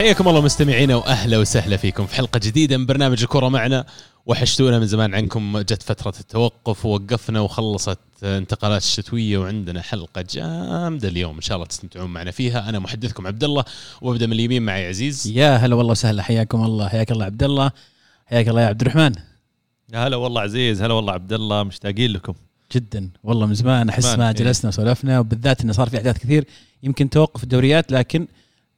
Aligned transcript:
حياكم 0.00 0.28
الله 0.28 0.40
مستمعينا 0.40 0.96
وأهلا 0.96 1.38
وسهلا 1.38 1.76
فيكم 1.76 2.06
في 2.06 2.14
حلقة 2.14 2.40
جديدة 2.44 2.76
من 2.76 2.86
برنامج 2.86 3.22
الكره 3.22 3.48
معنا. 3.48 3.84
وحشتونا 4.26 4.78
من 4.78 4.86
زمان 4.86 5.14
عنكم 5.14 5.58
جت 5.58 5.82
فترة 5.82 6.14
التوقف 6.20 6.86
ووقفنا 6.86 7.40
وخلصت 7.40 7.98
انتقالات 8.22 8.82
الشتوية 8.82 9.38
وعندنا 9.38 9.82
حلقة 9.82 10.24
جامدة 10.30 11.08
اليوم 11.08 11.36
إن 11.36 11.40
شاء 11.40 11.56
الله 11.56 11.66
تستمتعون 11.66 12.10
معنا 12.10 12.30
فيها. 12.30 12.68
أنا 12.68 12.78
محدثكم 12.78 13.26
عبد 13.26 13.44
الله 13.44 13.64
وأبدأ 14.00 14.26
من 14.26 14.32
اليمين 14.32 14.62
معي 14.62 14.88
عزيز. 14.88 15.26
يا 15.26 15.56
هلا 15.56 15.74
والله 15.74 15.90
وسهلا 15.90 16.22
حياكم 16.22 16.64
الله 16.64 16.88
حياك 16.88 17.12
الله 17.12 17.24
عبد 17.24 17.42
الله 17.42 17.70
حياك 18.26 18.48
الله 18.48 18.62
يا 18.62 18.66
عبد 18.66 18.80
الرحمن. 18.80 19.12
يا 19.92 20.06
هلا 20.06 20.16
والله 20.16 20.40
عزيز 20.40 20.82
هلا 20.82 20.94
والله 20.94 21.12
عبد 21.12 21.32
الله 21.32 21.62
مشتاقين 21.62 22.10
لكم. 22.10 22.34
جدا 22.74 23.10
والله 23.24 23.46
من 23.46 23.54
زمان 23.54 23.88
أحس 23.88 24.18
ما 24.18 24.28
إيه. 24.28 24.34
جلسنا 24.34 24.68
وسولفنا 24.68 25.20
وبالذات 25.20 25.62
إنه 25.62 25.72
صار 25.72 25.88
في 25.88 25.96
أحداث 25.96 26.18
كثير 26.18 26.44
يمكن 26.82 27.10
توقف 27.10 27.42
الدوريات 27.42 27.92
لكن 27.92 28.26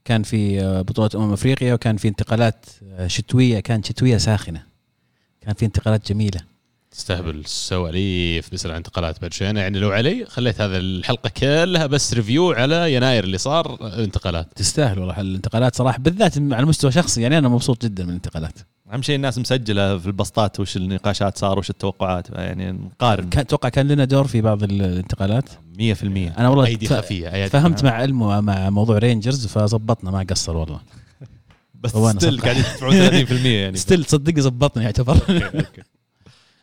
كان 0.05 0.23
في 0.23 0.61
آه، 0.61 0.83
بطولة 0.83 1.11
أمم 1.15 1.33
أفريقيا 1.33 1.75
وكان 1.75 1.97
في 1.97 2.09
انتقالات 2.09 2.67
آه، 2.93 3.07
شتوية 3.07 3.61
كانت 3.61 3.87
شتوية 3.87 4.17
ساخنة. 4.17 4.63
كان 5.41 5.55
في 5.55 5.65
انتقالات 5.65 6.13
جميلة. 6.13 6.41
تستهبل 6.91 7.45
سواليف 7.47 8.55
بس 8.55 8.67
الانتقالات 8.67 9.21
بعد 9.23 9.33
شوي. 9.33 9.51
أنا 9.51 9.61
يعني 9.61 9.79
لو 9.79 9.91
علي 9.91 10.27
خليت 10.27 10.61
هذا 10.61 10.77
الحلقة 10.79 11.29
كلها 11.29 11.87
بس 11.87 12.15
ريفيو 12.15 12.53
على 12.53 12.95
يناير 12.95 13.25
اللي 13.25 13.39
صار 13.39 13.79
انتقالات. 14.05 14.49
تستاهل 14.57 14.99
والله 14.99 15.21
الانتقالات 15.21 15.77
صراحة 15.77 15.99
بالذات 15.99 16.39
على 16.39 16.67
مستوى 16.67 16.93
شخصي. 16.93 17.23
يعني 17.23 17.39
أنا 17.39 17.49
مبسوط 17.49 17.85
جدا 17.85 18.05
من 18.05 18.11
الانتقالات. 18.11 18.59
أهم 18.93 19.03
شيء 19.03 19.17
الناس 19.17 19.39
مسجلة 19.39 19.99
في 19.99 20.07
البسطات 20.07 20.61
وش 20.61 20.77
النقاشات 20.77 21.39
صار 21.39 21.59
وش 21.59 21.71
التوقعات. 21.71 22.31
يعني 22.31 22.73
نقارن. 22.73 23.29
كان 23.29 23.41
أتوقع 23.41 23.69
كان 23.69 23.89
لنا 23.89 24.05
دور 24.05 24.27
في 24.27 24.41
بعض 24.41 24.63
الانتقالات. 24.63 25.49
100% 25.79 26.39
أنا 26.39 26.49
والله 26.49 26.67
أيدي 26.67 26.87
خفية 26.87 27.35
أيدي 27.35 27.51
فهمت 27.51 27.85
مع 27.85 27.91
علمه 27.91 28.41
مع 28.41 28.71
موضوع 28.71 28.99
رينجرز 28.99 29.47
فزبطنا 29.47 30.11
ما 30.11 30.27
قصر 30.31 30.57
والله. 30.57 30.81
بس 31.75 31.91
still. 31.91 32.41
قاعدين 32.41 32.63
تدفعون 32.63 33.27
30% 33.27 33.47
يعني. 33.47 33.77
still 33.87 34.05
تصدق 34.05 34.39
زبطني 34.39 34.85
يعتبر. 34.85 35.15
okay، 35.15 35.45
okay. 35.45 35.83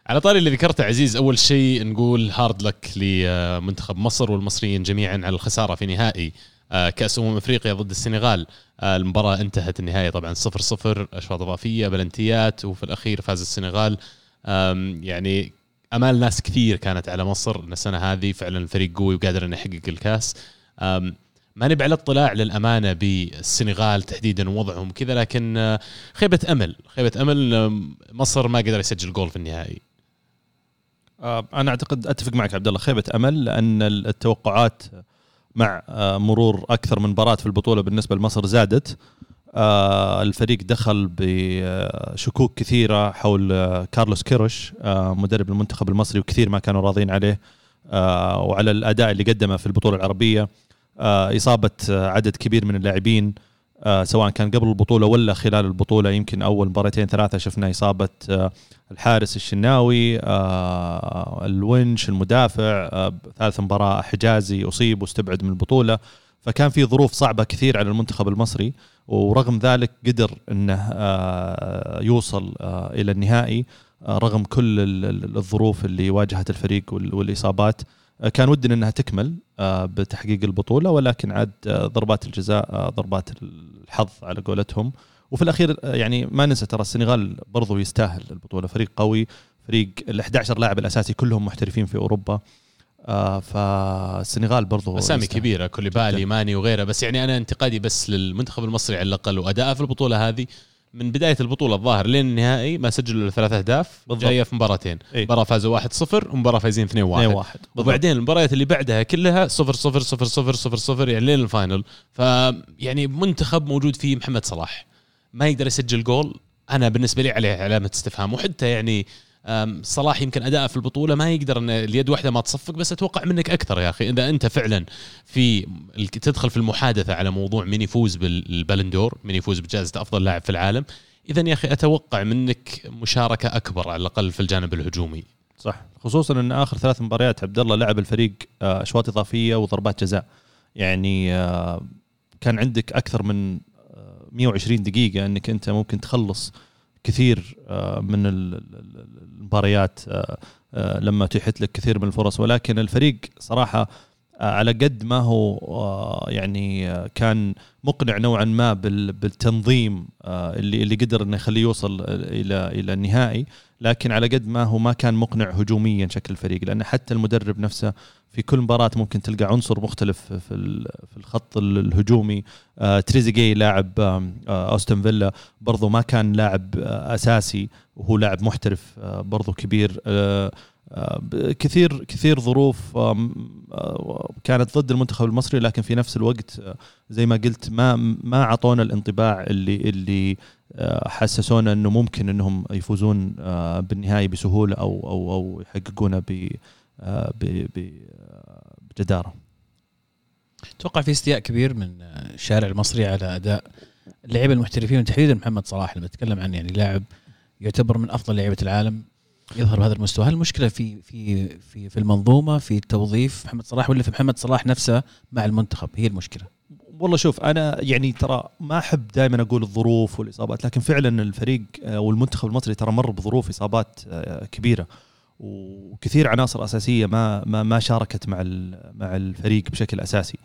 على 0.07 0.21
طاري 0.21 0.39
اللي 0.39 0.49
ذكرته 0.49 0.83
عزيز 0.83 1.15
أول 1.15 1.39
شيء 1.39 1.87
نقول 1.87 2.29
hard 2.31 2.61
luck 2.61 2.89
لمنتخب 2.95 3.97
مصر 3.97 4.31
والمصريين 4.31 4.83
جميعا 4.83 5.13
على 5.13 5.29
الخسارة 5.29 5.75
في 5.75 5.85
نهائي 5.85 6.33
آه، 6.71 6.89
كأس 6.89 7.19
أمم 7.19 7.37
إفريقيا 7.37 7.73
ضد 7.73 7.89
السنغال. 7.89 8.47
آه، 8.79 8.95
المباراة 8.95 9.41
انتهت 9.41 9.79
النهاية 9.79 10.09
طبعا 10.09 10.33
0 10.33 10.59
0 10.59 11.07
أشواط 11.13 11.41
إضافية 11.41 11.87
بلنتيات 11.87 12.65
وفي 12.65 12.83
الأخير 12.83 13.21
فاز 13.21 13.41
السنغال. 13.41 13.97
يعني 15.03 15.58
أمال 15.93 16.19
ناس 16.19 16.41
كثير 16.41 16.75
كانت 16.75 17.09
على 17.09 17.23
مصر 17.25 17.63
إن 17.63 17.71
السنة 17.73 17.97
هذه 17.97 18.31
فعلا 18.31 18.57
الفريق 18.57 18.97
قوي 18.97 19.15
وقادر 19.15 19.45
إنه 19.45 19.55
يحقق 19.55 19.81
الكاس. 19.87 20.35
آم، 20.81 21.15
ما 21.55 21.67
نبي 21.67 21.83
على 21.83 21.93
اطلاع 21.93 22.33
للأمانة 22.33 22.93
بالسنغال 22.93 24.03
تحديدا 24.03 24.49
ووضعهم 24.49 24.91
كذا 24.91 25.15
لكن 25.15 25.57
آه، 25.57 25.79
خيبة 26.13 26.39
أمل. 26.49 26.75
خيبة 26.87 27.11
أمل 27.21 27.69
مصر 28.11 28.47
ما 28.47 28.59
قدر 28.59 28.79
يسجل 28.79 29.13
جول 29.13 29.29
في 29.29 29.35
النهائي. 29.35 29.81
آه، 31.21 31.47
أنا 31.53 31.71
أعتقد 31.71 32.07
أتفق 32.07 32.33
معك 32.33 32.53
عبد 32.53 32.67
الله. 32.67 32.79
خيبة 32.79 33.03
أمل 33.15 33.45
لأن 33.45 33.81
التوقعات 33.81 34.83
مع 35.55 35.83
آه، 35.89 36.17
مرور 36.17 36.65
أكثر 36.69 36.99
من 36.99 37.09
مباراة 37.09 37.35
في 37.35 37.45
البطولة 37.45 37.81
بالنسبة 37.81 38.15
لمصر 38.15 38.45
زادت. 38.45 38.97
الفريق 40.21 40.57
دخل 40.65 41.09
بشكوك 41.17 42.53
كثيرة 42.55 43.11
حول 43.11 43.51
آه، 43.51 43.87
كارلوس 43.91 44.23
كيروش 44.23 44.73
آه، 44.81 45.13
مدرب 45.13 45.49
المنتخب 45.49 45.89
المصري 45.89 46.19
وكثير 46.19 46.49
ما 46.49 46.59
كانوا 46.59 46.81
راضين 46.81 47.09
عليه 47.11 47.39
آه، 47.91 48.41
وعلى 48.41 48.71
الأداء 48.71 49.11
اللي 49.11 49.23
قدمه 49.23 49.57
في 49.57 49.65
آه، 50.99 51.35
إصابة 51.37 51.69
آه، 51.89 52.07
عدد 52.07 52.35
كبير 52.35 52.65
من 52.65 52.75
اللاعبين 52.75 53.33
آه، 53.83 54.03
سواء 54.03 54.29
كان 54.29 54.51
قبل 54.51 54.67
البطولة 54.67 55.07
ولا 55.07 55.33
خلال 55.33 55.65
البطولة 55.65 56.09
يمكن 56.09 56.41
أول 56.41 56.67
مباراتين 56.67 57.05
ثلاثة 57.07 57.37
شفنا 57.37 57.69
آه، 58.29 58.51
الحارس 58.91 59.35
الشناوي 59.35 60.19
آه، 60.19 61.41
الونش 61.45 62.09
المدافع 62.09 62.63
آه، 62.93 63.13
ثالث 63.37 63.59
مباراة 63.59 64.01
حجازي 64.01 64.63
أصيب 64.63 65.01
واستبعد 65.01 65.43
من 65.43 65.49
البطولة. 65.49 65.99
فكان 66.41 66.69
في 66.69 66.85
ظروف 66.85 67.13
صعبة 67.13 67.43
كثير 67.43 67.77
على 67.77 67.89
المنتخب 67.89 68.27
المصري 68.27 68.73
ورغم 69.07 69.59
ذلك 69.59 69.91
قدر 70.07 70.31
إنه 70.51 70.89
آه، 70.93 72.01
يوصل 72.03 72.53
آه، 72.61 72.93
إلى 72.93 73.11
النهائي 73.11 73.65
آه، 74.05 74.17
رغم 74.17 74.43
كل 74.43 74.79
ال- 74.79 75.05
ال- 75.05 75.37
الظروف 75.37 75.85
اللي 75.85 76.09
واجهت 76.09 76.49
الفريق 76.49 76.93
وال- 76.93 77.15
والإصابات. 77.15 77.81
كان 78.33 78.49
ودنا 78.49 78.73
إنها 78.73 78.89
تكمل 78.89 79.35
بتحقيق 79.61 80.43
البطولة 80.43 80.89
ولكن 80.91 81.31
عاد 81.31 81.51
ضربات 81.67 82.25
الجزاء 82.25 82.89
ضربات 82.89 83.29
الحظ 83.43 84.09
على 84.23 84.41
قولتهم. 84.41 84.91
وفي 85.31 85.41
الأخير 85.41 85.77
يعني 85.83 86.25
ما 86.25 86.45
ننسى 86.45 86.65
ترى 86.65 86.81
السنغال 86.81 87.37
برضو 87.47 87.77
يستاهل 87.77 88.23
البطولة. 88.31 88.67
فريق 88.67 88.91
قوي 88.97 89.27
فريق 89.67 89.89
ال 90.09 90.19
11 90.19 90.59
لاعب 90.59 90.79
الأساسي 90.79 91.13
كلهم 91.13 91.45
محترفين 91.45 91.85
في 91.85 91.95
أوروبا. 91.97 92.39
آه 93.05 93.39
فالسنغال 93.39 94.65
برضو 94.65 94.97
أسامي. 94.97 95.27
كبيرة 95.27 95.67
كوليبالي. 95.67 96.25
ماني 96.25 96.55
وغيره. 96.55 96.83
بس 96.83 97.03
يعني 97.03 97.23
أنا 97.23 97.37
انتقادي 97.37 97.79
بس 97.79 98.09
للمنتخب 98.09 98.63
المصري 98.63 98.95
على 98.97 99.07
الأقل. 99.07 99.39
وادائه 99.39 99.73
في 99.73 99.81
البطولة 99.81 100.27
هذه 100.27 100.45
من 100.93 101.11
بداية 101.11 101.37
البطولة 101.39 101.75
الظاهر 101.75 102.07
لين 102.07 102.25
النهائي 102.25 102.77
ما 102.77 102.89
سجلوا 102.89 103.21
إلا 103.21 103.31
ثلاث 103.31 103.51
أهداف. 103.53 103.99
جاية 104.11 104.43
في 104.43 104.55
مباراتين. 104.55 104.99
إيه. 105.15 105.23
مباراة 105.23 105.43
فازوا 105.43 105.79
1-0 105.79 106.33
ومباراة 106.33 106.59
فايزين 106.59 106.87
2-1 106.87 106.89
2 106.91 107.03
1 107.05 107.59
وبعدين 107.75 108.11
المباريات 108.11 108.53
اللي 108.53 108.65
بعدها 108.65 109.03
كلها 109.03 109.47
0 109.47 109.73
0 109.73 109.99
0 109.99 110.25
0 110.25 110.53
0 110.55 110.77
0 110.77 111.09
يعني 111.09 111.25
لين 111.25 111.39
ال 111.39 111.46
final. 111.46 111.83
فيعني 112.13 113.07
منتخب 113.07 113.67
موجود 113.67 113.95
فيه 113.95 114.15
محمد 114.15 114.45
صلاح. 114.45 114.85
ما 115.33 115.47
يقدر 115.47 115.67
يسجل 115.67 116.03
جول. 116.03 116.39
أنا 116.71 116.89
بالنسبة 116.89 117.23
لي 117.23 117.31
عليه 117.31 117.53
علامة 117.53 117.91
استفهام. 117.93 118.33
وحتى 118.33 118.69
يعني 118.69 118.99
أم، 118.99 119.05
صلاح 119.81 120.21
يمكن 120.21 120.43
أداءه 120.43 120.67
في 120.67 120.75
البطولة 120.75 121.15
ما 121.15 121.31
يقدر 121.31 121.57
إن 121.57 121.69
اليد 121.69 122.09
واحدة 122.09 122.31
ما 122.31 122.41
تصفق 122.41 122.73
بس 122.73 122.91
أتوقع 122.91 123.25
منك 123.25 123.49
أكثر 123.49 123.79
يا 123.79 123.89
أخي. 123.89 124.09
إذا 124.09 124.29
أنت 124.29 124.45
فعلا 124.45 124.85
في 125.25 125.61
تدخل 126.21 126.49
في 126.49 126.57
المحادثة 126.57 127.13
على 127.13 127.29
موضوع 127.29 127.65
من 127.65 127.81
يفوز 127.81 128.15
بالبالندور 128.15 129.17
من 129.23 129.35
يفوز 129.35 129.59
بجائزة 129.59 130.01
أفضل 130.01 130.23
لاعب 130.23 130.41
في 130.41 130.49
العالم 130.49 130.85
إذا 131.29 131.41
يا 131.49 131.53
أخي 131.53 131.73
أتوقع 131.73 132.23
منك 132.23 132.81
مشاركة 132.85 133.47
أكبر 133.47 133.89
على 133.89 134.01
الأقل 134.01 134.31
في 134.31 134.39
الجانب 134.39 134.73
الهجومي. 134.73 135.23
صح. 135.57 135.81
خصوصا 135.99 136.39
إن 136.39 136.51
آخر 136.51 136.77
ثلاث 136.77 137.01
مباريات 137.01 137.43
عبد 137.43 137.59
الله 137.59 137.75
لعب 137.75 137.99
الفريق 137.99 138.33
آه، 138.61 138.81
أشواط 138.81 139.09
إضافية 139.09 139.55
وضربات 139.55 140.03
جزاء. 140.03 140.25
يعني 140.75 141.33
آه، 141.33 141.81
كان 142.41 142.59
عندك 142.59 142.93
أكثر 142.93 143.23
من 143.23 143.59
آه، 143.93 144.25
120 144.31 144.83
دقيقة 144.83 145.25
إنك 145.25 145.49
أنت 145.49 145.69
ممكن 145.69 145.99
تخلص 145.99 146.53
كثير 147.03 147.55
آه، 147.67 147.99
من 147.99 148.25
المباريات 149.53 149.99
آه، 150.07 150.37
آه، 150.73 150.99
لما 150.99 151.25
اتيحت 151.25 151.61
لك 151.61 151.71
كثير 151.71 151.99
من 151.99 152.07
الفرص. 152.07 152.39
ولكن 152.39 152.79
الفريق 152.79 153.19
صراحة 153.39 153.89
آه، 154.39 154.51
على 154.51 154.71
قد 154.71 155.03
ما 155.03 155.17
هو 155.17 156.25
يعني 156.29 156.93
كان 157.15 157.53
مقنع 157.83 158.17
نوعا 158.17 158.45
ما 158.45 158.73
بال- 158.73 159.11
بالتنظيم 159.13 160.07
اللي 160.25 160.83
اللي 160.83 160.95
قدر 160.95 161.23
إنه 161.23 161.35
يخليه 161.35 161.61
يوصل 161.61 162.01
إلى 162.07 162.67
إلى 162.79 162.93
النهائي. 162.93 163.45
لكن 163.81 164.11
على 164.11 164.27
قد 164.27 164.47
ما 164.47 164.63
هو 164.63 164.77
ما 164.77 164.93
كان 164.93 165.13
مقنع 165.13 165.49
هجوميا 165.49 166.07
شكل 166.07 166.31
الفريق. 166.33 166.59
لأن 166.65 166.83
حتى 166.83 167.13
المدرب 167.13 167.59
نفسه 167.59 167.93
في 168.31 168.41
كل 168.41 168.59
مباراة 168.61 168.91
ممكن 168.95 169.21
تلقى 169.21 169.45
عنصر 169.45 169.79
مختلف 169.81 170.19
في 170.21 170.39
في 171.11 171.17
الخط 171.17 171.57
ال- 171.57 171.77
الهجومي. 171.77 172.43
آه 172.79 172.99
تريزيجي 172.99 173.53
لاعب 173.53 173.99
آم، 173.99 174.33
آه 174.47 174.71
اوستن 174.71 175.01
فيلا 175.01 175.33
برضو 175.61 175.89
ما 175.89 176.01
كان 176.01 176.33
لاعب 176.33 176.75
آه 176.77 177.15
أساسي 177.15 177.69
وهو 177.95 178.17
لاعب 178.17 178.43
محترف 178.43 178.99
برضو 179.03 179.53
كبير. 179.53 180.01
كثير 181.59 182.03
كثير 182.03 182.39
ظروف 182.39 182.97
كانت 184.43 184.77
ضد 184.77 184.91
المنتخب 184.91 185.25
المصري 185.25 185.59
لكن 185.59 185.81
في 185.81 185.95
نفس 185.95 186.17
الوقت 186.17 186.61
زي 187.09 187.25
ما 187.25 187.35
قلت 187.35 187.69
ما 187.71 187.95
ما 188.23 188.43
أعطونا 188.43 188.83
الانطباع 188.83 189.43
اللي 189.43 189.75
اللي 189.75 190.37
حسسونا 191.07 191.73
إنه 191.73 191.89
ممكن 191.89 192.29
إنهم 192.29 192.65
يفوزون 192.71 193.29
بالنهائي 193.89 194.27
بسهولة 194.27 194.75
أو 194.75 194.99
أو 195.09 195.31
أو 195.33 195.61
يحققونه 195.61 196.19
بجدارة. 198.89 199.33
أتوقع 200.79 201.01
في 201.01 201.11
استياء 201.11 201.39
كبير 201.39 201.73
من 201.73 202.01
الشارع 202.01 202.67
المصري 202.67 203.05
على 203.05 203.35
أداء 203.35 203.63
اللعيبة 204.25 204.53
المحترفين 204.53 204.99
وتحديدا 204.99 205.33
محمد 205.33 205.67
صلاح 205.67 205.97
لما 205.97 206.05
اتكلم 206.05 206.39
عن 206.39 206.53
يعني 206.53 206.69
لاعب 206.69 207.03
يعتبر 207.61 207.97
من 207.97 208.11
أفضل 208.11 208.35
لعيبة 208.35 208.57
العالم 208.61 209.03
يظهر 209.55 209.79
بهذا 209.79 209.93
المستوى. 209.93 210.25
هل 210.25 210.33
المشكلة 210.33 210.67
في 210.67 211.01
في 211.01 211.47
في 211.59 211.89
في 211.89 211.99
المنظومة 211.99 212.57
في 212.57 212.79
توظيف 212.79 213.45
محمد 213.45 213.65
صلاح 213.65 213.89
ولا 213.89 214.03
في 214.03 214.11
محمد 214.11 214.37
صلاح 214.37 214.65
نفسه 214.65 215.03
مع 215.31 215.45
المنتخب؟ 215.45 215.89
هي 215.95 216.07
المشكلة. 216.07 216.43
والله 216.99 217.17
شوف 217.17 217.39
أنا 217.39 217.81
يعني 217.81 218.11
ترى 218.11 218.43
ما 218.59 218.77
أحب 218.77 219.07
دائما 219.07 219.41
أقول 219.41 219.63
الظروف 219.63 220.19
والإصابات 220.19 220.65
لكن 220.65 220.81
فعلا 220.81 221.21
الفريق 221.21 221.61
آه، 221.83 221.99
والمنتخب 221.99 222.47
المصري 222.47 222.75
ترى 222.75 222.91
مر 222.91 223.11
بظروف 223.11 223.49
إصابات 223.49 223.99
آه، 224.07 224.45
كبيرة. 224.45 224.87
وكثير 225.39 226.27
عناصر 226.27 226.63
أساسية 226.63 227.05
ما 227.05 227.43
ما 227.45 227.63
ما 227.63 227.79
شاركت 227.79 228.29
مع 228.29 228.37
مع 228.93 229.15
الفريق 229.15 229.63
بشكل 229.71 229.99
أساسي. 229.99 230.37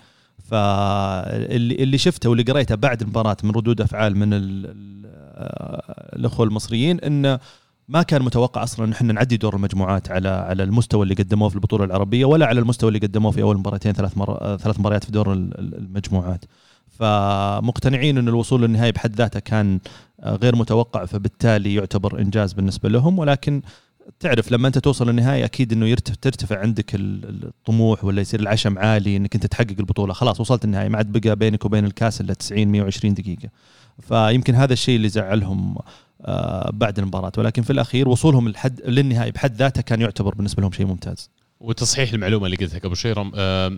فاللي 0.45 1.75
اللي 1.75 1.99
شفته 1.99 2.31
واللي 2.31 2.43
قريته 2.45 2.75
بعد 2.75 3.01
المباراة 3.03 3.37
من 3.45 3.51
ردود 3.51 3.81
أفعال 3.81 4.17
من 4.17 4.35
ال- 4.35 4.67
ال- 4.67 6.17
الأخوة 6.17 6.47
المصريين 6.47 7.01
انه 7.01 7.39
ما 7.89 8.03
كان 8.03 8.23
متوقع 8.23 8.63
أصلا 8.63 8.87
إن 8.87 8.93
إحنا 8.93 9.13
نعدي 9.13 9.37
دور 9.37 9.57
المجموعات 9.57 10.11
على 10.11 10.29
على 10.29 10.63
المستوى 10.63 11.03
اللي 11.03 11.15
قدموه 11.15 11.49
في 11.49 11.55
البطولة 11.55 11.85
العربية 11.85 12.25
ولا 12.25 12.47
على 12.47 12.61
المستوى 12.61 12.89
اللي 12.89 12.99
قدموه 12.99 13.31
في 13.31 13.43
أول 13.43 13.59
مباراتين 13.59 13.93
ثلاث 13.93 14.19
مر... 14.19 14.57
ثلاث 14.57 14.81
مباريات 14.81 15.05
في 15.05 15.13
دور 15.13 15.33
ال- 15.33 15.59
ال- 15.61 15.75
المجموعات. 15.79 16.45
فمقتنعين 16.91 18.19
إن 18.19 18.29
الوصول 18.29 18.63
للنهائي 18.63 18.93
بحد 18.93 19.15
ذاته 19.17 19.41
كان 19.41 19.81
غير 20.25 20.57
متوقع 20.57 21.05
فبالتالي 21.05 21.75
يعتبر 21.75 22.21
إنجاز 22.21 22.53
بالنسبة 22.53 22.89
لهم 22.89 23.19
ولكن 23.19 23.63
تعرف 24.21 24.53
لما 24.53 24.69
أنت 24.69 24.79
توصل 24.79 25.09
للنهاية 25.09 25.45
أكيد 25.45 25.73
إنه 25.73 25.87
يرتفع 25.87 26.15
ترتفع 26.23 26.59
عندك 26.61 26.95
ال- 26.95 27.45
الطموح 27.45 28.05
ولا 28.05 28.21
يصير 28.21 28.41
العشم 28.41 28.79
عالي 28.79 29.17
إنك 29.17 29.35
أنت 29.35 29.47
تحقق 29.47 29.75
البطولة 29.79 30.13
خلاص 30.13 30.41
وصلت 30.41 30.65
النهاية 30.65 30.89
ما 30.89 30.97
عاد 30.99 31.13
بقى 31.19 31.37
بينك 31.37 31.65
وبين 31.65 31.85
الكاس 31.85 32.21
إلا 32.21 32.35
90 32.35 32.69
120 32.69 33.15
دقيقة 33.15 33.49
فيمكن 34.01 34.55
هذا 34.55 34.73
الشيء 34.73 34.97
اللي 34.97 35.09
زعلهم 35.09 35.77
آه، 36.23 36.71
بعد 36.71 36.99
المباراة 36.99 37.33
ولكن 37.39 37.63
في 37.63 37.71
الأخير 37.71 38.09
وصولهم 38.09 38.47
الحد 38.47 38.81
للنهائي 38.87 39.31
بحد 39.31 39.55
ذاته 39.57 39.83
كان 39.83 40.01
يعتبر 40.01 40.35
بالنسبة 40.35 40.61
لهم 40.63 40.73
شيء 40.73 40.87
ممتاز 40.87 41.31
وتصحيح 41.61 42.13
المعلومة 42.13 42.47
اللي 42.47 42.57
قلتها 42.57 42.79
قبل 42.79 42.97
شوي. 42.97 43.15
آه، 43.37 43.73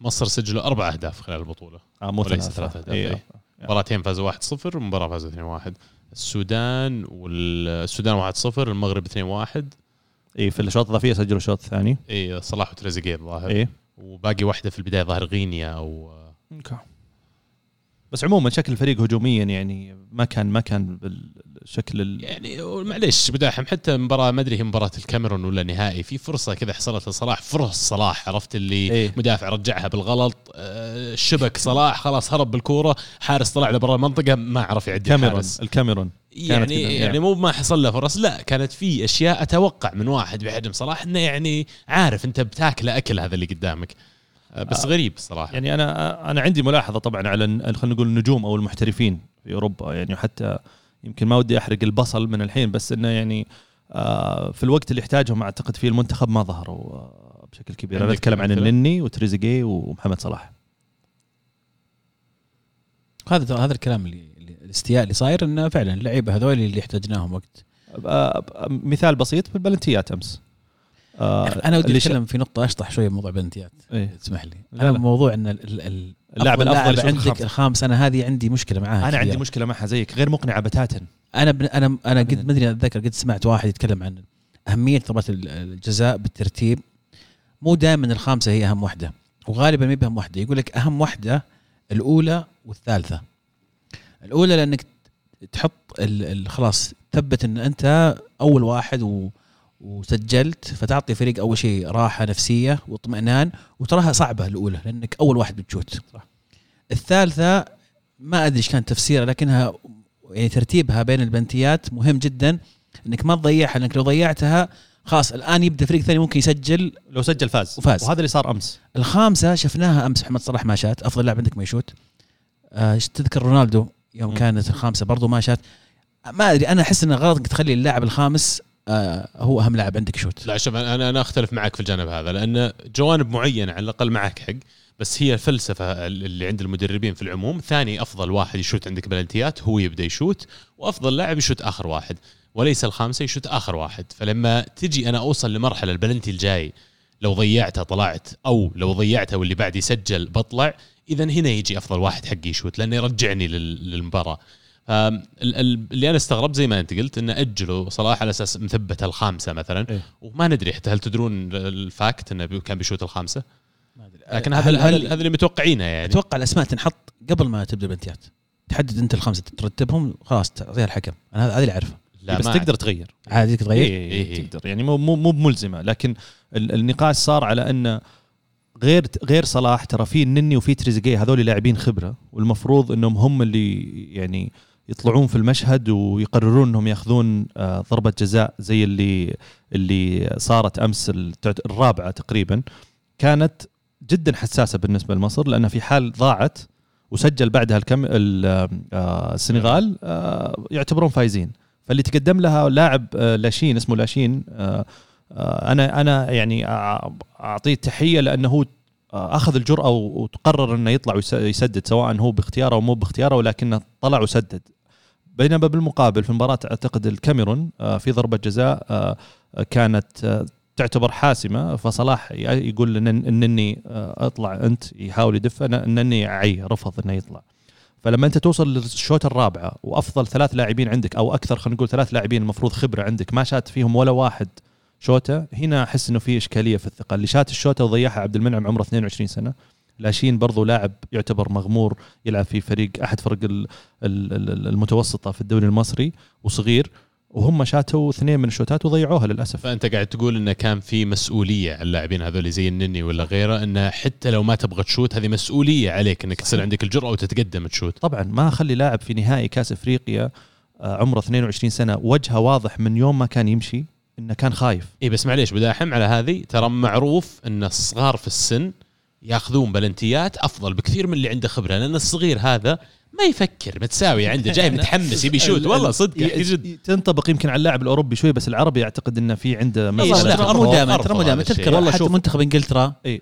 مصر 0.00 0.26
سجلوا 0.26 0.62
أربع 0.66 0.88
أهداف 0.88 1.20
خلال 1.20 1.38
البطولة 1.40 1.78
آه 2.02 2.10
مو. 2.10 2.24
ثلاث 2.24 2.60
أهداف، 2.60 2.88
إيه. 2.88 3.08
إيه. 3.08 3.24
مباراتين 3.62 4.02
فازوا 4.02 4.30
1-0 4.32 4.76
ومباراة 4.76 5.08
فازوا 5.08 5.30
2-1 5.30 5.72
السودان 6.12 7.04
والسودان 7.08 8.32
1-0 8.32 8.58
المغرب 8.58 9.06
2-1 9.08 9.62
إي 10.38 10.50
في 10.50 10.60
الاشواط 10.60 10.84
الاضافيه 10.84 11.12
سجلوا 11.12 11.40
شوط 11.40 11.62
ثاني. 11.62 11.96
إي 12.10 12.40
صلاح 12.40 12.72
وتريزيجيه 12.72 13.14
الظاهر. 13.14 13.50
إي. 13.50 13.68
وباقي 13.98 14.44
واحدة 14.44 14.70
في 14.70 14.78
البداية 14.78 15.02
ظهر 15.02 15.24
غينيا 15.24 15.68
أو 15.70 16.12
بس 18.12 18.24
عموما 18.24 18.50
شكل 18.50 18.72
الفريق 18.72 19.00
هجوميا 19.00 19.44
يعني 19.44 19.96
ما 20.12 20.24
كان 20.24 20.46
ما 20.46 20.60
كان 20.60 20.96
بالشكل 20.96 22.00
ال... 22.00 22.24
يعني 22.24 22.62
معليش 22.62 23.30
بداحم 23.30 23.66
حتى 23.66 23.96
مباراه 23.96 24.30
ما 24.30 24.40
أدري 24.40 24.58
هي 24.58 24.62
مباراة 24.62 24.90
الكاميرون 24.98 25.44
ولا 25.44 25.62
نهائي 25.62 26.02
في 26.02 26.18
فرصة 26.18 26.54
كذا 26.54 26.72
حصلت 26.72 27.08
لصلاح 27.08 27.42
فرص 27.42 27.88
صلاح 27.88 28.28
عرفت 28.28 28.56
اللي 28.56 28.90
إيه. 28.92 29.12
مدافع 29.16 29.48
رجعها 29.48 29.88
بالغلط 29.88 30.36
آه، 30.54 31.14
شبك 31.14 31.56
صلاح 31.56 32.00
خلاص 32.00 32.32
هرب 32.32 32.50
بالكورة 32.50 32.96
حارس 33.20 33.50
طلع 33.50 33.70
له 33.70 33.78
برا 33.78 33.94
المنطقة 33.94 34.34
ما 34.34 34.62
عرف 34.62 34.88
يعدي 34.88 35.10
كاميرون 35.10 35.30
الحارس 35.30 35.60
الكاميرون 35.60 36.10
يعني 36.32 36.82
يعني 36.82 36.96
يعني. 36.96 37.18
مو 37.18 37.34
ما 37.34 37.52
حصل 37.52 37.82
له 37.82 37.90
فرص 37.90 38.16
لا 38.16 38.42
كانت 38.42 38.72
في 38.72 39.04
أشياء 39.04 39.42
أتوقع 39.42 39.94
من 39.94 40.08
واحد 40.08 40.44
بحجم 40.44 40.72
صلاح 40.72 41.02
إنه 41.02 41.18
يعني 41.18 41.66
عارف 41.88 42.24
أنت 42.24 42.40
بتاكله 42.40 42.96
أكل 42.96 43.20
هذا 43.20 43.34
اللي 43.34 43.46
قدامك 43.46 43.94
بس 44.56 44.84
آه. 44.84 44.88
غريب 44.88 45.16
الصراحة. 45.16 45.54
يعني 45.54 45.74
أنا 45.74 46.30
أنا 46.30 46.40
عندي 46.40 46.62
ملاحظة 46.62 46.98
طبعا 46.98 47.28
على 47.28 47.46
خلينا 47.74 47.94
نقول 47.94 48.06
النجوم 48.06 48.44
أو 48.44 48.56
المحترفين 48.56 49.20
في 49.44 49.54
أوروبا. 49.54 49.94
يعني 49.94 50.16
حتى 50.16 50.58
يمكن 51.04 51.26
ما 51.26 51.36
ودي 51.36 51.58
أحرق 51.58 51.78
البصل 51.82 52.28
من 52.28 52.42
الحين 52.42 52.70
بس 52.70 52.92
إنه 52.92 53.08
يعني 53.08 53.46
آه، 53.92 54.50
في 54.52 54.64
الوقت 54.64 54.90
اللي 54.90 55.00
يحتاجهم 55.00 55.42
أعتقد 55.42 55.76
فيه 55.76 55.88
المنتخب 55.88 56.28
ما 56.28 56.42
ظهروا 56.42 56.92
آه، 56.92 57.48
بشكل 57.52 57.74
كبير. 57.74 58.04
أنا 58.04 58.12
أتكلم 58.12 58.40
عن؟ 58.42 58.50
النني 58.50 59.02
وتريزيجيه 59.02 59.64
ومحمد 59.64 60.20
صلاح. 60.20 60.52
هذا 63.28 63.56
هذا 63.56 63.72
الكلام 63.72 64.06
اللي 64.06 64.28
الاستياء 64.62 65.02
اللي 65.02 65.14
صاير 65.14 65.44
إنه 65.44 65.68
فعلا 65.68 65.94
اللعيبة 65.94 66.36
هذول 66.36 66.52
اللي 66.52 66.80
احتاجناهم 66.80 67.32
وقت. 67.32 67.64
مثال 68.68 69.16
بسيط 69.16 69.46
في 69.46 69.54
البلنتيات 69.54 70.12
أمس. 70.12 70.42
آه، 71.20 71.48
أنا 71.48 71.78
ودي 71.78 71.96
أتكلم 71.98 72.24
في 72.24 72.38
نقطة 72.38 72.64
أشطح 72.64 72.90
شوية 72.90 73.08
بموضوع 73.08 73.30
بلنتيات 73.30 73.72
إيه. 73.92 74.06
تسمح 74.20 74.44
لي 74.44 74.56
لا، 74.72 74.88
أنا. 74.90 74.98
موضوع 74.98 75.34
إن 75.34 75.46
ال- 75.46 75.64
ال- 75.64 75.80
ال- 75.80 76.14
اللاعب 76.36 76.60
يشوف 76.60 77.04
عندك 77.06 77.42
الخامس. 77.42 77.84
أنا 77.84 78.06
هذه 78.06 78.24
عندي 78.24 78.48
مشكلة 78.48 78.80
معاها 78.80 79.08
أنا 79.08 79.18
عندي. 79.18 79.36
مشكلة 79.36 79.64
معها 79.64 79.86
زيك 79.86 80.14
غير 80.14 80.30
مقنعه 80.30 80.60
بتاتا 80.60 81.00
أنا 81.34 81.50
بن 81.50 81.64
أنا 81.66 81.98
أنا. 82.06 82.20
قد 82.20 82.46
ما 82.46 82.52
أدري 82.52 82.70
أتذكر 82.70 83.00
قد 83.00 83.14
سمعت 83.14 83.46
واحد 83.46 83.68
يتكلم 83.68 84.02
عن 84.02 84.14
أهمية 84.68 84.98
ضربات 85.06 85.30
ال- 85.30 85.48
الجزاء 85.48 86.16
بالترتيب 86.16 86.78
مو 87.62 87.74
دائما 87.74 88.06
الخامسة 88.12 88.52
هي 88.52 88.66
أهم 88.66 88.82
واحدة 88.82 89.12
وغالبا 89.48 89.84
ما 89.86 89.92
هي 89.92 89.96
بأهم 89.96 90.16
واحدة 90.16 90.40
يقول 90.40 90.56
لك 90.56 90.76
أهم 90.76 91.00
واحدة 91.00 91.44
الأولى 91.92 92.44
والثالثة 92.66 93.20
الأولى 94.24 94.56
لأنك 94.56 94.86
تحط 95.52 95.72
ال 95.98 96.22
ال 96.24 96.48
خلاص 96.48 96.94
تثبت 97.12 97.44
إن 97.44 97.58
أنت 97.58 98.14
أول 98.40 98.62
واحد 98.62 99.02
و 99.02 99.28
وسجلت 99.80 100.64
فتعطي 100.68 101.14
فريق 101.14 101.38
أول 101.38 101.58
شيء 101.58 101.86
راحة 101.86 102.24
نفسية 102.24 102.78
واطمئنان 102.88 103.50
وتراها 103.78 104.12
صعبة 104.12 104.46
الأولى 104.46 104.80
لأنك 104.84 105.16
أول 105.20 105.36
واحد 105.36 105.56
بتشوت 105.56 106.00
صح. 106.14 106.26
الثالثة 106.92 107.64
ما 108.18 108.46
أدري 108.46 108.56
إيش 108.56 108.68
كان 108.68 108.84
تفسيرها 108.84 109.26
لكنها 109.26 109.72
يعني 110.30 110.48
ترتيبها 110.48 111.02
بين 111.02 111.20
البنتيات 111.20 111.92
مهم 111.92 112.18
جدا 112.18 112.58
إنك 113.06 113.26
ما 113.26 113.34
تضيعها 113.34 113.78
لانك 113.78 113.96
لو 113.96 114.02
ضيعتها 114.02 114.68
خلاص 115.04 115.32
الآن 115.32 115.62
يبدأ 115.62 115.86
فريق 115.86 116.00
ثاني 116.00 116.18
ممكن 116.18 116.38
يسجل 116.38 116.92
لو 117.10 117.22
سجل 117.22 117.48
فاز 117.48 117.74
وفاز. 117.78 118.04
وهذا 118.04 118.18
اللي 118.18 118.28
صار 118.28 118.50
أمس 118.50 118.80
الخامسة 118.96 119.54
شفناها 119.54 120.06
أمس 120.06 120.22
محمد 120.22 120.40
صلاح 120.40 120.64
ما 120.64 120.74
شات 120.74 121.02
أفضل 121.02 121.24
لاعب 121.24 121.36
عندك 121.36 121.56
ما 121.56 121.62
يشوت 121.62 121.90
آه 122.72 122.98
تذكر 123.14 123.42
رونالدو 123.42 123.86
يوم 124.14 124.30
مم. 124.30 124.36
كانت 124.36 124.70
الخامسة 124.70 125.06
برضو 125.06 125.28
ما 125.28 125.40
شات 125.40 125.58
ما 126.32 126.52
أدري 126.52 126.68
أنا 126.68 126.82
أحس 126.82 127.04
انه 127.04 127.14
غلط 127.14 127.36
انك 127.36 127.46
تخلي 127.46 127.72
اللاعب 127.72 128.02
الخامس 128.02 128.62
آه 128.88 129.28
هو 129.36 129.60
أهم 129.60 129.76
لاعب 129.76 129.96
عندك 129.96 130.16
يشوت 130.16 130.46
لا 130.46 130.56
شوف 130.58 130.74
أنا 130.74 131.10
أنا 131.10 131.20
أختلف 131.20 131.52
معك 131.52 131.74
في 131.74 131.80
الجانب 131.80 132.08
هذا 132.08 132.32
لأن 132.32 132.72
جوانب 132.96 133.30
معينة 133.30 133.72
على 133.72 133.82
الأقل 133.84 134.10
معك 134.10 134.38
حق 134.38 134.54
بس 134.98 135.22
هي 135.22 135.34
الفلسفة 135.34 136.06
اللي 136.06 136.46
عند 136.46 136.60
المدربين 136.60 137.14
في 137.14 137.22
العموم. 137.22 137.60
ثاني 137.60 138.02
أفضل 138.02 138.30
واحد 138.30 138.58
يشوت 138.58 138.88
عندك 138.88 139.08
بلنتيات 139.08 139.62
هو 139.62 139.78
يبدأ 139.78 140.04
يشوت 140.04 140.46
وأفضل 140.78 141.16
لاعب 141.16 141.38
يشوت 141.38 141.60
آخر 141.60 141.86
واحد 141.86 142.18
وليس 142.54 142.84
الخامسة 142.84 143.22
يشوت 143.22 143.46
آخر 143.46 143.76
واحد. 143.76 144.04
فلما 144.16 144.60
تجي 144.60 145.08
أنا 145.08 145.18
أوصل 145.18 145.52
لمرحلة 145.52 145.92
البلنتي 145.92 146.30
الجاي 146.30 146.72
لو 147.22 147.32
ضيعتها 147.32 147.82
طلعت 147.82 148.28
أو 148.46 148.72
لو 148.76 148.92
ضيعتها 148.92 149.36
واللي 149.36 149.54
بعد 149.54 149.76
يسجل 149.76 150.26
بطلع 150.28 150.74
اذا 151.10 151.24
هنا 151.24 151.48
يجي 151.48 151.78
أفضل 151.78 151.98
واحد 151.98 152.24
حقي 152.26 152.48
يشوت 152.50 152.78
لأنه 152.78 152.96
يرجعني 152.96 153.48
لل- 153.48 153.90
للمباراة. 153.90 154.38
اللي 154.90 156.08
أنا 156.08 156.16
استغربت 156.16 156.56
زي 156.56 156.66
ما 156.66 156.80
أنت 156.80 156.94
قلت 156.94 157.18
انه 157.18 157.32
أجلوا 157.40 157.90
صلاح 157.90 158.20
على 158.22 158.30
أساس 158.30 158.56
مثبته 158.56 159.06
الخامسة 159.06 159.52
مثلا. 159.52 159.86
إيه. 159.90 160.02
وما 160.22 160.48
ندري 160.48 160.72
حتى 160.72 160.90
هل 160.90 160.98
تدرون 160.98 161.52
ال 161.52 161.68
fact 161.68 162.32
إنه 162.32 162.46
كان 162.46 162.78
بيشوت 162.78 163.02
الخامسة؟ 163.02 163.42
لكن 164.32 164.52
هل- 164.52 164.76
هذا 164.76 164.78
هذا 164.80 165.06
هذا 165.06 165.14
اللي 165.14 165.30
متوقعينه 165.30 165.84
يعني. 165.84 166.04
أتوقع 166.04 166.36
الأسماء 166.36 166.64
تنحط 166.64 167.12
قبل 167.30 167.48
ما 167.48 167.64
تبدأ 167.64 167.86
البلنتيات 167.86 168.24
تحدد 168.68 168.98
أنت 168.98 169.14
الخمسه 169.14 169.42
ترتبهم 169.56 170.14
خلاص 170.24 170.50
تعطيها 170.50 170.84
الحكم. 170.84 171.12
أنا 171.34 171.46
هذا 171.46 171.58
اللي 171.58 171.72
أعرفه. 171.72 171.96
لا 172.22 172.38
بس 172.38 172.46
ما 172.46 172.52
تقدر 172.52 172.74
تغير. 172.74 173.14
عادي 173.28 173.56
تغير؟ 173.56 173.82
إيه 173.82 174.10
إيه. 174.12 174.26
إيه. 174.36 174.48
تقدر. 174.48 174.66
يعني 174.68 174.82
مو 174.82 174.96
مو 174.96 175.16
مو 175.16 175.30
بملزمة. 175.30 175.82
لكن 175.82 176.14
ال- 176.56 176.72
النقاش 176.74 177.16
صار 177.16 177.44
على 177.44 177.70
إن 177.70 178.00
غير 178.82 179.06
غير 179.24 179.44
صلاح 179.44 179.84
ترى 179.84 180.06
في 180.06 180.22
النني 180.22 180.56
وفي 180.56 180.74
تريزيجيه 180.74 181.22
هذول 181.22 181.40
لاعبين 181.40 181.76
خبرة 181.76 182.14
والمفروض 182.32 182.92
إنهم 182.92 183.16
هم 183.16 183.42
اللي 183.42 183.82
يعني 184.14 184.52
يطلعون 184.88 185.26
في 185.26 185.36
المشهد 185.36 185.88
ويقررون 185.88 186.68
إنهم 186.68 186.86
يأخذون 186.86 187.46
آه، 187.56 187.84
ضربة 187.90 188.12
جزاء 188.18 188.54
زي 188.58 188.84
اللي 188.84 189.36
اللي 189.72 190.34
صارت 190.38 190.78
أمس 190.78 191.12
الرابعة 191.66 192.10
تقريبا. 192.10 192.62
كانت 193.18 193.62
جدا 194.10 194.36
حساسة 194.36 194.78
بالنسبة 194.78 195.14
لمصر 195.14 195.48
لأن 195.48 195.68
في 195.68 195.80
حال 195.80 196.12
ضاعت 196.12 196.58
وسجل 197.10 197.50
بعدها 197.50 197.76
الكم 197.76 198.04
ال- 198.04 198.68
آه، 198.92 199.34
السنغال 199.34 199.98
آه، 200.04 200.64
يعتبرون 200.70 201.08
فايزين. 201.08 201.52
فاللي 201.84 202.02
تقدم 202.02 202.40
لها 202.40 202.68
لاعب 202.68 203.16
لاشين 203.16 203.76
اسمه 203.76 203.96
لاشين 203.96 204.44
أنا 205.32 206.00
أنا 206.00 206.30
يعني 206.30 206.66
أعطيه 207.40 207.74
تحيه 207.74 208.20
لأنه 208.20 208.48
هو 208.48 208.64
أخذ 209.12 209.54
الجرأة 209.56 209.88
و- 209.88 210.22
وقرر 210.22 210.74
إنه 210.74 210.90
يطلع 210.90 211.14
ويس- 211.14 211.32
يسدد 211.32 211.86
سواء 211.86 212.16
هو 212.16 212.32
باختياره 212.32 212.74
أو 212.74 212.80
مو 212.80 212.94
باختياره 212.94 213.36
ولكنه 213.36 213.80
طلع 214.00 214.20
وسدد. 214.20 214.60
بينما 215.38 215.66
بالمقابل 215.66 216.24
في 216.24 216.32
مباراة 216.32 216.58
أعتقد 216.70 217.06
الكاميرون 217.06 217.70
آه، 217.80 217.98
في 217.98 218.12
ضربة 218.12 218.36
جزاء 218.44 218.86
آه، 218.90 219.16
آه، 219.54 219.62
كانت 219.70 220.46
تعتبر 220.76 221.10
حاسمة 221.10 221.76
فصلاح 221.76 222.32
يقول 222.32 223.08
آه، 223.86 224.26
أطلع 224.26 224.54
أنت 224.54 224.84
يحاول 224.96 225.36
يدفه 225.36 225.66
ن- 225.66 225.74
النني 225.74 226.26
عي 226.26 226.62
رفض 226.62 226.92
إنه 227.04 227.12
يطلع. 227.12 227.42
فلما 228.02 228.26
أنت 228.26 228.38
توصل 228.38 228.74
للشوتة 228.74 229.26
الرابعه 229.26 229.76
وأفضل 229.82 230.26
ثلاث 230.26 230.54
لاعبين 230.54 230.88
عندك 230.88 231.16
أو 231.16 231.34
أكثر 231.34 231.56
خلينا 231.58 231.74
نقول 231.74 231.88
ثلاث 231.88 232.14
لاعبين 232.14 232.42
المفروض 232.42 232.72
خبرة 232.72 233.02
عندك 233.02 233.34
ما 233.34 233.44
شات 233.44 233.68
فيهم 233.68 233.96
ولا 233.96 234.10
واحد 234.10 234.48
شوتة 235.00 235.46
هنا 235.52 235.82
أحس 235.82 236.10
إنه 236.10 236.18
في 236.18 236.36
إشكالية 236.36 236.76
في 236.76 236.86
الثقة. 236.86 237.14
اللي 237.14 237.26
شات 237.26 237.50
الشوتة 237.50 237.84
وضيعها 237.84 238.20
عبد 238.20 238.36
المنعم 238.36 238.66
عمره 238.66 238.82
22 238.82 239.26
سنة. 239.26 239.54
لاشين 239.98 240.38
برضو 240.38 240.64
لاعب 240.64 240.92
يعتبر 241.12 241.52
مغمور 241.52 241.94
يلعب 242.26 242.44
في 242.44 242.60
فريق 242.60 242.90
أحد 243.02 243.20
فرق 243.20 243.38
ال- 243.44 243.66
ال- 244.02 244.32
ال- 244.32 244.68
المتوسطة 244.68 245.30
في 245.30 245.40
الدوري 245.40 245.66
المصري 245.66 246.12
وصغير 246.44 246.90
وهم 247.30 247.64
شاتوا 247.64 248.10
اثنين 248.10 248.40
من 248.40 248.48
الشوتات 248.48 248.86
وضيعوها 248.86 249.26
للأسف. 249.26 249.60
فأنت 249.60 249.86
قاعد 249.86 250.06
تقول 250.06 250.36
انه 250.36 250.52
كان 250.52 250.80
في 250.80 251.04
مسؤولية 251.04 251.72
على 251.72 251.82
اللاعبين 251.82 252.22
هذول 252.22 252.50
زي 252.50 252.68
النني 252.68 253.02
ولا 253.02 253.24
غيره 253.24 253.62
انه 253.62 253.90
حتى 253.90 254.30
لو 254.30 254.42
ما 254.42 254.54
تبغى 254.54 254.82
تشوت 254.82 255.14
هذه 255.14 255.28
مسؤولية 255.28 255.90
عليك 255.90 256.24
إنك 256.24 256.40
تصير 256.40 256.60
عندك 256.60 256.82
الجرأة 256.82 257.10
وتتقدم 257.10 257.66
تشوت. 257.66 257.98
طبعا 257.98 258.22
ما 258.22 258.48
اخلي 258.48 258.74
لاعب 258.74 259.00
في 259.00 259.14
نهائي 259.14 259.48
كأس 259.48 259.72
إفريقيا 259.72 260.30
آه، 260.80 260.96
عمره 261.00 261.18
22 261.18 261.70
سنة 261.70 261.98
وجهه 262.02 262.38
واضح 262.38 262.80
من 262.80 262.96
يوم 262.96 263.18
ما 263.18 263.26
كان 263.26 263.48
يمشي 263.48 263.84
إنه 264.18 264.34
كان 264.34 264.52
خايف. 264.52 264.86
اي 265.02 265.08
بس 265.08 265.26
معليش 265.26 265.52
بداحم 265.52 265.94
على 265.94 266.04
هذه 266.04 266.42
ترى 266.48 266.68
معروف 266.68 267.40
إن 267.46 267.64
الصغار 267.64 268.16
في 268.16 268.26
السن 268.26 268.72
ياخذون 269.22 269.72
بلنتيات 269.72 270.36
أفضل 270.36 270.74
بكثير 270.74 271.06
من 271.06 271.12
اللي 271.12 271.28
عنده 271.28 271.48
خبرة 271.48 271.78
لأن 271.78 271.94
الصغير 271.94 272.38
هذا 272.40 272.78
ما 273.18 273.24
يفكر 273.24 273.78
متساوي 273.82 274.26
عنده 274.26 274.52
جاي 274.52 274.70
متحمس 274.80 275.24
يبي 275.24 275.36
يشوت 275.36 275.66
والله 275.66 275.90
صدق 275.90 276.16
جد 276.18 276.78
تنطبق 276.84 277.30
يمكن 277.30 277.48
على 277.48 277.56
اللاعب 277.56 277.82
الأوروبي 277.82 278.16
شوي 278.16 278.32
بس 278.32 278.48
العربي 278.48 278.84
أعتقد 278.84 279.18
إنه 279.18 279.34
في 279.34 279.56
عنده 279.56 279.90
ترى 279.90 280.54
مو 280.54 280.72
دائما 280.72 280.96
ترى 280.96 281.14
مو 281.14 281.22
دائما. 281.22 281.42
تذكر 281.42 281.74
والله 281.74 281.90
حتى 281.90 281.98
شوف. 281.98 282.12
منتخب 282.12 282.40
إنجلترا 282.40 282.94
إيه. 283.06 283.20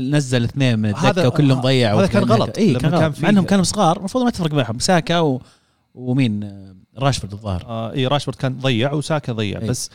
نزل 0.00 0.44
اثنين 0.44 0.78
من 0.78 0.88
الدكة 0.96 1.28
وكلهم 1.28 1.60
ضيعوا 1.60 2.00
هذا 2.00 2.06
كان 2.06 2.24
غلط. 2.24 2.58
اي 2.58 2.72
كان 2.74 2.90
كان 2.90 2.94
غلط 2.94 3.14
في- 3.14 3.22
مع 3.22 3.28
إنهم 3.28 3.44
كانوا 3.44 3.64
صغار 3.64 3.96
المفروض 3.96 4.24
ما 4.24 4.30
تفرق 4.30 4.54
معهم 4.54 4.78
ساكا. 4.78 5.38
ومين 5.94 6.42
آه، 6.44 6.74
راشفورد 6.98 7.32
الظاهر 7.32 7.64
آه 7.66 7.92
اي 7.92 8.06
راشفورد 8.06 8.36
كان 8.36 8.58
ضيع 8.58 8.92
وساكا 8.92 9.32
ضيع 9.32 9.60
إيه. 9.60 9.68
بس 9.68 9.90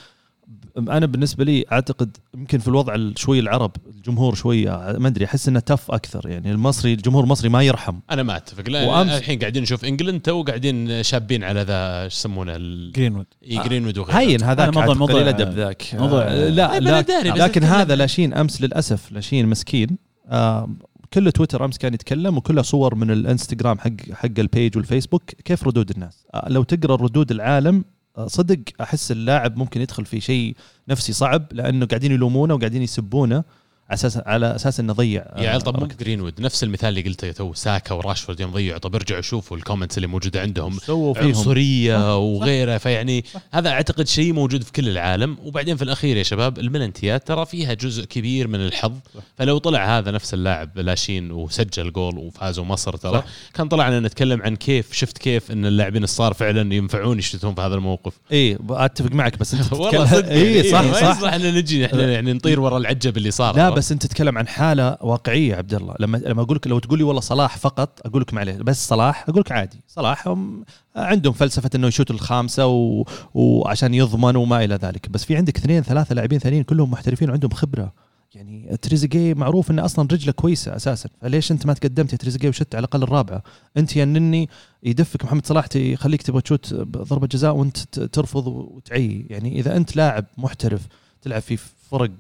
أنا 0.77 1.05
بالنسبة 1.05 1.43
لي 1.43 1.65
أعتقد 1.72 2.17
يمكن 2.38 2.60
في 2.60 2.67
الوضع 2.67 2.96
ال- 2.96 3.13
شوي 3.20 3.39
العرب 3.39 3.72
الجمهور 3.96 4.36
شوية 4.36 4.96
ما 5.00 5.08
أدري 5.08 5.25
أحس 5.25 5.48
إنه 5.48 5.60
تف 5.60 5.91
أكثر. 5.91 6.29
يعني 6.29 6.51
المصري 6.51 6.93
الجمهور 6.93 7.24
المصري 7.24 7.50
ما 7.50 7.63
يرحم. 7.63 8.00
أنا 8.12 8.24
ما 8.24 8.38
أتفق. 8.38 8.70
لا 8.70 8.86
وأمس- 8.86 9.12
الحين 9.12 9.39
قاعدين 9.39 9.62
نشوف 9.63 9.86
England 9.86 10.22
تو 10.22 10.43
قاعدين 10.43 11.03
شابين 11.03 11.43
على 11.43 11.62
ذا 11.62 12.03
إيش 12.03 12.13
يسمونه 12.15 12.55
ال- 12.55 12.91
جرينوود 12.91 13.25
إي 13.51 13.58
جرينوود 13.58 13.98
وغيره. 13.98 14.20
هين 14.20 14.43
هذاك 14.43 14.77
موضوع- 14.77 14.93
موضوع 14.96 15.15
قليل 15.15 15.27
أدب 15.27 15.50
ذاك. 15.55 15.84
موضوع- 15.93 16.24
آه، 16.24 16.50
لا 16.50 16.67
طيب 16.67 16.84
لا 16.84 16.91
أنا 16.91 17.01
داري، 17.01 17.31
بس 17.31 17.38
لكن. 17.39 17.63
هذا 17.63 17.96
لاشين 17.96 18.34
أمس 18.34 18.62
للأسف 18.62 19.12
لاشين 19.12 19.48
مسكين. 19.48 19.98
آه 20.29 20.70
كله 21.13 21.31
تويتر 21.31 21.65
أمس 21.65 21.77
كان 21.77 21.93
يتكلم 21.93 22.38
وكله 22.38 22.62
صور 22.62 22.96
من 22.96 23.12
الإنستغرام 23.12 23.79
حق 23.79 24.12
حق 24.13 24.39
ال 24.40 24.47
page 24.47 24.78
والفيسبوك 24.77 25.24
كيف 25.46 25.67
ردود 25.67 25.89
الناس. 25.89 26.25
آه 26.34 26.46
لو 26.50 26.63
تقرأ 26.63 26.96
ردود 26.96 27.31
العالم 27.31 27.75
آه 27.77 28.00
صدق 28.28 28.60
أحس 28.82 29.12
اللاعب 29.12 29.58
ممكن 29.58 29.82
يدخل 29.82 30.06
في 30.06 30.22
شيء 30.22 30.56
نفسي 30.88 31.13
صعب 31.13 31.46
لأنه 31.51 31.86
قاعدين 31.86 32.12
يلومونه 32.12 32.54
وقاعدين 32.54 32.82
يسبونه. 32.82 33.44
أساس 33.92 34.18
على 34.18 34.56
أساس 34.56 34.80
إنه 34.80 34.94
ضيع. 34.94 35.26
يا 35.38 35.50
عيال 35.50 35.62
طب 35.62 35.80
مو. 35.80 35.88
جرينوود 36.00 36.42
نفس 36.42 36.64
المثال 36.64 36.90
اللي 36.90 37.02
قلته 37.02 37.32
تو 37.32 37.54
ساكا 37.54 37.96
وراشفورد 37.96 38.40
يوم 38.40 38.52
ضيعوا. 38.52 38.80
طب 38.80 38.96
ارجعوا 38.96 39.22
شوفوا 39.22 39.58
ال 39.58 39.62
comments 39.62 39.98
اللي 39.98 40.08
موجودة 40.08 40.42
عندهم. 40.42 40.78
سووا 40.80 41.14
فيهم. 41.14 41.28
عنصرية 41.28 42.18
وغيره 42.18 42.78
فيعني 42.78 43.26
هذا 43.54 43.70
أعتقد 43.70 44.08
شيء 44.08 44.34
موجود 44.34 44.64
في 44.64 44.72
كل 44.72 44.90
العالم. 44.90 45.38
وبعدين 45.44 45.76
في 45.78 45.82
الأخير 45.84 46.18
يا 46.18 46.24
شباب 46.24 46.60
البلنتيات 46.60 47.28
ترى 47.28 47.46
فيها 47.46 47.74
جزء 47.74 48.06
كبير 48.06 48.48
من 48.48 48.66
الحظ. 48.66 48.92
فلو 49.38 49.58
طلع 49.58 49.98
هذا 49.98 50.12
نفس 50.12 50.34
اللاعب 50.34 50.80
لاشين 50.80 51.32
وسجل 51.32 51.92
جول 51.94 52.18
وفازوا 52.18 52.66
مصر 52.66 52.96
ترى. 52.96 53.14
صح. 53.14 53.26
كان 53.54 53.68
طلعنا 53.68 54.00
نتكلم 54.00 54.42
عن 54.42 54.56
كيف 54.56 54.94
شفت 54.94 55.18
كيف 55.18 55.52
إن 55.52 55.66
اللاعبين 55.66 56.04
الصغار 56.04 56.34
فعلا 56.34 56.74
ينفعون 56.74 57.20
يشتتون 57.20 57.56
في 57.56 57.62
هذا 57.62 57.76
الموقف. 57.76 58.14
اي 58.32 58.58
أتفق 58.70 59.12
معك 59.12 59.38
بس 59.40 59.54
أنت 59.54 59.74
والله 59.74 60.06
صدق. 60.06 60.30
اي 60.30 60.72
صح 60.72 60.82
ما 60.82 60.94
صح. 60.94 61.18
يصلح 61.18 61.34
ان 61.34 61.54
نجي 61.56 61.86
إحنا 61.86 62.12
يعني 62.12 62.34
نطير 62.34 62.60
ورا 62.60 62.78
العجب 62.78 63.18
اللي 63.18 63.32
صار؟ 63.32 63.81
بس 63.82 63.92
انت 63.92 64.06
تتكلم 64.06 64.38
عن 64.38 64.48
حالة 64.48 64.98
واقعية 65.02 65.56
عبد 65.56 65.74
الله 65.74 65.96
لما 66.00 66.18
لما 66.18 66.42
أقول 66.42 66.56
لك 66.56 66.68
لو 66.68 66.80
تقول 66.80 66.98
لي 66.98 67.04
والله 67.04 67.22
صلاح 67.22 67.58
فقط 67.58 68.02
أقول 68.06 68.22
لك 68.22 68.34
معليه 68.34 68.58
بس 68.58 68.88
صلاح 68.88 69.30
أقول 69.30 69.40
لك 69.40 69.52
عادي. 69.52 69.82
صلاح 69.88 70.28
هم 70.28 70.64
عندهم 70.96 71.34
فلسفة 71.34 71.70
إنه 71.76 71.88
يشوت 71.88 72.12
الخامسة 72.12 72.68
و... 72.68 73.06
وعشان 73.34 73.94
يضمن 73.94 74.36
وما 74.36 74.64
إلى 74.64 74.76
ذلك. 74.76 75.10
بس 75.10 75.26
في 75.26 75.36
عندك 75.36 75.58
اثنين 75.58 75.84
ثلاثة 75.84 76.16
لاعبين 76.16 76.40
ثانيين 76.40 76.64
كلهم 76.64 76.92
محترفين 76.92 77.30
وعندهم 77.30 77.52
خبرة. 77.52 77.94
يعني 78.36 78.78
تريزيجيه 78.82 79.34
معروف 79.34 79.72
إنه 79.72 79.86
أصلا 79.86 80.08
رجلة 80.12 80.32
كويسة 80.32 80.76
أساسا. 80.76 81.10
فليش 81.22 81.52
أنت 81.52 81.66
ما 81.66 81.74
تقدمت 81.74 82.14
يا 82.14 82.18
تريزيجيه 82.18 82.50
وشت 82.50 82.76
على 82.76 82.80
الأقل 82.80 83.04
الرابعة؟ 83.04 83.44
أنت 83.78 83.96
يا 83.96 84.06
نني 84.06 84.50
يدفك 84.84 85.26
محمد 85.26 85.46
صلاح 85.46 85.66
يخليك 85.76 86.22
تبغى 86.22 86.42
تشوت 86.42 86.74
ضربة 86.74 87.28
جزاء 87.28 87.56
وأنت 87.56 87.78
ترفض 88.00 88.48
وتعيي. 88.48 89.25
يعني 89.30 89.60
إذا 89.60 89.78
أنت 89.78 89.96
لاعب 89.96 90.26
محترف 90.38 90.82
تلعب 91.22 91.42
في 91.42 91.58
فرق 91.92 92.12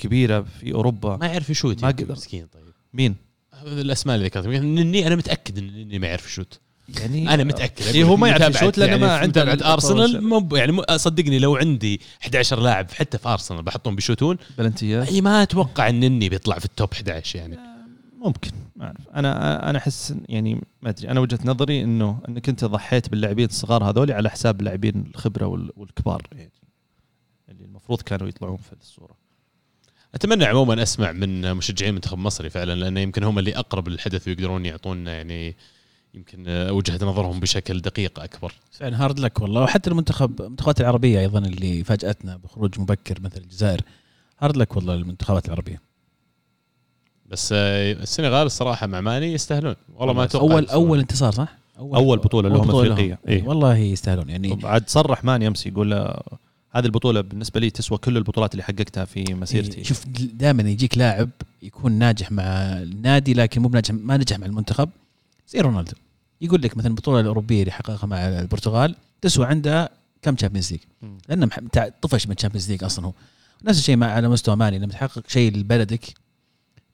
كبيرة 0.00 0.40
في 0.60 0.74
أوروبا. 0.74 1.16
ما 1.16 1.26
يعرف 1.26 1.50
يشوت 1.50 1.82
ما 1.82 1.88
ما 1.88 1.94
قدر. 1.94 2.12
مسكين 2.12 2.46
طيب. 2.46 2.64
مين؟ 2.94 3.16
الأسماء 3.66 4.16
اللي 4.16 4.26
ذكرتها 4.26 4.58
نني 4.60 5.06
أنا 5.06 5.16
متأكد 5.16 5.58
إن 5.58 5.66
نني 5.66 5.98
ما 5.98 6.06
يعرف 6.06 6.26
يشوت. 6.26 6.60
يعني 7.00 7.34
أنا 7.34 7.44
متأكد. 7.44 7.84
إيه 7.86 8.04
هو 8.04 8.16
ما 8.16 8.28
يعرف 8.28 8.56
يشوت 8.56 8.78
يعني 8.78 8.98
ما 9.00 9.16
في 9.16 9.22
عنده 9.22 9.52
التطور 9.52 9.72
أرسنال. 9.72 10.58
يعني 10.58 10.98
صدقني 10.98 11.38
لو 11.38 11.56
عندي 11.56 12.00
11 12.22 12.60
لاعب 12.60 12.90
حتى 12.90 13.18
في 13.18 13.28
أرسنال 13.28 13.62
بحطهم 13.62 13.94
بيشوتون 13.94 14.36
بلنتيات 14.58 15.08
اي 15.08 15.20
ما 15.20 15.42
أتوقع 15.42 15.88
إن 15.88 16.00
نني 16.00 16.28
بيطلع 16.28 16.58
في 16.58 16.64
ال 16.64 16.70
top 16.70 16.88
11 16.92 17.38
يعني. 17.38 17.58
ممكن 18.18 18.50
ما 18.76 18.84
أعرف. 18.84 19.08
أنا 19.14 19.70
أنا 19.70 19.78
أحس 19.78 20.14
يعني 20.28 20.54
ما 20.82 20.90
أدري. 20.90 21.08
أنا 21.10 21.20
وجهة 21.20 21.38
نظري 21.44 21.82
إنه 21.82 22.18
إنك 22.28 22.48
أنت 22.48 22.64
ضحيت 22.64 23.08
باللاعبين 23.08 23.46
الصغار 23.46 23.84
هذول 23.90 24.12
على 24.12 24.30
حساب 24.30 24.60
اللاعبين 24.60 25.04
الخبرة 25.14 25.46
وال- 25.46 25.72
والكبار 25.76 26.22
يعني 26.32 26.50
اللي 27.48 27.64
المفروض 27.64 28.02
كانوا 28.02 28.28
يطلعون 28.28 28.56
في 28.56 28.72
الصورة. 28.80 29.19
أتمنى 30.14 30.44
عموما 30.44 30.82
أسمع 30.82 31.12
من 31.12 31.54
مشجعين 31.54 31.94
منتخب 31.94 32.18
مصري 32.18 32.50
فعلا 32.50 32.74
لأنه 32.74 33.00
يمكن 33.00 33.24
هم 33.24 33.38
اللي 33.38 33.56
أقرب 33.56 33.88
للحدث 33.88 34.28
ويقدرون 34.28 34.66
يعطونا 34.66 35.12
يعني 35.12 35.56
يمكن 36.14 36.44
وجهة 36.48 37.04
نظرهم 37.04 37.40
بشكل 37.40 37.80
دقيق 37.80 38.20
أكبر 38.20 38.52
فعلا 38.72 39.04
هارد 39.04 39.18
لك 39.18 39.40
والله 39.40 39.62
وحتى 39.62 39.90
المنتخب 39.90 40.40
المنتخبات 40.40 40.80
العربية 40.80 41.20
أيضا 41.20 41.38
اللي 41.38 41.84
فاجأتنا 41.84 42.36
بخروج 42.36 42.80
مبكر 42.80 43.20
مثل 43.20 43.40
الجزائر 43.40 43.80
hard 44.38 44.56
luck 44.56 44.76
والله 44.76 44.94
المنتخبات 44.94 45.46
العربية 45.46 45.80
بس 47.26 47.52
السنغال 47.52 48.46
الصراحة 48.46 48.86
مع 48.86 49.00
ماني 49.00 49.32
يستاهلون 49.32 49.74
والله 49.96 50.14
ما 50.14 50.24
أتوقع 50.24 50.44
أول. 50.44 50.66
أول 50.66 50.98
انتصار 50.98 51.32
صح؟ 51.32 51.58
أول 51.78 52.18
بطولة 52.18 52.48
لهم 52.48 52.70
أفريقية. 52.70 53.18
إيه. 53.28 53.42
والله 53.48 53.76
يستاهلون 53.76 54.30
يعني 54.30 54.58
عاد 54.64 54.88
صرح 54.88 55.24
ماني 55.24 55.42
امس 55.42 55.66
يقول 55.66 56.14
هذه 56.72 56.84
البطولة 56.86 57.20
بالنسبة 57.20 57.60
لي 57.60 57.70
تسوى 57.70 57.98
كل 57.98 58.16
البطولات 58.16 58.52
اللي 58.52 58.62
حققتها 58.62 59.04
في 59.04 59.34
مسيرتي 59.34 59.78
إيه، 59.78 59.84
شوف 59.84 60.06
دائما 60.34 60.62
يجيك 60.62 60.98
لاعب 60.98 61.30
يكون 61.62 61.92
ناجح 61.92 62.32
مع 62.32 62.42
النادي 62.82 63.34
لكن 63.34 63.62
مو 63.62 63.68
بناجح 63.68 63.90
ما 63.94 64.16
نجح 64.16 64.38
مع 64.38 64.46
المنتخب 64.46 64.88
زي 65.48 65.60
رونالدو 65.60 65.92
يقول 66.40 66.62
لك 66.62 66.76
مثلا 66.76 66.90
البطولة 66.90 67.20
الأوروبية 67.20 67.60
اللي 67.60 67.72
حققها 67.72 68.06
مع 68.06 68.16
البرتغال 68.28 68.94
تسوى 69.20 69.46
عنده 69.46 69.90
كم 70.22 70.34
Champions 70.34 70.70
League. 70.72 70.80
لأنه 71.28 71.48
طفش 72.02 72.26
من 72.26 72.32
ال 72.34 72.38
Champions 72.38 72.70
League 72.70 72.84
أصلا 72.84 73.06
هو 73.06 73.12
نفس 73.64 73.78
الشيء 73.78 73.96
مع 73.96 74.06
على 74.06 74.28
مستوى 74.28 74.56
ماني 74.56 74.78
لما 74.78 74.86
تحقق 74.92 75.22
شيء 75.28 75.56
لبلدك 75.56 76.14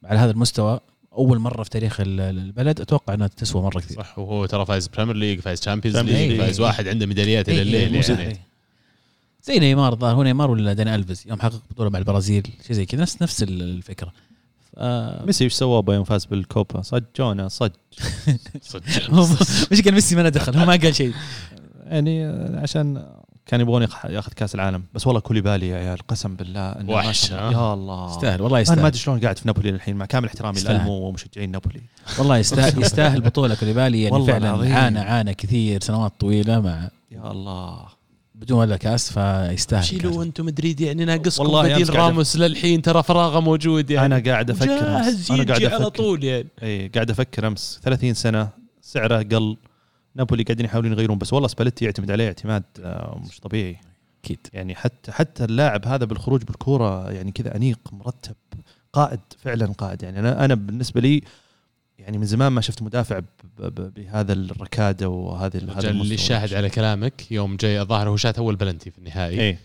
على 0.05 0.19
هذا 0.19 0.31
المستوى 0.31 0.81
أول 1.13 1.39
مرة 1.39 1.63
في 1.63 1.71
تاريخ 1.71 2.01
ال- 2.01 2.21
البلد 2.21 2.81
أتوقع 2.81 3.15
إنها 3.15 3.27
تسوى 3.27 3.63
مرة 3.63 3.81
كثير 3.81 3.97
صح 3.97 4.19
وهو 4.19 4.47
ترى 4.47 4.67
فايز 4.67 4.89
Premier 4.89 5.17
League 5.17 5.41
فايز 5.41 5.61
Champions 5.61 5.97
Champions 5.97 6.23
League. 6.23 6.41
فايز 6.41 6.61
واحد 6.61 6.89
عنده 6.89 7.07
ميداليات 7.07 7.49
إلى 7.49 7.57
إيه، 7.63 7.87
الليستة. 7.87 8.19
يعني 8.21 8.31
إيه. 8.33 8.46
زي 9.47 9.59
نيمار 9.59 9.93
الظاهر 9.93 10.15
هو 10.15 10.23
نيمار 10.23 10.51
ولا 10.51 10.73
داني 10.73 10.95
الفيز 10.95 11.25
يوم 11.27 11.41
حقق 11.41 11.63
بطولة 11.71 11.91
مع 11.91 11.99
البرازيل 11.99 12.49
شيء 12.67 12.77
زي 12.77 12.87
كذا. 12.87 13.03
نفس 13.03 13.23
نفس 13.23 13.43
ال- 13.43 13.63
الفكرة. 13.63 14.13
ف... 14.77 14.79
ميسي 15.27 15.45
إيش 15.45 15.53
سوى 15.53 15.83
يوم 15.89 16.05
فاز 16.05 16.25
بالكوبا؟ 16.25 16.83
صجونا 16.83 17.49
صج. 17.49 17.71
هو 19.11 19.27
مش 19.73 19.83
قال 19.83 19.95
ميسي 19.95 20.17
ما 20.17 20.29
دخل 20.29 20.57
هو 20.57 20.67
ما 20.67 20.77
قال 20.77 20.95
شيء. 20.95 21.13
يعني 21.87 22.27
آه، 22.27 22.61
عشان 22.61 23.07
كان 23.47 23.61
يبغون 23.61 23.89
ياخذ 24.05 24.33
كاس 24.33 24.55
العالم. 24.55 24.83
بس 24.95 25.07
والله 25.07 25.21
كوليبالي 25.21 25.69
يا 25.69 25.77
عيال 25.77 25.99
قسم 26.09 26.37
بالله 26.37 26.75
ما 26.81 26.95
وحش،. 26.95 27.31
يا 27.31 27.75
الله. 27.75 28.11
يستاهل 28.11 28.43
والله 28.43 28.47
أنا 28.47 28.53
ما 28.53 28.61
يستاهل. 28.61 28.87
أدري 28.87 28.99
شلون 28.99 29.21
قاعد 29.21 29.39
في 29.39 29.47
نابولي 29.47 29.71
الحين 29.71 29.97
مع 29.97 30.07
كامل 30.07 30.27
احترامي 30.29 30.57
يستاهل. 30.57 30.77
لالمو 30.77 30.93
ومشجعين 30.93 31.51
نابولي. 31.51 31.83
والله 32.19 32.37
يستاهل 32.39 32.83
يستاهل 32.83 33.21
بطولة 33.21 33.55
كوليبالي. 33.55 34.03
يعني 34.03 34.27
فعلا. 34.27 34.77
عانى 34.79 34.99
عانى 34.99 35.35
كثير 35.35 35.81
سنوات 35.83 36.13
طويلة 36.21 36.61
مع 36.61 36.91
يا 37.11 37.31
الله. 37.31 37.96
بدون 38.37 38.59
ولا 38.59 38.77
كاس 38.77 39.13
فيستاهل 39.13 39.85
شيلوا. 39.85 40.23
أنتم 40.25 40.47
مدريد 40.47 40.81
يعني 40.81 41.05
ناقصكم 41.05 41.45
والله 41.45 41.75
بديل 41.75 41.97
راموس 41.97 42.37
للحين 42.37 42.83
ترى 42.83 43.03
فراغه 43.03 43.41
موجود 43.41 43.91
يعني. 43.91 44.07
أنا 44.07 44.31
قاعد 44.33 44.51
أفكر 44.51 44.67
جاهز. 44.67 45.33
أنا 45.33 45.45
قاعد 45.45 45.65
على 45.65 45.77
أفكر. 45.77 45.89
طول 45.89 46.25
يعني. 46.25 46.49
إي 46.63 46.89
قاعد 46.89 47.11
أفكر 47.11 47.47
أمس. 47.47 47.81
30 47.83 48.15
سنة 48.15 48.49
سعره 48.81 49.23
قل 49.23 49.57
نابولي 50.15 50.43
قاعدين 50.43 50.67
يحاولون 50.67 50.93
يغيرون 50.93 51.19
بس 51.19 51.33
والله 51.33 51.49
سباليتي 51.49 51.85
يعتمد 51.85 52.11
عليه 52.11 52.27
اعتماد 52.27 52.63
آه، 52.85 53.21
مش 53.29 53.41
طبيعي. 53.41 53.77
أكيد. 54.25 54.39
يعني 54.53 54.75
حتى 54.75 55.13
حتى 55.13 55.45
اللاعب 55.45 55.87
هذا 55.87 56.05
بالخروج 56.05 56.43
بالكورة 56.43 57.11
يعني 57.11 57.33
كذا 57.33 57.57
أنيق 57.57 57.79
مرتب 57.93 58.35
قائد 58.93 59.21
فعلا 59.39 59.67
قائد. 59.67 60.03
يعني 60.03 60.19
أنا 60.19 60.45
أنا 60.45 60.55
بالنسبة 60.55 61.01
لي 61.01 61.23
يعني 62.07 62.19
من 62.19 62.25
زمان 62.25 62.53
ما 62.53 62.61
شفت 62.61 62.83
مدافع 62.83 63.21
بهذا 63.59 64.33
الركادة 64.33 65.09
وهذه 65.09 65.79
هذا 65.79 65.91
اللي 65.91 66.17
شاهد 66.17 66.55
على 66.55 66.71
كلامك 66.71 67.33
يوم 67.33 67.57
جاي 67.57 67.81
الظاهر 67.81 68.09
هو 68.09 68.17
شات 68.17 68.39
أول 68.39 68.57
بلنتي 68.57 68.91
في 68.91 68.99
النهائي. 68.99 69.41
اي 69.41 69.59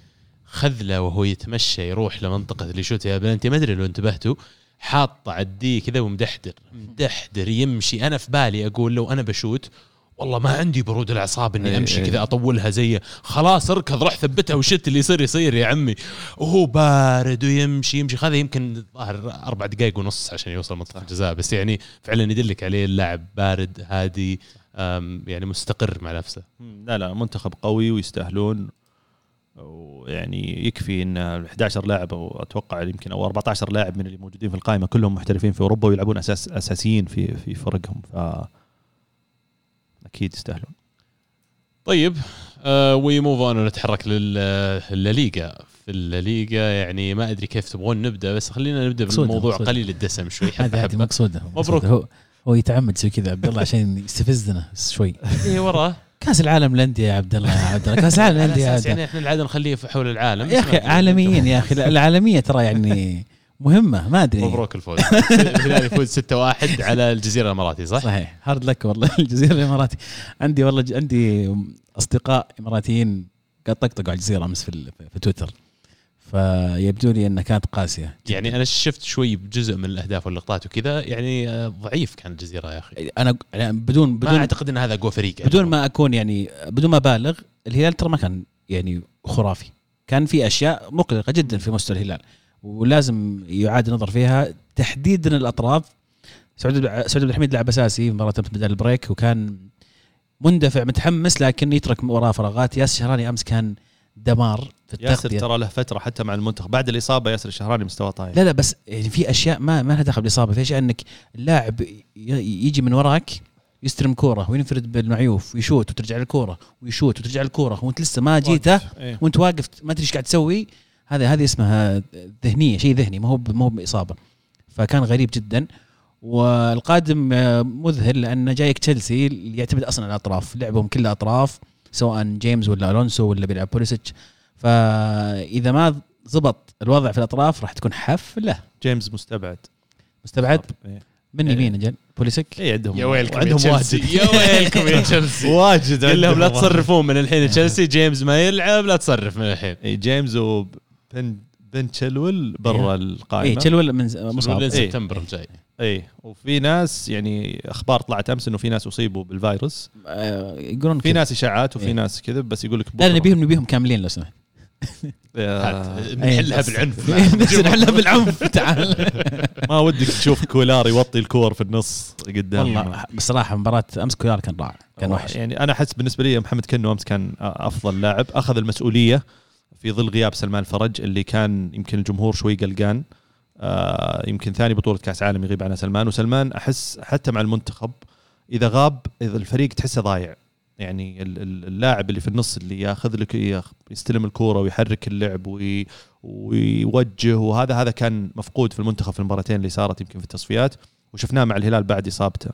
خذله 0.46 1.02
وهو 1.02 1.24
يتمشى 1.24 1.90
يروح 1.90 2.24
لمنطقة 2.24 2.70
اللي 2.70 2.80
يشوت 2.80 3.02
فيها 3.02 3.18
بلنتي 3.18 3.50
ما 3.50 3.56
أدري 3.56 3.76
لو 3.76 3.86
انتبهتوا 3.86 4.36
حاطه 4.80 5.32
عديه 5.32 5.82
كذا 5.82 6.00
ومدحدر 6.00 6.54
مدحدر 6.74 7.48
يمشي. 7.48 8.08
أنا 8.08 8.18
في 8.18 8.32
بالي 8.32 8.68
أقول 8.68 8.96
لو 8.96 9.12
أنا 9.12 9.22
بشوت 9.22 9.70
والله 10.22 10.40
ما 10.40 10.50
عندي 10.50 10.82
برود 10.82 11.12
الأعصاب 11.12 11.56
إني 11.56 11.70
إيه، 11.70 11.78
أمشي 11.78 11.98
إيه. 11.98 12.06
كذا 12.06 12.24
أطولها 12.24 12.70
زي 12.70 13.00
خلاص 13.24 13.72
اركض 13.72 14.04
روح 14.04 14.16
ثبتها 14.16 14.54
وشت 14.54 14.88
اللي 14.88 15.00
يصير 15.00 15.22
يصير 15.22 15.54
يا 15.54 15.66
عمي. 15.68 15.96
وهو 16.38 16.66
بارد 16.66 17.44
ويمشي 17.44 18.00
يمشي. 18.00 18.18
هذا 18.22 18.36
يمكن 18.36 18.76
الظاهر 18.76 19.44
أربع 19.46 19.66
دقائق 19.66 20.00
ونص 20.00 20.34
عشان 20.34 20.54
يوصل 20.54 20.78
منطقه 20.78 21.02
الجزاء. 21.02 21.34
بس 21.34 21.54
يعني 21.54 21.80
فعلا 22.04 22.32
يدلك 22.32 22.64
عليه 22.64 22.86
اللاعب 22.86 23.26
بارد 23.38 23.86
هادي 23.88 24.40
يعني 25.28 25.46
مستقر 25.46 25.98
مع 26.02 26.12
نفسه. 26.12 26.44
لا 26.60 26.98
لا 26.98 27.14
منتخب 27.14 27.54
قوي 27.62 27.92
ويستاهلون. 27.92 28.70
ويعني 29.56 30.68
يكفي 30.68 31.02
إن 31.02 31.18
ال 31.18 31.46
11 31.46 31.86
لاعب 31.86 32.14
أو 32.14 32.42
أتوقع 32.42 32.82
يمكن 32.82 33.12
أو 33.12 33.26
14 33.26 33.72
لاعب 33.72 33.98
من 33.98 34.06
اللي 34.06 34.18
موجودين 34.18 34.50
في 34.50 34.56
القائمة 34.56 34.88
كلهم 34.88 35.16
محترفين 35.16 35.52
في 35.52 35.62
أوروبا 35.62 35.88
ويلعبون 35.88 36.18
أساس 36.18 36.48
أساسيين 36.48 37.06
في 37.06 37.38
في 37.38 37.56
فرقهم. 37.56 38.02
ف 38.14 38.18
أكيد 40.16 40.34
يستاهلون 40.34 40.72
طيب 41.86 42.18
we 43.04 43.20
move 43.20 43.40
on 43.40 43.66
نتحرك 43.66 44.08
للليغا 44.08 45.56
في 45.86 45.92
الليغا 45.92 46.72
يعني 46.72 47.14
ما 47.14 47.32
أدري 47.32 47.48
كيف 47.48 47.70
تبغون 47.70 48.02
نبدأ 48.02 48.34
بس 48.34 48.50
خلينا 48.50 48.88
نبدأ 48.88 49.06
بالموضوع 49.06 49.52
مقصودة. 49.52 49.72
قليل 49.72 49.90
الدسم 49.90 50.30
شوي 50.30 50.52
حبه 50.52 50.84
هذه 50.86 50.96
مقصوده 50.96 51.42
مبروك. 51.56 51.86
هو 51.86 52.06
هو 52.48 52.56
يتعمد 52.56 52.98
يسوي 52.98 53.10
كذا 53.10 53.32
عبد 53.32 53.46
الله 53.46 53.62
عشان 53.62 53.98
يستفزنا 53.98 54.66
شوي 54.76 55.16
إيه 55.46 55.60
وراه 55.60 55.96
كأس 56.20 56.42
العالم 56.42 56.76
للأندية 56.76 57.08
يا 57.08 57.14
عبد 57.14 57.36
الله 57.36 57.54
يا 57.54 57.66
عبد 57.66 57.90
الله 57.90 58.02
كأس 58.02 58.20
العالم 58.20 58.38
للأندية. 58.38 58.90
يعني 58.90 59.06
إحنا 59.06 59.20
العاده 59.20 59.44
نخليه 59.44 59.76
في 59.76 59.88
حول 59.88 60.08
العالم 60.08 60.50
يا 60.50 60.60
أخي. 60.60 60.78
عالميين 60.78 61.48
يا 61.48 61.60
أخي 61.60 61.76
العالمية 61.88 62.40
ترى 62.40 62.64
يعني 62.64 63.26
مهمة 63.66 64.10
ما 64.10 64.24
أدري. 64.24 64.42
مبروك 64.42 64.76
الفوز. 64.76 65.00
الهلال 65.32 65.86
يفوز 65.86 66.20
6-1 66.20 66.82
على 66.82 67.12
الجزيرة 67.12 67.46
الإماراتي 67.46 67.86
صح؟ 67.86 68.04
صحيح. 68.04 68.38
هارد 68.44 68.64
لك 68.66 68.86
والله 68.86 69.10
الجزيرة 69.20 69.54
الإماراتي. 69.54 69.98
عندي 70.42 70.64
والله 70.64 70.82
ج- 70.82 70.94
عندي 70.94 71.56
أصدقاء 71.98 72.48
إماراتيين 72.60 73.26
قاعد 73.66 73.76
طقطقوا 73.76 74.10
على 74.10 74.14
الجزيرة 74.18 74.46
أمس 74.46 74.64
في, 74.64 74.70
ال- 74.70 74.92
في 75.14 75.20
تويتر. 75.20 75.54
فيبدو 76.32 77.12
لي 77.12 77.28
انها 77.28 77.44
كانت 77.44 77.66
قاسية 77.66 78.18
يعني 78.30 78.56
أنا 78.56 78.64
شفت 78.64 79.04
شوي 79.04 79.36
بجزء 79.36 79.76
من 79.78 79.86
الأهداف 79.86 80.26
واللقطات 80.26 80.66
وكذا 80.66 81.02
يعني 81.02 81.50
آه، 81.50 81.68
ضعيف 81.68 82.16
كان 82.16 82.32
الجزيرة 82.32 82.74
يا 82.74 82.80
أخي. 82.80 83.10
أنا 83.18 83.36
يعني 83.54 83.78
بدون 83.78 84.10
ما 84.10 84.16
بدون 84.18 84.36
أعتقد 84.36 84.70
إن 84.70 84.78
هذا 84.78 84.94
اقوى 84.94 85.12
فريق 85.12 85.36
بدون 85.46 85.66
ما 85.66 85.86
أكون 85.86 86.14
يعني 86.14 86.50
بدون 86.68 86.92
ما 86.92 86.98
بالغ 86.98 87.34
الهلال 87.68 87.94
ترى 87.94 88.10
ما 88.10 88.18
كان 88.18 88.44
يعني 88.70 89.02
خرافي. 89.26 89.66
كان 90.08 90.26
في 90.26 90.48
أشياء 90.48 90.90
مقلقة 90.92 91.32
جدا 91.32 91.58
في 91.58 91.72
مستوى 91.72 91.98
الهلال. 91.98 92.20
ولازم 92.64 93.44
يعاد 93.48 93.88
النظر 93.88 94.12
فيها. 94.12 94.54
تحديدا 94.76 95.38
الأطراف 95.38 95.84
سعود 96.58 96.76
سعود 96.84 97.16
عبد 97.16 97.24
الحميد 97.24 97.54
لعب 97.54 97.70
أساسي 97.70 98.08
في 98.08 98.12
مباراة 98.12 98.34
بدل 98.38 98.70
البريك 98.70 99.12
وكان 99.12 99.58
مندفع 100.42 100.84
متحمس 100.84 101.42
لكن 101.42 101.74
يترك 101.74 102.04
وراه 102.04 102.32
فراغات. 102.32 102.78
ياسر 102.78 103.00
شهراني 103.00 103.30
أمس 103.30 103.44
كان 103.44 103.76
دمار 104.18 104.70
في 104.88 104.98
ياسر 105.00 105.14
التغطيه 105.14 105.40
ترى 105.40 105.58
له 105.58 105.68
فترة 105.68 106.00
حتى 106.00 106.24
مع 106.24 106.34
المنتخب. 106.34 106.72
بعد 106.72 106.90
الإصابة 106.90 107.32
ياسر 107.32 107.50
الشهراني 107.50 107.84
مستوى 107.84 108.12
طايح 108.12 108.38
لا 108.38 108.44
لا 108.44 108.52
بس 108.52 108.76
يعني 108.88 109.10
في 109.10 109.30
أشياء 109.30 109.60
ما 109.60 109.82
ما 109.82 109.94
لها 109.94 110.04
دخل 110.04 110.22
بالإصابة. 110.22 110.54
في 110.54 110.62
أشياء 110.62 110.80
إنك 110.80 111.02
اللاعب 111.36 111.82
يجي 112.16 112.82
من 112.82 112.94
وراك 112.94 113.32
يستلم 113.84 114.14
كورة 114.14 114.52
وينفرد 114.52 114.92
بالمعيوف 114.92 115.56
ويشوت 115.56 115.92
وترجع 115.92 116.18
الكوره 116.18 116.60
ويشوت 116.82 117.20
وترجع 117.20 117.42
الكوره 117.42 117.86
وانت 117.86 118.02
لسه 118.02 118.22
ما 118.22 118.40
جيته 118.40 118.80
إيه. 118.98 119.18
وانت 119.22 119.38
واقف 119.38 119.70
ما 119.84 119.94
تدري 119.94 120.04
إيش 120.04 120.12
قاعد 120.12 120.24
تسوي. 120.24 120.68
هذا 121.12 121.34
هذه 121.34 121.44
اسمها 121.44 122.02
ذهنية 122.46 122.78
شيء 122.78 122.96
ذهني 122.96 123.20
ما 123.20 123.28
هو 123.28 123.38
ب- 123.38 123.56
ما 123.56 123.66
هو 123.66 123.70
بإصابة. 123.70 124.16
فكان 124.70 125.04
غريب 125.04 125.30
جدا. 125.34 125.68
والقادم 126.22 127.34
آه، 127.34 127.62
مذهل 127.62 128.22
لأنه 128.22 128.54
جايك 128.54 128.78
تشيلسي 128.80 129.28
اللي 129.28 129.58
يعتمد 129.58 129.84
أصلا 129.84 130.06
على 130.06 130.12
الأطراف 130.12 130.56
لعبهم 130.56 130.88
كلها 130.88 131.12
اطراف 131.12 131.60
سواء 131.92 132.24
جيمس 132.24 132.70
ولا 132.70 132.92
ألونسو 132.92 133.24
ولا 133.28 133.46
بيلعب 133.46 133.68
بوليسيتش. 133.74 134.14
فإذا 134.58 135.72
ما 135.72 135.96
زبط 136.26 136.76
الوضع 136.82 137.12
في 137.12 137.18
الأطراف 137.18 137.62
راح 137.62 137.72
تكون 137.74 137.94
حفلة. 137.94 138.60
جيمس 138.84 139.14
مستبعد. 139.14 139.58
مستبعد؟ 140.26 140.62
إيه. 140.86 141.00
من 141.34 141.52
يمين 141.52 141.76
أجل؟ 141.76 141.94
بوليسيتش؟ 142.18 142.48
اي 142.60 142.72
عندهم 142.72 142.98
يا 142.98 143.06
ويلكم 143.06 143.34
يا 143.36 143.40
عندهم 143.40 143.58
تشيلسي. 143.58 143.98
واجد 143.98 144.14
يا 144.14 144.30
ويلكم 144.38 144.88
يا 144.88 145.02
تشيلسي. 145.02 145.48
واجد 145.48 146.06
قل 146.06 146.22
لهم 146.22 146.40
لا 146.40 146.48
تصرفون 146.48 147.08
من 147.08 147.18
الحين. 147.18 147.50
تشيلسي 147.50 147.88
جيمس 147.88 148.22
ما 148.24 148.42
يلعب 148.48 148.86
لا 148.86 148.96
تصرف 148.98 149.38
من 149.38 149.44
الحين. 149.52 149.76
اي 149.84 149.96
جيمس 149.96 150.36
وبن 150.36 150.70
بن 151.14 151.92
تشيلول 151.92 152.56
برا 152.60 152.92
اي 152.92 152.96
القائمة. 152.96 153.56
تشيلويل 153.60 153.94
من 153.94 154.06
مصاب. 154.16 154.62
إيه. 154.62 154.70
سبتمبر 154.70 155.18
الجاي. 155.18 155.48
اي 155.82 156.04
وفي 156.24 156.60
ناس 156.60 157.10
يعني 157.10 157.62
أخبار 157.66 158.02
طلعت 158.02 158.30
أمس 158.30 158.48
إنه 158.48 158.58
في 158.58 158.70
ناس 158.70 158.88
أصيبوا 158.88 159.24
بالفيروس. 159.24 159.90
آه، 160.08 160.60
يقولون 160.60 160.98
في 161.00 161.04
كذا. 161.04 161.14
ناس 161.14 161.32
إشاعات 161.32 161.76
وفي 161.76 161.86
إيه. 161.88 161.94
ناس 161.94 162.22
كذا 162.22 162.42
بس 162.42 162.66
يقول 162.66 162.80
لك 162.80 162.86
لا 163.00 163.14
نبيهم 163.14 163.44
نبيهم 163.44 163.66
كاملين 163.66 164.02
لو 164.02 164.08
سمحت. 164.08 164.34
آه، 165.36 166.00
نحلها 166.16 166.62
بالعنف. 166.62 167.10
نحلها 167.62 167.92
بالعنف. 167.98 168.44
تعال. 168.44 169.06
ما 169.70 169.80
ودك 169.80 170.08
تشوف 170.08 170.46
كويلار 170.46 170.88
يوطي 170.88 171.20
الكور 171.20 171.54
في 171.54 171.62
النص 171.62 172.16
قدام. 172.28 172.76
والله 172.76 173.04
بصراحه 173.14 173.56
مباراة 173.56 173.84
أمس 173.98 174.16
كويلار 174.16 174.40
كان 174.40 174.56
رائع 174.60 174.76
كان 175.00 175.12
وحش. 175.12 175.36
يعني 175.36 175.60
أنا 175.60 175.72
أحس 175.72 175.94
بالنسبة 175.94 176.24
لي 176.24 176.40
محمد 176.40 176.66
كنو 176.66 176.92
أمس 176.92 177.04
كان 177.04 177.34
أفضل 177.40 178.02
لاعب 178.02 178.26
أخذ 178.34 178.58
المسؤولية 178.58 179.24
في 179.80 179.92
ظل 179.92 180.10
غياب 180.10 180.34
سلمان 180.34 180.64
فرج 180.64 181.02
اللي 181.02 181.24
كان 181.24 181.72
يمكن 181.74 181.98
الجمهور 182.00 182.34
شوي 182.34 182.56
قلقان 182.56 183.04
آه، 183.60 184.30
يمكن 184.30 184.54
ثاني 184.54 184.74
بطولة 184.74 184.98
كأس 184.98 185.24
عالم 185.24 185.44
يغيب 185.44 185.64
عنها 185.64 185.76
سلمان. 185.76 186.08
وسلمان 186.08 186.52
أحس 186.52 187.00
حتى 187.04 187.32
مع 187.32 187.42
المنتخب 187.42 187.92
إذا 188.52 188.68
غاب 188.68 189.00
إذا 189.22 189.38
الفريق 189.38 189.70
تحسه 189.70 190.02
ضايع. 190.02 190.36
يعني 190.80 191.22
ال- 191.22 191.42
ال- 191.42 191.66
اللاعب 191.68 192.10
اللي 192.10 192.22
في 192.22 192.28
النص 192.28 192.58
اللي 192.58 192.80
ياخذ 192.80 193.18
لك 193.18 193.64
يستلم 193.92 194.26
الكورة 194.26 194.60
ويحرك 194.60 195.08
اللعب 195.08 195.48
وي 195.48 195.88
ويوجه 196.24 197.36
وهذا 197.38 197.76
هذا 197.76 197.92
كان 197.92 198.32
مفقود 198.36 198.74
في 198.74 198.80
المنتخب 198.80 199.14
في 199.14 199.20
المباراتين 199.20 199.56
اللي 199.56 199.70
صارت 199.70 200.02
يمكن 200.02 200.20
في 200.20 200.26
التصفيات. 200.26 200.76
وشفناه 201.14 201.44
مع 201.44 201.58
الهلال 201.58 201.84
بعد 201.84 202.08
إصابته. 202.08 202.50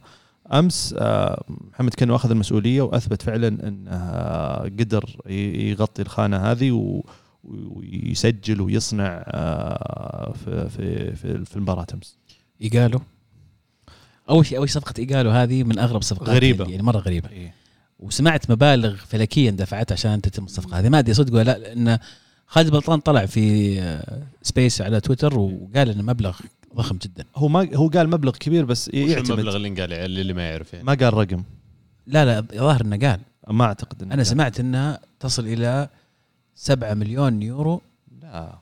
أمس 0.53 0.95
آه، 0.97 1.43
محمد 1.49 1.93
كنو 1.93 2.15
اخذ 2.15 2.31
المسؤولية 2.31 2.81
وأثبت 2.81 3.21
فعلا 3.21 3.47
انه 3.47 3.91
آه، 3.91 4.63
قدر 4.63 5.15
يغطي 5.29 6.01
الخانة 6.01 6.37
هذه 6.37 7.01
ويسجل 7.43 8.61
ويصنع 8.61 9.23
آه، 9.27 10.33
في 10.45 10.69
في 10.69 11.15
في 11.45 11.55
المباراة 11.55 11.87
أمس. 11.93 12.17
إيجالو. 12.61 13.01
أول 14.29 14.45
شيء 14.45 14.57
أول 14.57 14.69
صفقة 14.69 14.93
إيجالو 14.99 15.29
هذه 15.29 15.63
من 15.63 15.79
أغرب 15.79 15.99
الصفقات 15.99 16.29
غريبة. 16.29 16.65
يعني 16.65 16.83
مرة 16.83 16.99
غريبة. 16.99 17.29
وسمعت 17.99 18.51
مبالغ 18.51 18.95
فلكيا 18.95 19.51
دفعتها 19.51 19.93
عشان 19.93 20.21
تتم 20.21 20.43
الصفقة 20.43 20.79
هذه. 20.79 20.89
ما 20.89 20.99
أدري 20.99 21.13
صدق 21.13 21.33
ولا 21.33 21.43
لا 21.43 21.57
لأن 21.57 21.99
خالد 22.47 22.71
بلطان 22.71 22.99
طلع 22.99 23.25
في 23.25 24.07
سبيس 24.41 24.81
على 24.81 24.99
تويتر 24.99 25.39
وقال 25.39 25.89
انه 25.89 26.03
مبلغ 26.03 26.39
ضخم 26.75 26.97
جدا. 26.97 27.25
هو 27.35 27.47
ما 27.47 27.75
هو 27.75 27.87
قال 27.87 28.09
مبلغ 28.09 28.31
كبير 28.31 28.65
بس 28.65 28.87
وش 28.87 28.93
المبلغ 28.95 29.17
يعتمد 29.17 29.39
اللي 29.55 29.67
انقال 29.67 29.93
اللي 29.93 30.21
اللي 30.21 30.33
ما 30.33 30.49
يعرف 30.49 30.73
يعني؟ 30.73 30.85
ما 30.85 30.93
قال 30.93 31.13
رقم. 31.13 31.43
لا 32.07 32.25
لا 32.25 32.45
ظاهر 32.55 32.81
إنه 32.81 33.07
قال. 33.07 33.19
ما 33.47 33.65
أعتقد 33.65 34.01
إنه 34.03 34.13
أنا 34.13 34.23
قال. 34.23 34.27
سمعت 34.27 34.59
انها 34.59 34.99
تصل 35.19 35.47
إلى 35.47 35.89
7 36.55 36.93
مليون 36.93 37.41
يورو. 37.41 37.81
لا. 38.21 38.55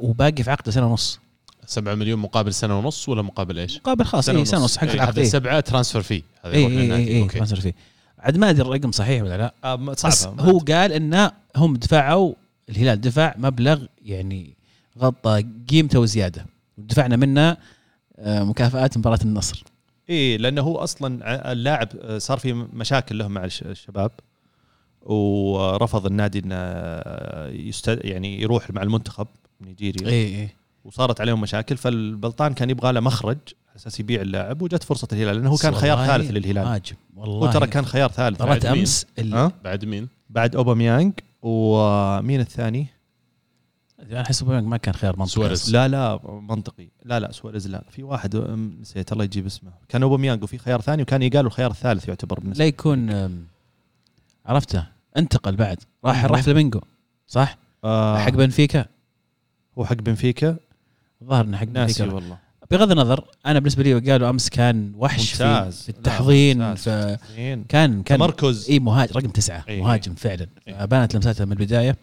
وباقي 0.00 0.42
في 0.42 0.50
عقده 0.50 0.72
سنة 0.72 0.90
ونص. 0.90 1.20
7 1.66 1.94
مليون 1.94 2.18
مقابل 2.18 2.54
سنة 2.54 2.78
ونص 2.78 3.08
ولا 3.08 3.22
مقابل 3.22 3.58
إيش؟ 3.58 3.76
مقابل 3.76 4.04
خاص. 4.04 4.26
سنة 4.26 4.38
ونص. 4.38 4.78
حق 4.78 4.84
إيه، 4.84 4.94
العقد 4.94 5.12
هذا 5.12 5.20
اي 5.20 5.26
سبعة 5.26 5.60
transfer 5.60 6.02
فيه 6.02 6.22
هذا 6.42 6.54
اي 6.54 6.60
يروح 6.60 6.72
اي 6.72 6.78
للنادي. 6.78 7.08
اي 7.08 7.22
okay. 7.22 7.38
ما 7.40 7.44
صار 7.44 7.60
فيه 7.60 7.74
عاد 8.18 8.36
ما 8.36 8.50
أدري 8.50 8.62
الرقم 8.62 8.92
صحيح 8.92 9.22
ولا 9.22 9.36
لا. 9.36 9.54
آه، 9.64 9.76
ما 9.76 9.94
هو. 10.38 10.58
قال 10.58 10.92
إنه 10.92 11.32
هم 11.56 11.76
دفعوا 11.76 12.34
الهلال 12.68 13.00
دفع 13.00 13.34
مبلغ 13.38 13.84
يعني 14.04 14.54
غطى 14.98 15.44
قيمته 15.70 16.00
وزيادة. 16.00 16.46
ودفعنا 16.78 17.16
منه 17.16 17.56
آه، 18.18 18.42
مكافآت 18.44 18.98
مباراة 18.98 19.18
النصر 19.24 19.64
إيه 20.08 20.36
لأنه 20.38 20.62
هو 20.62 20.76
أصلا 20.76 21.52
اللاعب 21.52 21.88
آه، 22.00 22.18
صار 22.18 22.38
في 22.38 22.52
مشاكل 22.52 23.18
له 23.18 23.28
مع 23.28 23.44
الش- 23.44 23.62
الشباب 23.62 24.10
ورفض 25.02 26.06
النادي 26.06 26.38
إنه 26.38 26.54
آه، 26.58 27.48
يست... 27.50 27.88
يعني 28.04 28.42
يروح 28.42 28.70
مع 28.70 28.82
المنتخب 28.82 29.26
نيجيريا 29.60 30.08
اي 30.08 30.40
اي 30.42 30.48
وصارت 30.84 31.20
عليهم 31.20 31.40
مشاكل 31.40 31.76
فالبلطان 31.76 32.54
كان 32.54 32.70
يبغى 32.70 32.92
له 32.92 33.00
مخرج 33.00 33.38
على 33.68 33.76
أساس 33.76 34.00
يبيع 34.00 34.20
اللاعب 34.22 34.62
وجت 34.62 34.82
فرصة 34.82 35.08
الهلال 35.12 35.36
لأنه 35.36 35.50
هو 35.50 35.56
كان 35.56 35.74
خيار 35.74 35.96
ثالث 36.06 36.30
للهلال 36.30 36.66
هو 37.16 37.22
والله 37.22 37.52
ترى 37.52 37.66
كان 37.66 37.84
خيار 37.86 38.10
ثالث 38.10 38.42
بعد 38.42 38.66
مين؟ 38.66 38.78
أمس 38.78 39.06
ال- 39.18 39.34
ها 39.34 39.52
بعد 39.64 39.84
مين؟ 39.84 40.08
بعد 40.30 40.56
اوباميانج 40.56 41.12
ومين 41.42 42.40
الثاني؟ 42.40 42.86
أنا 44.00 44.20
احس 44.20 44.42
ما 44.42 44.76
كان 44.76 44.94
خيار 44.94 45.16
منطقي 45.18 45.34
سواريز. 45.34 45.72
لا 45.72 45.88
لا 45.88 46.20
منطقي 46.24 46.88
لا 47.04 47.20
لا 47.20 47.32
سواريز 47.32 47.68
لا 47.68 47.84
في 47.90 48.02
واحد 48.02 48.36
نسيت 48.80 49.12
الله 49.12 49.24
يجيب 49.24 49.46
اسمه 49.46 49.70
كان 49.88 50.02
اوباميانج 50.02 50.42
وفي 50.42 50.58
خيار 50.58 50.80
ثاني 50.80 51.02
وكان 51.02 51.22
يقال 51.22 51.46
الخيار 51.46 51.70
الثالث 51.70 52.08
يعتبر 52.08 52.40
بالنسبة 52.40 52.64
لا 52.64 52.68
يكون 52.68 53.10
عرفته 54.46 54.84
انتقل 55.16 55.56
بعد 55.56 55.78
راح. 56.04 56.24
راح 56.24 56.40
فلامينجو 56.42 56.80
صح؟ 57.26 57.58
آه 57.84 58.18
حق 58.18 58.30
بنفيكا 58.30 58.86
هو 59.78 59.84
حق 59.84 59.94
بنفيكا 59.94 60.56
الظاهر 61.22 61.44
إنه 61.44 61.56
حق 61.56 61.66
ناسي 61.66 62.02
بنفيكا 62.02 62.14
والله 62.14 62.38
بغض 62.70 62.90
النظر 62.90 63.24
أنا 63.46 63.58
بالنسبة 63.58 63.82
لي 63.82 64.10
قالوا 64.12 64.30
أمس 64.30 64.48
كان 64.48 64.92
وحش 64.96 65.32
في, 65.32 65.44
ممتاز. 65.44 65.82
في 65.82 65.88
التحضين. 65.88 66.74
ف-. 66.74 66.88
كان 66.88 67.64
كان 67.64 68.04
تمركز 68.04 68.70
إي 68.70 68.78
مهاجم 68.78 69.12
رقم 69.16 69.28
تسعة 69.28 69.64
إيه. 69.68 69.82
مهاجم 69.82 70.14
فعلا 70.14 70.46
إيه. 70.68 70.84
بانت 70.84 71.14
لمساتها 71.14 71.44
من 71.44 71.52
البداية 71.52 71.96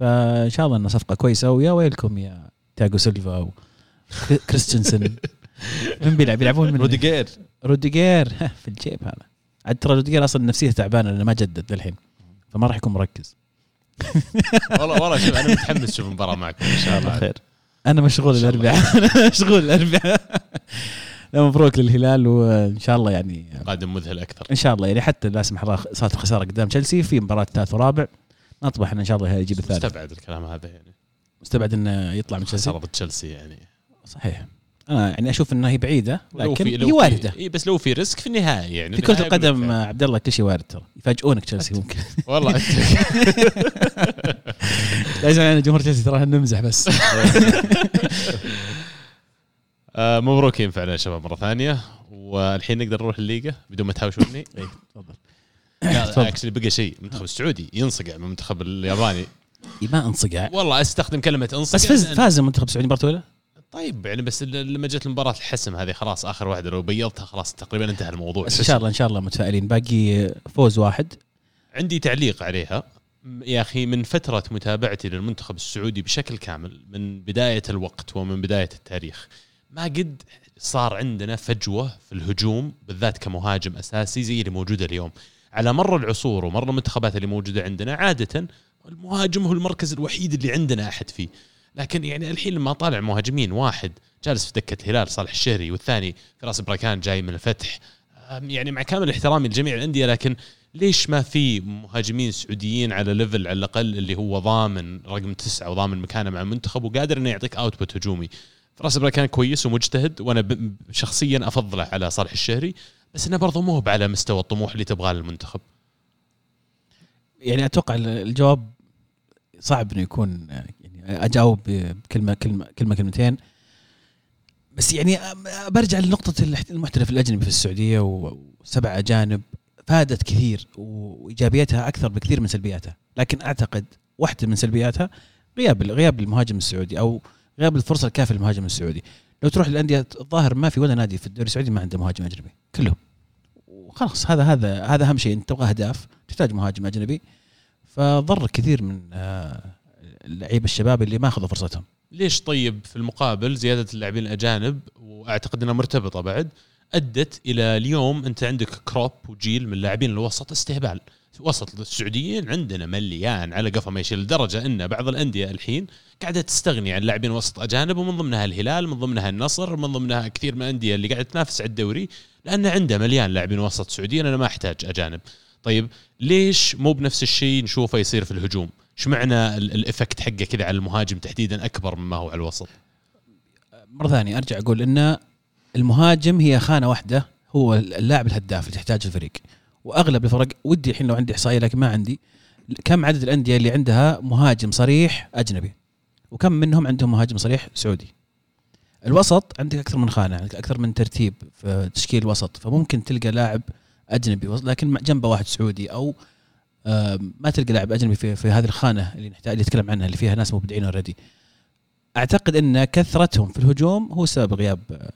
فإن 0.00 0.50
شاء 0.50 0.66
الله 0.66 0.76
انها 0.76 0.88
صفقة 0.88 1.14
كويسة. 1.14 1.50
ويا 1.50 1.72
ويلكم 1.72 2.18
يا 2.18 2.50
تياجو 2.76 2.98
سيلفا 2.98 3.48
وكريستنسن 4.30 5.00
من 6.04 6.16
بيلعب 6.16 6.42
يلعبون 6.42 6.72
من 6.72 6.80
روديجير 6.80 7.28
روديجير 7.64 8.28
في 8.62 8.68
الجيب 8.68 8.98
هذا. 9.02 9.26
عاد 9.66 9.76
ترى 9.76 9.94
روديجير 9.94 10.24
أصلا 10.24 10.42
نفسيته 10.42 10.72
تعبانة 10.72 11.10
لأنه 11.10 11.24
ما 11.24 11.32
جدد 11.32 11.72
للحين. 11.72 11.94
فما 12.48 12.66
راح 12.66 12.76
يكون 12.76 12.92
مركز. 12.92 13.36
والله 14.80 15.02
والله 15.02 15.18
شوف 15.18 15.36
أنا 15.36 15.52
متحمس 15.52 15.90
أشوف 15.90 16.06
المباراة 16.06 16.34
معكم 16.34 16.64
إن 16.64 16.78
شاء 16.78 16.98
الله. 16.98 17.18
خير. 17.18 17.34
أنا 17.86 18.00
مشغول. 18.00 18.36
الأربعاء. 18.36 18.96
أنا 19.16 19.28
مشغول 19.28 19.70
الأربعاء. 19.70 20.42
لا، 21.32 21.42
مبروك 21.42 21.78
للهلال 21.78 22.26
وإن 22.26 22.78
شاء 22.78 22.96
الله 22.96 23.10
يعني 23.10 23.46
قادم 23.66 23.94
مذهل 23.94 24.18
أكثر. 24.18 24.46
إن 24.50 24.56
شاء 24.56 24.74
الله 24.74 24.86
يعني 24.88 25.00
حتى 25.00 25.28
لا 25.28 25.42
سمح 25.42 25.62
الله 25.62 25.78
صارت 25.92 26.14
الخسارة 26.14 26.44
قدام 26.44 26.68
تشيلسي 26.68 27.02
في 27.02 27.20
مباراة 27.20 27.46
ثالث 27.54 27.74
ورابع. 27.74 28.06
نطمح 28.62 28.92
إن 28.92 29.04
شاء 29.04 29.16
الله 29.16 29.32
يجيب 29.32 29.58
الثالث. 29.58 29.84
مستبعد 29.84 30.10
الكلام 30.10 30.44
هذا 30.44 30.68
يعني. 30.68 30.94
مستبعد 31.42 31.74
إنه 31.74 32.12
يطلع 32.12 32.38
من 32.38 32.44
تشيلسي؟ 32.44 32.70
خساره 32.70 32.86
تشيلسي 32.86 33.28
يعني. 33.28 33.58
صحيح. 34.04 34.46
أنا 34.90 35.10
يعني 35.10 35.30
أشوف 35.30 35.52
انها 35.52 35.70
هي 35.70 35.78
بعيدة 35.78 36.20
لكن 36.34 36.66
هي 36.66 36.92
واردة. 36.92 37.32
إي 37.38 37.48
بس 37.48 37.66
لو 37.66 37.78
في 37.78 37.92
risk 37.92 38.20
في 38.20 38.26
النهائي 38.26 38.74
يعني 38.74 38.96
في 38.96 39.02
كرة 39.02 39.20
القدم. 39.20 39.70
عبد 39.70 40.02
الله 40.02 40.18
كل 40.18 40.32
شيء 40.32 40.44
وارد 40.44 40.62
ترى. 40.62 40.82
يفاجئونك 40.96 41.44
تشيلسي 41.44 41.74
ممكن. 41.74 41.98
والله 42.26 42.56
أنت. 42.56 42.62
لا 45.22 45.28
يزعل 45.28 45.62
جمهور 45.62 45.80
تشيلسي 45.80 46.04
ترى 46.04 46.24
نمزح 46.24 46.60
بس. 46.60 46.88
آه، 49.96 50.20
مبروكين 50.20 50.70
فعلا 50.70 50.92
يا 50.92 50.96
شباب 50.96 51.24
مرة 51.24 51.36
ثانية. 51.36 51.80
والحين 52.10 52.78
نقدر 52.78 53.02
نروح 53.02 53.18
الليجا 53.18 53.54
بدون 53.70 53.86
ما 53.86 53.92
تهاوشوني 53.92 54.44
تفضل. 54.94 55.14
لا 55.82 56.28
اكشلي 56.28 56.50
بقى 56.50 56.70
شيء. 56.70 56.96
المنتخب 56.98 57.24
السعودي 57.24 57.70
ينصقع 57.72 58.16
من 58.16 58.24
المنتخب 58.24 58.62
الياباني. 58.62 59.26
ما 59.82 60.06
انصقع. 60.06 60.48
والله 60.52 60.80
استخدم 60.80 61.20
كلمة 61.20 61.48
انصقع 61.52 61.76
بس 61.76 61.86
فاز 61.86 62.06
فاز 62.06 62.38
المنتخب 62.38 62.66
السعودي 62.66 62.86
مباراه 62.86 63.04
اولى 63.04 63.22
طيب 63.70 64.06
يعني 64.06 64.22
بس 64.22 64.42
لما 64.42 64.88
جت 64.88 65.06
المباراة 65.06 65.30
الحسم 65.30 65.76
هذه 65.76 65.92
خلاص 65.92 66.24
آخر 66.24 66.48
واحدة 66.48 66.70
لو 66.70 66.82
بيضتها 66.82 67.24
خلاص 67.24 67.54
تقريبا 67.54 67.90
انتهى 67.90 68.08
الموضوع. 68.08 68.44
بس 68.46 68.58
إن 68.58 68.64
شاء 68.64 68.76
الله 68.76 68.88
إن 68.88 68.94
شاء 68.94 69.08
الله 69.08 69.20
متفائلين. 69.20 69.68
باقي 69.68 70.34
فوز 70.54 70.78
واحد. 70.78 71.14
عندي 71.74 71.98
تعليق 71.98 72.42
عليها. 72.42 72.82
يا 73.46 73.60
أخي 73.60 73.86
من 73.86 74.02
فترة 74.02 74.44
متابعتي 74.50 75.08
للمنتخب 75.08 75.56
السعودي 75.56 76.02
بشكل 76.02 76.38
كامل 76.38 76.80
من 76.88 77.20
بداية 77.20 77.62
الوقت 77.70 78.16
ومن 78.16 78.40
بداية 78.40 78.68
التاريخ 78.74 79.28
ما 79.70 79.84
قد 79.84 80.22
صار 80.58 80.94
عندنا 80.94 81.36
فجوة 81.36 81.92
في 82.08 82.14
الهجوم 82.14 82.72
بالذات 82.82 83.18
كمهاجم 83.18 83.76
أساسي 83.76 84.22
زي 84.22 84.40
اللي 84.40 84.50
موجودة 84.50 84.84
اليوم. 84.84 85.10
على 85.56 85.72
مر 85.72 85.96
العصور 85.96 86.44
ومر 86.44 86.70
المنتخبات 86.70 87.16
اللي 87.16 87.26
موجودة 87.26 87.62
عندنا 87.62 87.94
عادة 87.94 88.46
المهاجم 88.88 89.44
هو 89.44 89.52
المركز 89.52 89.92
الوحيد 89.92 90.32
اللي 90.32 90.52
عندنا 90.52 90.88
أحد 90.88 91.10
فيه. 91.10 91.28
لكن 91.76 92.04
يعني 92.04 92.30
الحين 92.30 92.54
لما 92.54 92.72
طالع 92.72 93.00
مهاجمين 93.00 93.52
واحد 93.52 93.92
جالس 94.24 94.46
في 94.46 94.52
دكة 94.52 94.84
الهلال 94.84 95.08
صالح 95.08 95.30
الشهري 95.30 95.70
والثاني 95.70 96.14
فراس 96.38 96.60
بريكان 96.60 97.00
جاي 97.00 97.22
من 97.22 97.34
الفتح 97.34 97.78
يعني 98.30 98.70
مع 98.70 98.82
كامل 98.82 99.10
احترامي 99.10 99.48
لجميع 99.48 99.74
الأندية 99.74 100.06
لكن 100.06 100.36
ليش 100.74 101.10
ما 101.10 101.22
في 101.22 101.60
مهاجمين 101.60 102.32
سعوديين 102.32 102.92
على 102.92 103.14
level 103.14 103.46
على 103.46 103.58
الأقل 103.58 103.98
اللي 103.98 104.14
هو 104.14 104.38
ضامن 104.38 105.00
رقم 105.00 105.32
تسعة 105.32 105.70
وضامن 105.70 105.98
مكانه 105.98 106.30
مع 106.30 106.40
المنتخب 106.40 106.84
وقادر 106.84 107.16
إنه 107.16 107.30
يعطيك 107.30 107.56
output 107.56 107.96
هجومي؟ 107.96 108.28
فراس 108.76 108.98
بركان 108.98 109.26
كويس 109.26 109.66
ومجتهد 109.66 110.20
وأنا 110.20 110.48
شخصيا 110.90 111.48
أفضله 111.48 111.88
على 111.92 112.10
صالح 112.10 112.32
الشهري. 112.32 112.74
بس 113.16 113.26
إنه 113.26 113.36
برضه 113.36 113.62
مو 113.62 113.82
على 113.86 114.08
مستوى 114.08 114.40
الطموح 114.40 114.72
اللي 114.72 114.84
تبغاه 114.84 115.12
للمنتخب. 115.12 115.60
يعني 117.40 117.64
أتوقع 117.64 117.94
الجواب 117.94 118.70
صعب 119.60 119.92
إنه 119.92 120.02
يكون 120.02 120.46
يعني 120.50 121.24
أجاوب 121.24 121.60
بكلمه 121.66 122.34
كلمه 122.34 122.66
كلمة 122.78 122.94
كلمتين. 122.94 123.36
بس 124.76 124.92
يعني 124.92 125.18
برجع 125.68 125.98
لنقطة 125.98 126.34
المحترف 126.70 127.10
الأجنبي 127.10 127.42
في 127.42 127.48
السعودية 127.48 128.00
وسبع 128.00 128.98
أجانب 128.98 129.40
فادت 129.86 130.22
كثير 130.22 130.66
وايجابياتها 130.76 131.88
أكثر 131.88 132.08
بكثير 132.08 132.40
من 132.40 132.46
سلبياتها. 132.46 132.96
لكن 133.16 133.42
أعتقد 133.42 133.84
واحدة 134.18 134.46
من 134.46 134.56
سلبياتها 134.56 135.10
غياب 135.58 135.82
غياب 135.82 136.20
المهاجم 136.20 136.56
السعودي 136.56 136.98
أو 136.98 137.22
غياب 137.58 137.76
الفرصة 137.76 138.06
الكافية 138.06 138.34
للمهاجم 138.34 138.64
السعودي. 138.64 139.04
لو 139.42 139.48
تروح 139.48 139.68
للأندية 139.68 140.06
الظاهر 140.20 140.54
ما 140.54 140.68
في 140.68 140.80
ولا 140.80 140.94
نادي 140.94 141.18
في 141.18 141.26
الدوري 141.26 141.46
السعودي 141.46 141.70
ما 141.70 141.80
عنده 141.80 141.98
مهاجم 141.98 142.24
أجنبي. 142.24 142.50
كلهم. 142.74 142.96
وخلاص 143.96 144.30
هذا 144.30 144.42
هذا 144.42 144.84
هذا 144.84 145.04
أهم 145.08 145.18
شيء. 145.18 145.32
أنت 145.32 145.48
تبغى 145.48 145.68
أهداف 145.68 146.06
تحتاج 146.28 146.52
مهاجم 146.52 146.86
أجنبي. 146.86 147.20
فضر 147.84 148.46
كثير 148.46 148.82
من 148.82 149.00
آه، 149.12 149.64
اللعيبة 150.24 150.64
الشباب 150.64 151.02
اللي 151.02 151.18
ما 151.18 151.28
أخذوا 151.28 151.48
فرصتهم. 151.48 151.84
ليش 152.12 152.40
طيب 152.40 152.80
في 152.84 152.96
المقابل 152.96 153.56
زيادة 153.56 153.86
اللاعبين 153.94 154.26
الأجانب؟ 154.26 154.80
وأعتقد 155.00 155.62
إنها 155.62 155.74
مرتبطة 155.74 156.20
بعد. 156.20 156.48
أدت 156.94 157.40
إلى 157.46 157.62
اليوم 157.62 158.24
أنت 158.24 158.44
عندك 158.44 158.68
كروب 158.68 159.12
وجيل 159.28 159.68
من 159.68 159.78
لاعبين 159.78 160.10
الوسط 160.10 160.52
استهبال. 160.52 161.00
وسط 161.40 161.80
السعوديين 161.80 162.50
عندنا 162.50 162.86
مليان 162.86 163.52
على 163.52 163.70
قفا 163.70 163.90
ما 163.90 164.00
يشيل 164.00 164.18
لدرجة 164.18 164.66
إن 164.66 164.86
بعض 164.86 165.08
الأندية 165.08 165.50
الحين 165.50 165.86
قاعدة 166.22 166.40
تستغني 166.40 166.92
عن 166.92 167.02
لاعبين 167.02 167.30
وسط 167.30 167.60
أجانب 167.60 167.96
ومن 167.96 168.16
ضمنها 168.16 168.44
الهلال 168.44 168.88
من 168.88 168.98
ضمنها 168.98 169.28
النصر 169.28 169.76
من 169.76 169.92
ضمنها 169.92 170.28
كثير 170.28 170.54
من 170.54 170.62
الأندية 170.62 170.94
اللي 170.94 171.08
قاعدة 171.08 171.22
تنافس 171.22 171.60
على 171.60 171.68
الدوري. 171.68 172.08
لأن 172.46 172.66
عنده 172.66 172.98
مليان 172.98 173.30
لاعبين 173.30 173.58
وسط 173.58 173.90
سعوديين 173.90 174.26
أنا 174.26 174.36
ما 174.36 174.46
أحتاج 174.46 174.76
أجانب. 174.84 175.20
طيب 175.62 175.88
ليش 176.20 176.74
مو 176.76 176.92
بنفس 176.92 177.22
الشيء 177.22 177.64
نشوفه 177.64 177.98
يصير 177.98 178.24
في 178.24 178.30
الهجوم؟ 178.30 178.68
إيش 178.98 179.08
معنى 179.08 179.56
ال- 179.56 179.72
الإفكت 179.74 180.20
حقه 180.20 180.30
كذا 180.44 180.64
على 180.64 180.76
المهاجم 180.76 181.18
تحديدا 181.18 181.64
أكبر 181.64 181.96
مما 181.96 182.16
هو 182.16 182.28
على 182.28 182.36
الوسط؟ 182.36 182.68
مرة 183.92 184.08
ثانية 184.08 184.36
أرجع 184.36 184.58
أقول 184.58 184.82
إن 184.82 185.16
المهاجم 185.76 186.40
هي 186.40 186.60
خانة 186.60 186.88
واحدة 186.88 187.26
هو 187.56 187.74
اللاعب 187.74 188.26
الهداف 188.26 188.66
اللي 188.66 188.76
تحتاجه 188.76 189.04
الفريق. 189.06 189.32
وأغلب 189.84 190.24
الفرق 190.24 190.48
ودي 190.64 190.90
الحين 190.90 191.06
لو 191.06 191.14
عندي 191.14 191.32
إحصائية 191.32 191.58
لكن 191.58 191.78
ما 191.78 191.88
عندي 191.88 192.20
كم 192.84 193.04
عدد 193.04 193.22
الأندية 193.22 193.56
اللي 193.56 193.70
عندها 193.70 194.20
مهاجم 194.22 194.70
صريح 194.70 195.28
أجنبي؟ 195.34 195.72
وكم 196.30 196.52
منهم 196.52 196.86
عندهم 196.86 197.10
مهاجم 197.12 197.36
صريح 197.36 197.68
سعودي؟ 197.74 198.14
الوسط 199.06 199.52
عندك 199.60 199.78
أكثر 199.78 199.98
من 199.98 200.10
خانة 200.10 200.36
عندك 200.36 200.54
أكثر 200.54 200.78
من 200.78 200.94
ترتيب 200.94 201.34
في 201.54 201.90
تشكيل 201.94 202.22
الوسط 202.22 202.56
فممكن 202.56 203.04
تلقى 203.04 203.30
لاعب 203.30 203.62
أجنبي 204.08 204.46
لكن 204.46 204.94
جنبه 205.02 205.28
واحد 205.28 205.46
سعودي 205.46 205.92
أو 205.92 206.14
ما 207.40 207.50
تلقى 207.54 207.72
لاعب 207.72 207.92
أجنبي 207.92 208.14
في, 208.14 208.36
في 208.36 208.48
هذه 208.50 208.64
الخانة 208.64 209.12
اللي 209.14 209.28
نحتاج 209.28 209.52
اللي 209.52 209.62
نتكلم 209.62 209.90
عنها 209.90 210.06
اللي 210.06 210.16
فيها 210.16 210.34
ناس 210.34 210.54
مبدعين 210.54 210.84
اوريدي 210.84 211.16
أعتقد 212.16 212.56
إن 212.56 212.84
كثرتهم 212.84 213.48
في 213.52 213.58
الهجوم 213.58 214.12
هو 214.12 214.26
سبب 214.26 214.54
غياب 214.54 214.80
آه، 214.90 215.12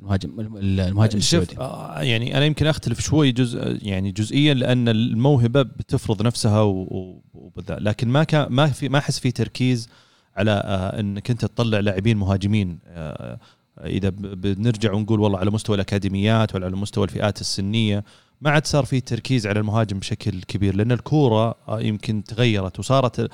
المهاجم 0.00 0.40
المهاجم 0.56 1.18
السعودي. 1.18 1.58
آه، 1.58 2.02
يعني 2.02 2.36
أنا 2.36 2.44
يمكن 2.44 2.66
أختلف 2.66 3.00
شوي 3.00 3.32
جزء 3.32 3.78
يعني 3.82 4.12
جزئيا 4.12 4.54
لأن 4.54 4.88
الموهبة 4.88 5.62
بتفرض 5.62 6.22
نفسها 6.22 6.60
و- 6.60 6.70
و- 6.82 7.22
وبذا 7.34 7.76
لكن 7.80 8.08
ما 8.08 8.24
كان 8.24 8.46
ما 8.50 8.66
في 8.66 8.88
ما 8.88 8.98
أحس 8.98 9.18
في 9.18 9.30
تركيز 9.30 9.88
على 10.36 10.50
آه، 10.50 11.00
انك 11.00 11.30
انت 11.30 11.44
تطلع 11.44 11.80
لاعبين 11.80 12.16
مهاجمين 12.16 12.78
آه، 12.86 13.38
إذا 13.84 14.08
بنرجع 14.18 14.92
ونقول 14.92 15.20
والله 15.20 15.38
على 15.38 15.50
مستوى 15.50 15.74
الأكاديميات 15.74 16.54
ولا 16.54 16.66
على 16.66 16.76
مستوى 16.76 17.04
الفئات 17.04 17.40
السنية 17.40 18.04
ما 18.40 18.50
عاد 18.50 18.66
صار 18.66 18.84
في 18.84 19.00
تركيز 19.00 19.46
على 19.46 19.60
المهاجم 19.60 19.98
بشكل 19.98 20.42
كبير 20.42 20.76
لأن 20.76 20.92
الكورة 20.92 21.54
آه، 21.68 21.80
يمكن 21.80 22.24
تغيرت 22.24 22.78
وصارت 22.78 23.30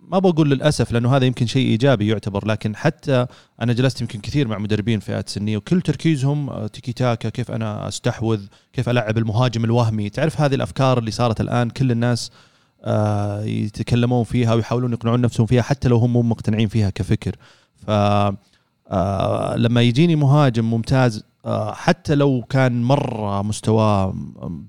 ما 0.00 0.18
بقول 0.18 0.50
للأسف 0.50 0.92
لأنه 0.92 1.16
هذا 1.16 1.26
يمكن 1.26 1.46
شيء 1.46 1.66
إيجابي 1.66 2.08
يعتبر 2.08 2.46
لكن 2.46 2.76
حتى 2.76 3.26
أنا 3.62 3.72
جلست 3.72 4.00
يمكن 4.00 4.20
كثير 4.20 4.48
مع 4.48 4.58
مدربين 4.58 5.00
فئات 5.00 5.28
سنية 5.28 5.56
وكل 5.56 5.80
تركيزهم 5.80 6.50
آه، 6.50 6.66
تيكي 6.66 6.92
تاكا 6.92 7.28
كيف 7.28 7.50
أنا 7.50 7.88
أستحوذ 7.88 8.40
كيف 8.72 8.88
ألعب 8.88 9.18
المهاجم 9.18 9.64
الوهمي 9.64 10.10
تعرف 10.10 10.40
هذه 10.40 10.54
الأفكار 10.54 10.98
اللي 10.98 11.10
صارت 11.10 11.40
الآن 11.40 11.70
كل 11.70 11.90
الناس 11.90 12.30
آه، 12.30 12.47
يتكلمون 13.44 14.24
فيها 14.24 14.54
ويحاولون 14.54 14.92
يقنعون 14.92 15.20
نفسهم 15.20 15.46
فيها 15.46 15.62
حتى 15.62 15.88
لو 15.88 15.96
هم 15.96 16.12
مو 16.12 16.22
مقتنعين 16.22 16.68
فيها 16.68 16.90
كفكر. 16.90 17.36
ف 17.76 17.90
آه، 18.90 19.56
لما 19.56 19.82
يجيني 19.82 20.16
مهاجم 20.16 20.70
ممتاز 20.70 21.24
آه، 21.44 21.72
حتى 21.72 22.14
لو 22.14 22.44
كان 22.50 22.82
مرة 22.82 23.42
مستواه 23.42 24.14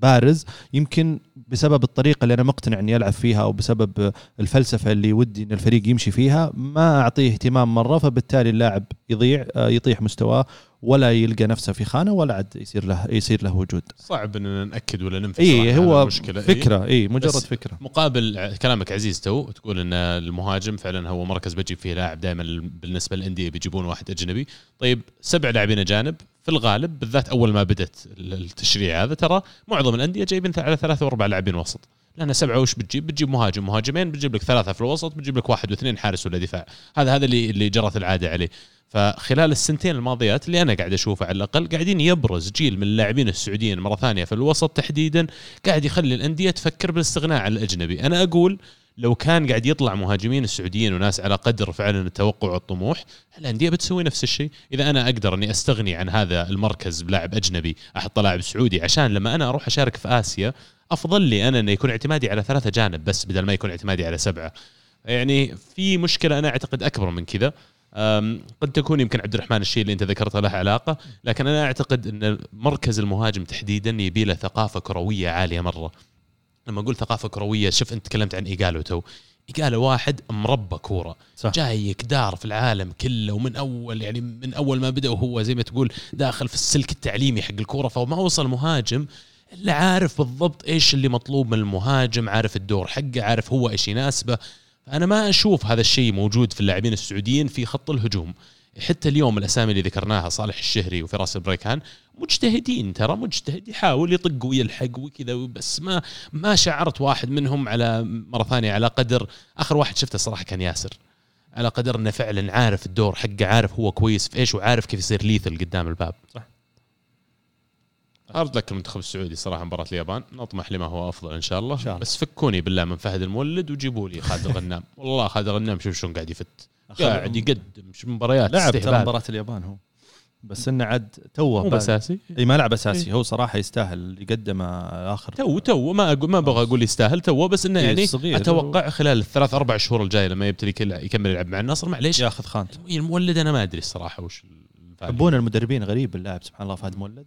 بارز 0.02 0.45
يمكن 0.74 1.19
بسبب 1.48 1.84
الطريقة 1.84 2.24
اللي 2.24 2.34
أنا 2.34 2.43
مقتنع 2.43 2.80
إني 2.80 2.95
ألعب 2.95 3.13
فيها 3.13 3.41
أو 3.41 3.52
بسبب 3.52 4.12
الفلسفة 4.39 4.91
اللي 4.91 5.13
ودي 5.13 5.43
إن 5.43 5.52
الفريق 5.52 5.88
يمشي 5.88 6.12
فيها 6.12 6.52
ما 6.54 7.02
أعطيه 7.02 7.32
اهتمام 7.32 7.76
مرة 7.76 7.98
فبالتالي 7.98 8.50
اللاعب 8.50 8.84
يضيع 9.10 9.45
آه، 9.56 9.69
يطيح 9.69 10.02
مستواه. 10.02 10.45
ولا 10.82 11.12
يلقى 11.12 11.48
نفسه 11.48 11.74
في 11.74 11.86
خانة 11.86 12.12
ولا 12.13 12.34
عاد 12.34 12.48
يصير 12.56 12.86
له 12.86 13.06
يصير 13.10 13.44
له 13.44 13.56
وجود 13.56 13.82
صعب 13.98 14.36
إن 14.36 14.68
نأكد 14.70 15.02
ولا 15.04 15.20
ننفي 15.20 15.42
اي 15.42 15.78
هو 15.78 16.02
المشكلة. 16.02 16.39
إيه. 16.42 16.48
فكرة 16.48 16.86
اي 16.86 17.08
مجرد 17.08 17.32
فكرة 17.32 17.78
مقابل 17.82 18.56
كلامك 18.62 18.92
عزيز 18.92 19.22
تو 19.22 19.52
تقول 19.52 19.80
إن 19.80 19.94
المهاجم 19.94 20.78
فعلا 20.78 21.10
هو 21.10 21.26
مركز 21.26 21.54
بجيب 21.54 21.78
فيه 21.78 21.94
لاعب 21.94 22.20
دائما 22.22 22.44
بالنسبة 22.82 23.15
للأندية 23.15 23.50
بيجيبون 23.50 23.86
واحد 23.86 24.10
أجنبي 24.12 24.48
طيب 24.80 25.02
سبع 25.22 25.50
لاعبين 25.50 25.80
أجانب 25.80 26.15
في 26.44 26.50
الغالب 26.52 27.00
بالذات 27.00 27.30
أول 27.30 27.54
ما 27.54 27.63
بدت 27.63 28.08
ال- 28.18 28.34
التشريع 28.34 29.04
هذا 29.04 29.13
ترى 29.13 29.42
معظم 29.68 29.96
الأندية 29.96 30.24
جايبين 30.24 30.52
على 30.58 30.76
ثلاثة 30.78 31.06
وأربع 31.06 31.26
لاعبين 31.26 31.56
وسط 31.56 31.80
لأن 32.18 32.34
سبعة 32.34 32.60
وش 32.60 32.76
بتجيب؟ 32.76 33.08
بتجيب 33.08 33.30
مهاجم 33.30 33.65
مهاجمين 33.65 34.12
بتجيب 34.12 34.36
لك 34.36 34.44
ثلاثة 34.44 34.72
في 34.74 34.82
الوسط 34.82 35.15
بتجيب 35.15 35.38
لك 35.38 35.50
واحد 35.50 35.72
واثنين 35.72 35.98
حارس 35.98 36.26
ولا 36.26 36.38
دفاع 36.38 36.65
هذا 36.96 37.15
هذا 37.15 37.26
اللي 37.26 37.50
اللي 37.50 37.70
جرت 37.70 37.98
العادة 37.98 38.30
عليه 38.30 38.50
فخلال 38.89 39.52
السنتين 39.52 39.95
الماضيات 39.95 40.47
اللي 40.47 40.62
أنا 40.62 40.73
قاعد 40.73 40.93
أشوفه 40.93 41.25
على 41.25 41.36
الأقل 41.36 41.67
قاعدين 41.67 42.02
يبرز 42.02 42.52
جيل 42.52 42.78
من 42.78 42.84
اللاعبين 42.84 43.30
السعوديين 43.30 43.80
مرة 43.80 43.95
ثانية 43.95 44.25
في 44.25 44.32
الوسط 44.32 44.69
تحديدا 44.69 45.28
قاعد 45.65 45.86
يخلي 45.86 46.15
الأندية 46.15 46.52
تفكر 46.52 46.91
بالاستغناء 46.91 47.41
عن 47.41 47.52
الأجنبي. 47.52 48.02
أنا 48.02 48.23
أقول 48.23 48.60
لو 48.97 49.15
كان 49.15 49.47
قاعد 49.47 49.65
يطلع 49.65 49.95
مهاجمين 49.95 50.43
السعوديين 50.43 50.93
وناس 50.93 51.19
على 51.19 51.36
قدر 51.36 51.71
فعلا 51.71 52.02
التوقع 52.02 52.49
والطموح 52.49 53.06
الأندية 53.38 53.69
بتسوي 53.69 54.04
نفس 54.04 54.23
الشيء. 54.23 54.52
إذا 54.73 54.89
أنا 54.89 55.06
أقدر 55.06 55.34
أني 55.34 55.52
أستغني 55.52 55.95
عن 55.95 56.10
هذا 56.10 56.49
المركز 56.49 57.02
بلاعب 57.02 57.36
أجنبي 57.36 57.75
أحط 57.97 58.19
لاعب 58.19 58.41
سعودي 58.41 58.82
عشان 58.82 59.13
لما 59.13 59.36
أنا 59.36 59.49
أروح 59.49 59.67
أشارك 59.67 59.97
في 59.97 60.08
آسيا 60.08 60.54
أفضل 60.91 61.21
لي 61.21 61.47
أنا 61.47 61.60
أنه 61.60 61.71
يكون 61.71 61.89
اعتمادي 61.89 62.30
على 62.30 62.43
ثلاثة 62.43 62.69
جانب 62.69 63.04
بس 63.04 63.25
بدل 63.25 63.41
ما 63.41 63.54
يكون 63.54 63.69
اعتمادي 63.69 64.06
على 64.06 64.17
سبعة. 64.17 64.54
يعني 65.06 65.56
في 65.75 65.97
مشكلة 65.97 66.39
أنا 66.39 66.47
أعتقد 66.49 66.84
أكبر 66.84 67.10
من 67.10 67.25
كذا. 67.25 67.54
قد 68.62 68.71
تكون 68.73 68.99
يمكن 68.99 69.19
عبد 69.19 69.34
الرحمن 69.34 69.62
الشيء 69.62 69.82
اللي 69.82 69.93
انت 69.93 70.04
ذكرته 70.04 70.39
له 70.39 70.49
علاقة 70.49 70.97
لكن 71.23 71.47
أنا 71.47 71.63
أعتقد 71.63 72.08
أن 72.08 72.38
مركز 72.54 72.99
المهاجم 72.99 73.43
تحديدا 73.43 73.89
يبي 73.89 74.23
له 74.23 74.34
ثقافة 74.34 74.80
كروية 74.80 75.30
عالية 75.30 75.62
مرة. 75.62 75.91
لما 76.67 76.82
أقول 76.82 76.95
ثقافة 76.95 77.30
كروية 77.30 77.69
شوف 77.69 77.93
أنت 77.93 78.06
تكلمت 78.06 78.36
عن 78.36 78.45
إيجالو 78.45 78.82
تو. 78.82 79.02
إيجالو 79.49 79.84
واحد 79.84 80.21
مربى 80.30 80.78
كورة. 80.78 81.15
صح. 81.36 81.52
جايك 81.52 82.02
دار 82.04 82.36
في 82.36 82.45
العالم 82.45 82.91
كله 83.02 83.34
ومن 83.34 83.56
أول 83.56 84.02
يعني 84.02 84.21
من 84.21 84.54
أول 84.54 84.80
ما 84.80 84.89
بدأ 84.89 85.10
وهو 85.10 85.41
زي 85.41 85.56
ما 85.56 85.62
تقول 85.62 85.91
داخل 86.13 86.47
في 86.47 86.54
السلك 86.54 86.91
التعليمي 86.91 87.41
حق 87.41 87.56
الكورة 87.60 87.88
فما 87.88 88.15
وصل 88.15 88.47
مهاجم 88.47 89.06
إلا 89.54 89.73
عارف 89.73 90.17
بالضبط 90.17 90.65
إيش 90.65 90.93
اللي 90.93 91.10
مطلوب 91.10 91.47
من 91.47 91.54
المهاجم 91.54 92.30
عارف 92.30 92.56
الدور 92.56 92.88
حقه 92.88 93.21
عارف 93.23 93.54
هو 93.54 93.69
إيش 93.69 93.88
يناسبه. 93.88 94.38
فانا 94.89 95.06
ما 95.06 95.30
أشوف 95.30 95.65
هذا 95.65 95.82
الشيء 95.82 96.13
موجود 96.13 96.54
في 96.54 96.60
اللاعبين 96.60 96.93
السعوديين 96.93 97.47
في 97.47 97.65
خط 97.65 97.89
الهجوم 97.89 98.34
حتى 98.88 99.10
اليوم 99.10 99.38
الأسامي 99.38 99.71
اللي 99.71 99.82
ذكرناها 99.82 100.30
صالح 100.30 100.58
الشهري 100.58 101.04
وفراس 101.04 101.36
البريكان 101.36 101.82
مجتهدين 102.17 102.93
ترى 102.93 103.15
مجتهد 103.15 103.67
يحاول 103.67 104.13
يطق 104.13 104.45
ويلحق 104.45 104.99
وكذا 104.99 105.34
بس 105.34 105.82
ما 105.82 106.02
ما 106.34 106.56
شعرت 106.56 107.02
واحد 107.02 107.30
منهم 107.30 107.69
على 107.69 108.04
مرة 108.04 108.43
ثانية 108.43 108.73
على 108.73 108.88
قدر 108.88 109.28
آخر 109.58 109.78
واحد 109.78 109.97
شفته 109.97 110.17
صراحة 110.17 110.43
كان 110.43 110.62
ياسر 110.62 110.89
على 111.54 111.67
قدر 111.67 111.95
إنه 111.95 112.12
فعلا 112.12 112.54
عارف 112.54 112.86
الدور 112.86 113.15
حقه 113.15 113.45
عارف 113.45 113.73
هو 113.73 113.91
كويس 113.91 114.28
في 114.28 114.38
إيش 114.38 114.56
وعارف 114.56 114.86
كيف 114.86 114.99
يصير 114.99 115.23
ليثل 115.23 115.58
قدام 115.58 115.88
الباب 115.88 116.13
صح. 116.36 116.43
hard 118.36 118.58
luck 118.58 118.72
المنتخب 118.72 119.00
السعودي 119.00 119.36
صراحة 119.36 119.63
مباراة 119.63 119.86
اليابان 119.92 120.24
نطمح 120.32 120.72
لما 120.72 120.86
هو 120.86 121.10
أفضل 121.10 121.34
إن 121.34 121.42
شاء 121.42 121.60
الله, 121.60 121.74
إن 121.74 121.80
شاء 121.80 121.94
الله. 121.94 122.00
بس 122.00 122.18
فكوني 122.18 122.62
بالله 122.62 122.86
من 122.86 122.96
فهد 122.96 123.22
المولد 123.22 123.72
وجيبوا 123.72 124.10
لي 124.10 124.22
خالد 124.22 124.46
الغنام. 124.46 124.84
والله 124.98 125.28
خالد 125.28 125.48
الغنام 125.48 125.80
شوف 125.80 125.96
شلون 125.96 126.13
قاعد 126.13 126.30
يفت. 126.30 126.70
قاعد 127.00 127.36
يقدم 127.36 127.63
مباريات 128.04 128.52
لعب 128.52 128.78
ترى. 128.78 129.02
مباراة 129.02 129.24
اليابان 129.30 129.63
هو. 129.63 129.76
بس 130.44 130.68
إنه 130.68 130.84
عاد 130.84 131.10
توه 131.34 131.70
مو 131.70 131.78
اساسي 131.78 132.20
إي 132.38 132.46
ما 132.46 132.58
لعب 132.58 132.74
أساسي. 132.74 133.13
هو 133.13 133.24
صراحة 133.24 133.60
يستاهل 133.60 133.98
اللي 133.98 134.26
قدمه 134.26 134.65
آخر. 135.13 135.34
تو 135.34 135.60
تو 135.60 135.94
ما 135.94 136.12
أقول 136.12 136.30
ما 136.30 136.38
أبغى 136.38 136.63
أقول 136.63 136.84
يستاهل 136.84 137.22
تو 137.22 137.48
بس 137.48 137.65
إنه 137.65 137.80
يعني 137.80 138.08
صغير. 138.08 138.38
أتوقع 138.38 138.89
خلال 138.89 139.20
الثلاث 139.20 139.54
أربع 139.54 139.78
شهور 139.78 140.04
الجاية 140.04 140.28
لما 140.28 140.48
يبتدي 140.48 140.74
يكمل 141.06 141.30
يلعب 141.30 141.48
مع 141.48 141.60
النصر 141.60 141.89
معليش. 141.89 142.20
ياخذ 142.20 142.44
خانته. 142.44 142.80
المولد 142.89 143.38
أنا 143.38 143.52
ما 143.52 143.63
أدري 143.63 143.80
الصراحة 143.80 144.24
وش. 144.24 144.44
يحبون 145.02 145.34
المدربين 145.34 145.84
غريب 145.84 146.15
اللاعب 146.15 146.44
سبحان 146.44 146.63
الله 146.63 146.76
فهد 146.76 146.98
مولد. 146.98 147.26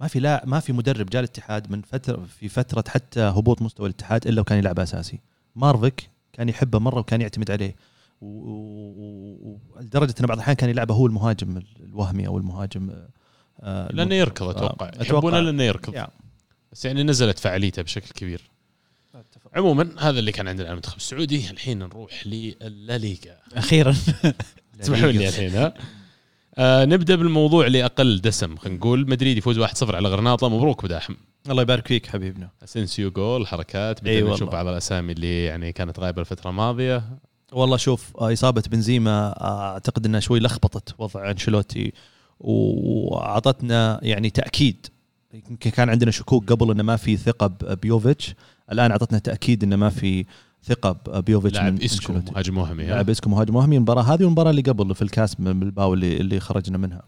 ما 0.00 0.08
في 0.08 0.20
لا 0.20 0.42
ما 0.46 0.60
في 0.60 0.72
مدرب 0.72 1.06
جاء 1.10 1.20
الاتحاد 1.20 1.70
من 1.70 1.82
فترة 1.82 2.24
في 2.40 2.48
فترة 2.48 2.84
حتى 2.88 3.20
هبوط 3.20 3.62
مستوى 3.62 3.86
الاتحاد 3.86 4.26
إلا 4.26 4.40
وكان 4.40 4.58
يلعب 4.58 4.78
أساسي. 4.80 5.20
مارفيك 5.56 6.10
كان 6.32 6.48
يحبه 6.48 6.78
مرة 6.78 6.98
وكان 6.98 7.20
يعتمد 7.20 7.50
عليه. 7.50 7.76
و- 8.20 8.26
و- 8.26 9.60
ولدرجه 9.76 10.14
انه 10.18 10.28
بعض 10.28 10.36
الأحيان 10.38 10.56
كان 10.56 10.70
يلعبه 10.70 10.94
هو 10.94 11.06
المهاجم 11.06 11.62
الوهمي 11.80 12.26
أو 12.26 12.38
المهاجم 12.38 12.90
آه، 13.60 13.92
لأنه 13.92 14.14
يركض 14.14 14.48
أتوقع. 14.48 14.90
يحبونه 15.00 15.40
لأنه 15.40 15.62
يركض. 15.62 15.94
يا. 15.94 16.08
بس 16.72 16.84
يعني 16.84 17.02
نزلت 17.02 17.38
فعاليته 17.38 17.82
بشكل 17.82 18.10
كبير. 18.14 18.50
عموما 19.54 19.90
هذا 19.98 20.18
اللي 20.18 20.32
كان 20.32 20.48
عندنا 20.48 20.64
على 20.66 20.72
المنتخب 20.72 20.96
السعودي. 20.96 21.50
الحين 21.50 21.78
نروح 21.78 22.26
للليغا. 22.26 23.36
أخيرا. 23.54 23.94
اسمحوا 24.80 25.10
لي 25.10 25.28
الحين 25.28 25.50
ها؟ 25.50 25.74
آه 26.58 26.84
نبدأ 26.84 27.14
بالموضوع 27.16 27.66
اللي 27.66 27.84
أقل 27.84 28.20
دسم 28.20 28.56
خلينا 28.56 28.78
نقول 28.78 29.10
مدريد 29.10 29.38
يفوز 29.38 29.58
1-0 29.60 29.94
على 29.94 30.08
غرناطة. 30.08 30.48
مبروك 30.48 30.84
بداحم 30.84 31.14
الله 31.50 31.62
يبارك 31.62 31.86
فيك 31.88 32.06
حبيبنا. 32.06 32.48
اسنسيو 32.64 33.10
جول 33.10 33.46
حركات. 33.46 34.00
بدنا 34.00 34.12
إي 34.12 34.22
نشوف. 34.22 34.48
بعض 34.50 34.66
الأسامي 34.66 35.12
اللي 35.12 35.44
يعني 35.44 35.72
كانت 35.72 36.00
غايبة 36.00 36.20
الفترة 36.20 36.50
الماضية. 36.50 37.02
والله 37.52 37.76
شوف 37.76 38.16
آه، 38.20 38.32
إصابة 38.32 38.62
بنزيما 38.70 39.34
آه، 39.40 39.72
أعتقد 39.72 40.06
إنها 40.06 40.20
شوي 40.20 40.40
لخبطت 40.40 40.94
وضع 40.98 41.30
أنشيلوتي 41.30 41.92
وأعطتنا 42.40 44.00
يعني 44.02 44.30
تأكيد. 44.30 44.86
يمكن 45.50 45.70
كان 45.70 45.88
عندنا 45.88 46.10
شكوك 46.10 46.52
قبل 46.52 46.70
إنه 46.70 46.82
ما 46.82 46.96
في 46.96 47.16
ثقة 47.16 47.74
بيوفيتش. 47.74 48.34
الآن 48.72 48.90
أعطتنا 48.90 49.18
تأكيد 49.18 49.62
إنه 49.64 49.76
ما 49.76 49.90
في 49.90 50.24
ثقة 50.66 51.20
بيوفيتش 51.20 51.54
لاعب 51.56 51.80
إسكو. 51.82 52.12
مهاجم 52.12 52.58
وهمي؟ 52.58 52.84
لاعب 52.86 53.10
إسكو 53.10 53.30
مهاجم 53.30 53.56
وهمي 53.56 53.76
المباراة 53.76 54.02
هذه 54.02 54.22
والمباراة 54.22 54.50
اللي 54.50 54.62
قبل 54.62 54.94
في 54.94 55.02
الكاس 55.02 55.40
من 55.40 55.60
بلباو 55.60 55.94
اللي 55.94 56.16
اللي 56.16 56.40
خرجنا 56.40 56.78
منها 56.78 57.02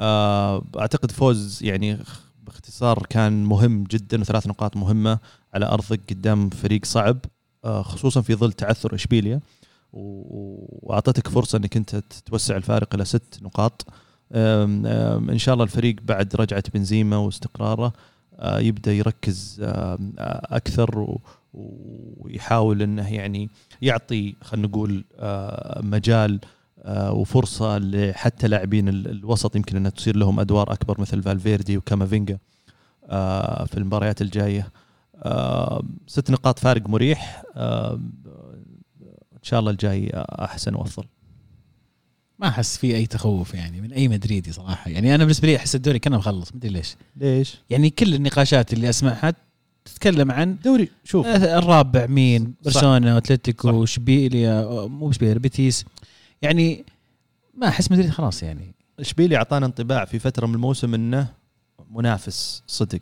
آه، 0.00 0.64
أعتقد 0.78 1.10
فوز 1.10 1.58
يعني 1.62 1.98
باختصار 2.46 3.06
كان 3.10 3.44
مهم 3.44 3.84
جدا 3.84 4.20
وثلاث 4.20 4.46
نقاط 4.46 4.76
مهمة 4.76 5.18
على 5.54 5.66
أرضك 5.66 6.00
قدام 6.10 6.50
فريق 6.50 6.84
صعب 6.84 7.18
آه، 7.64 7.82
خصوصا 7.82 8.20
في 8.20 8.34
ظل 8.34 8.52
تعثر 8.52 8.94
إشبيليا 8.94 9.40
واعطتك 9.92 11.28
فرصة 11.28 11.58
إنك 11.58 11.76
أنت 11.76 11.96
توسع 12.26 12.56
الفارق 12.56 12.94
إلى 12.94 13.04
ست 13.04 13.38
نقاط 13.42 13.86
إن 14.34 15.38
شاء 15.38 15.52
الله 15.52 15.64
الفريق 15.64 15.96
بعد 16.04 16.36
رجعة 16.36 16.62
بنزيما 16.74 17.16
واستقراره 17.16 17.92
آه، 18.40 18.58
يبدأ 18.58 18.92
يركز 18.92 19.60
آه، 19.64 19.98
أكثر 20.50 20.98
و- 20.98 21.20
ويحاول 21.54 22.82
إنه 22.82 23.14
يعني 23.14 23.50
يعطي 23.82 24.34
خلينا 24.42 24.68
نقول 24.68 25.04
آه، 25.18 25.80
مجال 25.84 26.40
آه، 26.82 27.12
وفرصة 27.12 27.78
لحتى 27.78 28.48
لاعبين 28.48 28.88
ال- 28.88 29.08
الوسط 29.10 29.56
يمكن 29.56 29.76
إنها 29.76 29.90
تصير 29.90 30.16
لهم 30.16 30.40
أدوار 30.40 30.72
أكبر 30.72 31.00
مثل 31.00 31.22
فالفيردي 31.22 31.76
وكامافينجا 31.76 32.38
آه، 33.04 33.64
في 33.64 33.76
المباريات 33.78 34.22
الجاية. 34.22 34.72
ست 36.06 36.30
نقاط 36.30 36.58
فارق 36.58 36.88
مريح. 36.88 37.42
إن 37.56 39.42
شاء 39.42 39.60
الله 39.60 39.70
الجاي 39.70 40.10
أحسن 40.14 40.74
وأفضل. 40.74 41.04
ما 42.38 42.48
أحس 42.48 42.76
في 42.76 42.96
أي 42.96 43.06
تخوف 43.06 43.54
يعني 43.54 43.80
من 43.80 43.92
أي 43.92 44.08
مدريدي 44.08 44.52
صراحة. 44.52 44.90
يعني 44.90 45.14
أنا 45.14 45.24
بالنسبة 45.24 45.48
لي 45.48 45.56
أحس 45.56 45.74
الدوري 45.74 45.98
كان 45.98 46.12
مخلص 46.12 46.54
مدري 46.54 46.70
ليش. 46.70 46.96
ليش؟ 47.16 47.58
يعني 47.70 47.90
كل 47.90 48.14
النقاشات 48.14 48.72
اللي 48.72 48.88
أسمعها 48.88 49.34
تتكلم 49.94 50.32
عن 50.32 50.56
دوري 50.64 50.88
شوف. 51.04 51.26
آه، 51.26 51.58
الرابع 51.58 52.06
مين. 52.06 52.54
برشلونة 52.64 53.18
أتلتيكو 53.18 53.84
إشبيليا 53.84 54.86
مو 54.86 55.10
اشبيليا 55.10 55.38
بيتيس. 55.38 55.84
يعني 56.42 56.84
ما 57.54 57.68
أحس 57.68 57.92
مدريد 57.92 58.10
خلاص 58.10 58.42
يعني. 58.42 58.74
اشبيلي 59.00 59.36
أعطانا 59.36 59.66
انطباع 59.66 60.04
في 60.04 60.18
فترة 60.18 60.46
من 60.46 60.54
الموسم 60.54 60.94
إنه 60.94 61.28
منافس 61.90 62.62
صدق. 62.66 63.00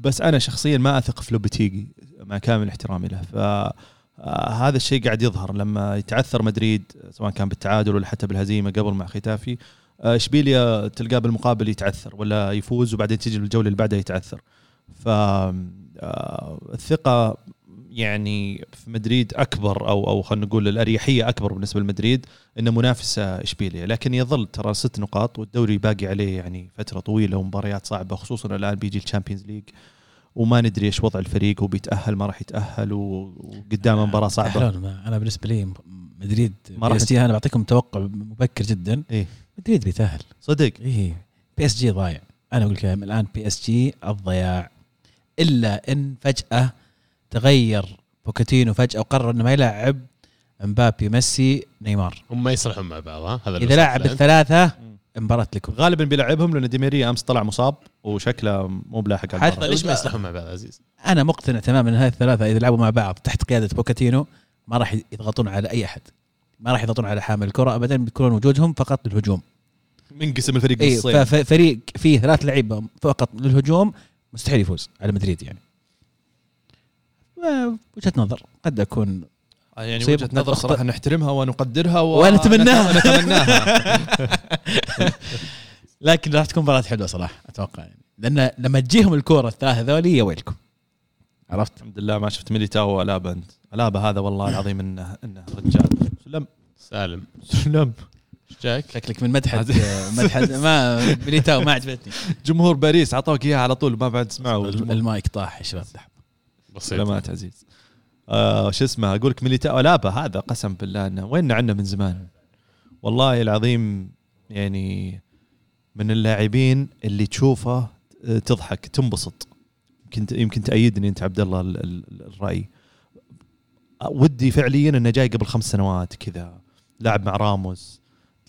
بس 0.00 0.20
أنا 0.20 0.38
شخصيا 0.38 0.78
ما 0.78 0.98
أثق 0.98 1.20
في 1.20 1.34
لوبتيجي 1.34 1.88
مع 2.20 2.38
كامل 2.38 2.68
احترامي 2.68 3.08
له. 3.08 3.22
ف 3.22 3.36
آه، 4.18 4.68
الشيء 4.68 5.04
قاعد 5.04 5.22
يظهر 5.22 5.56
لما 5.56 5.96
يتعثر 5.96 6.42
مدريد 6.42 6.82
سواء 7.10 7.30
كان 7.30 7.48
بالتعادل 7.48 7.94
ولا 7.94 8.06
حتى 8.06 8.26
بالهزيمة 8.26 8.70
قبل 8.70 8.92
مع 8.92 9.06
ختافي. 9.06 9.58
آه، 10.00 10.16
إشبيليا 10.16 10.88
تلقاه 10.88 11.18
بالمقابل 11.18 11.68
يتعثر 11.68 12.16
ولا 12.16 12.52
يفوز 12.52 12.94
وبعدين 12.94 13.18
تيجي 13.18 13.36
الجولة 13.36 13.66
اللي 13.66 13.76
بعدها 13.76 13.98
يتعثر. 13.98 14.40
ف 15.04 15.08
آه، 15.08 16.60
الثقة 16.72 17.36
يعني 17.90 18.66
في 18.72 18.90
مدريد 18.90 19.32
أكبر 19.36 19.88
أو 19.88 20.08
أو 20.08 20.22
خلينا 20.22 20.46
نقول 20.46 20.68
الأريحية 20.68 21.28
أكبر 21.28 21.52
بالنسبة 21.52 21.80
لمدريد 21.80 22.26
إنه 22.58 22.70
منافسة 22.70 23.22
اشبيليا 23.22 23.86
لكن 23.86 24.14
يظل 24.14 24.46
ترى 24.46 24.74
ست 24.74 24.98
نقاط 24.98 25.38
والدوري 25.38 25.78
باقي 25.78 26.06
عليه 26.06 26.36
يعني 26.36 26.70
فترة 26.74 27.00
طويلة 27.00 27.36
ومباريات 27.36 27.86
صعبة 27.86 28.16
خصوصا 28.16 28.56
الآن 28.56 28.74
بيجي 28.74 28.98
ال 28.98 29.03
Champions 29.03 29.46
League 29.46 29.62
وما 30.36 30.60
ندري 30.60 30.86
إيش 30.86 31.04
وضع 31.04 31.20
الفريق 31.20 31.60
هو 31.60 31.66
بيتاهل 31.66 32.16
ما 32.16 32.26
راح 32.26 32.40
يتأهل 32.40 32.92
وقدامه 32.92 34.06
مباراة 34.06 34.28
صعبة. 34.28 34.68
أنا 35.06 35.18
بالنسبة 35.18 35.48
لي 35.48 35.74
مدريد 36.20 36.52
ما 36.78 36.88
راح 36.88 37.02
أنا 37.10 37.32
بعطيكم 37.32 37.62
توقع 37.62 38.00
مبكر 38.00 38.64
جدا. 38.64 39.02
إيه. 39.10 39.26
مدريد 39.58 39.84
بيتأهل. 39.84 40.20
صدق؟ 40.40 40.72
إيه. 40.80 41.26
PSG 41.58 41.90
ضايع. 41.90 42.20
أنا 42.52 42.64
أقول 42.64 42.74
لك 42.74 42.84
الآن 42.84 43.26
PSG 43.34 43.94
الضياع. 44.04 44.73
إلا 45.38 45.92
إن 45.92 46.14
فجأة 46.20 46.72
تغير 47.30 47.96
بوكيتينو 48.26 48.74
فجأة 48.74 49.00
وقرر 49.00 49.30
إنه 49.30 49.44
ما 49.44 49.52
يلعب 49.52 50.00
إمبابي 50.64 51.08
ميسي 51.08 51.66
نيمار. 51.82 52.22
هم 52.30 52.44
ما 52.44 52.52
يصلحون 52.52 52.84
مع 52.84 53.00
بعض 53.00 53.22
ها؟ 53.22 53.40
هذا 53.44 53.56
إذا 53.56 53.76
له. 53.76 53.96
الثلاثة 53.96 54.72
مباراة 55.18 55.46
لكم. 55.54 55.72
غالبا 55.72 56.04
بيلعبهم 56.04 56.54
لأن 56.54 56.68
دي 56.68 56.85
ماريا 56.85 57.10
أمس 57.10 57.22
طلع 57.22 57.42
مصاب 57.42 57.74
وشكله 58.04 58.66
مو 58.66 59.00
بلاحق 59.00 59.34
على 59.34 59.52
حتى. 59.52 59.68
ليش 59.68 59.84
ما 59.86 59.92
يصلحون 59.92 60.22
مع 60.22 60.30
بعض 60.30 60.46
عزيز؟ 60.46 60.80
أنا 61.06 61.22
مقتنع 61.22 61.60
تماما 61.60 61.90
إن 61.90 61.94
هذه 61.94 62.12
الثلاثة 62.12 62.46
إذا 62.46 62.58
لعبوا 62.58 62.78
مع 62.78 62.90
بعض 62.90 63.14
تحت 63.14 63.42
قيادة 63.42 63.68
بوكيتينو 63.72 64.26
ما 64.68 64.78
راح 64.78 64.96
يضغطون 65.12 65.48
على 65.48 65.70
أي 65.70 65.84
أحد. 65.84 66.00
ما 66.60 66.72
راح 66.72 66.82
يضغطون 66.82 67.04
على 67.06 67.22
حامل 67.22 67.46
الكرة 67.46 67.74
ابدا 67.74 67.96
بيكونون 67.96 68.32
وجودهم 68.32 68.72
فقط 68.72 69.08
للهجوم. 69.08 69.40
منقسم 70.10 70.56
الفريق 70.56 70.82
نصين. 70.82 71.24
ففريق 71.24 71.78
فيه 71.96 72.18
ثلاث 72.18 72.44
لعيبة 72.44 72.82
فقط 73.02 73.40
للهجوم 73.40 73.92
مستحيل 74.34 74.60
يفوز 74.60 74.88
على 75.00 75.12
مدريد 75.12 75.42
يعني. 75.42 75.58
و- 77.36 77.72
وجهة 77.96 78.12
نظر 78.16 78.42
قد 78.64 78.80
أكون 78.80 79.24
يعني 79.76 79.96
مصيبة. 80.04 80.24
وجهة 80.24 80.30
نظر 80.40 80.54
صراحة 80.54 80.82
نحترمها 80.82 81.30
ونقدرها 81.30 82.00
ونتمناها. 82.00 82.90
ونتمناها 82.90 83.98
لكن 86.00 86.32
راح 86.34 86.46
تكون 86.46 86.62
مباراة 86.62 86.82
حلوة 86.82 87.06
صراحة 87.06 87.34
أتوقع 87.48 87.82
يعني. 87.82 87.98
لأن 88.18 88.50
لما 88.58 88.80
تجيهم 88.80 89.14
الكورة 89.14 89.48
الثلاثة 89.48 89.80
ذولي 89.80 90.16
يا 90.16 90.22
ويلكم. 90.22 90.54
عرفت؟ 91.50 91.76
الحمد 91.76 91.98
لله 91.98 92.18
ما 92.18 92.28
شفت 92.28 92.52
ميليتاو 92.52 92.90
والابا 92.90 93.32
أنت. 93.32 93.50
الابا 93.74 94.00
هذا 94.00 94.20
والله 94.20 94.48
العظيم 94.48 94.80
انه 94.80 95.16
إنه 95.24 95.44
رجال. 95.56 95.88
سلم 96.24 96.46
سالم. 96.76 97.24
سلم. 97.44 97.92
جاك؟ 98.62 98.90
شكلك 98.90 99.22
من 99.22 99.30
مدحت 99.30 99.70
مدحت. 100.18 100.50
ما 100.50 101.06
ميليتاو 101.24 101.60
ما 101.60 101.72
عجبتني. 101.72 102.12
جمهور 102.46 102.76
باريس 102.76 103.14
اعطوك 103.14 103.44
إياها 103.44 103.58
على 103.60 103.74
طول 103.74 103.98
ما 103.98 104.08
بعد 104.08 104.26
تسمعوا 104.28 104.68
المايك 104.68 105.26
طاح 105.28 105.58
يا 105.58 105.62
شباب. 105.62 105.84
بسيط. 106.74 106.90
سلامات 106.90 107.30
عزيز 107.30 107.66
آه 108.28 108.70
شو 108.70 108.84
اسمه؟ 108.84 109.14
أقول 109.14 109.30
لك 109.30 109.42
ميليتاو 109.42 109.80
الابا 109.80 110.10
هذا 110.10 110.40
قسم 110.40 110.74
بالله 110.74 111.06
إنه 111.06 111.26
وين 111.26 111.52
عنا 111.52 111.72
من 111.72 111.84
زمان؟ 111.84 112.26
والله 113.02 113.42
العظيم 113.42 114.10
يعني 114.50 115.20
من 115.96 116.10
اللاعبين 116.10 116.88
اللي 117.04 117.26
تشوفه 117.26 117.88
آه، 118.24 118.38
تضحك 118.38 118.86
تنبسط. 118.86 119.48
يمكن 120.04 120.40
يمكن 120.40 120.62
تأيدني 120.62 121.08
أنت 121.08 121.22
عبد 121.22 121.40
الله 121.40 121.60
ال- 121.60 121.84
ال- 121.84 122.26
الرأي. 122.34 122.68
آه، 124.02 124.08
ودي 124.10 124.50
فعليا 124.50 124.90
إنه 124.90 125.10
جاي 125.10 125.28
قبل 125.28 125.46
خمس 125.46 125.70
سنوات 125.70 126.14
كذا 126.16 126.60
لعب 127.00 127.26
مع 127.26 127.36
راموس. 127.36 128.00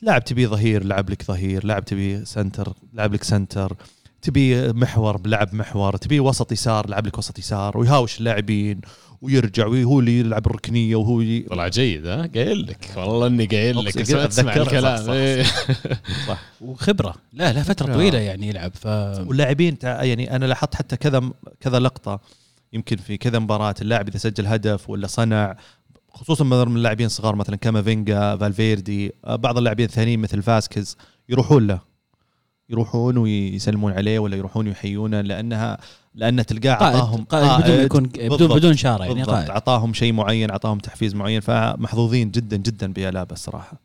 لاعب 0.01 0.23
تبي 0.23 0.47
ظهير 0.47 0.84
لعب 0.84 1.10
لك 1.10 1.23
ظهير 1.23 1.65
لاعب 1.65 1.86
تبي 1.86 2.25
center 2.25 2.73
لعب 2.93 3.13
لك 3.13 3.23
center 3.23 3.73
تبي 4.21 4.73
محور 4.73 5.17
بلعب 5.17 5.55
محور 5.55 5.97
تبي 5.97 6.19
وسط 6.19 6.51
يسار 6.51 6.89
لعب 6.89 7.08
لك 7.08 7.17
وسط 7.17 7.39
يسار 7.39 7.77
ويهاوش 7.77 8.19
اللاعبين 8.19 8.81
ويرجع 9.21 9.67
وهو 9.67 9.99
اللي 9.99 10.19
يلعب 10.19 10.45
الركنية 10.45 10.95
وهو 10.95 11.21
اللي 11.21 11.39
طلع 11.39 11.67
جيد 11.67 12.08
ها؟ 12.08 12.27
قايل 12.36 12.67
لك. 12.67 12.89
والله 12.97 13.27
إني 13.27 13.45
قايل 13.45 13.86
لك. 13.86 13.97
أتذكر. 13.97 14.62
الكلام. 14.62 14.97
صح، 14.97 15.03
صح، 15.03 15.10
إيه. 15.12 15.43
صح. 16.27 16.41
وخبرة. 16.62 17.15
لا 17.34 17.53
لا 17.53 17.63
فترة. 17.63 17.93
طويلة 17.93 18.17
يعني 18.19 18.47
يلعب 18.49 18.71
ف 18.75 18.86
واللاعبين 19.27 19.77
تع- 19.79 20.03
يعني 20.03 20.36
أنا 20.36 20.45
لاحظت 20.45 20.75
حتى 20.75 20.97
كذا 20.97 21.31
كذا 21.60 21.79
لقطة 21.79 22.19
يمكن 22.73 22.97
في 22.97 23.17
كذا 23.17 23.39
مباراة 23.39 23.75
اللاعب 23.81 24.08
إذا 24.08 24.17
سجل 24.17 24.47
هدف 24.47 24.89
ولا 24.89 25.08
صنع 25.08 25.58
خصوصا 26.15 26.43
مثلا 26.43 26.65
من 26.65 26.78
اللاعبين 26.78 27.06
الصغار 27.06 27.36
مثلا 27.36 27.56
كامافينجا 27.56 28.36
فالفيردي 28.38 29.13
آه، 29.25 29.36
بعض 29.36 29.58
اللاعبين 29.58 29.86
الثانيين 29.86 30.19
مثل 30.19 30.41
فاسكيز 30.41 30.97
يروحون 31.30 31.67
له. 31.67 31.80
يروحون 32.69 33.17
ويسلمون 33.17 33.91
عليه 33.93 34.19
ولا 34.19 34.38
يروحون 34.38 34.67
يحيونه 34.67 35.21
لأنها 35.21 35.78
لأن 36.15 36.45
تلقاه 36.45 36.71
أعطاهم 36.71 37.23
قائد, 37.23 37.47
قائد. 37.47 37.63
بدون 37.63 37.86
يكون 37.86 38.04
بدون. 38.36 38.58
بدون 38.58 38.78
شاره 38.78 39.06
يعني 39.06 39.23
قائد. 39.23 39.49
أعطاهم 39.49 39.93
شيء 39.93 40.13
معين 40.13 40.49
أعطاهم 40.51 40.78
تحفيز 40.78 41.15
معين 41.15 41.39
فمحظوظين 41.39 42.32
جدا 42.32 42.58
جدا 42.58 42.93
بألابا 42.93 43.33
الصراحة. 43.34 43.84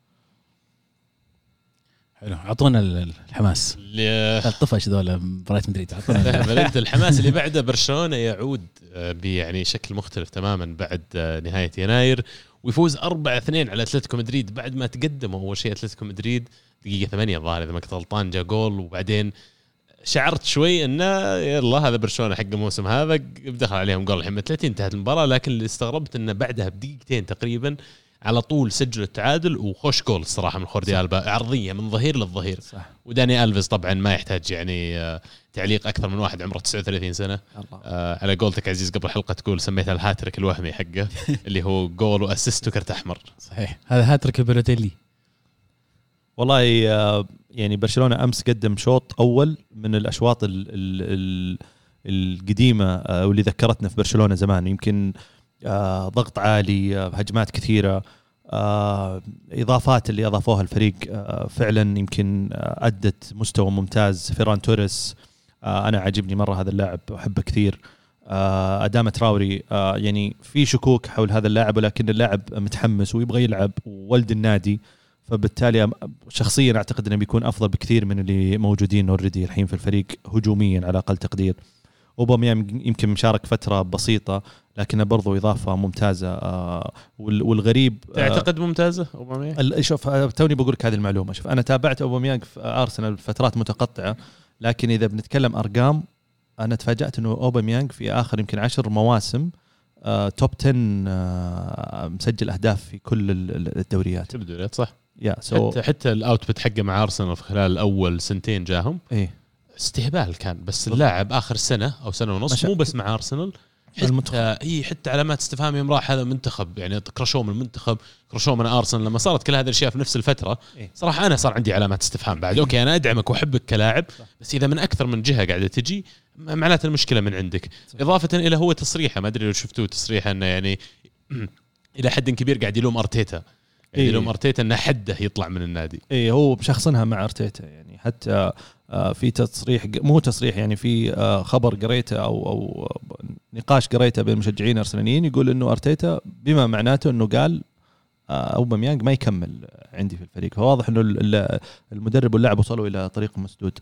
حلو. 2.21 2.35
اعطونا 2.35 2.81
ال- 2.81 3.13
الحماس. 3.29 3.77
اللي- 3.79 4.53
طفش 4.61 4.89
ذولا 4.89 5.17
مباراه 5.17 5.63
مدريد 5.69 5.93
اعطونا 5.93 6.69
الحماس 6.77 7.19
اللي 7.21 7.31
بعده 7.31 7.61
برشلونة 7.61 8.17
يعود 8.17 8.67
آه، 8.95 9.17
يعني 9.25 9.65
شكل 9.65 9.95
مختلف 9.95 10.29
تماما 10.31 10.77
بعد 10.79 11.03
آه، 11.17 11.41
نهاية 11.41 11.71
يناير 11.79 12.25
ويفوز 12.63 12.97
4 12.97 13.39
2 13.39 13.69
على 13.71 13.83
أتلتيكو 13.83 14.17
مدريد 14.17 14.55
بعد 14.55 14.75
ما 14.75 14.87
تقدموا. 14.87 15.41
أول 15.41 15.57
شيء 15.57 15.73
أتلتيكو 15.73 16.05
مدريد 16.05 16.49
دقيقة 16.85 17.09
8 17.11 17.37
الظاهر 17.39 17.63
إذا 17.63 17.73
ما 17.73 17.81
كنت 17.81 17.95
غلطان 17.95 18.31
جاء 18.31 18.43
جول 18.43 18.81
وبعدين 18.81 19.33
شعرت 20.05 20.45
شوي 20.45 20.85
إنه 20.85 21.05
يلا 21.37 21.79
هذا 21.79 21.97
برشلونة 21.97 22.35
حق 22.35 22.41
الموسم 22.53 22.87
هذا 22.87 23.17
دخل 23.47 23.77
عليهم 23.77 24.05
جول 24.05 24.19
الحين. 24.19 24.41
30 24.41 24.71
انتهت 24.71 24.95
المباراة 24.95 25.27
لكن 25.27 25.53
اللي 25.53 25.65
استغربت 25.65 26.17
إنه 26.17 26.33
بعدها 26.33 26.69
بدقيقتين 26.69 27.27
تقريبا 27.27 27.77
على 28.23 28.43
طول 28.43 28.73
سجلوا 28.73 29.07
التعادل 29.07 29.57
وخش 29.57 30.03
جول 30.03 30.21
الصراحه 30.21 30.59
من 30.59 30.67
جوردي 30.67 31.01
البا 31.01 31.31
عرضية 31.31 31.73
من 31.73 31.91
ظهير 31.91 32.17
للظهير. 32.17 32.61
صح. 32.61 32.91
وداني 33.05 33.45
الفيز 33.45 33.67
طبعا 33.67 33.95
ما 33.95 34.15
يحتاج 34.15 34.51
يعني 34.51 34.99
آه، 34.99 35.21
تعليق 35.53 35.87
أكثر 35.87 36.09
من 36.09 36.19
واحد 36.19 36.43
عمره 36.43 36.59
39 36.59 37.13
سنة. 37.13 37.41
الله. 37.57 37.81
آه، 37.85 38.19
على 38.23 38.35
قولتك 38.35 38.69
عزيز 38.69 38.91
قبل 38.91 39.09
حلقه 39.09 39.35
تقول 39.35 39.61
سميتها 39.61 39.93
الهاتريك 39.93 40.39
الوهمي 40.39 40.73
حقه 40.73 41.09
اللي 41.47 41.63
هو 41.63 41.89
goal 41.89 42.23
و 42.23 42.29
assist 42.29 42.69
وكرت 42.69 42.91
أحمر. 42.91 43.19
صحيح. 43.39 43.79
هذا 43.87 44.13
هاتريك 44.13 44.41
بالوتيلي 44.41 44.91
والله 46.37 46.89
آه، 46.93 47.27
يعني 47.51 47.77
برشلونة 47.77 48.25
أمس 48.25 48.43
قدم 48.43 48.77
شوط 48.77 49.21
أول 49.21 49.57
من 49.75 49.95
الأشواط 49.95 50.45
ال 50.45 50.67
ال 50.69 51.03
ال 51.03 51.59
القديمة 52.07 53.03
واللي 53.09 53.43
ذكرتنا 53.43 53.89
في 53.89 53.97
برشلونة 53.97 54.35
زمان. 54.35 54.67
يمكن 54.67 55.13
آه، 55.67 56.09
ضغط 56.09 56.39
عالي 56.39 56.99
آه، 56.99 57.09
هجمات 57.09 57.51
كثيرة 57.51 58.03
آه، 58.53 59.23
إضافات 59.53 60.11
اللي 60.11 60.27
أضافوها 60.27 60.63
الفريق 60.63 60.95
فعلا 61.49 61.99
يمكن 61.99 62.49
أدت 62.53 63.33
مستوى 63.35 63.71
ممتاز. 63.71 64.33
فيران 64.33 64.61
توريس 64.61 65.17
أنا 65.65 65.99
عاجبني 65.99 66.35
مرة 66.35 66.61
هذا 66.61 66.71
اللاعب 66.71 67.01
أحبه 67.15 67.43
كثير. 67.43 67.81
اداما 68.27 69.11
تراوري 69.11 69.63
يعني 69.71 70.37
في 70.43 70.67
شكوك 70.67 71.07
حول 71.07 71.31
هذا 71.33 71.47
اللاعب 71.47 71.77
ولكن 71.77 72.09
اللاعب 72.09 72.41
متحمس 72.53 73.15
ويبغى 73.15 73.45
يلعب 73.45 73.71
وولد 73.87 74.31
النادي. 74.31 74.81
فبالتالي 75.25 75.91
شخصيا 76.29 76.77
أعتقد 76.77 77.07
إنه 77.07 77.17
بيكون 77.17 77.45
أفضل 77.45 77.69
بكثير 77.69 78.05
من 78.05 78.19
اللي 78.19 78.59
موجودين 78.59 79.09
already 79.09 79.45
الحين 79.45 79.67
في 79.67 79.73
الفريق 79.73 80.07
هجوميا 80.35 80.87
على 80.87 80.99
أقل 80.99 81.17
تقدير. 81.17 81.55
أوباميانج 82.19 82.87
يمكن 82.87 83.09
مشارك 83.09 83.47
فترة 83.47 83.83
بسيطة 83.83 84.43
لكنه 84.77 85.05
برضو 85.05 85.37
إضافة 85.37 85.77
ممتازة 85.77 86.29
آه، 86.29 86.93
وال- 87.19 87.43
والغريب 87.43 88.05
آه، 88.17 88.29
تعتقد 88.29 88.59
ممتازة 88.59 89.07
أوباميانج؟ 89.15 89.61
ال- 89.61 89.85
شوف 89.85 90.09
آه، 90.09 90.27
توني 90.27 90.55
بقول 90.55 90.73
لك 90.73 90.87
هذه 90.87 90.95
المعلومة. 90.95 91.33
شوف 91.33 91.47
أنا 91.49 91.63
تابعت 91.63 92.03
أوباميانج 92.03 92.45
في 92.45 92.61
أرسنال 92.61 93.19
فترات 93.19 93.57
متقطعة 93.57 94.17
لكن 94.61 94.91
إذا 94.91 95.07
بنتكلم 95.07 95.57
أرقام 95.57 96.03
أنا 96.61 96.75
تفاجأت 96.75 97.19
إنه 97.19 97.29
أوباميانج 97.31 97.93
في 97.93 98.13
آخر 98.13 98.41
يمكن 98.41 98.59
عشر 98.59 98.89
مواسم 98.89 99.51
آه، 100.03 100.29
top 100.29 100.51
10 100.61 100.75
آه، 101.09 102.09
مسجل 102.09 102.51
أهداف 102.51 102.85
في 102.85 102.99
كل 102.99 103.31
ال- 103.31 103.57
ال- 103.57 103.79
الدوريات. 103.79 104.31
تبدو 104.31 104.55
لي 104.57 104.69
صح. 104.73 104.93
yeah 105.23 105.37
so 105.41 105.71
حتى 105.71 105.83
حتى 105.83 106.13
ال 106.13 106.19
output 106.19 106.59
حقه 106.59 106.83
مع 106.83 107.03
أرسنال 107.03 107.37
في 107.37 107.43
خلال 107.43 107.79
أول 107.79 108.21
سنتين 108.21 108.65
جاهم. 108.65 108.99
إيه. 109.13 109.35
استهبال 109.79 110.35
كان 110.39 110.65
بس 110.65 110.89
اللاعب 110.89 111.33
آخر 111.33 111.57
سنة 111.57 111.95
أو 112.05 112.11
سنة 112.13 112.37
ونص 112.37 112.65
مو 112.65 112.75
بس 112.75 112.95
مع 112.95 113.15
أرسنال 113.15 113.53
حتى. 113.99 114.57
اي 114.63 114.85
حتى 114.85 115.11
علامات 115.11 115.41
استفهام 115.41 115.77
يوم 115.77 115.93
راح 115.93 116.11
هذا 116.11 116.25
منتخب 116.25 116.79
يعني 116.79 117.01
كرشوه 117.01 117.43
من 117.43 117.51
المنتخب 117.51 117.99
كرشوه 118.29 118.57
من 118.57 118.67
أرسنال 118.67 119.05
لما 119.05 119.19
صارت 119.19 119.43
كل 119.43 119.55
هذه 119.55 119.65
الأشياء 119.65 119.91
في 119.91 119.99
نفس 119.99 120.17
الفترة 120.17 120.59
إيه. 120.77 120.91
صراحة 120.95 121.27
أنا 121.27 121.37
صار 121.37 121.55
عندي 121.55 121.73
علامات 121.73 122.03
استفهام 122.03 122.41
بعد. 122.41 122.59
أوكي 122.59 122.83
أنا 122.83 122.95
أدعمك 122.95 123.31
وأحبك 123.31 123.65
كلاعب 123.65 124.05
بس 124.41 124.55
إذا 124.55 124.67
من 124.67 124.79
أكثر 124.79 125.07
من 125.07 125.23
جهة 125.23 125.47
قاعدة 125.47 125.67
تجي 125.67 126.05
معناته 126.39 126.87
المشكلة 126.87 127.21
من 127.21 127.35
عندك. 127.35 127.69
إضافة 128.01 128.39
إلى 128.39 128.57
هو 128.57 128.73
تصريحه 128.73 129.21
ما 129.21 129.29
أدري 129.29 129.47
لو 129.47 129.53
شفتوه 129.53 129.87
تصريحه 129.87 130.31
إنه 130.31 130.47
يعني 130.47 130.79
إلى 131.99 132.11
حد 132.11 132.31
كبير 132.31 132.59
قاعد 132.59 132.77
يلوم 132.77 132.97
أرتيتا. 132.97 133.43
قاعد 133.97 134.07
إيه. 134.15 134.29
أرتيتا 134.31 134.63
إنه 134.63 134.75
حده 134.77 135.17
يطلع 135.21 135.49
من 135.49 135.63
النادي. 135.63 136.03
اي 136.13 136.31
هو 136.31 136.55
مشخصنها 136.57 137.05
مع 137.05 137.25
أرتيتا 137.25 137.67
يعني 137.67 137.99
حتى 137.99 138.53
آه، 138.91 139.13
في 139.13 139.31
تصريح 139.31 139.87
مو 140.03 140.19
تصريح 140.19 140.57
يعني 140.57 140.77
في 140.77 141.15
آه، 141.15 141.43
خبر 141.43 141.75
قريته 141.75 142.17
أو 142.17 142.47
أو 142.49 142.89
نقاش 143.53 143.89
قريته 143.89 144.23
بين 144.23 144.35
المشجعين 144.35 144.73
الارسناليين 144.73 145.25
يقول 145.25 145.51
إنه 145.51 145.71
أرتيتا 145.71 146.21
بما 146.25 146.67
معناته 146.67 147.11
إنه 147.11 147.27
قال 147.27 147.63
آه، 148.31 148.33
أوباميانج 148.33 149.03
ما 149.03 149.13
يكمل 149.13 149.69
عندي 149.93 150.17
في 150.17 150.23
الفريق. 150.23 150.55
فواضح 150.55 150.89
إنه 150.89 151.01
ال- 151.01 151.35
ال- 151.37 151.59
المدرب 151.93 152.35
واللاعب 152.35 152.59
وصلوا 152.59 152.87
إلى 152.89 153.09
طريق 153.09 153.39
مسدود. 153.39 153.79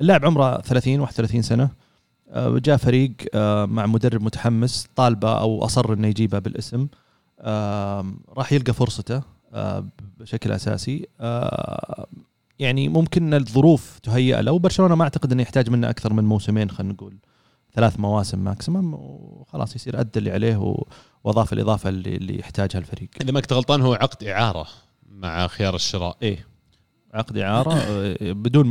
اللاعب 0.00 0.24
عمره 0.24 0.60
30 0.60 1.00
31 1.00 1.42
سنة 1.42 1.70
جاء 2.36 2.76
فريق 2.76 3.12
مع 3.64 3.86
مدرب 3.86 4.22
متحمس 4.22 4.86
طالبه 4.96 5.38
أو 5.40 5.64
أصر 5.64 5.92
إنه 5.92 6.08
يجيبه 6.08 6.38
بالاسم. 6.38 6.86
راح 8.28 8.52
يلقى 8.52 8.72
فرصته 8.72 9.22
بشكل 10.18 10.52
أساسي. 10.52 11.06
يعني 12.58 12.88
ممكن 12.88 13.34
الظروف 13.34 13.98
تهيأ 13.98 14.42
له 14.42 14.52
وبرشلونة 14.52 14.94
ما 14.94 15.04
أعتقد 15.04 15.32
إنه 15.32 15.42
يحتاج 15.42 15.70
منه 15.70 15.90
أكثر 15.90 16.12
من 16.12 16.24
موسمين 16.24 16.70
خلينا 16.70 16.92
نقول 16.92 17.16
ثلاث 17.74 18.00
مواسم 18.00 18.38
ماكسيمم 18.38 18.94
وخلاص 18.94 19.76
يصير 19.76 20.00
أدى 20.00 20.18
اللي 20.18 20.30
عليه 20.30 20.76
وأضاف 21.24 21.52
الإضافة 21.52 21.88
اللي, 21.88 22.16
اللي 22.16 22.38
يحتاجها 22.38 22.78
الفريق. 22.78 23.08
اذا 23.20 23.32
ما 23.32 23.40
كنت 23.40 23.52
غلطان 23.52 23.80
هو 23.80 23.94
عقد 23.94 24.24
إعارة 24.24 24.66
مع 25.08 25.46
خيار 25.46 25.74
الشراء. 25.74 26.16
إيه. 26.22 26.46
عقد 27.12 27.38
إعارة 27.38 27.74
آه، 27.74 28.16
بدون 28.20 28.66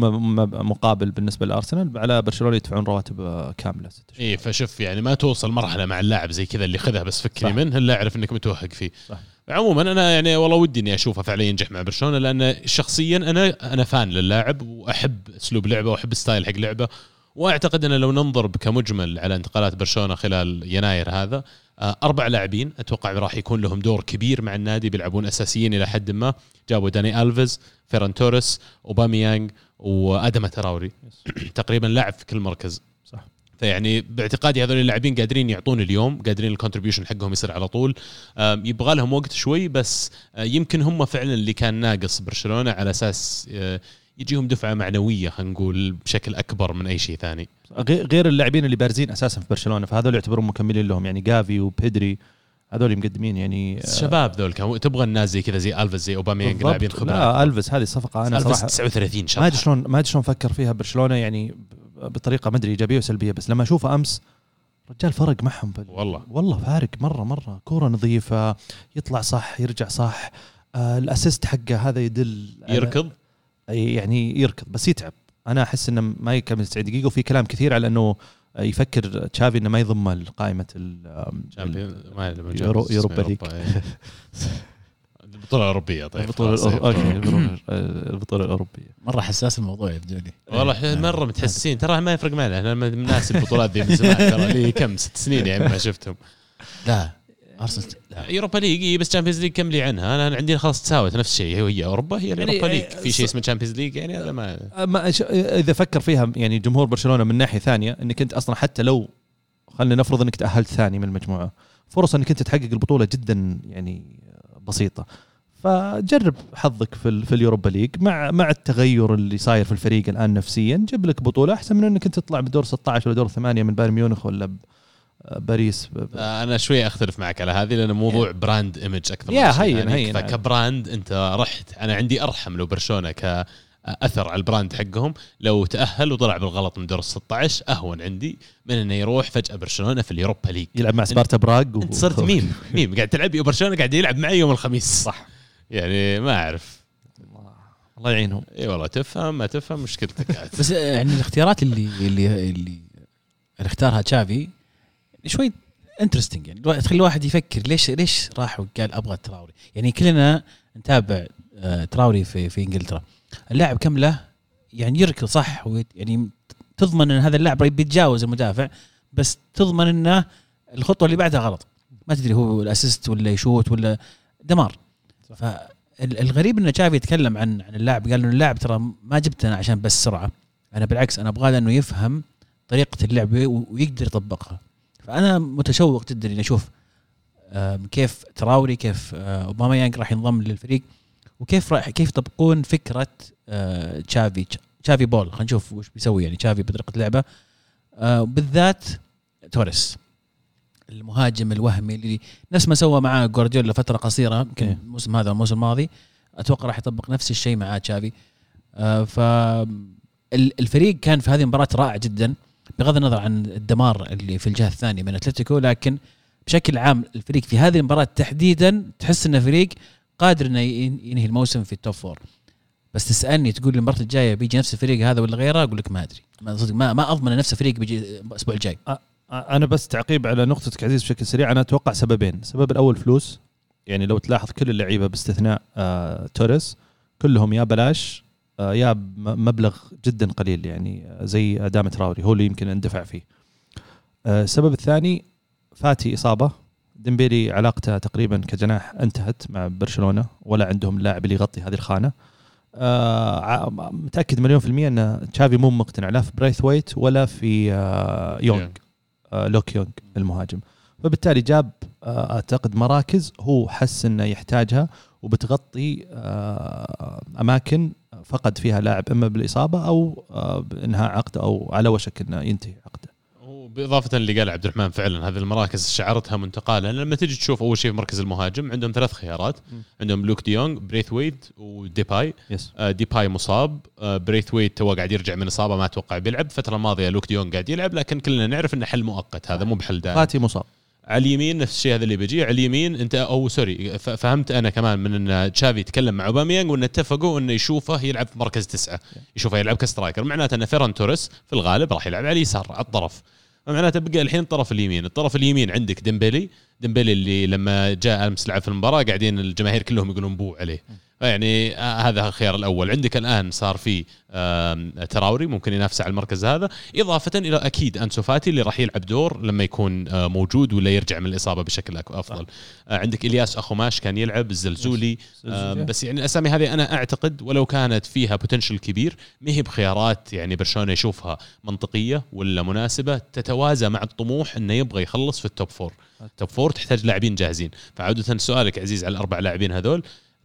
مقابل 0.66 1.12
بالنسبة 1.12 1.46
لأرسنال 1.46 1.98
على 1.98 2.22
برشلونة 2.22 2.56
يدفعون 2.56 2.84
رواتب 2.84 3.22
آه، 3.22 3.52
كاملة 3.58 3.90
ست 3.90 4.12
شهور 4.16 4.30
اي 4.30 4.38
فشوف 4.38 4.80
يعني 4.80 5.02
ما 5.02 5.14
توصل 5.14 5.52
مرحلة 5.52 5.86
مع 5.86 6.00
اللاعب 6.00 6.32
زي 6.32 6.46
كذا 6.46 6.66
اللي 6.66 6.78
خذها 6.78 7.04
بس 7.04 7.22
فكني 7.22 7.50
صح. 7.50 7.56
منه 7.56 7.78
الا 7.78 7.96
اعرف 7.96 8.16
إنك 8.16 8.34
متوهق 8.34 8.74
فيه 8.74 8.92
صح. 9.08 9.20
عموما 9.50 9.82
أنا 9.82 10.12
يعني 10.12 10.36
والله 10.36 10.58
ودي 10.58 10.80
إني 10.80 10.96
أشوفه 10.96 11.22
فعلا 11.22 11.44
ينجح 11.44 11.72
مع 11.72 11.82
برشلونة 11.82 12.18
لأن 12.18 12.56
شخصيا 12.66 13.18
أنا 13.18 13.74
أنا 13.74 13.84
fan 13.84 14.10
للاعب 14.10 14.62
وأحب 14.62 15.18
أسلوب 15.38 15.68
لعبه 15.68 15.92
وأحب 15.92 16.14
style 16.14 16.46
حق 16.46 16.58
لعبه 16.58 16.88
وأعتقد 17.36 17.86
ان 17.86 17.92
لو 17.92 18.12
ننظر 18.12 18.48
كمجمل 18.48 19.20
على 19.20 19.36
انتقالات 19.36 19.76
برشلونة 19.76 20.16
خلال 20.16 20.62
يناير 20.66 21.10
هذا 21.10 21.44
أربع 21.82 22.28
لاعبين. 22.28 22.74
أتوقع 22.80 23.12
راح 23.12 23.36
يكون 23.36 23.62
لهم 23.62 23.80
دور 23.80 24.04
كبير 24.04 24.42
مع 24.42 24.56
النادي 24.56 24.90
بيلعبون 24.90 25.26
أساسيين 25.26 25.74
إلى 25.74 25.88
حد 25.88 26.12
ما. 26.12 26.34
جابوا 26.70 26.90
داني 26.90 27.22
ألفيز 27.22 27.60
فيران 27.88 28.14
توريس 28.14 28.60
اوباميانج 28.86 29.52
وآدم 29.80 30.48
تراوري. 30.48 30.92
تقريبا 31.56 31.88
لاعب 31.88 32.14
في 32.14 32.26
كل 32.26 32.40
مركز. 32.40 32.82
صح. 33.06 33.26
فيعني 33.60 34.02
باعتقادي 34.02 34.64
هذول 34.64 34.78
اللاعبين 34.78 35.16
قادرين 35.16 35.50
يعطون 35.50 35.82
اليوم 35.82 36.22
قادرين 36.22 36.52
ال 36.52 36.56
contribution 36.56 37.08
حقهم 37.08 37.32
يصير 37.32 37.52
على 37.52 37.68
طول. 37.68 37.96
يبغى 38.40 38.96
لهم 38.96 39.14
وقت 39.14 39.32
شوي 39.32 39.68
بس 39.68 40.12
آه، 40.36 40.44
يمكن 40.44 40.82
هم 40.82 41.06
فعلا 41.06 41.34
اللي 41.34 41.54
كان 41.54 41.74
ناقص 41.74 42.22
برشلونة 42.22 42.72
على 42.72 42.90
أساس 42.90 43.50
آه، 43.52 43.82
يجيهم 44.18 44.48
دفعة 44.48 44.74
معنوية 44.74 45.30
خلينا 45.30 45.52
نقول 45.52 45.92
بشكل 45.92 46.36
أكبر 46.36 46.74
من 46.74 46.88
أي 46.88 46.98
شيء 46.98 47.16
ثاني. 47.18 47.50
غير 47.88 48.28
اللاعبين 48.28 48.66
اللي 48.66 48.76
بارزين 48.76 49.12
أساسا 49.12 49.42
في 49.42 49.48
برشلونة 49.50 49.86
فهذول 49.86 50.14
يعتبرون 50.14 50.46
مكملين 50.46 50.88
لهم 50.88 51.06
يعني 51.06 51.22
جافي 51.22 51.60
وبيدري 51.60 52.18
هذول 52.70 52.98
مقدمين 52.98 53.38
يعني 53.38 53.76
بس 53.76 54.00
شباب 54.00 54.36
ذول 54.36 54.54
كانوا 54.54 54.78
تبغى 54.78 55.04
الناس 55.04 55.30
زي 55.30 55.42
كذا 55.42 55.58
زي 55.58 55.82
الفيز 55.82 56.02
زي 56.04 56.16
أوباميانج 56.16 56.54
بالضبط. 56.54 56.68
لاعبين 56.70 56.92
خبرات 56.92 57.10
لا 57.10 57.44
ألفيس 57.44 57.74
هذه 57.74 57.82
الصفقه 57.82 58.28
أنا 58.28 58.38
الفيز 58.38 58.52
صراحة 58.56 58.68
39 58.68 59.28
شهر 59.28 59.42
ما 59.42 59.48
أدري 59.48 59.58
شلون 59.60 59.84
ما 59.88 60.00
أدري 60.00 60.10
شلون 60.12 60.22
فكر 60.22 60.54
فيها 60.54 60.72
برشلونة 60.72 61.16
يعني 61.16 61.56
بطريقة 62.02 62.50
ما 62.50 62.58
أدري 62.58 62.72
إيجابية 62.72 62.98
وسلبيه 62.98 63.32
بس 63.32 63.50
لما 63.50 63.64
اشوفه 63.64 63.96
أمس 63.96 64.22
رجال 64.92 65.14
فرق 65.14 65.44
معهم 65.44 65.72
بال- 65.72 65.86
والله. 65.90 66.22
والله 66.30 66.58
فارق 66.58 66.90
مرة 67.02 67.24
مرة. 67.24 67.62
كورة 67.66 67.88
نظيفة 67.88 68.56
يطلع 68.96 69.22
صح 69.22 69.60
يرجع 69.62 69.88
صح 69.88 70.32
آه 70.76 70.98
ال 70.98 71.05
assist 71.05 71.46
حقه 71.46 71.76
هذا 71.76 72.00
يدل 72.00 72.50
يركض؟ 72.70 73.10
يعني 73.68 74.40
يركض 74.42 74.68
بس 74.72 74.88
يتعب. 74.88 75.14
أنا 75.48 75.64
أحس 75.64 75.90
إنه 75.90 76.02
ما 76.20 76.36
يكمل 76.36 76.68
90 76.68 76.86
دقيقة 76.86 77.08
وفي 77.08 77.24
كلام 77.24 77.46
كثير 77.46 77.74
على 77.74 77.88
إنه 77.88 78.16
يفكر 78.60 79.28
تشافي 79.28 79.58
إنه 79.58 79.70
ما 79.70 79.80
يضم 79.80 80.24
قائمة 80.38 80.66
Champions 81.56 82.04
ما 82.16 82.30
أدري 82.30 82.44
من 82.44 82.52
يورو- 82.58 82.62
جاب 82.62 82.78
اسمه 82.78 82.96
Europa 82.96 83.22
League. 83.22 83.38
إيه. 83.44 83.82
البطولة 85.34 85.64
الأوروبية 85.64 86.08
طيب 86.08 86.24
البطولة 86.24 86.58
الأورو- 86.58 86.68
إيه. 86.68 86.88
okay 86.88 87.22
البطولة- 87.22 87.60
البطوله 88.14 88.46
الأوروبية. 88.46 88.96
مرة 89.02 89.22
حساس 89.22 89.60
الموضوع 89.60 89.92
يبدوني 89.92 90.34
والله 90.52 90.74
إحنا 90.74 90.96
مرة 90.96 91.26
متحسين 91.26 91.78
ترى 91.78 92.02
ما 92.02 92.14
يفرق 92.14 92.32
معنا 92.34 92.58
إحنا 92.58 92.74
من 92.74 93.04
ناس 93.04 93.32
البطولات 93.32 93.72
ذي 93.72 93.84
من 93.84 93.96
زمان 93.96 94.18
ترى. 94.18 94.48
لي 94.54 94.72
كم؟ 94.72 94.98
ست 94.98 95.18
سنين 95.18 95.48
يعني 95.48 95.64
ما 95.70 95.78
شفتهم. 95.78 96.16
لا. 96.88 97.12
أرسنال 97.62 97.86
Europa 98.30 98.58
League 98.58 98.82
إيه، 98.82 98.98
بس 98.98 99.10
Champions 99.10 99.42
League 99.42 99.52
كم 99.52 99.70
لي 99.70 99.82
عنها؟ 99.82 100.28
أنا 100.28 100.36
عندي 100.36 100.58
خلاص 100.58 100.84
تساوت 100.84 101.18
نفس 101.18 101.32
الشيء 101.32 101.56
هي 101.56 101.62
وهي 101.62 101.86
أوروبا 101.86 102.18
هي 102.18 102.28
يعني 102.28 102.44
ال 102.44 102.47
Europa 102.47 102.68
League. 102.68 102.82
إيه، 102.82 102.90
في 102.90 103.12
شيء 103.12 103.26
اسمه 103.26 103.42
Champions 103.42 103.76
League 103.76 103.96
يعني 103.96 104.18
هذا 104.18 104.32
ما 104.32 104.86
ما 104.86 105.10
إذا 105.30 105.74
فكر 105.74 106.00
فيها 106.00 106.32
يعني 106.36 106.60
جمهور 106.60 106.86
برشلونة 106.86 107.24
من 107.24 107.36
ناحية 107.36 107.60
ثانية 107.60 107.98
إنك 108.02 108.22
أنت 108.22 108.34
أصلا 108.34 108.56
حتى 108.56 108.84
لو 108.84 109.10
خلينا 109.68 109.96
نفرض 109.96 110.22
إنك 110.22 110.36
تأهلت 110.36 110.68
ثاني 110.68 111.00
من 111.00 111.04
المجموعة 111.04 111.52
فرص 111.90 112.16
إنك 112.16 112.30
أنت 112.30 112.44
تحقق 112.44 112.70
البطولة 112.72 113.08
جدا 113.14 113.60
يعني 113.70 114.20
بسيطة. 114.68 115.06
فجرب 115.64 116.36
حظك 116.54 116.96
في 116.96 117.26
في 117.26 117.36
ال 117.36 117.41
Europa 117.41 117.70
League 117.70 117.90
مع 118.00 118.32
مع 118.32 118.50
التغير 118.50 119.14
اللي 119.14 119.38
صاير 119.38 119.66
في 119.66 119.72
الفريق 119.72 120.10
الآن 120.10 120.34
نفسيا. 120.34 120.86
جيب 120.90 121.06
لك 121.06 121.24
بطولة 121.24 121.54
أحسن 121.54 121.76
من 121.76 121.84
إنك 121.84 122.06
أنت 122.06 122.16
تطلع 122.16 122.40
بدور 122.40 122.64
16 122.64 123.10
ولا 123.10 123.16
دور 123.16 123.28
8 123.28 123.64
من 123.64 123.76
بايرن 123.76 123.94
ميونخ 123.94 124.26
ولا 124.26 124.58
باريس. 125.38 125.90
آه، 126.16 126.44
أنا 126.44 126.58
شوي 126.58 126.88
أختلف 126.88 127.20
معك 127.20 127.42
على 127.42 127.52
هذه 127.52 127.76
لأن 127.76 127.92
موضوع 127.92 128.32
brand 128.32 128.78
image 128.78 129.12
أكثر 129.12 129.34
يا 129.34 129.48
من 129.48 129.54
شيء. 129.54 129.62
هين- 129.64 129.78
ثاني. 129.78 129.94
هين. 129.94 130.14
فك 130.14 130.36
brand 130.36 130.90
أنت 130.90 131.36
رحت. 131.40 131.74
أنا 131.78 131.96
عندي 131.96 132.24
أرحم 132.24 132.58
لو 132.58 132.66
برشلونة 132.66 133.12
كأثر 133.12 134.28
على 134.28 134.36
ال 134.36 134.42
brand 134.42 134.74
حقهم. 134.74 135.14
لو 135.40 135.66
تأهل 135.66 136.12
وطلع 136.12 136.38
بالغلط 136.38 136.78
من 136.80 136.88
دور 136.88 137.00
ال 137.00 137.04
16 137.04 137.64
أهون 137.70 138.02
عندي 138.02 138.40
من 138.66 138.76
إنه 138.76 138.94
يروح 138.94 139.32
فجأة 139.32 139.56
برشلونة 139.56 140.02
في 140.02 140.12
ال 140.12 140.17
Europa 140.17 140.50
League. 140.50 140.68
يلعب 140.76 140.96
مع 140.96 141.06
سبارتا 141.06 141.38
براغ 141.38 141.64
و- 141.78 141.82
أنت 141.82 141.94
صرت 141.94 142.20
meme. 142.20 142.54
meme. 142.76 142.96
قاعد 142.96 143.08
تلعب 143.08 143.40
وبرشلونه 143.40 143.76
قاعد 143.76 143.94
يلعب 143.94 144.18
معي 144.18 144.40
يوم 144.40 144.52
الخميس. 144.52 145.04
صح. 145.04 145.26
يعني 145.72 146.20
ما 146.20 146.34
أعرف. 146.36 146.82
الله 147.98 148.12
يعينهم. 148.12 148.44
إي 148.60 148.68
والله 148.68 148.88
تفهم 148.88 149.38
ما 149.38 149.46
تفهم 149.48 149.80
مشكلتك. 149.80 150.50
بس 150.60 150.72
يعني 150.72 151.14
الاختيارات 151.14 151.64
اللي 151.64 151.90
اللي 152.02 152.26
اللي 152.28 152.80
اللي 153.60 153.68
اختارها 153.68 154.02
تشافي 154.02 154.48
شوي 155.26 155.52
interesting 156.02 156.48
يعني. 156.48 156.62
تخلي 156.62 156.96
الواحد 156.96 157.26
يفكر 157.26 157.62
ليش 157.62 157.90
ليش 157.90 158.30
راح 158.38 158.60
وقال 158.60 158.94
أبغى 158.94 159.18
تراوري. 159.18 159.54
يعني 159.76 159.92
كلنا 159.92 160.44
نتابع 160.78 161.26
آه، 161.58 161.86
تراوري 161.86 162.24
في 162.24 162.50
في 162.50 162.64
إنجلترا. 162.64 163.02
اللاعب 163.52 163.78
كم 163.78 163.98
له؟ 163.98 164.20
يعني 164.74 165.00
يركض 165.00 165.28
صح 165.28 165.68
يعني 165.96 166.30
تضمن 166.78 167.12
إن 167.12 167.22
هذا 167.22 167.36
اللاعب 167.36 167.58
بيتجاوز 167.58 168.24
المدافع 168.24 168.70
بس 169.14 169.38
تضمن 169.54 169.88
انه 169.88 170.26
الخطوة 170.74 171.06
اللي 171.06 171.18
بعدها 171.18 171.40
غلط. 171.40 171.68
ما 172.08 172.16
تدري 172.16 172.34
هو 172.34 172.62
الأسيست 172.62 173.10
ولا 173.10 173.32
يشوت 173.32 173.72
ولا 173.72 173.98
دمار. 174.44 174.76
فالغريب 175.36 176.60
إن 176.60 176.74
تشافي 176.74 176.96
يتكلم 176.96 177.38
عن 177.38 177.62
عن 177.62 177.76
اللاعب 177.76 178.08
قال 178.08 178.14
إنه 178.14 178.30
اللاعب 178.30 178.60
ترى 178.60 178.80
ما 179.04 179.20
جبته 179.20 179.48
أنا 179.48 179.56
عشان 179.56 179.82
بس 179.82 180.04
سرعة. 180.04 180.32
أنا 180.76 180.86
بالعكس 180.86 181.20
أنا 181.20 181.30
ابغاه 181.30 181.58
إنه 181.58 181.72
يفهم 181.72 182.24
طريقة 182.68 183.06
اللعب 183.06 183.34
ويقدر 183.34 184.06
يطبقها. 184.06 184.60
فانا 185.12 185.40
متشوق 185.40 186.10
جدا 186.10 186.32
إني 186.32 186.40
أشوف 186.42 186.70
كيف 187.92 188.24
تراوري 188.36 188.76
كيف 188.76 189.12
آه، 189.16 189.44
أوباما 189.46 189.78
يانج 189.78 189.98
راح 189.98 190.12
ينضم 190.12 190.42
للفريق 190.42 190.82
وكيف 191.40 191.74
راح 191.74 191.90
كيف 191.90 192.10
يطبقون 192.10 192.62
فكرة 192.62 193.08
آه، 193.50 194.00
تشافي 194.00 194.46
تشافي 194.84 195.06
بول. 195.06 195.30
خلينا 195.32 195.44
نشوف 195.44 195.74
وش 195.74 195.90
بيسوي 195.90 196.24
يعني 196.24 196.36
تشافي 196.36 196.64
بطريقة 196.64 196.94
لعبه 197.00 197.24
آه، 197.96 198.22
بالذات 198.24 198.86
توريس 199.52 199.98
المهاجم 200.90 201.52
الوهمي 201.52 201.96
اللي 201.96 202.20
نفس 202.52 202.68
ما 202.68 202.76
سوى 202.76 203.02
مع 203.02 203.26
جوارديولا 203.26 203.74
فترة 203.74 203.98
قصيرة 203.98 204.40
يمكن 204.40 204.66
إيه. 204.66 204.78
الموسم 204.84 205.16
هذا 205.16 205.32
الموسم 205.32 205.56
الماضي 205.56 205.90
أتوقع 206.36 206.68
راح 206.68 206.78
يطبق 206.78 207.10
نفس 207.10 207.32
الشيء 207.32 207.56
مع 207.56 207.78
تشافي. 207.78 208.12
ف 209.06 209.20
ال- 209.20 210.60
الفريق 210.60 211.00
كان 211.00 211.20
في 211.20 211.30
هذه 211.32 211.42
المباراة 211.42 211.68
رائع 211.76 211.96
جدا. 211.98 212.34
بغض 212.80 212.98
النظر 212.98 213.20
عن 213.20 213.46
الدمار 213.46 214.08
اللي 214.12 214.38
في 214.40 214.48
الجهة 214.48 214.68
الثانية 214.68 215.04
من 215.04 215.16
أتلتيكو 215.16 215.58
لكن 215.58 215.98
بشكل 216.48 216.78
عام 216.78 217.04
الفريق 217.16 217.44
في 217.46 217.58
هذه 217.58 217.78
المباراة 217.80 218.04
تحديدا 218.04 218.92
تحس 219.00 219.26
إنه 219.26 219.40
فريق 219.40 219.70
قادر 220.20 220.46
إنه 220.46 220.60
ين- 220.60 221.00
ينهي 221.04 221.26
الموسم 221.26 221.64
في 221.64 221.74
ال 221.74 221.79
top 221.79 221.94
four 221.94 222.20
بس 222.94 223.08
تسألني 223.08 223.52
تقول 223.52 223.76
المباراة 223.76 224.00
الجاية 224.00 224.36
بيجي 224.36 224.58
نفس 224.58 224.74
الفريق 224.74 225.08
هذا 225.08 225.22
ولا 225.22 225.36
غيره؟ 225.36 225.64
أقول 225.64 225.78
لك 225.78 225.92
ما 225.92 226.04
أدري. 226.04 226.22
ما 226.42 226.58
صدق 226.58 226.74
ما, 226.76 226.94
ما 226.94 227.12
أضمن 227.12 227.38
نفس 227.38 227.54
الفريق 227.54 227.76
بيجي 227.76 228.00
الأسبوع 228.20 228.54
الجاي. 228.56 228.78
أنا 229.32 229.66
بس 229.66 229.88
تعقيب 229.88 230.28
على 230.28 230.46
نقطتك 230.46 230.84
عزيز 230.84 231.04
بشكل 231.04 231.26
سريع. 231.26 231.52
أنا 231.52 231.62
أتوقع 231.62 231.94
سببين. 231.94 232.36
السبب 232.36 232.72
الأول 232.72 232.96
فلوس. 232.96 233.40
يعني 233.88 234.06
لو 234.06 234.18
تلاحظ 234.18 234.52
كل 234.52 234.70
اللعيبة 234.70 235.08
باستثناء 235.08 235.62
آه 235.78 236.28
توريس 236.34 236.78
كلهم 237.22 237.54
يا 237.54 237.64
بلاش 237.64 238.24
يا 238.70 238.94
ب- 238.94 239.00
مبلغ 239.18 239.76
جدا 240.06 240.32
قليل 240.32 240.66
يعني 240.66 241.06
آه، 241.08 241.26
زي 241.26 241.66
ادام 241.66 241.88
تراوري 241.88 242.24
هو 242.24 242.34
اللي 242.34 242.46
يمكن 242.46 242.68
اندفع 242.68 243.04
فيه. 243.04 243.22
آه 244.26 244.44
السبب 244.44 244.74
الثاني 244.74 245.26
فاتي 245.76 246.14
إصابة. 246.14 246.52
ديمبيلي 246.96 247.52
علاقته 247.52 247.98
تقريبا 247.98 248.38
كجناح 248.38 248.94
انتهت 249.00 249.44
مع 249.50 249.68
برشلونة 249.68 250.26
ولا 250.42 250.66
عندهم 250.68 250.98
اللاعب 250.98 251.24
اللي 251.26 251.36
يغطي 251.36 251.62
هذه 251.62 251.74
الخانة. 251.74 252.12
آه 252.76 253.70
متأكد 253.92 254.40
مليون 254.40 254.60
في 254.60 254.68
المية 254.68 254.88
أن 254.88 255.28
تشافي 255.34 255.58
مو 255.58 255.70
مقتنع 255.70 256.10
لا 256.10 256.22
في 256.22 256.32
برايث 256.38 256.64
ويت 256.66 256.98
ولا 256.98 257.26
في 257.26 257.74
آه 257.74 258.40
يونغ. 258.42 258.68
آه، 259.34 259.48
لوك 259.48 259.76
يونغ 259.76 259.88
المهاجم. 260.18 260.60
فبالتالي 261.04 261.42
جاب 261.42 261.72
آه، 262.04 262.34
أعتقد 262.34 262.76
مراكز 262.76 263.34
هو 263.40 263.70
حس 263.70 264.06
أنه 264.06 264.24
يحتاجها 264.24 264.90
وبتغطي 265.22 266.06
آه، 266.12 267.22
أماكن 267.42 267.92
فقد 268.26 268.58
فيها 268.58 268.82
لاعب 268.82 269.04
إما 269.12 269.28
بالإصابة 269.28 269.88
أو 269.88 270.26
آه، 270.32 270.60
بإنهاء 270.60 271.12
عقده 271.12 271.42
أو 271.42 271.70
على 271.74 271.90
وشك 271.90 272.22
إنه 272.22 272.42
ينتهي 272.42 272.74
عقده. 272.86 273.12
هو 273.42 273.64
وبإضافة 273.64 274.18
اللي 274.18 274.40
قال 274.40 274.50
عبد 274.50 274.66
الرحمن 274.66 274.90
فعلا 274.90 275.28
هذه 275.28 275.38
المراكز 275.38 275.90
شعرتها 275.90 276.38
منتقاله. 276.38 276.92
لما 276.92 277.16
تجي 277.16 277.36
تشوف 277.36 277.64
أول 277.64 277.78
شيء 277.78 277.92
في 277.92 277.98
مركز 277.98 278.20
المهاجم 278.20 278.72
عندهم 278.72 278.92
ثلاث 278.92 279.14
خيارات. 279.14 279.58
مم. 279.72 279.82
عندهم 280.02 280.26
لوك 280.26 280.46
ديونج 280.46 280.78
بريثويت 280.78 281.46
وديباي. 281.58 282.34
yes 282.50 282.74
آه، 282.78 282.92
ديباي 282.92 283.28
مصاب. 283.30 283.80
آه، 284.00 284.18
بريثويت 284.18 284.78
تو 284.78 284.94
قاعد 284.94 285.12
يرجع 285.12 285.36
من 285.36 285.48
إصابة 285.48 285.78
ما 285.78 285.86
أتوقع 285.86 286.18
بيلعب. 286.18 286.46
الفترة 286.46 286.76
الماضية 286.76 287.10
لوك 287.10 287.28
ديونج 287.28 287.54
قاعد 287.54 287.70
يلعب 287.70 287.94
لكن 287.94 288.20
كلنا 288.20 288.48
نعرف 288.48 288.74
إنه 288.74 288.86
حل 288.86 289.04
مؤقت 289.04 289.52
هذا 289.52 289.64
مو 289.64 289.76
بحل 289.76 290.02
دائم. 290.02 290.16
فاتي 290.16 290.40
مصاب. 290.40 290.64
على 291.06 291.22
اليمين 291.26 291.58
نفس 291.58 291.76
الشيء 291.76 291.96
هذا 291.96 292.04
اللي 292.04 292.18
بيجي. 292.18 292.44
على 292.44 292.52
اليمين 292.52 292.96
أنت 292.96 293.16
أو 293.16 293.48
سوري 293.48 294.00
فهمت 294.00 294.52
أنا 294.52 294.70
كمان 294.70 295.00
من 295.00 295.30
إن 295.30 295.52
تشافي 295.52 295.80
يتكلم 295.80 296.16
مع 296.16 296.28
أوباميانج 296.28 296.72
وإن 296.72 296.84
اتفقوا 296.84 297.40
إنه 297.40 297.54
يشوفه 297.54 298.06
يلعب 298.06 298.28
في 298.28 298.40
مركز 298.40 298.68
تسعة. 298.68 299.00
يشوفه 299.36 299.58
يلعب 299.58 299.78
ك 299.78 299.84
striker 299.84 300.24
معناته 300.24 300.56
إن 300.56 300.66
فيران 300.66 300.94
توريس 300.94 301.30
في 301.48 301.54
الغالب 301.54 301.94
راح 301.94 302.08
يلعب 302.08 302.26
على 302.26 302.32
اليسار 302.32 302.68
على 302.70 302.82
الطرف. 302.82 303.22
معناته 303.68 304.00
بقى 304.00 304.22
الحين 304.22 304.40
الطرف 304.40 304.72
اليمين. 304.72 305.06
الطرف 305.06 305.36
اليمين 305.36 305.72
عندك 305.72 306.00
ديمبلي 306.00 306.50
ديمبلي 306.82 307.14
اللي 307.14 307.48
لما 307.48 307.94
جاء 307.94 308.28
أمس 308.28 308.48
لعب 308.48 308.62
في 308.62 308.68
المباراة 308.68 309.04
قاعدين 309.04 309.40
الجماهير 309.40 309.84
كلهم 309.84 310.12
يقولون 310.12 310.36
بو 310.36 310.56
عليه. 310.56 310.84
يعني 311.22 311.78
آه 311.78 312.02
هذا 312.02 312.28
الخيار 312.28 312.56
الأول. 312.56 312.92
عندك 312.92 313.18
الآن 313.18 313.52
صار 313.52 313.78
في 313.78 314.06
تراوري 315.10 315.48
ممكن 315.48 315.74
ينافس 315.74 316.02
على 316.02 316.10
المركز 316.10 316.46
هذا. 316.46 316.70
إضافة 316.96 317.32
إلى 317.36 317.56
أكيد 317.58 317.98
أنسو 317.98 318.22
فاتي 318.22 318.50
اللي 318.50 318.62
راح 318.62 318.80
يلعب 318.80 319.02
دور 319.02 319.42
لما 319.42 319.64
يكون 319.64 320.08
آه، 320.08 320.28
موجود 320.28 320.74
ولا 320.74 320.90
يرجع 320.90 321.20
من 321.20 321.26
الإصابة 321.26 321.62
بشكل 321.62 321.98
أفضل. 321.98 322.46
آه، 322.88 322.98
عندك 322.98 323.26
إلياس 323.26 323.58
أخوماش 323.58 324.00
كان 324.00 324.18
يلعب 324.18 324.52
الزلزولي 324.52 325.18
بس 325.74 326.04
يعني 326.04 326.20
الأسامي 326.20 326.50
هذه 326.50 326.74
أنا 326.74 326.94
أعتقد 326.94 327.42
ولو 327.42 327.66
كانت 327.66 328.06
فيها 328.06 328.36
potential 328.36 328.80
كبير 328.80 329.16
ما 329.42 329.52
هي 329.52 329.62
بخيارات 329.62 330.34
يعني 330.34 330.56
برشلونة 330.56 330.94
يشوفها 330.94 331.38
منطقية 331.64 332.24
ولا 332.34 332.64
مناسبة 332.64 333.18
تتوازى 333.18 333.90
مع 333.90 334.04
الطموح 334.04 334.56
إنه 334.56 334.74
يبغى 334.74 335.04
يخلص 335.04 335.40
في 335.40 335.46
ال 335.46 335.52
top 335.52 335.70
four 335.70 335.94
ال 336.22 336.29
top 336.29 336.50
four 336.50 336.72
تحتاج 336.72 337.06
لاعبين 337.06 337.36
جاهزين. 337.36 337.72
فعودة 337.96 338.38
سؤالك 338.38 338.80
عزيز 338.80 339.04
على 339.04 339.12
الأربع 339.12 339.40
لاعبين 339.40 339.72
هذول. 339.72 340.04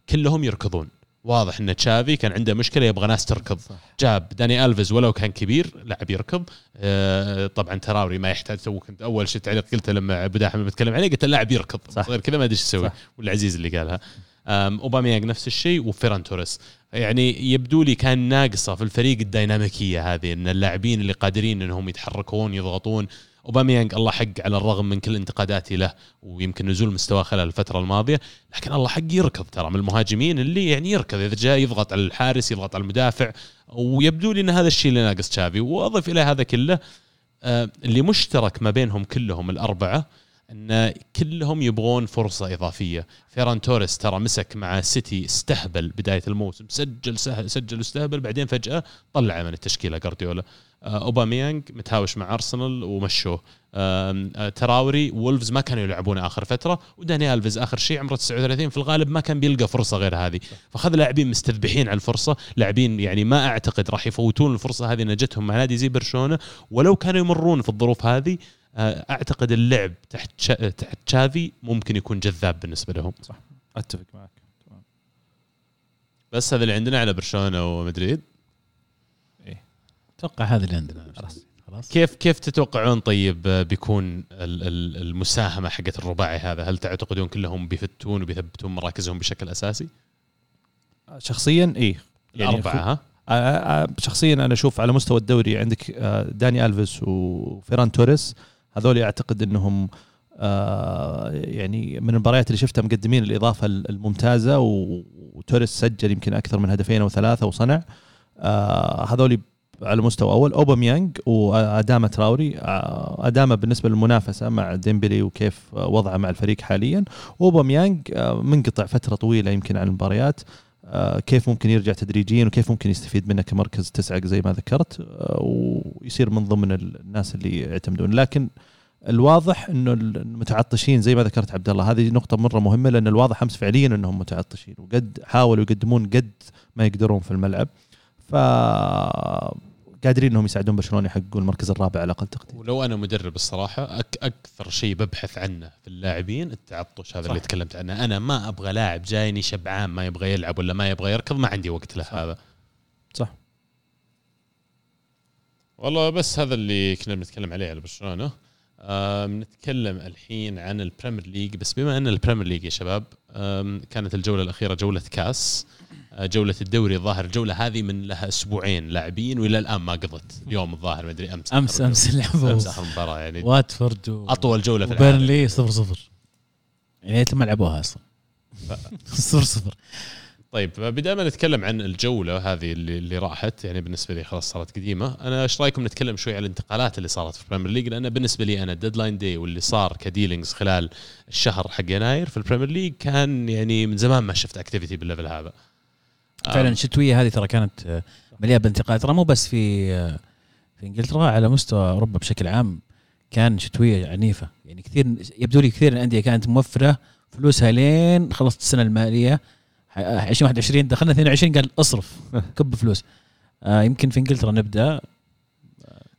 كلهم 0.09 0.43
يركضون. 0.43 0.89
واضح 1.23 1.59
إن 1.59 1.75
تشافي 1.75 2.15
كان 2.15 2.31
عنده 2.31 2.53
مشكلة 2.53 2.85
يبغى 2.85 3.07
ناس 3.07 3.25
تركض. 3.25 3.59
صح. 3.59 3.75
جاب 3.99 4.29
داني 4.29 4.65
ألفيز 4.65 4.91
ولو 4.91 5.13
كان 5.13 5.31
كبير 5.31 5.73
لاعب 5.85 6.09
يركض. 6.09 6.43
آه 6.77 7.47
طبعا 7.47 7.77
تراوري 7.77 8.17
ما 8.17 8.31
يحتاج 8.31 8.57
تو 8.57 8.79
كنت. 8.79 9.01
أول 9.01 9.29
شيء 9.29 9.41
تعليق 9.41 9.65
قلته 9.71 9.93
لما 9.93 10.25
أبو 10.25 10.37
داحم 10.37 10.65
بتكلم 10.65 10.93
عليه 10.93 11.09
قلت 11.09 11.23
اللاعب 11.23 11.51
يركض. 11.51 11.79
صح. 11.89 12.09
غير 12.09 12.19
كذا 12.19 12.37
ما 12.37 12.43
أدري 12.43 12.53
إيش 12.53 12.61
يسوي. 12.61 12.91
والعزيز 13.17 13.55
اللي 13.55 13.77
قالها. 13.77 13.99
أوباميانج 14.47 15.25
نفس 15.25 15.47
الشيء 15.47 15.87
وفيران 15.87 16.23
توريس. 16.23 16.59
يعني 16.93 17.51
يبدو 17.53 17.83
لي 17.83 17.95
كان 17.95 18.17
ناقصة 18.17 18.75
في 18.75 18.83
الفريق 18.83 19.19
الديناميكية 19.19 20.13
هذه 20.13 20.33
إن 20.33 20.47
اللاعبين 20.47 21.01
اللي 21.01 21.13
قادرين 21.13 21.61
إنهم 21.61 21.89
يتحركون 21.89 22.53
يضغطون 22.53 23.07
أوباميانج 23.47 23.93
الله 23.93 24.11
حق 24.11 24.25
على 24.39 24.57
الرغم 24.57 24.89
من 24.89 24.99
كل 24.99 25.15
انتقاداتي 25.15 25.75
له 25.75 25.93
ويمكن 26.23 26.67
نزول 26.67 26.93
مستواه 26.93 27.23
خلال 27.23 27.47
الفترة 27.47 27.79
الماضية 27.79 28.19
لكن 28.55 28.73
الله 28.73 28.87
حق 28.87 29.01
يركض 29.11 29.45
ترى 29.45 29.69
من 29.69 29.75
المهاجمين 29.75 30.39
اللي 30.39 30.69
يعني 30.69 30.91
يركض. 30.91 31.17
إذا 31.17 31.35
جاء 31.35 31.57
يضغط 31.57 31.93
على 31.93 32.01
الحارس 32.01 32.51
يضغط 32.51 32.75
على 32.75 32.81
المدافع 32.81 33.31
ويبدو 33.67 34.31
لي 34.31 34.41
إن 34.41 34.49
هذا 34.49 34.67
الشيء 34.67 34.89
اللي 34.89 35.03
ناقص 35.03 35.29
تشافي. 35.29 35.59
واضف 35.59 36.09
إلى 36.09 36.21
هذا 36.21 36.43
كله 36.43 36.79
آه، 37.43 37.69
اللي 37.85 38.01
مشترك 38.01 38.61
ما 38.61 38.71
بينهم 38.71 39.03
كلهم 39.03 39.49
الأربعة 39.49 40.05
إن 40.51 40.93
كلهم 41.15 41.61
يبغون 41.61 42.05
فرصة 42.05 42.53
إضافية. 42.53 43.07
فيران 43.29 43.61
توريس 43.61 43.97
ترى 43.97 44.19
مسك 44.19 44.55
مع 44.55 44.81
سيتي 44.81 45.25
استهبل 45.25 45.87
بداية 45.87 46.23
الموسم 46.27 46.65
سجل 46.69 47.19
سجل 47.49 47.77
واستهبل 47.77 48.19
بعدين 48.19 48.47
فجأة 48.47 48.83
طلع 49.13 49.43
من 49.43 49.53
التشكيلة 49.53 49.97
جارديولا. 49.97 50.43
اوباميانج 50.83 51.63
متهاوش 51.73 52.17
مع 52.17 52.33
ارسنال 52.33 52.83
ومشوه. 52.83 53.41
آه، 53.73 54.49
تراوري 54.49 55.11
وولفز 55.11 55.51
ما 55.51 55.61
كانوا 55.61 55.83
يلعبونه 55.83 56.25
آخر 56.25 56.45
فترة 56.45 56.79
وداني 56.97 57.33
ألفيز 57.33 57.57
آخر 57.57 57.77
شيء 57.77 57.99
عمره 57.99 58.15
39 58.15 58.69
في 58.69 58.77
الغالب 58.77 59.09
ما 59.09 59.19
كان 59.19 59.39
بيلقى 59.39 59.67
فرصة 59.67 59.97
غير 59.97 60.15
هذه. 60.15 60.39
فاخذ 60.69 60.95
لاعبين 60.95 61.29
مستذبحين 61.29 61.87
على 61.87 61.95
الفرصة 61.95 62.37
لاعبين 62.57 62.99
يعني 62.99 63.23
ما 63.23 63.47
أعتقد 63.47 63.89
راح 63.89 64.07
يفوتون 64.07 64.53
الفرصة 64.53 64.91
هذه 64.91 65.01
إن 65.01 65.15
جتهم 65.15 65.47
مع 65.47 65.55
نادي 65.55 65.77
زي 65.77 65.89
برشلونة. 65.89 66.39
ولو 66.71 66.95
كانوا 66.95 67.19
يمرون 67.19 67.61
في 67.61 67.69
الظروف 67.69 68.05
هذه 68.05 68.37
آه، 68.75 69.05
أعتقد 69.09 69.51
اللعب 69.51 69.93
تحت 70.09 70.31
شا... 70.37 70.69
تحت 70.69 70.97
تشافي 71.05 71.51
ممكن 71.63 71.95
يكون 71.95 72.19
جذاب 72.19 72.59
بالنسبة 72.59 72.93
لهم. 72.93 73.13
أتفق 73.77 74.05
معك. 74.13 74.29
تمام. 74.65 74.81
بس 76.31 76.53
هذا 76.53 76.63
اللي 76.63 76.73
عندنا 76.73 76.99
على 76.99 77.13
برشلونة 77.13 77.79
ومدريد. 77.79 78.21
أتوقع 80.19 80.45
هذا 80.45 80.65
اللي 80.65 80.75
عندنا. 80.75 81.05
خلاص. 81.17 81.45
خلاص. 81.67 81.89
كيف 81.89 82.15
كيف 82.15 82.39
تتوقعون 82.39 82.99
طيب 82.99 83.47
آه، 83.47 83.63
بيكون 83.63 84.17
ال- 84.19 84.23
ال- 84.67 85.01
المساهمة 85.01 85.69
حقت 85.69 85.99
الرباعي 85.99 86.37
هذا؟ 86.37 86.63
هل 86.63 86.77
تعتقدون 86.77 87.27
كلهم 87.27 87.67
بيفتون 87.67 88.21
وبيثبتون 88.21 88.75
مراكزهم 88.75 89.17
بشكل 89.19 89.49
أساسي؟ 89.49 89.87
شخصيا 91.17 91.73
إيه. 91.75 91.95
الاربعه 92.35 92.91
ها؟ 92.91 92.99
آه، 93.29 93.33
آه، 93.33 93.87
شخصيا 93.97 94.33
أنا 94.33 94.53
أشوف 94.53 94.79
على 94.81 94.91
مستوى 94.93 95.17
الدوري 95.17 95.57
عندك 95.57 95.91
داني 96.31 96.65
ألفيس 96.65 96.99
وفيران 97.03 97.91
توريس. 97.91 98.35
هذول 98.77 98.99
أعتقد 98.99 99.41
إنهم 99.41 99.89
يعني 101.33 101.99
من 101.99 102.09
المباريات 102.09 102.47
اللي 102.47 102.57
شفتها 102.57 102.81
مقدمين 102.81 103.23
الإضافة 103.23 103.65
الممتازة 103.65 104.59
و- 104.59 105.03
وتوريس 105.33 105.69
سجل 105.69 106.11
يمكن 106.11 106.33
أكثر 106.33 106.59
من 106.59 106.69
هدفين 106.69 107.01
أو 107.01 107.09
ثلاثة 107.09 107.45
وصنع. 107.47 107.83
هذول 109.09 109.39
على 109.81 110.01
مستوى 110.01 110.31
أول 110.31 110.53
اوباميانج 110.53 111.17
وأداما 111.25 112.07
تراوري. 112.07 112.57
آه، 112.57 113.27
أداما 113.27 113.55
بالنسبة 113.55 113.89
للمنافسة 113.89 114.49
مع 114.49 114.75
ديمبلي 114.75 115.21
وكيف 115.21 115.61
آه، 115.75 115.87
وضعه 115.87 116.17
مع 116.17 116.29
الفريق 116.29 116.61
حاليا. 116.61 117.03
اوباميانج 117.41 118.01
آه، 118.13 118.41
منقطع 118.41 118.85
فترة 118.85 119.15
طويلة 119.15 119.51
يمكن 119.51 119.77
عن 119.77 119.87
المباريات 119.87 120.41
كيف 121.25 121.49
ممكن 121.49 121.69
يرجع 121.69 121.93
تدريجيا 121.93 122.45
وكيف 122.45 122.71
ممكن 122.71 122.89
يستفيد 122.89 123.29
منه 123.29 123.41
كمركز 123.41 123.91
تسعة 123.91 124.21
زي 124.25 124.41
ما 124.45 124.53
ذكرت 124.53 125.07
ويصير 125.39 126.29
من 126.29 126.45
ضمن 126.45 126.71
الناس 126.71 127.35
اللي 127.35 127.59
يعتمدون. 127.59 128.13
لكن 128.13 128.49
الواضح 129.09 129.69
إنه 129.69 129.93
المتعطشين 129.93 131.01
زي 131.01 131.15
ما 131.15 131.23
ذكرت 131.23 131.51
عبد 131.51 131.69
الله 131.69 131.91
هذه 131.91 132.09
نقطة 132.09 132.37
مرة 132.37 132.59
مهمة 132.59 132.89
لأن 132.89 133.07
الواضح 133.07 133.43
أمس 133.43 133.55
فعليا 133.57 133.87
إنهم 133.87 134.19
متعطشين 134.19 134.75
وقد 134.77 135.19
حاولوا 135.23 135.63
يقدمون 135.63 136.05
قد 136.05 136.31
ما 136.75 136.85
يقدرون 136.85 137.19
في 137.19 137.31
الملعب. 137.31 137.67
ف 138.29 138.35
قادرين 140.07 140.31
إنهم 140.31 140.45
يساعدون 140.45 140.75
برشلونة 140.75 141.07
يحققون 141.07 141.41
المركز 141.41 141.71
الرابع 141.71 142.01
على 142.01 142.11
أقل 142.11 142.27
تقدير 142.27 142.55
ولو 142.55 142.83
أنا 142.85 142.95
مدرب 142.95 143.35
الصراحة 143.35 143.99
أك 143.99 144.17
أكثر 144.21 144.69
شيء 144.69 144.95
ببحث 144.95 145.37
عنه 145.37 145.69
في 145.81 145.87
اللاعبين 145.87 146.51
التعطش 146.51 147.15
هذا 147.17 147.23
صح. 147.23 147.29
اللي 147.29 147.39
تكلمت 147.39 147.75
عنه 147.75 148.05
أنا 148.05 148.19
ما 148.19 148.47
أبغى 148.47 148.71
لاعب 148.73 149.01
جايني 149.01 149.41
شبعان 149.41 149.89
ما 149.89 150.05
يبغى 150.05 150.33
يلعب 150.33 150.59
ولا 150.59 150.73
ما 150.73 150.89
يبغى 150.89 151.11
يركض 151.11 151.35
ما 151.35 151.47
عندي 151.47 151.69
وقت 151.69 151.97
له 151.97 152.03
صح. 152.03 152.13
هذا 152.13 152.37
صح. 153.13 153.33
والله 155.77 156.09
بس 156.09 156.39
هذا 156.39 156.53
اللي 156.53 156.95
كنا 156.95 157.15
بنتكلم 157.15 157.53
عليه 157.53 157.69
على 157.69 157.79
برشلونة 157.79 158.31
آم، 158.79 159.39
نتكلم 159.41 159.97
الحين 159.97 160.59
عن 160.59 160.81
البريمير 160.81 161.27
ليج 161.27 161.55
بس 161.55 161.73
بما 161.73 161.97
أن 161.97 162.07
البريمير 162.07 162.47
ليج 162.47 162.63
يا 162.63 162.69
شباب 162.69 163.03
كانت 163.89 164.13
الجولة 164.15 164.43
الأخيرة 164.43 164.73
جولة 164.73 165.01
كاس 165.11 165.65
جولة 166.19 166.55
الدوري 166.61 166.95
الظاهر. 166.95 167.25
الجولة 167.25 167.53
هذه 167.53 167.81
من 167.81 168.07
لها 168.07 168.27
أسبوعين 168.27 168.87
لاعبين 168.87 169.39
وإلى 169.39 169.59
الآن 169.59 169.81
ما 169.81 169.91
قضت. 169.93 170.41
اليوم 170.47 170.73
الظاهر 170.73 171.05
ما 171.05 171.11
أدري 171.11 171.33
أمس 171.33 171.53
أمس 171.53 171.75
آخر 171.75 171.85
أمس 171.85 172.07
الجولة. 172.07 172.27
لعبوا. 172.33 172.53
أمس 172.53 172.67
آخر 172.67 172.83
مباراة 172.91 173.19
يعني. 173.19 173.43
واتفورد 173.43 174.09
و... 174.09 174.25
أطول 174.29 174.61
جولة 174.61 174.85
في 174.85 174.93
العالم. 174.93 175.15
وبيرنلي 175.15 175.47
0 175.47 175.69
0 175.69 176.09
يعني 177.03 177.25
ما 177.33 177.45
لعبوها 177.45 177.79
أصلا. 177.79 178.01
0 179.05 179.43
0 179.43 179.73
طيب 180.51 180.71
بدل 180.77 181.13
ما 181.13 181.23
نتكلم 181.23 181.65
عن 181.65 181.81
الجولة 181.81 182.37
هذه 182.37 182.71
اللي, 182.71 182.97
اللي 182.97 183.17
راحت 183.17 183.65
يعني 183.65 183.81
بالنسبة 183.81 184.13
لي 184.13 184.23
خلاص 184.23 184.51
صارت 184.51 184.75
قديمة. 184.75 185.17
أنا 185.21 185.43
إيش 185.43 185.61
رأيكم 185.61 185.85
نتكلم 185.85 186.17
شوي 186.17 186.33
على 186.33 186.39
الانتقالات 186.39 186.97
اللي 186.97 187.07
صارت 187.07 187.35
في 187.35 187.43
البريمير 187.43 187.71
ليج 187.71 187.87
لأن 187.87 188.09
بالنسبة 188.09 188.45
لي 188.45 188.63
أنا 188.63 188.71
ال 188.71 188.76
deadline 188.76 189.17
day 189.17 189.37
واللي 189.37 189.59
صار 189.59 189.97
ك 189.97 190.03
dealings 190.03 190.53
خلال 190.53 190.89
الشهر 191.27 191.67
حق 191.67 191.83
يناير 191.89 192.29
في 192.29 192.37
البريمير 192.37 192.69
ليج 192.69 192.93
كان 192.99 193.49
يعني 193.49 193.87
من 193.87 193.97
زمان 193.97 194.23
ما 194.23 194.33
شفت 194.33 194.57
activity 194.57 194.97
بال 194.97 195.06
level 195.06 195.27
هذا. 195.27 195.53
فعلا 196.53 196.67
آم، 196.67 196.73
الشتويه 196.73 197.21
هذه 197.21 197.29
ترى 197.29 197.47
كانت 197.47 197.71
آه، 197.85 198.03
مليئة 198.39 198.57
بالانتقالات 198.57 199.01
ترى 199.01 199.13
مو 199.13 199.23
بس 199.23 199.47
في 199.47 199.93
آه، 199.93 200.19
في 200.79 200.85
إنجلترا 200.85 201.27
على 201.27 201.49
مستوى 201.49 201.89
أوروبا 201.89 202.19
بشكل 202.19 202.47
عام 202.47 202.79
كان 203.31 203.59
شتوية 203.59 204.07
عنيفة. 204.07 204.47
يعني 204.65 204.81
كثير 204.81 205.05
يبدو 205.39 205.59
لي 205.59 205.69
كثير 205.69 205.93
الأندية 205.93 206.19
كانت 206.19 206.47
موفرة 206.47 206.97
فلوسها 207.31 207.71
لين 207.71 208.33
خلصت 208.33 208.59
السنة 208.61 208.81
المالية 208.81 209.39
ح- 209.89 209.97
2021 209.99 210.87
دخلنا 210.87 211.11
22 211.11 211.51
قال 211.53 211.69
اصرف 211.79 212.15
كب 212.55 212.75
فلوس. 212.75 213.03
آه 213.63 213.81
يمكن 213.83 214.09
في 214.09 214.19
إنجلترا 214.19 214.51
نبدأ. 214.51 214.99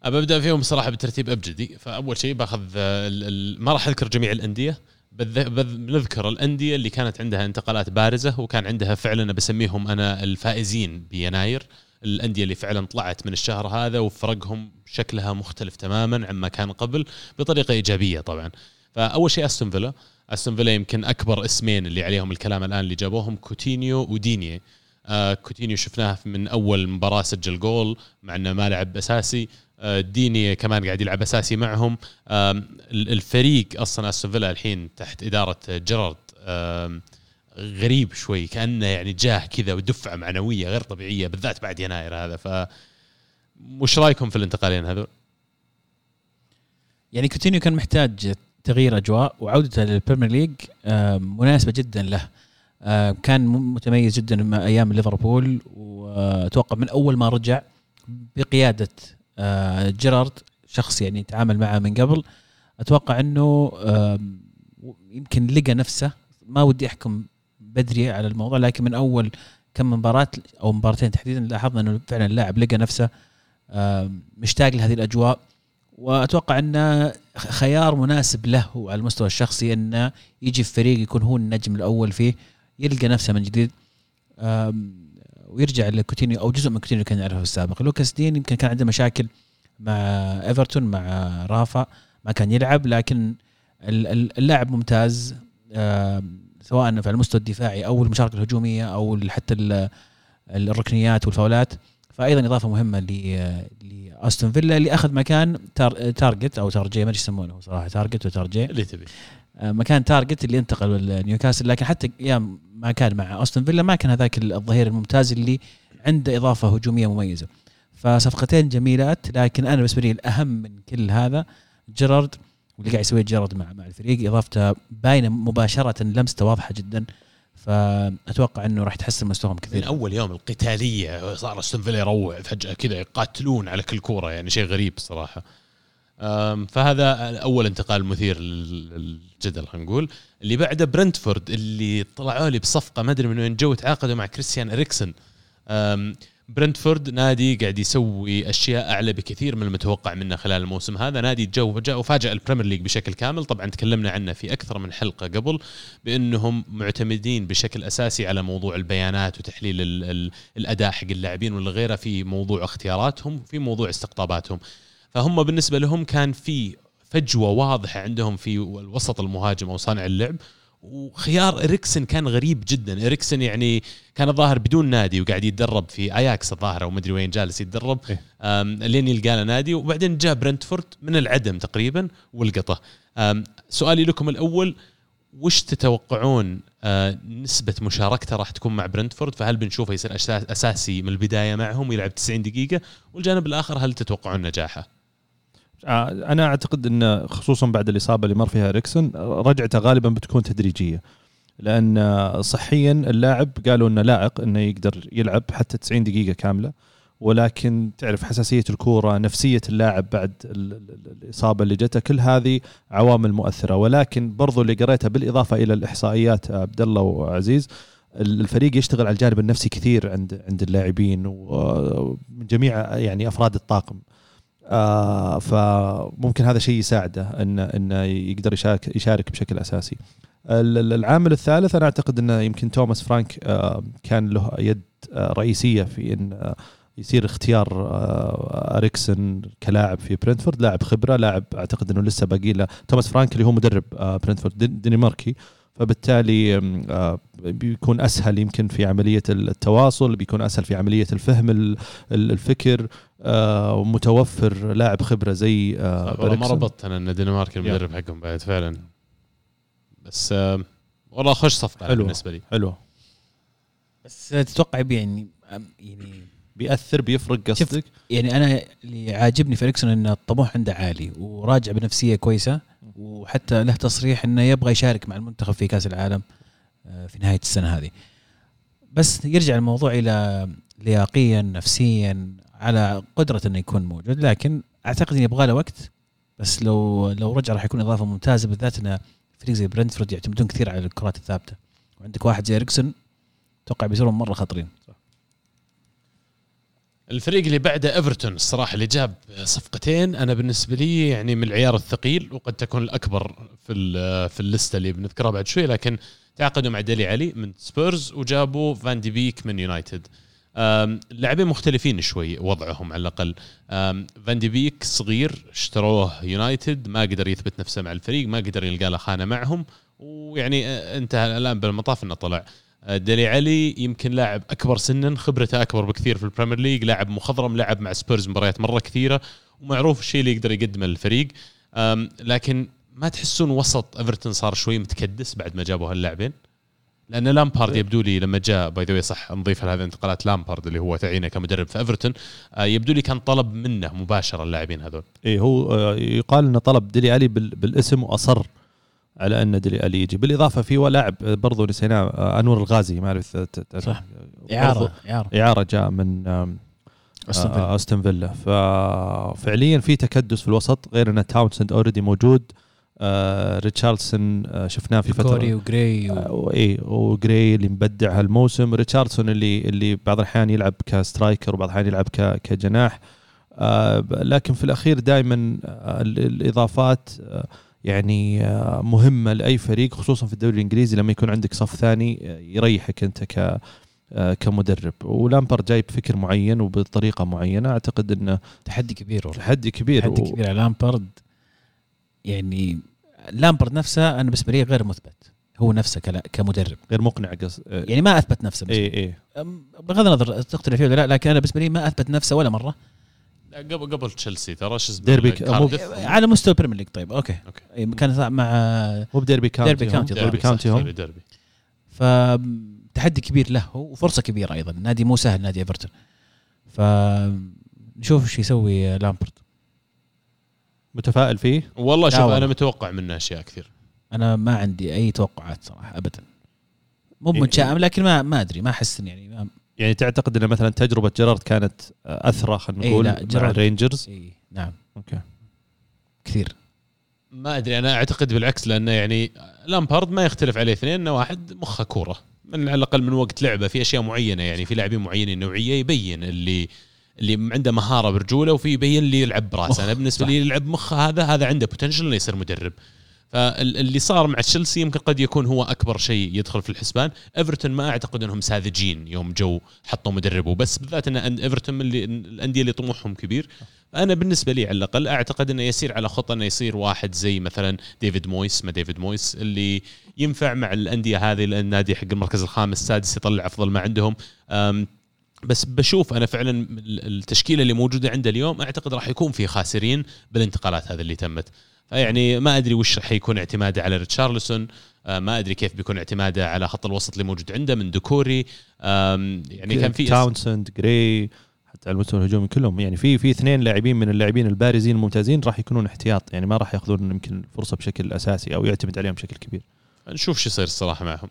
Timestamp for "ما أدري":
107.05-107.19, 143.03-143.29, 428.23-428.61, 437.31-437.79, 482.41-482.75, 485.19-485.55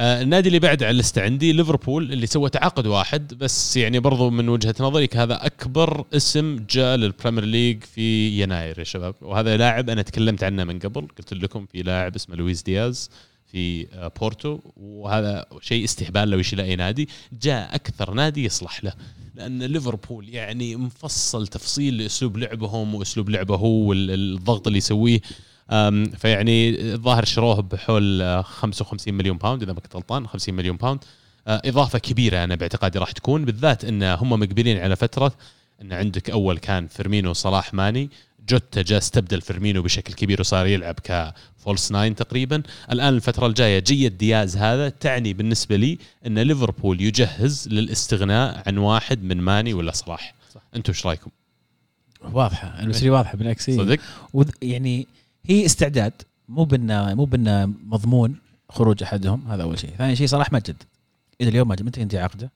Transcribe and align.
النادي 0.00 0.48
اللي 0.48 0.58
بعد 0.58 0.82
على 0.82 0.90
ال 0.90 0.96
list 0.96 1.22
عندي 1.22 1.52
ليفربول 1.52 2.12
اللي 2.12 2.26
سوى 2.26 2.50
تعاقد 2.50 2.86
واحد 2.86 3.34
بس 3.34 3.76
يعني 3.76 3.98
برضو 3.98 4.30
من 4.30 4.48
وجهة 4.48 4.74
نظري 4.80 5.08
هذا 5.14 5.46
أكبر 5.46 6.04
اسم 6.12 6.64
جاء 6.70 6.96
لل 6.96 7.07
Premier 7.07 7.44
League 7.44 7.84
في 7.84 8.28
يناير 8.42 8.78
يا 8.78 8.84
شباب. 8.84 9.14
وهذا 9.22 9.56
لاعب 9.56 9.90
أنا 9.90 10.02
تكلمت 10.02 10.44
عنه 10.44 10.64
من 10.64 10.78
قبل 10.78 11.00
قلت 11.00 11.34
لكم 11.34 11.66
في 11.66 11.82
لاعب 11.82 12.14
اسمه 12.14 12.36
لويس 12.36 12.62
دياز 12.62 13.10
في 13.46 13.86
آه، 13.92 14.12
بورتو 14.20 14.58
وهذا 14.76 15.46
شيء 15.60 15.84
استهبال 15.84 16.28
لو 16.28 16.38
يشيل 16.38 16.60
أي 16.60 16.76
نادي 16.76 17.08
جاء 17.42 17.74
أكثر 17.74 18.14
نادي 18.14 18.44
يصلح 18.44 18.84
له 18.84 18.92
لأن 19.34 19.62
ليفربول 19.62 20.28
يعني 20.28 20.76
مفصل 20.76 21.46
تفصيل 21.46 21.98
لأسلوب 21.98 22.36
لعبهم 22.36 22.94
وأسلوب 22.94 23.30
لعبه 23.30 23.56
هو 23.56 23.88
والضغط 23.88 24.66
اللي 24.66 24.78
يسويه. 24.78 25.20
فيعني 26.18 26.80
الظاهر 26.94 27.24
شروه 27.24 27.60
بحول 27.62 28.22
آه، 28.22 28.42
55 28.42 29.14
مليون 29.14 29.36
pound 29.38 29.62
إذا 29.62 29.72
ما 29.72 29.80
كنت 29.80 29.96
غلطان 29.96 30.26
50 30.26 30.54
مليون 30.54 30.76
pound 30.76 30.98
آه، 31.48 31.62
إضافة 31.64 31.98
كبيرة 31.98 32.44
أنا 32.44 32.54
باعتقادي 32.54 32.98
راح 32.98 33.12
تكون 33.12 33.44
بالذات 33.44 33.84
إن 33.84 34.02
هم 34.02 34.30
مقبلين 34.30 34.78
على 34.78 34.96
فترة 34.96 35.32
إن 35.82 35.92
عندك 35.92 36.30
أول 36.30 36.58
كان 36.58 36.86
فيرمينو 36.86 37.32
صلاح 37.32 37.74
ماني 37.74 38.10
جوتا 38.48 38.82
جاء 38.82 38.98
استبدل 38.98 39.40
فيرمينو 39.40 39.82
بشكل 39.82 40.14
كبير 40.14 40.40
وصار 40.40 40.66
يلعب 40.66 40.94
ك 41.04 41.19
false 41.19 41.92
nine 41.92 42.14
تقريبا. 42.14 42.62
الآن 42.92 43.14
الفترة 43.14 43.46
الجاية 43.46 43.78
جية 43.78 44.18
دياز 44.18 44.56
هذا 44.56 44.88
تعني 44.88 45.32
بالنسبة 45.32 45.76
لي 45.76 45.98
إن 46.26 46.38
ليفربول 46.38 47.00
يجهز 47.00 47.68
للاستغناء 47.68 48.62
عن 48.66 48.78
واحد 48.78 49.22
من 49.24 49.36
ماني 49.36 49.74
ولا 49.74 49.92
صلاح. 49.92 50.34
أنتم 50.76 50.92
إيش 50.92 51.06
رأيكم؟ 51.06 51.30
واضحة 52.32 52.84
لي 52.84 53.10
واضحة 53.10 53.36
بالعكس 53.36 53.68
إيه. 53.68 53.76
صدق؟ 53.76 53.98
وذ- 54.34 54.50
يعني 54.62 55.06
هي 55.44 55.66
استعداد 55.66 56.12
مو 56.48 56.64
بنا 56.64 57.14
مو 57.14 57.24
بنا 57.24 57.66
مضمون 57.66 58.36
خروج 58.68 59.02
أحدهم 59.02 59.50
هذا 59.50 59.62
أول 59.62 59.78
شيء. 59.78 59.90
ثاني 59.98 60.16
شيء 60.16 60.26
صلاح 60.26 60.52
ما 60.52 60.58
جدد 60.58 60.82
إلى 61.40 61.48
اليوم 61.50 61.68
ما 61.68 61.74
جدد 61.74 61.86
متى 61.86 62.00
ينتهي 62.00 62.20
عقده؟ 62.20 62.50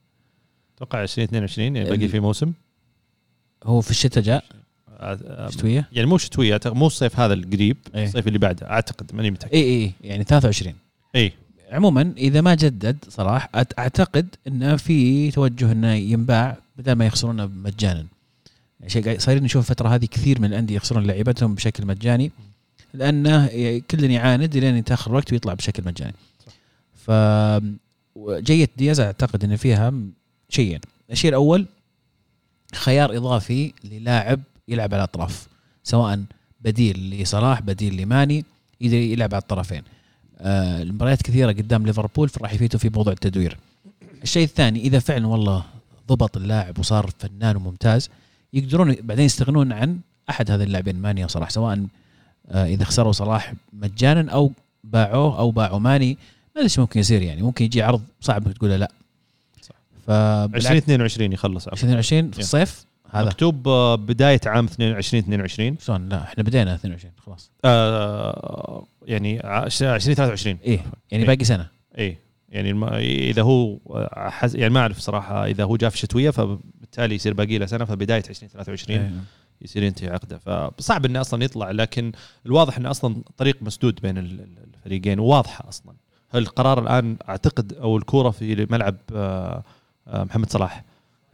أتوقع 0.76 1.02
2022 1.02 1.76
يعني 1.76 1.90
باقي 1.90 2.08
في 2.08 2.20
موسم. 2.20 2.52
هو 3.64 3.80
في 3.80 3.90
الشتاء 3.90 4.22
جاء؟ 4.22 4.44
آه، 4.88 5.50
شتوية؟ 5.50 5.88
يعني 5.92 6.08
مو 6.08 6.18
شتوية 6.18 6.60
مو 6.66 6.86
الصيف 6.86 7.20
هذا 7.20 7.34
القريب 7.34 7.76
إيه. 7.94 8.04
الصيف 8.04 8.28
اللي 8.28 8.38
بعده 8.38 8.70
أعتقد 8.70 9.14
ماني 9.14 9.30
متأكد. 9.30 9.54
اي 9.54 9.62
اي 9.62 9.92
يعني 10.00 10.24
23 10.24 10.74
اي 11.16 11.32
عموما 11.70 12.14
إذا 12.16 12.40
ما 12.40 12.54
جدد 12.54 12.96
صلاح 13.08 13.48
أعتقد 13.78 14.26
انه 14.46 14.76
في 14.76 15.30
توجه 15.30 15.72
إنه 15.72 15.92
ينباع 15.92 16.56
بدل 16.76 16.92
ما 16.92 17.06
يخسرونه 17.06 17.46
مجانا. 17.46 18.06
يعني 18.80 18.90
شيء 18.90 19.18
صايرين 19.18 19.44
نشوف 19.44 19.70
الفترة 19.70 19.88
هذه 19.88 20.04
كثير 20.04 20.40
من 20.40 20.44
الأندية 20.48 20.76
يخسرون 20.76 21.06
لعيبتهم 21.06 21.54
بشكل 21.54 21.86
مجاني. 21.86 22.30
لأنه 22.94 23.46
كل 23.90 24.10
يعاند 24.10 24.56
لين 24.56 24.76
يتأخر 24.76 25.10
الوقت 25.10 25.32
ويطلع 25.32 25.54
بشكل 25.54 25.82
مجاني. 25.86 26.14
ف 26.94 27.10
جية 28.28 28.68
دياز 28.76 29.00
أعتقد 29.00 29.44
إن 29.44 29.56
فيها 29.56 29.92
شيئين. 30.48 30.80
الشيء 31.10 31.28
الأول 31.28 31.66
خيار 32.74 33.16
إضافي 33.16 33.72
للاعب 33.84 34.40
يلعب 34.68 34.94
على 34.94 35.04
الأطراف 35.04 35.48
سواء 35.82 36.24
بديل 36.60 37.10
لصلاح 37.10 37.60
بديل 37.60 37.96
لماني 37.96 38.44
يقدر 38.80 38.96
يلعب 38.96 39.34
على 39.34 39.42
الطرفين. 39.42 39.82
آه، 40.38 40.82
المباريات 40.82 41.22
كثيرة 41.22 41.52
قدام 41.52 41.86
ليفربول 41.86 42.28
فراح 42.28 42.52
يفيدوا 42.52 42.80
في 42.80 42.88
موضوع 42.88 43.12
التدوير. 43.12 43.58
الشيء 44.22 44.44
الثاني 44.44 44.80
إذا 44.80 44.98
فعلا 44.98 45.26
والله 45.26 45.64
ضبط 46.08 46.36
اللاعب 46.36 46.78
وصار 46.78 47.10
فنان 47.18 47.56
وممتاز 47.56 48.10
يقدرون 48.52 48.94
بعدين 48.94 49.24
يستغنون 49.24 49.72
عن 49.72 50.00
أحد 50.30 50.50
هذه 50.50 50.62
اللاعبين 50.62 50.96
ماني 50.96 51.22
أو 51.22 51.28
صلاح 51.28 51.50
سواء 51.50 51.86
إذا 52.50 52.84
خسروا 52.84 53.12
صلاح 53.12 53.52
مجانا 53.72 54.32
أو 54.32 54.52
باعوه 54.84 55.38
أو 55.38 55.50
باعوا 55.50 55.78
ماني 55.78 56.18
ما 56.56 56.62
أدري 56.62 56.74
ممكن 56.78 57.00
يصير 57.00 57.22
يعني. 57.22 57.42
ممكن 57.42 57.64
يجي 57.64 57.82
عرض 57.82 58.02
صعب 58.20 58.52
تقول 58.52 58.70
لا. 58.70 58.90
ف 60.06 60.10
2022 60.10 61.32
يخلص 61.32 61.68
عفوا 61.68 61.72
2022 61.72 62.30
في. 62.30 62.38
الصيف 62.38 62.84
هذا. 63.10 63.26
مكتوب 63.26 63.68
آه، 63.68 63.94
بداية 63.94 64.40
عام 64.46 64.68
2022 64.80 65.76
شلون؟ 65.80 66.08
لا 66.08 66.22
إحنا 66.22 66.42
بدينا 66.44 66.74
22 66.74 67.12
خلاص. 67.26 67.50
آه 67.64 68.86
يعني 69.06 69.40
ع- 69.44 69.66
2023 69.66 70.58
إيه 70.64 70.80
يعني 71.10 71.22
إيه. 71.24 71.26
باقي 71.26 71.44
سنة. 71.44 71.66
اي 71.98 72.16
يعني 72.48 72.70
الم... 72.70 72.84
إذا 72.94 73.42
هو 73.42 73.78
آه، 73.90 74.30
حز... 74.30 74.56
يعني 74.56 74.74
ما 74.74 74.80
أعرف 74.80 74.98
صراحة 74.98 75.46
إذا 75.46 75.64
هو 75.64 75.76
جاء 75.76 75.90
في 75.90 75.96
الشتويه 75.96 76.30
فبالتالي 76.30 77.14
يصير 77.14 77.34
باقي 77.34 77.58
له 77.58 77.66
سنة 77.66 77.84
فبداية 77.84 78.22
2023 78.30 78.98
إيه. 79.00 79.12
يصير 79.62 79.82
ينتهي 79.82 80.08
عقده. 80.08 80.38
فصعب 80.38 81.04
إنه 81.04 81.20
أصلا 81.20 81.44
يطلع 81.44 81.70
لكن 81.70 82.12
الواضح 82.46 82.76
إنه 82.76 82.90
أصلا 82.90 83.16
طريق 83.36 83.62
مسدود 83.62 83.98
بين 84.02 84.18
ال- 84.18 84.40
ال- 84.40 84.58
الفريقين 84.74 85.18
وواضحه 85.18 85.68
أصلا. 85.68 85.94
القرار 86.34 86.78
الآن 86.82 87.16
أعتقد 87.28 87.72
أو 87.72 87.96
الكورة 87.96 88.30
في 88.30 88.66
ملعب 88.70 88.96
آه، 89.14 89.62
آه، 90.08 90.24
محمد 90.24 90.50
صلاح؟ 90.50 90.84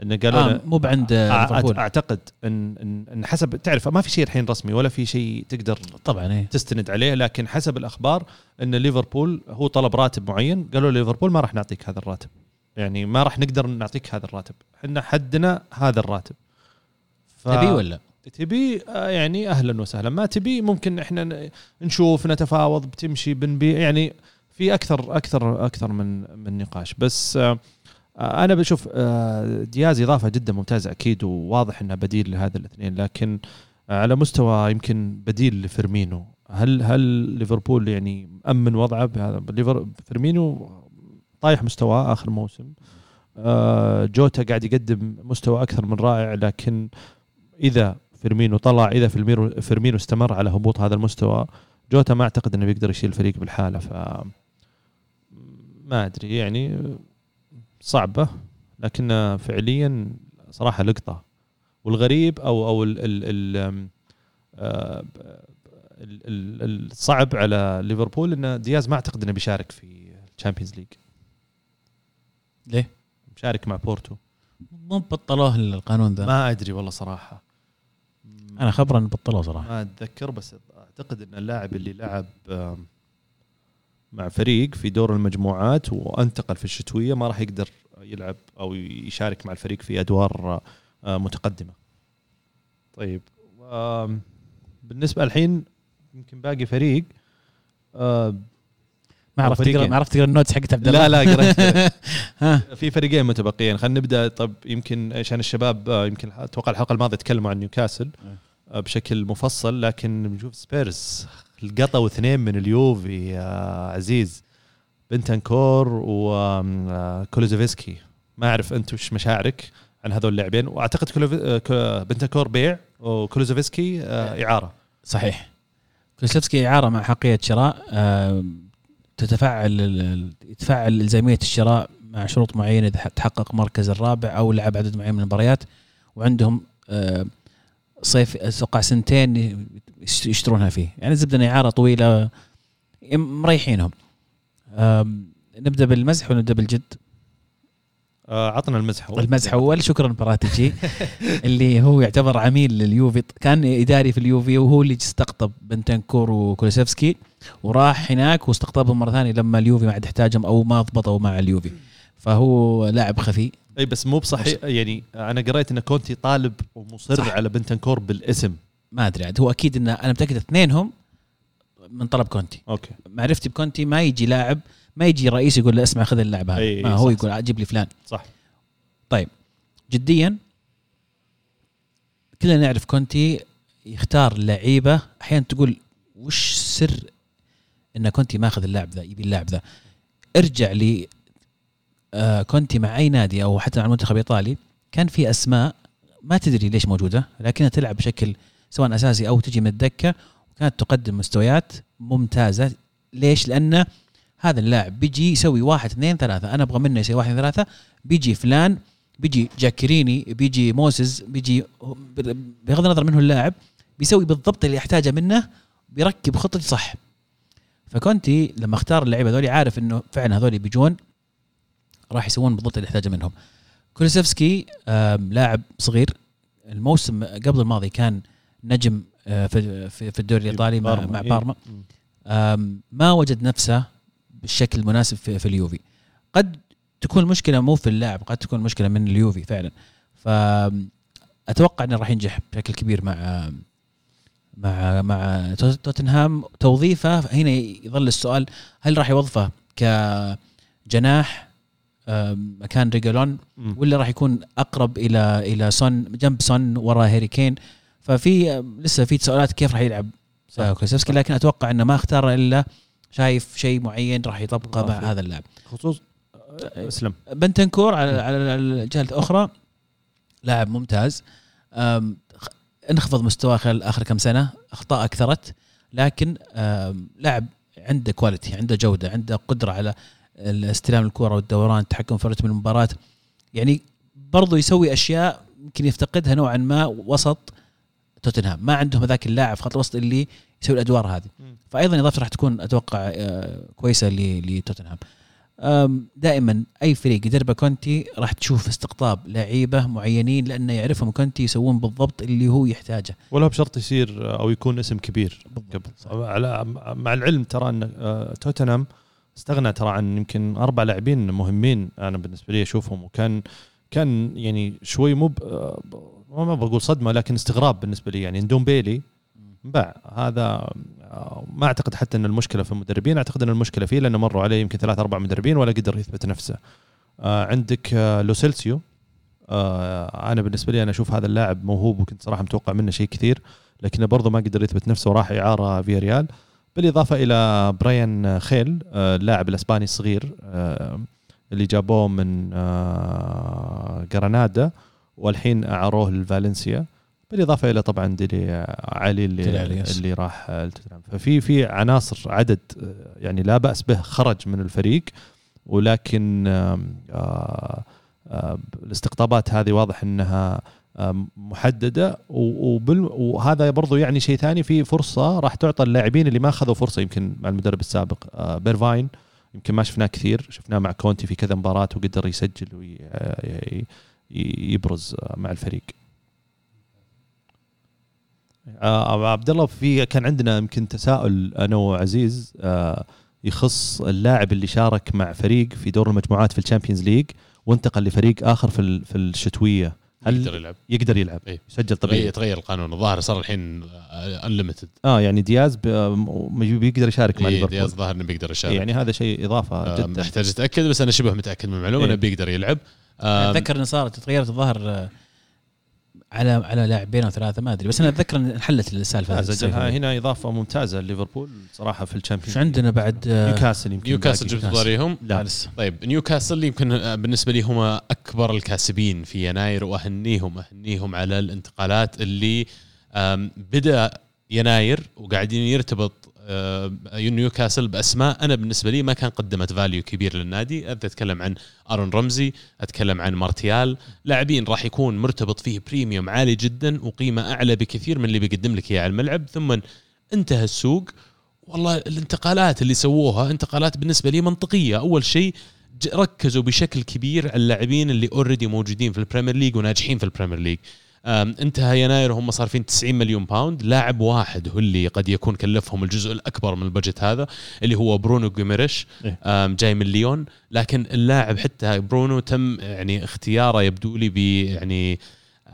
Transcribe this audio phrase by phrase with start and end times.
[0.03, 1.77] إنه قالوا آه مو بعند آه، ليفربول.
[1.77, 2.75] أعتقد ان
[3.13, 6.47] ان حسب تعرف ما في شيء الحين رسمي ولا في شيء تقدر طبعا إيه.
[6.47, 8.25] تستند عليه لكن حسب الأخبار
[8.63, 10.69] إن ليفربول هو طلب راتب معين.
[10.75, 12.29] قالوا ليفربول ما راح نعطيك هذا الراتب.
[12.77, 14.55] يعني ما راح نقدر نعطيك هذا الراتب.
[14.85, 16.35] إحنا حدنا هذا الراتب.
[17.37, 17.49] ف...
[17.49, 20.11] تبي ولا؟ تبي آه، يعني أهلا وسهلا.
[20.11, 21.51] ما تبي ممكن إحنا
[21.83, 24.13] نشوف نتفاوض بتمشي بنبيع يعني
[24.51, 26.95] في أكثر أكثر أكثر من من نقاش.
[26.95, 27.59] بس آه،
[28.19, 32.95] أنا بشوف آه، دياز إضافة جدا ممتازة أكيد وواضح انه بديل لهذا الاثنين.
[32.95, 33.39] لكن
[33.89, 36.25] على مستوى يمكن بديل لفيرمينو.
[36.51, 40.71] هل هل ليفربول يعني مأمن وضعه بهذا؟ فيرمينو
[41.41, 42.73] طايح مستواه آخر موسم.
[44.15, 46.89] جوتا قاعد يقدم مستوى أكثر من رائع لكن
[47.61, 51.47] إذا فيرمينو طلع إذا فيرمينو فيرمينو استمر على هبوط هذا المستوى
[51.93, 53.93] جوتا ما أعتقد إنه بيقدر يشيل الفريق بالحالة ف
[55.85, 56.95] ما أدري يعني
[57.81, 58.29] صعبة
[58.79, 60.13] لكن فعليا
[60.51, 61.25] صراحة لقطة.
[61.85, 63.89] والغريب أو أو ال ال ال
[64.55, 65.05] آه،
[66.01, 66.23] ال-
[66.63, 70.87] ال- الصعب على ليفربول إن دياز ما أعتقد إنه بيشارك في ال Champions League.
[72.67, 72.91] ليه؟
[73.37, 74.17] مشارك مع بورتو.
[74.73, 76.27] مو بطلوه القانون ذا.
[76.27, 77.43] ما أدري والله صراحة.
[78.61, 79.69] أنا خبر ان بطلوه صراحة.
[79.69, 82.27] ما أتذكر بس أعتقد إن اللاعب اللي لعب
[84.13, 87.69] مع فريق في دور المجموعات وانتقل في الشتوية ما راح يقدر
[88.01, 90.61] يلعب أو يشارك مع الفريق في أدوار
[91.05, 91.73] آه، متقدمة.
[92.95, 93.21] طيب
[94.83, 95.65] بالنسبة الحين
[96.15, 97.05] يمكن باقي فريق
[97.95, 99.63] ما عرفت.
[99.69, 101.93] تقرا ما عرفت تقرأ ال notes حقت عبد الله؟ لا لا قريت
[102.81, 103.79] في فريقين متبقيين.
[103.79, 104.29] خلينا نبدأ.
[104.29, 108.11] طب يمكن عشان الشباب آه، يمكن أتوقع الحلقة الماضية تكلموا عن نيوكاسل.
[108.25, 108.37] آه،
[108.75, 111.27] بشكل مفصل لكن بنشوف سبيرز
[111.63, 113.43] لقطوا اثنين من اليوفي يا
[113.93, 114.43] عزيز
[115.11, 117.97] بنتنكور وكولوزوفسكي
[118.39, 119.71] ما أعرف أنت وش مشاعرك
[120.05, 120.69] عن هذول اللاعبين.
[120.69, 124.73] وأعتقد آه، كو- بنتنكور بيع وكولوزوفسكي آه، إعارة.
[125.05, 125.49] صحيح.
[126.21, 127.77] كلوسفسكي إعارة مع حقية شراء
[129.17, 129.81] تتفعل
[130.51, 135.21] يتفعل إلزامية الشراء مع شروط معينة إذا تحقق مركز الرابع أو لعب عدد معين من
[135.21, 135.65] المباريات.
[136.17, 136.61] وعندهم
[138.03, 139.37] صيف أتوقع سنتين
[140.03, 140.89] يش- يشترونها فيه.
[140.99, 142.29] يعني الزبده انها اعاره طويله
[143.13, 143.91] مريحينهم.
[145.59, 146.83] نبدأ بالمزح ولا نبدا بالجد؟
[148.29, 149.25] آه، عطنا المزح أول.
[149.25, 149.83] المزح أول.
[149.83, 150.73] شكرا براتيجي
[151.45, 153.23] اللي هو يعتبر عميل لليوفي.
[153.41, 157.17] كان إداري في اليوفي وهو اللي استقطب بنتنكور وكولوسيفسكي
[157.63, 161.71] وراح هناك واستقطبهم مرة ثانية لما اليوفي ما عاد احتاجهم أو ما ضبطوا مع اليوفي.
[162.19, 163.53] فهو لاعب خفي.
[163.81, 164.65] اي بس مو بصحيح.
[164.65, 167.29] يعني أنا قريت إن كونتي طالب ومصر صح.
[167.29, 168.57] على بنتنكور بالاسم.
[168.93, 170.93] ما أدري عاد هو أكيد انه أنا متأكد اثنينهم
[171.91, 172.61] من طلب كونتي.
[172.69, 172.91] أوكي.
[173.09, 174.61] معرفتي بكونتي ما يجي لاعب
[174.97, 176.61] ما يجي رئيس يقول له اسمع خذ اللاعب هذا.
[176.61, 177.13] أي، ما صح، هو صح.
[177.13, 177.87] يقول أجيب لي فلان.
[178.07, 178.25] صح.
[179.91, 180.37] جديا
[182.43, 183.41] كلنا نعرف كونتي
[183.87, 185.01] يختار لعيبة.
[185.23, 185.77] أحيانا تقول
[186.17, 187.11] وش سر
[187.97, 189.61] إن كونتي ماخذ اللاعب ذا يبي اللاعب ذا.
[190.37, 191.09] ارجع لي
[192.47, 194.57] كونتي مع أي نادي أو حتى مع المنتخب الإيطالي
[194.93, 195.75] كان في أسماء
[196.23, 198.35] ما تدري ليش موجودة لكنها تلعب بشكل
[198.71, 200.15] سواء أساسي أو تجي من الدكة
[200.51, 202.73] وكانت تقدم مستويات ممتازة.
[203.13, 203.85] ليش؟ لأن
[204.39, 206.55] هذا اللاعب بيجي يسوي واحد اثنين ثلاثة.
[206.55, 207.67] أنا أبغى منه يسوي واحد اثنين ثلاثة.
[208.05, 208.79] بيجي فلان
[209.19, 211.65] بيجي جاكريني بيجي موسز بيجي
[212.65, 213.55] بغض النظر منه اللاعب
[213.99, 215.49] بيسوي بالضبط اللي يحتاجه منه
[215.89, 216.95] بيركب خطتي صح.
[217.89, 220.97] فكونتي لما اختار اللعيبة هذول عارف إنه فعلا هذول بيجون
[222.13, 223.33] راح يسوون بالضبط اللي يحتاجه منهم.
[223.95, 226.11] كولوسيفسكي آم، لاعب صغير.
[226.69, 228.21] الموسم قبل الماضي كان
[228.65, 231.29] نجم آه، في الدوري الإيطالي مع, بارما، مع إيه.
[231.29, 231.55] بارما.
[232.93, 233.85] ما وجد نفسه
[234.43, 235.81] بالشكل المناسب في, في اليوفي.
[236.35, 236.57] قد
[237.01, 239.71] تكون المشكلة مو في اللاعب قد تكون المشكلة من اليوفي فعلا.
[240.17, 243.51] فاتوقع إنه راح ينجح بشكل كبير مع
[244.57, 246.45] مع مع توت- توتنهام.
[246.61, 248.47] توظيفه هنا يظل السؤال
[248.81, 251.49] هل راح يوظفه كجناح
[252.61, 253.39] مكان ريجالون.
[253.77, 257.55] ولا راح يكون أقرب إلى إلى سون جنب سون ورا هاري كين
[258.01, 260.07] ففي لسه في تساؤلات كيف راح يلعب
[260.49, 260.73] صح.
[260.73, 262.65] كولوسيفسكي لكن أتوقع إنه ما اختار إلا
[263.11, 265.07] شايف شيء معين راح يطبقه مع إضافي.
[265.07, 266.03] هذا اللاعب خصوص
[266.63, 269.49] اسلم بنتنكور على على الجهة الأخرى
[270.43, 271.23] لاعب ممتاز
[272.91, 275.55] انخفض مستواه خلال آخر كم سنة أخطاء اكثرت
[275.93, 276.37] لكن
[277.19, 277.47] لاعب
[277.79, 279.95] عنده كواليتي عنده جودة عنده قدرة على
[280.45, 282.89] استلام الكره والدوران التحكم في رتم المباراة.
[283.55, 283.81] يعني
[284.33, 287.53] برضو يسوي أشياء يمكن يفتقدها نوعا ما وسط
[288.23, 288.59] توتنهام.
[288.63, 290.29] ما عندهم ذاك اللاعب خط الوسط اللي
[290.63, 291.27] يسوي الأدوار هذه.
[291.71, 294.99] فايضا اضافته راح تكون أتوقع آه، كويسة لتوتنهام.
[296.17, 302.23] دائما أي فريق يدربه كونتي راح تشوف استقطاب لعيبة معينين لأنه يعرفهم كونتي يسوون بالضبط
[302.23, 303.17] اللي هو يحتاجه.
[303.31, 305.45] ولا بشرط يصير أو يكون اسم كبير.
[306.07, 306.65] على
[306.97, 308.87] مع العلم ترى أن آه، توتنهام
[309.41, 313.43] استغنى ترى عن يمكن أربع لاعبين مهمين أنا بالنسبة لي أشوفهم وكان
[313.91, 315.33] كان يعني شوي مو
[316.29, 318.23] ما بقول صدمة لكن استغراب بالنسبة لي.
[318.23, 319.03] يعني ندومبيلي
[319.65, 320.71] باع هذا
[321.53, 324.79] ما أعتقد حتى إن المشكلة في المدربين أعتقد إن المشكلة فيه لأنه مروا عليه يمكن
[324.79, 326.57] ثلاث أربع مدربين ولا قدر يثبت نفسه.
[327.21, 328.81] آه، عندك آه، لو سيلسو
[329.49, 333.43] آه، أنا بالنسبة لي أنا أشوف هذا اللاعب موهوب وكنت صراحة متوقع منه شيء كثير
[333.83, 336.27] لكنه برضه ما قدر يثبت نفسه وراح إعارة فياريال
[336.77, 341.01] بالإضافة إلى براين خيل آه، اللاعب الأسباني الصغير آه،
[341.53, 344.71] اللي جابوه من آه، جرانادا
[345.17, 346.85] والحين أعاروه لفالنسيا
[347.31, 349.43] بالإضافة إلى طبعا ديلي علي اللي.
[349.97, 350.71] اللي راح آه،
[351.13, 355.03] ففي في عناصر عدد آه، يعني لا بأس به خرج من الفريق
[355.67, 356.79] ولكن آه،
[358.31, 360.61] آه، الاستقطابات هذه واضح إنها
[361.37, 362.19] محددة.
[362.29, 364.63] وهذا برضو يعني شيء ثاني.
[364.63, 369.09] في فرصة راح تعطى اللاعبين اللي ما أخذوا فرصة يمكن مع المدرب السابق آه، بيرفاين.
[369.55, 370.47] يمكن ما شفناه كثير.
[370.51, 372.99] شفناه مع كونتي في كذا مباراة وقدر يسجل
[374.31, 375.83] ويبرز مع الفريق.
[378.79, 383.05] آه، أبو عبد الله في كان عندنا يمكن تساؤل أنا وعزيز آه،
[383.45, 387.27] يخص اللاعب اللي شارك مع فريق في دور المجموعات في ال Champions League
[387.67, 390.00] وانتقل لفريق آخر في في الشتوية.
[390.27, 391.41] هل يقدر يلعب؟ يقدر يلعب.
[391.47, 391.61] إيه.
[391.71, 392.31] يسجل طبيعي.
[392.31, 392.93] تغير القانون.
[392.93, 393.83] الظاهر صار الحين
[394.45, 397.79] unlimited آه يعني دياز بيقدر يشارك مع إيه ليفربول.
[397.79, 398.75] دياز ظاهر إنه بيقدر يشارك.
[398.75, 400.21] يعني هذا شيء إضافة آه، جدا.
[400.21, 402.11] محتاج أتأكد بس أنا شبه متأكد من المعلومة إيه.
[402.11, 402.79] إنه بيقدر يلعب.
[403.21, 405.09] آم، أتذكر إن صارت تغيرت الظاهر آه،
[406.33, 409.89] على على لاعبين أو ثلاثة ما أدري بس أنا أتذكر إن انحلت السالفة.
[409.89, 414.47] هنا إضافة ممتازة ليفربول صراحة في ال Champions شو عندنا بعد نيوكاسل يمكن نيوكاسل.
[414.47, 415.71] جبت طاريهم لا لسه.
[415.77, 417.79] طيب نيوكاسل يمكن آه، بالنسبة لي هم
[418.11, 422.67] أكبر الكاسبين في يناير وأهنيهم أهنيهم على الانتقالات اللي
[423.73, 424.11] بدأ
[424.51, 426.30] يناير وقاعدين يرتبط
[427.15, 430.93] نيوكاسل بأسماء أنا بالنسبة لي ما كان قدمت value كبير للنادي.
[430.93, 431.55] أتكلم عن
[431.91, 433.97] أرون رمزي أتكلم عن مارتيال.
[434.25, 438.91] لاعبين راح يكون مرتبط فيه premium عالي جدا وقيمة أعلى بكثير من اللي بيقدم لك
[438.91, 439.49] إياه على الملعب.
[439.49, 439.77] ثم
[440.33, 441.11] انتهى السوق.
[441.63, 444.99] والله الانتقالات اللي سووها انتقالات بالنسبة لي منطقية.
[444.99, 445.55] أول شيء
[446.15, 450.29] ركزوا بشكل كبير على اللاعبين اللي already موجودين في ال Premier League وناجحين في ال
[450.29, 450.79] Premier League
[451.27, 456.33] انتهى يناير هم صارفين 90 مليون pound لاعب واحد هو اللي قد يكون كلفهم الجزء
[456.33, 457.47] الأكبر من ال budget هذا
[457.83, 459.67] اللي هو برونو جيميريش إيه.
[459.67, 460.47] جاي من ليون.
[460.71, 465.21] لكن اللاعب حتى برونو تم يعني اختياره يبدو لي ب يعني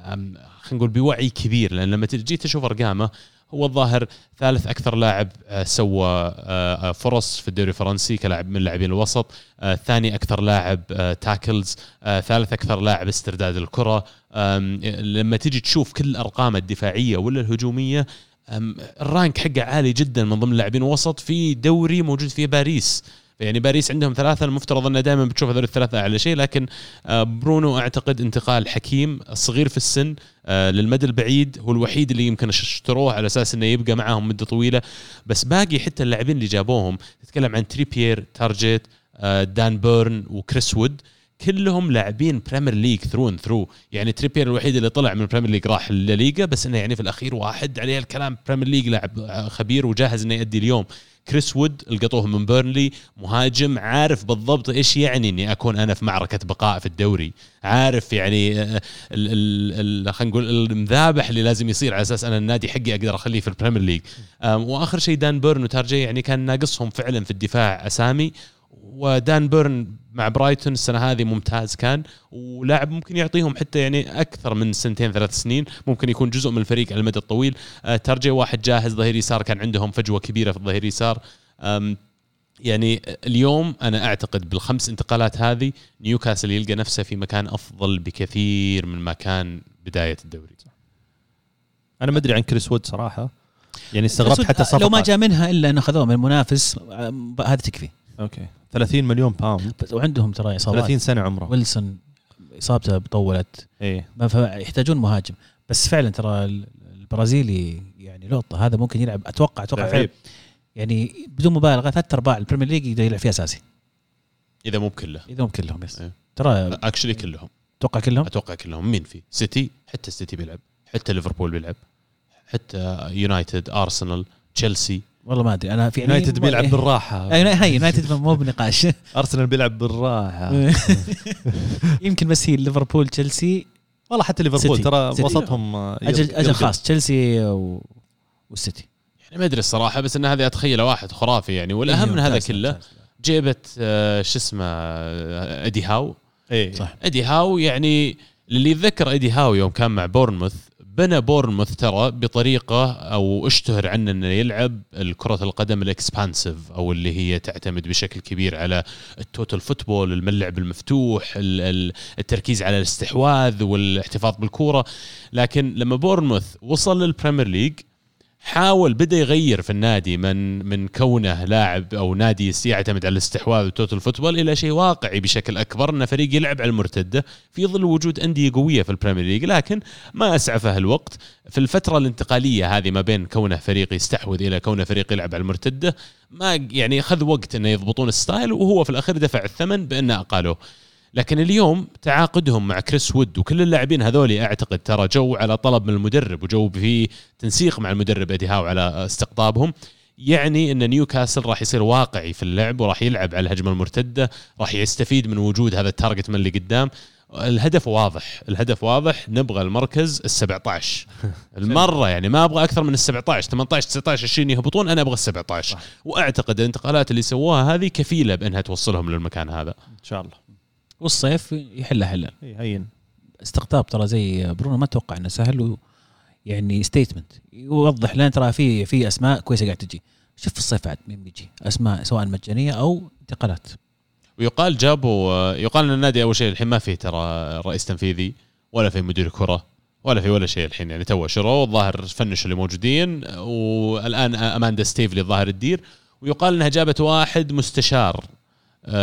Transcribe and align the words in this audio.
خلينا 0.05 0.39
نقول 0.73 0.89
بوعي 0.89 1.31
كبير. 1.31 1.73
لأن 1.73 1.91
لما 1.91 2.07
تجي 2.07 2.37
تشوف 2.37 2.65
أرقامه 2.65 3.11
هو 3.55 3.67
الظاهر 3.67 4.07
ثالث 4.39 4.67
أكثر 4.67 4.97
لاعب 4.97 5.29
آه، 5.49 5.65
سوى 5.65 6.07
آه، 6.07 6.35
آه، 6.89 6.93
فرص 6.93 7.41
في 7.41 7.49
الدوري 7.49 7.69
الفرنسي 7.69 8.17
كلاعب 8.17 8.49
من 8.49 8.61
لاعبين 8.61 8.91
الوسط. 8.91 9.33
ثاني 9.85 10.15
أكثر 10.15 10.41
لاعب 10.41 10.81
tackles 11.21 11.77
ثالث 12.05 12.53
أكثر 12.53 12.81
لاعب 12.81 13.09
استرداد 13.09 13.57
الكرة. 13.57 14.05
لما 15.01 15.37
تجي 15.37 15.61
تشوف 15.61 15.93
كل 15.93 16.05
الأرقام 16.05 16.57
الدفاعية 16.57 17.17
ولا 17.17 17.41
الهجومية 17.41 18.07
ال 19.01 19.08
rank 19.08 19.39
حقه 19.39 19.63
عالي 19.63 19.93
جدا 19.93 20.25
من 20.25 20.41
ضمن 20.41 20.57
لاعبين 20.57 20.83
وسط 20.83 21.21
في 21.21 21.55
دوري 21.55 22.03
موجود 22.03 22.29
فيه 22.29 22.47
باريس. 22.47 23.03
يعني 23.41 23.61
باريس 23.61 23.91
عندهم 23.91 24.13
ثلاثة 24.13 24.45
المفترض 24.47 24.87
أنه 24.87 25.01
دائما 25.01 25.25
بتشوف 25.25 25.51
هذول 25.51 25.65
الثلاثة 25.65 26.01
أعلى 26.01 26.19
شيء 26.19 26.37
لكن 26.37 26.67
آه، 27.07 27.23
برونو 27.23 27.79
أعتقد 27.79 28.21
انتقال 28.21 28.69
حكيم 28.69 29.21
صغير 29.33 29.69
في 29.69 29.77
السن 29.77 30.15
آه، 30.47 30.71
للمدى 30.71 31.07
البعيد 31.07 31.59
هو 31.61 31.73
الوحيد 31.73 32.11
اللي 32.11 32.27
يمكن 32.27 32.49
اشتروه 32.49 33.13
على 33.13 33.27
أساس 33.27 33.55
إنه 33.55 33.67
يبقى 33.67 33.95
معاهم 33.95 34.29
مدة 34.29 34.45
طويلة. 34.45 34.83
بس 35.27 35.45
باقي 35.45 35.79
حتى 35.79 36.03
اللاعبين 36.03 36.37
اللي 36.37 36.47
جابوهم 36.47 36.99
تتكلم 37.23 37.57
عن 37.57 37.69
تريبيير 37.69 38.25
تارجيت 38.35 38.87
آه، 39.17 39.45
دان 39.45 39.79
بيرن 39.79 40.25
وكريس 40.31 40.75
وود 40.75 41.01
كلهم 41.41 41.93
لاعبين 41.93 42.43
Premier 42.51 42.75
League 42.75 43.01
through 43.01 43.29
and 43.29 43.41
through 43.41 43.69
يعني 43.93 44.13
تريبير 44.13 44.47
الوحيد 44.47 44.77
اللي 44.77 44.89
طلع 44.89 45.15
من 45.15 45.21
ال 45.21 45.24
Premier 45.24 45.51
League 45.51 45.67
راح 45.67 45.89
الليغا 45.91 46.45
بس 46.45 46.67
إنه 46.67 46.79
يعني 46.79 46.97
في 46.97 47.03
الأخير 47.03 47.35
واحد 47.35 47.79
عليه 47.79 47.99
الكلام 47.99 48.37
Premier 48.47 48.69
League 48.69 48.89
لاعب 48.89 49.27
خبير 49.49 49.87
وجاهز 49.87 50.25
إنه 50.25 50.35
يؤدي 50.35 50.59
اليوم. 50.59 50.85
كريس 51.29 51.57
وود 51.57 51.83
لقطوه 51.91 52.27
من 52.27 52.47
بيرنلي 52.47 52.93
مهاجم 53.17 53.79
عارف 53.79 54.25
بالضبط 54.25 54.69
إيش 54.71 54.97
يعني 54.97 55.29
إني 55.29 55.53
أكون 55.53 55.79
أنا 55.79 55.95
في 55.95 56.05
معركة 56.05 56.39
بقاء 56.45 56.79
في 56.79 56.87
الدوري. 56.87 57.33
عارف 57.65 58.13
يعني 58.13 58.61
آه، 58.63 58.81
ال- 59.13 60.15
خلينا 60.15 60.31
نقول 60.31 60.71
المذابح 60.73 61.29
اللي 61.29 61.43
لازم 61.43 61.69
يصير 61.69 61.95
على 61.95 62.03
أساس 62.03 62.25
أنا 62.25 62.39
النادي 62.39 62.69
حقي 62.69 62.91
أقدر 62.95 63.15
أخليه 63.15 63.41
في 63.41 63.49
ال 63.49 63.53
Premier 63.53 63.83
League 63.83 64.01
وآخر 64.45 64.99
شيء 64.99 65.17
دان 65.17 65.41
بيرن 65.41 65.63
وتارجت 65.63 66.01
يعني 66.01 66.23
كان 66.23 66.41
ناقصهم 66.41 66.91
فعلا 66.91 67.25
في 67.25 67.31
الدفاع 67.31 67.87
أسامي. 67.87 68.33
ودان 68.93 69.49
بيرن 69.49 69.87
مع 70.13 70.29
برايتون 70.29 70.73
السنة 70.73 70.99
هذه 70.99 71.25
ممتاز 71.25 71.77
كان 71.77 72.03
ولاعب 72.33 72.91
ممكن 72.91 73.17
يعطيهم 73.17 73.57
حتى 73.57 73.79
يعني 73.79 74.21
أكثر 74.21 74.55
من 74.55 74.73
سنتين 74.73 75.13
ثلاث 75.13 75.35
سنين 75.35 75.65
ممكن 75.87 76.09
يكون 76.09 76.31
جزء 76.31 76.51
من 76.51 76.59
الفريق 76.59 76.93
على 76.93 77.01
المدى 77.01 77.19
الطويل. 77.19 77.57
آه، 77.85 77.97
تارجت 77.97 78.31
واحد 78.31 78.63
جاهز 78.63 78.95
ظهير 78.95 79.17
يسار 79.17 79.43
كان 79.43 79.61
عندهم 79.61 79.91
فجوة 79.91 80.21
كبيرة 80.21 80.53
في 80.53 80.59
الظهير 80.59 80.85
يسار. 80.85 81.19
يعني 82.61 83.03
اليوم 83.27 83.75
أنا 83.83 84.07
أعتقد 84.07 84.49
بالخمس 84.49 84.89
انتقالات 84.89 85.41
هذه 85.41 85.73
نيوكاسل 86.01 86.51
يلقى 86.51 86.75
نفسه 86.75 87.03
في 87.03 87.17
مكان 87.17 87.47
أفضل 87.47 87.99
بكثير 87.99 88.87
من 88.87 88.99
ما 88.99 89.13
كان 89.13 89.61
بداية 89.87 90.17
الدوري. 90.25 90.57
أنا 92.03 92.13
ما 92.13 92.19
أدري 92.19 92.35
عن 92.35 92.41
كريس 92.41 92.73
وود 92.73 92.87
صراحة. 92.87 93.31
يعني 93.93 94.07
استغربت 94.07 94.45
حتى 94.45 94.65
صفقة. 94.65 94.79
لو 94.79 94.89
ما 94.89 95.01
جاء 95.01 95.17
منها 95.17 95.51
إلا 95.51 95.71
انه 95.71 95.79
اخذوها 95.79 96.05
من 96.05 96.13
المنافس 96.13 96.79
آه، 96.79 97.35
هذه 97.47 97.59
تكفي. 97.59 97.89
أوكي. 98.21 98.47
30 98.73 99.05
مليون 99.05 99.33
pound 99.33 99.73
بس 99.83 99.93
وعندهم 99.93 100.33
ترى 100.33 100.57
إصابات. 100.57 100.81
30 100.81 100.99
سنة 100.99 101.21
عمره. 101.21 101.51
ويلسون 101.51 101.99
إصابته 102.59 102.99
طولت. 102.99 103.67
إيه. 103.83 104.09
ما 104.17 104.29
ف- 104.29 104.35
يحتاجون 104.35 104.97
مهاجم. 104.97 105.35
بس 105.69 105.89
فعلا 105.89 106.11
ترى 106.11 106.45
ال- 106.45 106.67
البرازيلي 107.01 107.83
يعني 107.99 108.29
لقطة. 108.29 108.67
هذا 108.67 108.77
ممكن 108.77 109.01
يلعب. 109.03 109.23
أتوقع 109.27 109.63
أتوقع 109.63 109.83
فعلا. 109.87 109.97
لعيب. 109.97 110.11
يعني 110.77 111.27
بدون 111.29 111.53
مبالغة 111.53 111.91
ثلاث 111.91 112.15
أرباع 112.15 112.37
البريمير 112.37 112.69
ليج 112.69 112.87
يقدر 112.87 113.03
يلعب 113.03 113.19
فيه 113.19 113.29
أساسي. 113.29 113.61
إذا 114.67 114.79
مو 114.79 114.89
بكله. 114.89 115.21
إذا 115.29 115.43
مو 115.43 115.49
كلهم 115.49 115.85
yes 115.85 116.01
إيه. 116.01 116.13
ترى 116.37 116.51
actually 116.83 117.15
كلهم. 117.15 117.49
أتوقع 117.79 118.01
كلهم؟ 118.01 118.27
أتوقع 118.27 118.55
كلهم. 118.55 118.91
مين 118.91 119.05
في؟ 119.05 119.23
سيتي. 119.31 119.71
حتى 119.89 120.09
السيتي 120.09 120.37
بيلعب. 120.37 120.59
حتى 120.95 121.13
ليفربول 121.13 121.51
بيلعب. 121.51 121.77
حتى 122.47 123.09
يونايتد 123.11 123.71
أرسنال 123.71 124.25
تشيلسي. 124.55 125.01
والله 125.27 125.43
ما 125.43 125.55
أدري. 125.55 125.73
أنا 125.73 125.91
في 125.91 126.01
يونايتد 126.01 126.39
بيلعب 126.39 126.65
إيه. 126.65 126.71
بالراحة. 126.71 127.33
هاي 127.33 127.75
يونايتد 127.75 128.13
مو 128.13 128.35
بنقاش. 128.35 128.87
أرسنال 129.17 129.47
بيلعب 129.47 129.79
بالراحة. 129.79 130.53
يمكن 132.07 132.29
بس 132.29 132.51
هي 132.51 132.57
ليفربول 132.57 133.09
تشيلسي. 133.09 133.67
والله 134.11 134.25
حتى 134.25 134.43
ليفربول. 134.43 134.79
ترى. 134.79 135.09
وسطهم 135.09 135.77
آه، 135.77 135.99
أجل 136.03 136.31
أجل 136.35 136.55
خاص 136.55 136.83
تشيلسي 136.83 137.45
و... 137.45 137.83
والسيتي. 138.51 138.89
يعني 139.25 139.39
ما 139.39 139.45
أدري 139.45 139.59
الصراحة 139.59 140.01
بس 140.01 140.17
إن 140.17 140.25
هذه 140.25 140.47
اتخيله 140.47 140.85
واحد 140.85 141.13
خرافي 141.13 141.55
يعني. 141.55 141.75
والأهم 141.75 142.09
من 142.09 142.19
هذا 142.19 142.39
كله. 142.39 142.79
جيبت 143.25 143.67
آه، 143.79 144.23
شو 144.23 144.39
اسمه 144.39 144.65
آه، 144.65 145.67
إدي 145.67 145.83
هاو. 145.83 146.15
إيه. 146.51 146.73
صح. 146.73 146.97
إدي 147.03 147.25
هاو 147.25 147.59
يعني 147.59 148.19
اللي 148.51 148.71
يتذكر 148.71 149.15
إدي 149.15 149.31
هاو 149.31 149.55
يوم 149.55 149.71
كان 149.71 149.91
مع 149.91 150.07
بورنموث 150.07 150.55
بنى 150.97 151.21
بورنموث 151.21 151.75
ترى 151.77 152.11
بطريقة 152.11 152.93
أو 152.93 153.47
اشتهر 153.47 153.89
عنه 153.89 154.11
أنه 154.11 154.27
يلعب 154.27 154.83
الكرة 154.95 155.39
القدم 155.45 155.83
ال 155.83 155.92
expansive 155.92 156.73
أو 156.73 156.93
اللي 156.93 157.17
هي 157.17 157.39
تعتمد 157.39 157.89
بشكل 157.89 158.21
كبير 158.21 158.57
على 158.57 158.83
ال 159.19 159.26
total 159.26 159.61
football 159.61 160.13
الملعب 160.13 160.59
المفتوح 160.59 161.37
ال- 161.37 161.61
ال- 161.61 161.93
التركيز 162.19 162.63
على 162.63 162.77
الاستحواذ 162.77 163.63
والاحتفاظ 163.63 164.35
بالكورة. 164.39 164.85
لكن 165.33 165.75
لما 165.77 165.97
بورنموث 165.97 166.57
وصل 166.63 167.03
للبريمير 167.03 167.49
ليج 167.49 167.73
حاول 168.47 168.95
بدأ 168.95 169.17
يغير 169.17 169.63
في 169.63 169.71
النادي 169.71 170.17
من 170.17 170.67
من 170.67 170.89
كونه 170.89 171.45
لاعب 171.45 171.95
أو 171.95 172.15
نادي 172.15 172.53
يعتمد 172.65 173.07
على 173.07 173.13
الاستحواذ 173.13 173.65
وال 173.65 173.75
total 173.75 174.01
football 174.01 174.39
إلى 174.39 174.57
شيء 174.57 174.71
واقعي 174.71 175.21
بشكل 175.21 175.57
أكبر 175.57 175.91
إنه 175.91 176.05
فريق 176.05 176.35
يلعب 176.35 176.61
على 176.61 176.69
المرتده 176.69 177.25
في 177.53 177.67
ظل 177.67 177.85
وجود 177.85 178.21
أندية 178.21 178.51
قوية 178.55 178.83
في 178.83 178.91
البريمير 178.91 179.25
ليج. 179.25 179.45
لكن 179.45 179.81
ما 180.15 180.37
اسعفه 180.37 180.77
الوقت 180.77 181.19
في 181.51 181.59
الفترة 181.59 181.99
الانتقالية 181.99 182.77
هذه 182.77 182.91
ما 182.91 183.01
بين 183.01 183.27
كونه 183.27 183.57
فريق 183.57 183.93
يستحوذ 183.93 184.43
إلى 184.43 184.61
كونه 184.61 184.85
فريق 184.85 185.13
يلعب 185.13 185.35
على 185.35 185.41
المرتده 185.41 185.97
ما 186.31 186.55
يعني 186.55 187.01
أخذ 187.01 187.25
وقت 187.25 187.55
إنه 187.55 187.69
يضبطون 187.69 188.09
ال 188.09 188.16
style 188.16 188.53
وهو 188.53 188.85
في 188.85 188.91
الأخير 188.91 189.19
دفع 189.19 189.45
الثمن 189.45 189.87
بانه 189.87 190.15
اقالوه 190.21 190.59
لكن 191.15 191.39
اليوم 191.39 191.87
تعاقدهم 192.03 192.69
مع 192.69 192.81
كريس 192.81 193.17
وود 193.17 193.39
وكل 193.39 193.63
اللاعبين 193.63 194.03
هذول 194.03 194.33
أعتقد 194.33 194.79
ترى 194.79 195.09
جو 195.09 195.37
على 195.37 195.57
طلب 195.57 195.87
من 195.87 195.95
المدرب 195.95 196.43
وجو 196.43 196.71
في 196.71 197.09
تنسيق 197.39 197.81
مع 197.81 197.91
المدرب 197.91 198.33
إدي 198.33 198.47
هاو 198.47 198.65
على 198.67 198.81
استقطابهم. 198.81 199.73
يعني 200.19 200.73
إن 200.73 200.91
نيوكاسل 200.91 201.47
راح 201.47 201.63
يصير 201.63 201.83
واقعي 201.83 202.33
في 202.33 202.43
اللعب 202.43 202.81
وراح 202.81 203.03
يلعب 203.03 203.35
على 203.35 203.47
الهجمة 203.47 203.71
المرتدة 203.71 204.31
راح 204.61 204.75
يستفيد 204.75 205.27
من 205.27 205.39
وجود 205.39 205.75
هذا 205.75 205.89
ال 205.89 205.95
target 205.95 206.31
man 206.31 206.35
اللي 206.35 206.51
قدام. 206.51 206.91
الهدف 207.35 207.89
واضح 207.89 208.43
الهدف 208.49 208.85
واضح 208.85 209.29
نبغى 209.29 209.63
المركز 209.63 210.21
ال 210.25 210.31
17 210.31 211.07
المرة 211.59 212.09
يعني 212.09 212.29
ما 212.29 212.45
أبغى 212.45 212.65
أكثر 212.65 212.83
من 212.83 212.95
ال 212.95 212.99
17 212.99 213.51
18 213.51 213.89
19 213.89 214.25
20 214.25 214.51
يهبطون 214.51 214.89
أنا 214.89 215.01
أبغى 215.01 215.15
ال 215.15 215.19
17 215.19 215.79
وأعتقد 216.05 216.61
الانتقالات 216.61 217.11
اللي 217.11 217.23
سووها 217.23 217.75
هذه 217.75 217.89
كفيلة 217.89 218.35
بأنها 218.35 218.61
توصلهم 218.61 219.11
للمكان 219.11 219.51
هذا. 219.51 219.71
إن 219.71 220.05
شاء 220.05 220.21
الله. 220.21 220.46
والصيف 221.01 221.53
يحلها 221.53 222.09
حلال 222.09 222.33
هين. 222.43 222.87
استقطاب 223.43 223.87
ترى 223.87 224.07
زي 224.07 224.55
برونو 224.55 224.77
ما 224.77 224.85
أتوقع 224.85 225.17
إنه 225.17 225.29
سهل 225.29 225.61
و 225.61 225.79
يعني 226.47 226.83
statement 226.83 227.33
يوضح 227.53 228.17
لنا 228.17 228.29
ترى 228.29 228.53
في 228.53 228.85
في 228.85 229.09
أسماء 229.09 229.41
كويسة 229.41 229.65
قاعد 229.65 229.77
تجي. 229.77 230.03
شوف 230.37 230.53
في 230.53 230.59
الصيف 230.59 230.89
عاد 230.89 230.99
مين 231.09 231.25
بيجي؟ 231.25 231.49
أسماء 231.63 232.03
سواء 232.03 232.27
مجانية 232.27 232.73
أو 232.73 233.03
انتقالات. 233.21 233.67
ويقال 234.39 234.79
جابوا 234.79 235.53
يقال 235.53 235.85
إن 235.85 235.91
النادي 235.91 236.23
أول 236.23 236.37
شيء 236.37 236.53
الحين 236.53 236.67
ما 236.67 236.79
فيه 236.79 236.95
ترى 236.95 237.57
رئيس 237.67 237.85
تنفيذي 237.85 238.35
ولا 238.73 238.89
في 238.89 239.03
مدير 239.03 239.29
كرة 239.29 239.67
ولا 240.05 240.21
في 240.21 240.31
ولا 240.31 240.47
شيء 240.47 240.67
الحين 240.67 240.91
يعني 240.91 241.05
تو 241.05 241.27
شروه. 241.27 241.65
الظاهر 241.65 242.03
فنش 242.03 242.45
اللي 242.45 242.55
موجودين 242.55 243.25
والآن 243.39 244.35
أماندا 244.35 244.83
ستيفلي 244.83 245.21
الظاهر 245.21 245.51
تدير. 245.51 245.81
ويقال 246.23 246.55
إنها 246.55 246.69
جابت 246.69 247.01
واحد 247.01 247.53
مستشار. 247.53 248.25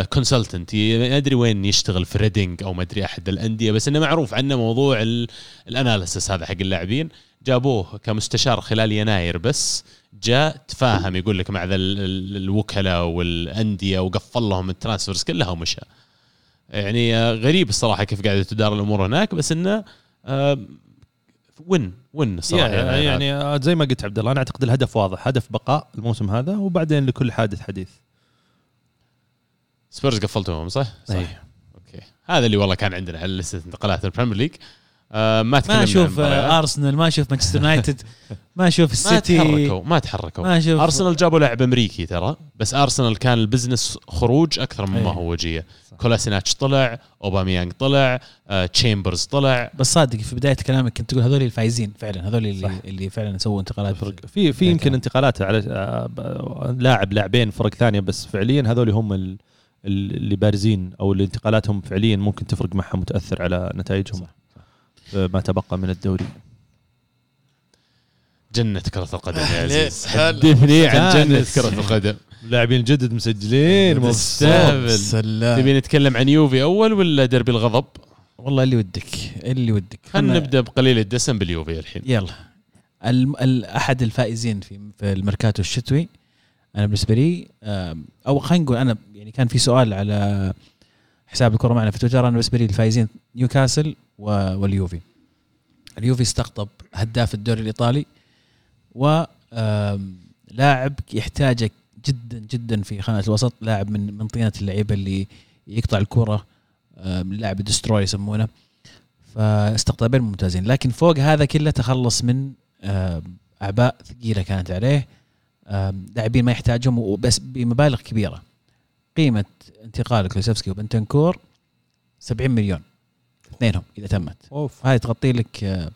consultant 0.10 0.76
ما 0.76 1.18
أدري 1.18 1.36
وين 1.36 1.66
يشتغل 1.66 2.06
في 2.06 2.18
ريدنج 2.18 2.64
أو 2.64 2.74
ما 2.74 2.82
أدري 2.82 3.06
أحد 3.06 3.30
الأندية 3.30 3.72
بس 3.72 3.88
إنه 3.88 4.00
معروف 4.00 4.34
عنه 4.34 4.56
موضوع 4.58 5.02
ال- 5.02 5.28
analysis 5.68 6.32
هذا 6.32 6.46
حق 6.46 6.56
اللاعبين. 6.62 7.10
جابوه 7.46 7.98
كمستشار 7.98 8.62
خلال 8.62 8.92
يناير 8.92 9.38
بس 9.38 9.84
جاء 10.24 10.58
تفاهم 10.68 11.16
يقول 11.16 11.40
لك 11.40 11.50
مع 11.50 11.64
ذا 11.64 11.76
ال- 11.76 12.00
ال- 12.00 12.38
الوكلاء 12.38 13.06
والأندية 13.06 14.00
وقفل 14.00 14.42
لهم 14.44 14.70
ال 14.70 14.75
transfers 14.75 15.24
كلها 15.24 15.50
ومشى. 15.50 15.82
يعني 16.70 17.16
آه، 17.16 17.34
غريب 17.34 17.70
الصراحة 17.70 18.04
كيف 18.04 18.22
قاعدة 18.22 18.44
تدار 18.44 18.74
الأمور 18.74 19.06
هناك 19.06 19.36
بس 19.36 19.52
إنه 19.52 19.84
آه، 20.26 20.58
win 21.68 21.94
win 22.14 22.38
الصراحه 22.38 22.68
يعني, 22.68 23.04
يعني 23.06 23.34
آه، 23.34 23.60
زي 23.62 23.76
ما 23.76 23.86
قلت 23.86 24.04
عبد 24.06 24.20
الله 24.20 24.32
أنا 24.32 24.40
أعتقد 24.40 24.64
الهدف 24.64 24.98
واضح 24.98 25.28
هدف 25.28 25.52
بقاء 25.52 25.88
الموسم 25.98 26.30
هذا 26.30 26.58
وبعدين 26.58 27.06
لكل 27.06 27.32
حادث 27.32 27.62
حديث. 27.62 27.90
سبيرز 29.94 30.20
قفلتوهم 30.20 30.70
صح؟ 30.70 30.88
صح 31.06 31.16
أي. 31.16 31.28
أوكي 31.76 32.06
هذا 32.26 32.46
اللي 32.46 32.58
والله 32.58 32.76
كان 32.76 32.94
عندنا 32.94 33.20
على 33.20 33.38
لسته 33.38 33.62
انتقالات 33.66 34.06
البريمير 34.06 34.38
ليج 34.38 34.52
آه 35.12 35.42
ما 35.42 35.60
تكلمنا 35.60 35.76
ما 35.76 35.82
عن 35.82 35.90
أشوف 35.90 36.06
المباريات. 36.08 36.44
آه، 36.44 36.60
ارسنال 36.60 36.96
ما 36.96 37.08
أشوف 37.08 37.32
مانشستر 37.32 37.60
يونايتد 37.60 38.02
ما 38.56 38.68
أشوف 38.68 38.90
ما 38.90 38.94
السيتي 38.94 39.38
تحركوا 39.38 39.84
ما 39.84 40.00
تحركوا 40.00 40.44
ما 40.44 40.58
أشوف 40.58 40.80
ارسنال 40.82 41.16
جابوا 41.16 41.40
لاعب 41.40 41.62
أمريكي 41.62 42.06
ترى 42.06 42.36
بس 42.56 42.74
ارسنال 42.74 43.18
كان 43.18 43.38
ال 43.38 43.44
business 43.44 43.98
خروج 44.08 44.60
أكثر 44.60 44.86
مما 44.90 45.12
أي. 45.12 45.16
هو 45.16 45.32
وجية 45.32 45.66
كولاسيناتش 45.98 46.56
طلع 46.56 47.00
اوباميانج 47.24 47.72
طلع 47.72 48.20
آه 48.50 48.66
تشامبرز 48.66 49.24
طلع 49.26 49.72
بس 49.80 49.94
صادق 49.94 50.20
في 50.20 50.36
بداية 50.36 50.56
كلامك 50.56 50.98
كنت 50.98 51.10
تقول 51.10 51.24
هذول 51.24 51.42
الفايزين 51.42 51.94
فعلا 52.00 52.28
هذول 52.28 52.48
اللي, 52.48 52.68
صح. 52.68 52.72
اللي 52.86 53.10
فعلا 53.10 53.38
سووا 53.38 53.60
انتقالات 53.60 53.96
فرق 53.96 54.26
في 54.26 54.54
في 54.54 54.66
إيه 54.66 54.72
يمكن. 54.72 54.94
انتقالات 54.94 55.42
على 55.42 55.64
آه، 55.68 56.76
لاعب 56.80 57.14
لاعبين 57.14 57.52
فرق 57.52 57.74
ثانية 57.74 58.00
بس 58.00 58.26
فعليا 58.26 58.64
هذول 58.68 58.90
هم 58.90 59.38
اللي 59.86 60.36
بارزين 60.36 60.92
أو 61.00 61.14
اللي 61.14 61.24
انتقالاتهم 61.24 61.82
فعليا 61.82 62.16
ممكن 62.16 62.48
تفرق 62.48 62.76
معهم 62.76 63.00
وتأثر 63.00 63.42
على 63.42 63.72
نتائجهم 63.76 64.20
صح. 64.20 64.36
آه، 65.16 65.30
ما 65.34 65.42
تبقى 65.42 65.78
من 65.78 65.90
الدوري 65.90 66.26
جنة 68.56 68.80
كرة 68.80 69.10
القدم 69.14 69.40
يا؟ 69.40 69.46
عزيز. 69.64 70.06
حدثني 70.06 70.88
عن 70.88 71.14
جنة. 71.28 71.46
كرة 71.56 71.68
القدم 71.80 72.16
لاعبين 72.44 72.84
جدد 72.84 73.14
مسجلين. 73.14 74.12
سلام 74.14 74.88
تبي 75.60 75.78
نتكلم 75.78 76.18
عن 76.18 76.30
يوفي 76.30 76.62
أول 76.64 76.94
ولا 76.94 77.26
دربي 77.26 77.52
الغضب؟ 77.52 77.86
والله 78.38 78.64
اللي 78.64 78.76
ودك 78.76 79.06
اللي 79.44 79.72
ودك 79.72 80.00
خلينا 80.10 80.34
نبدأ 80.34 80.62
بقليل 80.62 81.00
الدسم 81.00 81.38
باليوفي 81.38 81.80
الحين 81.80 82.02
يلا. 82.06 82.34
ال... 83.06 83.66
أحد 83.66 84.02
الفائزين 84.02 84.60
في 84.60 84.80
في 84.98 85.14
الميركاتو 85.14 85.62
الشتوي 85.62 86.08
أنا 86.76 86.86
بالنسبة 86.86 87.16
لي 87.16 87.48
أو 88.28 88.40
خلينا 88.40 88.64
نقول 88.64 88.78
أنا 88.78 88.98
كان 89.34 89.48
في 89.48 89.58
سؤال 89.58 89.94
على 89.94 90.54
حساب 91.28 91.54
الكره 91.54 91.74
معنا 91.74 91.92
في 91.92 92.00
تويتر 92.00 92.20
أنا 92.20 92.30
بالنسبة 92.30 92.58
لي 92.58 92.66
الفائزين 92.66 93.08
نيوكاسل. 93.36 93.96
واليوفي. 94.20 95.00
اليوفي 95.98 96.22
استقطب 96.22 96.68
هداف 96.94 97.34
الدوري 97.34 97.62
الإيطالي 97.62 98.06
و 98.96 99.24
لاعب 100.52 100.94
يحتاجه 101.14 101.72
جدا 102.06 102.40
جدا 102.52 102.82
في 102.82 103.02
خانة 103.02 103.20
الوسط 103.20 103.54
لاعب 103.62 103.90
من 103.90 104.18
من 104.18 104.28
طينه 104.28 104.52
اللعيبة 104.62 104.96
اللي 104.96 105.28
يقطع 105.68 105.98
الكره 105.98 106.46
لاعب 107.26 107.56
destroyer 107.62 108.04
يسمونه. 108.04 108.48
فاستقطابين 109.36 110.22
ممتازين. 110.22 110.66
لكن 110.66 110.90
فوق 110.90 111.20
هذا 111.20 111.46
كله 111.46 111.72
تخلص 111.72 112.24
من 112.24 112.52
أعباء 113.62 113.96
ثقيلة 114.06 114.42
كانت 114.42 114.72
عليه. 114.72 115.08
لاعبين 116.16 116.46
ما 116.46 116.52
يحتاجهم 116.52 117.00
وبس 117.00 117.40
بمبالغ 117.40 118.02
كبيرة. 118.02 118.42
قيمة 119.18 119.46
انتقال 119.84 120.28
كلوسيفسكي 120.28 120.72
وبنتنكور 120.72 121.38
70 122.20 122.52
مليون 122.52 122.82
اثنينهم 123.54 123.84
إذا 123.98 124.08
تمت. 124.08 124.38
أوف. 124.52 124.86
هاي 124.86 125.00
تغطي 125.00 125.32
لك 125.32 125.64
آه، 125.64 125.92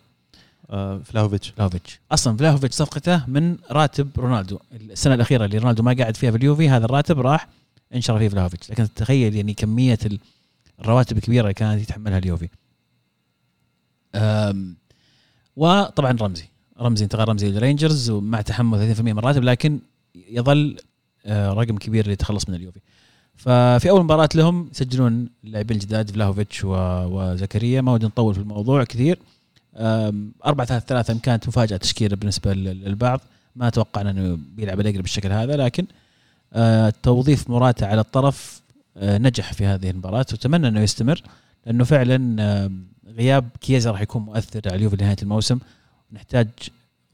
آه 0.70 0.98
فلاوفيتش 0.98 1.50
فلاوفيتش 1.50 2.00
أصلا 2.12 2.38
فلاوفيتش 2.38 2.76
صفقته 2.76 3.26
من 3.28 3.58
راتب 3.72 4.10
رونالدو. 4.18 4.60
السنة 4.72 5.14
الأخيرة 5.14 5.46
اللي 5.46 5.58
رونالدو 5.58 5.84
ما 5.84 5.94
قاعد 5.94 6.18
فيها 6.18 6.32
في 6.32 6.38
اليوفي 6.38 6.70
هذا 6.70 6.86
الراتب 6.86 7.20
راح 7.20 7.48
انشر 7.96 8.20
فيه 8.20 8.30
فلاوفيتش 8.30 8.72
لكن 8.72 8.88
تخيل 8.96 9.36
يعني 9.36 9.54
كمية 9.54 10.00
الرواتب 10.80 11.18
الكبيرة 11.18 11.42
اللي 11.42 11.54
كانت 11.54 11.82
يتحملها 11.82 12.18
اليوفي. 12.18 12.50
وطبعا 15.56 16.12
رمزي. 16.12 16.46
رمزي 16.80 17.04
انتقال 17.04 17.30
رمزي 17.30 17.50
للرينجرز 17.50 18.10
ومع 18.10 18.42
تحمل 18.42 18.96
30% 18.96 19.02
من 19.02 19.20
الراتب 19.20 19.44
لكن 19.44 19.80
يظل 20.16 20.78
آه، 21.26 21.54
رقم 21.54 21.78
كبير 21.78 22.08
للتخلص 22.08 22.50
من 22.50 22.56
اليوفي. 22.56 22.80
ففي 23.38 23.90
أول 23.90 24.04
مباراة 24.04 24.30
لهم 24.36 24.70
يسجلون 24.72 25.30
اللاعبين 25.44 25.78
الجداد 25.78 26.12
فلاهوفيتش 26.12 26.62
وزكريا. 26.66 27.82
ما 27.82 27.92
ودي 27.94 28.06
نطول 28.06 28.34
في 28.34 28.40
الموضوع 28.40 28.84
كثير. 28.84 29.20
أم، 29.76 30.32
4 30.46 30.68
3 30.68 30.86
3 30.86 31.20
كانت 31.20 31.48
مفاجأة 31.48 31.78
تشكيلة 31.78 32.16
بالنسبة 32.16 32.54
لل- 32.54 32.84
للبعض. 32.84 33.22
ما 33.56 33.70
توقعنا 33.70 34.10
إنه 34.12 34.38
بيلعب 34.56 34.80
اليجري 34.80 35.02
بالشكل 35.02 35.32
هذا 35.32 35.56
لكن 35.58 35.86
آه، 36.54 36.94
توظيف 37.04 37.50
موراتا 37.50 37.86
على 37.86 38.02
الطرف 38.02 38.62
آه، 38.98 39.18
نجح 39.18 39.54
في 39.54 39.66
هذه 39.66 39.90
المباراة. 39.90 40.26
وأتمنى 40.32 40.68
إنه 40.68 40.80
يستمر 40.82 41.22
لأنه 41.66 41.84
فعلا 41.84 42.70
غياب 43.18 43.50
كيزا 43.62 43.92
راح 43.92 44.02
يكون 44.02 44.22
مؤثر 44.22 44.62
على 44.66 44.76
اليوفي 44.76 44.96
لنهاية 44.96 45.16
الموسم. 45.22 45.60
نحتاج 46.14 46.48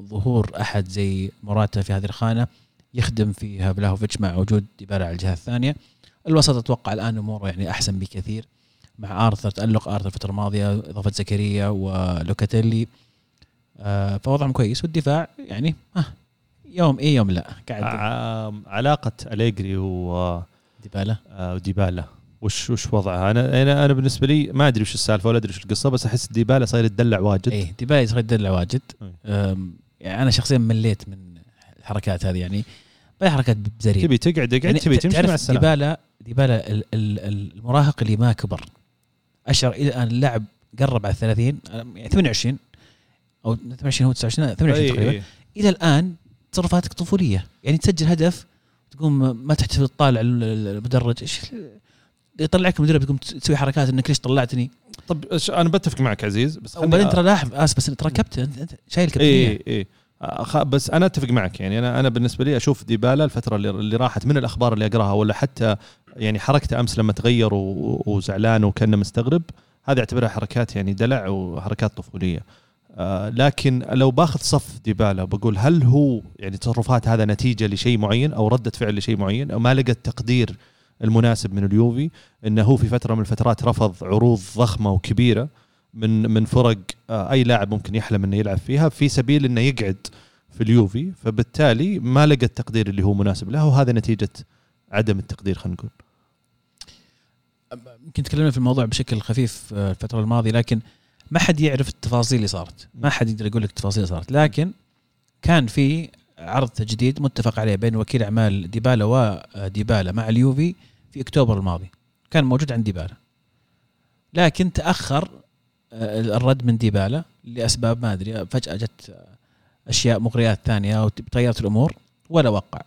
ظهور 0.01 0.51
أحد 0.61 0.87
زي 0.89 1.31
موراتا 1.43 1.81
في 1.81 1.93
هذه 1.93 2.05
الخانة 2.05 2.47
يخدم 2.93 3.31
فيها 3.31 3.73
فلاهوفيتش 3.73 4.21
مع 4.21 4.35
وجود 4.35 4.65
ديبالا 4.79 5.05
على 5.05 5.13
الجهة 5.13 5.33
الثانية. 5.33 5.75
الوسط 6.27 6.55
أتوقع 6.55 6.93
الآن 6.93 7.17
أموره 7.17 7.47
يعني 7.47 7.69
أحسن 7.69 7.99
بكثير 7.99 8.45
مع 8.99 9.27
آرثر 9.27 9.51
تألق 9.51 9.87
آرثر 9.89 10.05
الفترة 10.07 10.29
الماضية 10.29 10.71
إضافة 10.73 11.11
زكريا 11.11 11.67
ولوكاتيلي. 11.67 12.87
آه، 13.79 14.17
فوضعهم 14.17 14.51
كويس 14.51 14.83
والدفاع 14.83 15.27
يعني 15.49 15.75
آه 15.97 16.05
يوم 16.65 16.99
إيه 16.99 17.15
يوم 17.15 17.31
لا 17.31 17.47
قاعد 17.69 17.83
ع- 17.83 18.51
علاقة 18.75 19.11
أليجري 19.31 19.77
و 19.77 20.41
ديبالا. 20.83 21.15
آه، 21.31 21.53
وديبالا 21.53 22.03
وش 22.41 22.69
وش 22.69 22.93
وضعها؟ 22.93 23.31
أنا 23.31 23.61
أنا 23.61 23.85
أنا 23.85 23.93
بالنسبة 23.93 24.27
لي 24.27 24.51
ما 24.53 24.67
أدري 24.67 24.81
وش 24.81 24.93
السالفة 24.93 25.29
ولا 25.29 25.37
أدري 25.37 25.49
وش 25.49 25.63
القصة 25.63 25.89
بس 25.89 26.05
أحس 26.05 26.27
ديبالا 26.27 26.65
صاير 26.65 26.85
يتدلع 26.85 27.19
واجد. 27.19 27.49
إيه 27.49 27.73
ديبالا 27.79 28.01
يصير 28.01 28.17
يدلع 28.17 28.51
واجد. 28.51 28.81
أم، 29.25 29.73
يعني 30.01 30.21
أنا 30.21 30.31
شخصيا 30.31 30.57
مليت 30.57 31.09
من 31.09 31.17
الحركات 31.79 32.25
هذه 32.25 32.37
يعني 32.37 32.63
باقي 33.21 33.31
حركات 33.31 33.57
بزرية. 33.79 34.01
تبي 34.05 34.17
تقعد 34.17 34.53
اقعد 34.53 34.75
تبي 34.79 34.97
تمشي 34.97 35.21
مع 35.27 35.33
السلامة. 35.33 35.59
ديبالا 35.59 35.99
ديبالا 36.21 36.71
ال- 36.71 36.83
ال- 36.93 37.53
المراهق 37.57 37.95
اللي 38.01 38.17
ما 38.17 38.33
كبر. 38.33 38.65
اشعر 39.47 39.71
إلى 39.71 39.87
الان 39.89 40.07
اللاعب 40.07 40.43
قرب 40.79 41.05
على 41.05 41.15
30 41.15 41.59
يعني 41.95 42.09
28 42.09 42.57
أو 43.45 43.55
28 43.55 44.07
هو 44.07 44.13
29 44.13 44.55
28 44.55 44.85
إي، 44.85 44.89
تقريبا. 44.91 45.11
إي. 45.11 45.23
إلى 45.57 45.69
الآن 45.69 46.13
تصرفاتك 46.51 46.93
طفولية. 46.93 47.45
يعني 47.63 47.77
تسجل 47.77 48.07
هدف 48.07 48.45
تقوم 48.91 49.47
ما 49.47 49.53
تحتفل 49.53 49.87
تطالع 49.89 50.21
ال- 50.21 50.43
ال- 50.43 50.67
المدرج 50.77 51.15
إيش 51.21 51.39
يطلعك 52.39 52.79
المدرب 52.79 53.03
تقوم 53.03 53.17
تسوي 53.17 53.55
حركات 53.57 53.89
إنك 53.89 54.09
ليش 54.09 54.19
طلعتني؟ 54.19 54.71
طب 55.07 55.25
أنا 55.49 55.69
بتفق 55.69 56.01
معك 56.01 56.23
عزيز 56.23 56.57
بس 56.57 56.77
وبعدين 56.77 57.09
ترى 57.09 57.23
لاحظ 57.23 57.53
آسف 57.53 57.77
بس 57.77 57.85
ترى 57.85 58.11
كابتن 58.11 58.49
أنت 58.61 58.71
شايل 58.87 59.09
كابتنية. 59.09 59.47
اي 59.49 59.63
إي. 59.67 59.87
بس 60.65 60.89
أنا 60.89 61.05
أتفق 61.05 61.29
معك 61.29 61.59
يعني 61.59 61.79
أنا 61.79 61.99
أنا 61.99 62.09
بالنسبة 62.09 62.45
لي 62.45 62.57
أشوف 62.57 62.83
ديبالا 62.83 63.23
الفترة 63.23 63.55
اللي, 63.55 63.97
راحت 63.97 64.25
من 64.25 64.37
الأخبار 64.37 64.73
اللي 64.73 64.85
أقراها 64.85 65.13
ولا 65.13 65.33
حتى 65.33 65.75
يعني 66.15 66.39
حركته 66.39 66.79
أمس 66.79 66.99
لما 66.99 67.13
تغير 67.13 67.49
وزعلان 67.53 68.63
وكأنه 68.63 68.97
مستغرب 68.97 69.41
هذه 69.83 69.99
اعتبرها 69.99 70.29
حركات 70.29 70.75
يعني 70.75 70.93
دلع 70.93 71.27
وحركات 71.27 71.97
طفولية. 71.97 72.43
آه 72.97 73.29
لكن 73.29 73.85
لو 73.89 74.11
باخذ 74.11 74.39
صف 74.39 74.79
ديبالا 74.83 75.23
بقول 75.23 75.57
هل 75.57 75.83
هو 75.83 76.21
يعني 76.39 76.57
تصرفات 76.57 77.07
هذا 77.07 77.25
نتيجة 77.25 77.67
لشيء 77.67 77.97
معين 77.97 78.33
أو 78.33 78.47
ردة 78.47 78.71
فعل 78.71 78.97
لشيء 78.97 79.17
معين 79.17 79.51
أو 79.51 79.59
ما 79.59 79.73
لقى 79.73 79.91
التقدير 79.91 80.57
المناسب 81.03 81.53
من 81.53 81.63
اليوفي 81.63 82.09
إنه 82.47 82.63
هو 82.63 82.75
في 82.75 82.87
فترة 82.87 83.15
من 83.15 83.21
الفترات 83.21 83.63
رفض 83.63 83.95
عروض 84.03 84.39
ضخمة 84.57 84.91
وكبيرة 84.91 85.49
من 85.93 86.31
من 86.31 86.45
فرق 86.45 86.77
آه، 87.09 87.31
أي 87.31 87.43
لاعب 87.43 87.73
ممكن 87.73 87.95
يحلم 87.95 88.23
إنه 88.23 88.37
يلعب 88.37 88.57
فيها. 88.57 88.89
في 88.89 89.09
سبيل 89.09 89.45
إنه 89.45 89.61
يقعد 89.61 90.07
في 90.49 90.63
اليوفي 90.63 91.11
فبالتالي 91.11 91.99
ما 91.99 92.25
لقى 92.25 92.45
التقدير 92.45 92.87
اللي 92.87 93.03
هو 93.03 93.13
مناسب 93.13 93.49
له 93.49 93.65
وهذا 93.65 93.91
نتيجة 93.91 94.29
عدم 94.91 95.19
التقدير 95.19 95.57
خلينا 95.57 95.75
نقول. 95.75 95.89
يمكن 98.05 98.23
تكلمنا 98.23 98.51
في 98.51 98.57
الموضوع 98.57 98.85
بشكل 98.85 99.21
خفيف 99.21 99.73
آه، 99.73 99.91
الفترة 99.91 100.19
الماضية 100.19 100.51
لكن 100.51 100.79
ما 101.31 101.39
حد 101.39 101.59
يعرف 101.59 101.89
التفاصيل 101.89 102.35
اللي 102.35 102.47
صارت. 102.47 102.87
ما 102.95 103.09
حد 103.09 103.29
يقدر 103.29 103.45
يقول 103.45 103.63
لك 103.63 103.69
التفاصيل 103.69 104.03
اللي 104.03 104.15
صارت. 104.15 104.31
لكن 104.31 104.71
كان 105.41 105.67
في 105.67 106.09
عرض 106.37 106.69
تجديد 106.69 107.21
متفق 107.21 107.59
عليه 107.59 107.75
بين 107.75 107.95
وكيل 107.95 108.23
أعمال 108.23 108.71
ديبالا 108.71 109.05
وديبالا 109.05 110.11
مع 110.11 110.29
اليوفي 110.29 110.75
في 111.11 111.21
أكتوبر 111.21 111.57
الماضي. 111.57 111.91
كان 112.31 112.43
موجود 112.43 112.71
عند 112.71 112.83
ديبالا. 112.83 113.15
لكن 114.33 114.73
تأخر 114.73 115.23
آه، 115.23 115.42
الرد 115.93 116.65
من 116.65 116.77
ديبالا 116.77 117.23
لأسباب 117.43 118.01
ما 118.01 118.13
أدري. 118.13 118.45
فجأة 118.45 118.75
جت 118.75 119.09
آه، 119.09 119.27
أشياء 119.87 120.19
مغريات 120.19 120.59
ثانية 120.65 121.05
وتغيرت 121.05 121.61
الأمور 121.61 121.93
ولا 122.29 122.49
وقع. 122.49 122.81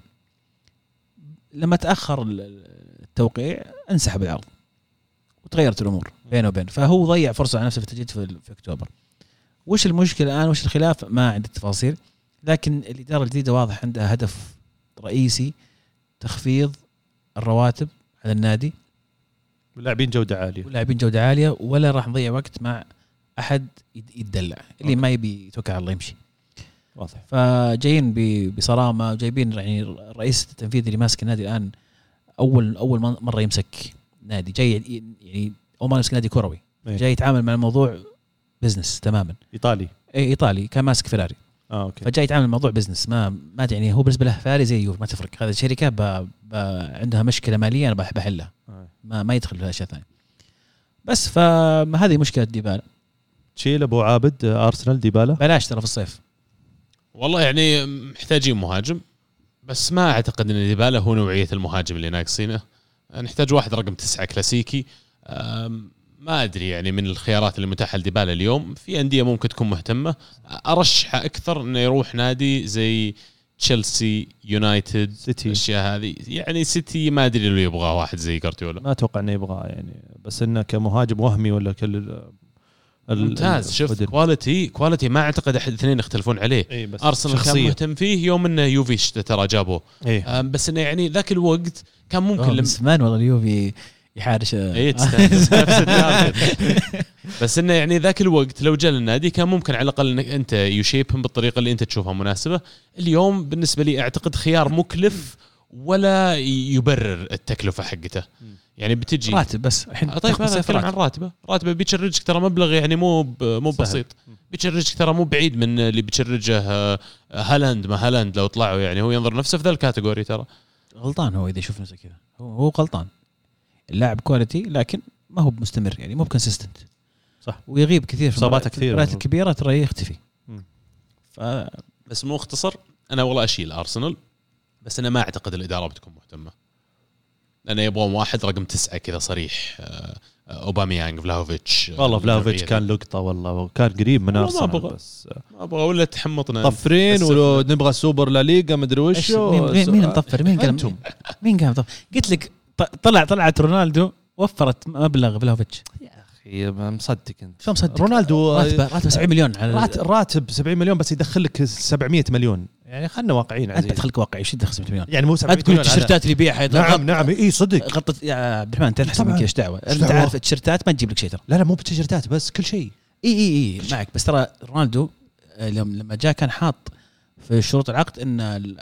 لما 1.53 1.77
تأخر 1.77 2.23
ال- 2.23 2.67
التوقيع 3.03 3.63
انسحب 3.91 4.23
العرض 4.23 4.45
وتغيرت 5.45 5.83
الأمور 5.83 6.11
بينه 6.31 6.49
وبين 6.49 6.67
فهو 6.67 7.05
ضيع 7.07 7.33
فرصة 7.33 7.59
على 7.59 7.67
نفسه 7.67 7.81
في 7.81 7.87
التجديد 7.87 8.11
في, 8.43 8.53
أكتوبر. 8.53 8.89
وش 9.67 9.87
المشكلة 9.87 10.37
الآن؟ 10.37 10.49
وش 10.49 10.65
الخلاف؟ 10.65 11.05
ما 11.05 11.31
عندي 11.33 11.49
تفاصيل 11.49 11.97
لكن 12.45 12.79
الإدارة 12.79 13.23
الجديدة 13.25 13.53
واضح 13.53 13.85
عندها 13.85 14.15
هدف 14.15 14.55
رئيسي 15.05 15.53
تخفيض 16.21 16.77
الرواتب 17.37 17.89
على 18.25 18.33
النادي. 18.33 18.73
لاعبين 19.77 20.11
جودة 20.11 20.39
عالية. 20.41 20.65
ولاعبين 20.67 20.97
جودة 20.97 21.27
عالية 21.29 21.57
ولا 21.61 21.91
راح 21.91 22.09
نضيع 22.09 22.33
وقت 22.33 22.63
مع 22.63 22.85
أحد 23.39 23.67
يتدلع 23.95 24.57
اللي 24.81 24.91
أوكي. 24.93 24.97
ما 24.97 25.11
يبي 25.11 25.47
يتوكل 25.47 25.73
على 25.73 25.81
الله 25.81 25.93
يمشي. 25.93 26.15
واضح. 26.97 27.23
فجايين 27.27 28.15
بصرامة 28.51 29.15
جايبين 29.15 29.53
يعني 29.53 29.83
الرئيس 29.83 30.49
التنفيذي 30.51 30.87
اللي 30.87 30.97
ماسك 30.99 31.23
النادي 31.23 31.43
الآن 31.43 31.71
أول 32.39 32.77
أول 32.77 33.01
مرة 33.01 33.41
يمسك 33.41 33.93
نادي. 34.27 34.53
جاي 34.53 34.73
يعني 35.21 35.53
أو 35.83 35.89
ما 35.89 35.97
يمسك 35.97 36.15
نادي 36.15 36.29
كروي. 36.29 36.59
إيه. 36.87 36.97
جاي 36.97 37.13
يتعامل 37.13 37.43
مع 37.43 37.55
الموضوع 37.55 37.99
business 38.63 39.01
تماما. 39.01 39.35
إيطالي. 39.55 39.89
اي 40.15 40.25
إيطالي 40.25 40.67
كان 40.67 40.85
ماسك 40.85 41.07
فيراري. 41.07 41.35
آه 41.71 41.83
okay. 41.83 42.05
فجاي 42.05 42.25
يتعامل 42.25 42.45
الموضوع 42.45 42.71
business 42.71 43.09
ما 43.09 43.29
ما 43.29 43.69
يعني 43.71 43.93
هو 43.93 44.03
بالنسبة 44.03 44.25
له 44.25 44.39
فيراري 44.39 44.65
زي 44.65 44.83
يوفي 44.83 45.01
ما 45.01 45.07
تفرق. 45.07 45.31
هذه 45.43 45.51
الشركة 45.51 45.89
ب... 45.89 45.97
ب... 46.43 46.55
عندها 46.95 47.23
مشكلة 47.23 47.57
مالية 47.57 47.87
أنا 47.87 47.95
بح- 47.95 48.13
بحلها. 48.13 48.53
آه. 48.69 48.87
ما 49.05 49.23
ما 49.23 49.35
يدخل 49.35 49.59
في 49.59 49.69
أشياء 49.69 49.89
ثانية. 49.89 50.07
بس 51.05 51.29
فهذه 51.29 52.17
مشكلة 52.17 52.45
ديبالا 52.45 52.83
تشيل 53.57 53.83
ابو 53.83 54.03
عابد 54.03 54.45
آه، 54.45 54.67
أرسنال 54.67 55.01
ديبالا؟ 55.01 55.35
بلاش 55.35 55.67
ترى 55.67 55.81
في 55.81 55.85
الصيف. 55.85 56.21
والله 57.15 57.41
يعني 57.41 57.87
محتاجين 57.87 58.57
مهاجم 58.57 59.01
بس 59.65 59.93
ما 59.93 60.11
أعتقد 60.11 60.51
إن 60.51 60.57
ديبالا 60.57 60.99
هو 60.99 61.15
نوعية 61.15 61.49
المهاجم 61.53 61.97
اللي 61.97 62.11
ناقصينه. 62.11 62.61
نحتاج 63.21 63.55
واحد 63.55 63.75
رقم 63.75 63.95
تسعة 63.95 64.27
كلاسيكي. 64.27 64.87
ما 66.21 66.45
أدري 66.45 66.69
يعني 66.69 66.93
من 66.93 67.07
الخيارات 67.07 67.57
اللي 67.57 67.67
متاحة 67.67 67.99
لديبالا 67.99 68.33
اليوم. 68.33 68.75
في 68.75 69.01
أندية 69.01 69.23
ممكن 69.23 69.49
تكون 69.49 69.71
مهتمة. 69.71 70.15
ارشحه 70.67 71.25
أكثر 71.25 71.61
إنه 71.61 71.79
يروح 71.79 72.15
نادي 72.15 72.67
زي 72.67 73.15
تشيلسي 73.59 74.29
يونايتد 74.45 75.13
سيتي. 75.13 75.47
الأشياء 75.47 75.97
هذه. 75.97 76.15
يعني 76.27 76.65
سيتي 76.65 77.11
ما 77.11 77.27
أدري 77.27 77.49
لو 77.49 77.57
يبغى 77.57 77.91
واحد 77.91 78.19
زي 78.19 78.39
جارديولا. 78.39 78.81
ما 78.81 78.93
أتوقع 78.93 79.21
إنه 79.21 79.33
يبغى 79.33 79.69
يعني 79.69 80.19
بس 80.25 80.43
إنه 80.43 80.63
كمهاجم 80.63 81.21
وهمي 81.21 81.51
ولا 81.51 81.73
كل 81.73 82.23
ممتاز. 83.09 83.73
شوف 83.73 83.91
الفدل. 83.91 84.07
quality 84.07 84.67
quality 84.67 85.09
ما 85.09 85.21
أعتقد 85.21 85.57
أحد 85.57 85.73
اثنين 85.73 85.99
يختلفون 85.99 86.39
عليه. 86.39 86.87
بس 86.87 87.03
أرسنال 87.03 87.43
كان 87.43 87.65
مهتم 87.65 87.95
فيه 87.95 88.27
يوم 88.27 88.47
إنه 88.47 88.63
يوفيش 88.63 89.11
ترى 89.11 89.47
جابوه. 89.47 89.83
أم، 90.07 90.51
بس 90.51 90.69
إنه 90.69 90.81
يعني 90.81 91.09
ذاك 91.09 91.33
الوقت 91.33 91.85
كان 92.11 92.23
ممكن 92.23 92.53
لم... 92.53 92.65
زمان 92.65 93.03
والله 93.03 93.17
اليوفي 93.17 93.73
يحارش. 94.17 94.55
إي. 94.55 94.93
بس 97.43 97.59
إنه 97.59 97.73
يعني 97.73 97.99
ذاك 97.99 98.21
الوقت 98.21 98.63
لو 98.63 98.75
جاء 98.75 98.93
للنادي 98.93 99.31
كان 99.31 99.49
ممكن 99.49 99.75
على 99.75 99.83
الأقل 99.83 100.09
إنك 100.11 100.29
أنت 100.29 100.53
يشيبهم 100.53 101.23
بالطريقة 101.23 101.59
اللي 101.59 101.73
أنت 101.73 101.83
تشوفها 101.85 102.13
مناسبة. 102.13 102.61
اليوم 102.99 103.45
بالنسبة 103.45 103.85
لي 103.85 104.01
أعتقد 104.01 104.35
خيار 104.35 104.69
مكلف 104.73 105.37
ولا 105.71 106.37
يبرر 106.39 107.29
التكلفة 107.33 107.83
حقته. 107.83 108.23
يعني 108.79 108.95
بتجي 108.95 109.33
راتب 109.33 109.63
بس 109.63 109.89
الحين 109.89 110.11
طيب 110.11 110.35
هذا 110.35 110.47
صيف 110.47 110.57
اتكلم 110.59 110.77
عن 110.77 110.85
راتب. 110.85 110.99
راتبه. 110.99 111.33
راتبه 111.51 111.73
بي 111.73 111.84
charge 111.84 112.17
ك 112.17 112.23
ترى 112.23 112.41
مبلغ 112.41 112.73
يعني 112.73 112.97
مو 112.97 113.23
مو. 113.41 113.71
بسيط. 113.71 114.07
بي 114.53 114.62
charge 114.62 114.90
ك 114.90 114.95
ترى 114.99 115.13
مو 115.13 115.25
بعيد 115.25 115.57
من 115.57 115.79
اللي 115.81 116.03
بي 116.03 116.15
charge 116.15 116.53
ه 116.53 116.59
آه، 116.61 116.99
هالاند. 117.33 117.87
ما 117.87 118.07
هالاند 118.09 118.39
لو 118.39 118.47
طلعوا 118.47 118.81
يعني 118.81 119.03
هو 119.03 119.11
ينظر 119.11 119.35
نفسه 119.35 119.59
في 119.59 119.65
ذا 119.65 119.71
ال 119.71 119.77
category 119.77 120.25
ترى. 120.25 120.45
غلطان 120.97 121.35
هو 121.35 121.49
إذا 121.49 121.59
يشوف 121.59 121.81
نفسه 121.81 121.97
كذا. 121.97 122.13
هو 122.41 122.53
هو 122.57 122.69
غلطان. 122.69 123.07
اللاعب 123.91 124.21
quality 124.21 124.63
لكن 124.63 125.01
ما 125.31 125.43
هو 125.43 125.51
مستمر 125.51 125.95
يعني 125.99 126.15
مو 126.15 126.25
ب 126.25 126.30
consistent 126.30 126.77
صح. 127.43 127.61
ويغيب 127.69 128.05
كثير 128.05 128.31
في 128.31 128.39
إصاباته 128.39 128.63
المباريات- 128.67 128.73
كثيرة. 128.77 128.89
المباريات 128.91 129.13
الكبيرة 129.15 129.53
ترى 129.53 129.81
يختفي. 129.83 130.15
ف 131.33 131.41
بس 132.07 132.25
مختصر 132.25 132.75
أنا 133.11 133.23
والله 133.23 133.45
أشيل 133.45 133.73
ارسنال 133.73 134.17
بس 134.87 134.99
أنا 134.99 135.11
ما 135.11 135.21
أعتقد 135.21 135.55
الإدارة 135.55 135.87
بتكون 135.87 136.13
مهتمة. 136.17 136.51
لأن 137.65 137.79
يبغون 137.79 138.13
واحد 138.13 138.45
رقم 138.45 138.65
تسعة 138.65 138.99
كذا 138.99 139.19
صريح 139.19 139.77
آه، 139.81 140.17
أوباميانج 140.49 141.21
فلاوفيتش 141.21 141.93
والله 141.99 142.19
فلافيتش 142.19 142.63
الجمعية 142.63 142.67
كان 142.81 142.87
لقطة 142.95 143.19
والله 143.19 143.53
وكان 143.53 143.91
قريب 143.91 144.23
من 144.23 144.37
والله 144.37 144.41
ما 144.41 144.65
ارسنال 144.65 144.77
أبغى. 144.77 144.95
بس 144.95 145.29
ما 145.55 145.65
أبغى 145.65 145.83
ولا 145.83 146.05
تحمطنا. 146.05 146.63
طفرين 146.63 147.23
ونبغى 147.23 147.93
سوبر 147.93 148.29
لا 148.29 148.43
ليغا 148.43 148.77
مدري 148.77 149.01
وش 149.01 149.31
مين 149.31 149.63
مين, 149.73 149.91
مين 149.91 150.07
مطفر؟ 150.09 150.43
مين 150.45 150.61
قال. 150.61 150.95
مين 151.43 151.57
قال 151.57 151.71
مطفر؟ 151.71 151.85
قلت 152.15 152.31
لك 152.31 152.53
ط- 152.77 152.83
طلع 153.03 153.25
طلعت 153.25 153.61
رونالدو 153.61 154.11
وفرت 154.37 154.89
مبلغ 154.89 155.39
فلوفيتش 155.39 155.83
يا 156.01 156.11
أخي 156.41 156.71
ما 156.71 156.91
مصدق 156.91 157.35
أنت. 157.43 157.63
شو 157.63 157.73
مصدق؟ 157.73 158.01
رونالدو 158.01 158.57
راتبه 158.57 158.85
راتبه 158.89 159.11
70 159.11 159.29
مليون 159.31 159.53
على 159.57 159.73
رات- 159.73 159.99
راتب 159.99 160.51
70 160.51 160.79
مليون 160.79 160.99
بس 160.99 161.13
يدخل 161.13 161.43
لك 161.43 161.65
700 161.65 162.25
مليون. 162.31 162.67
يعني 162.87 163.09
خلينا 163.09 163.33
واقعيين 163.33 163.71
أنت 163.71 163.79
عزيز 163.79 163.93
تخليك 163.93 164.19
واقعي 164.19 164.39
إيش 164.41 164.51
تدخل 164.51 164.75
70 164.75 164.91
مليون. 164.91 165.07
يعني 165.09 165.27
مو 165.27 165.33
لا 165.33 165.39
700 165.39 165.63
تقول 165.63 165.75
مليون 165.75 165.87
التيشيرتات 165.87 166.23
اللي 166.23 166.33
يبيعها 166.33 166.67
نعم 166.67 167.07
نعم 167.07 167.29
إي 167.29 167.51
صدق. 167.51 167.97
غطت 167.97 168.23
يا 168.23 168.35
عبد 168.35 168.73
الرحمن 168.73 168.87
انت 168.87 169.01
احسن 169.01 169.25
من 169.25 169.29
طبعاً. 169.29 169.37
كذا 169.37 169.43
إيش 169.43 169.53
دعوه 169.55 169.81
انت؟ 169.87 170.03
عارف 170.03 170.35
التيشيرتات 170.35 170.89
ما 170.89 170.93
تجيب 170.93 171.11
لك 171.11 171.19
شيء 171.19 171.31
ترى. 171.31 171.41
لا 171.49 171.57
لا 171.57 171.65
مو 171.65 171.75
بتيشيرتات 171.75 172.29
بس 172.29 172.51
كل 172.51 172.65
شيء. 172.65 172.91
إي 173.25 173.33
إي 173.33 173.49
إي 173.49 173.81
معك. 173.91 174.09
بس 174.15 174.25
ترى 174.25 174.47
رونالدو 174.65 175.09
آه، 175.57 175.69
لما 175.71 176.15
جاء 176.15 176.33
كان 176.33 176.51
حاط 176.51 176.93
في 177.49 177.63
شروط 177.63 177.91
العقد 177.91 178.19
إن 178.19 178.75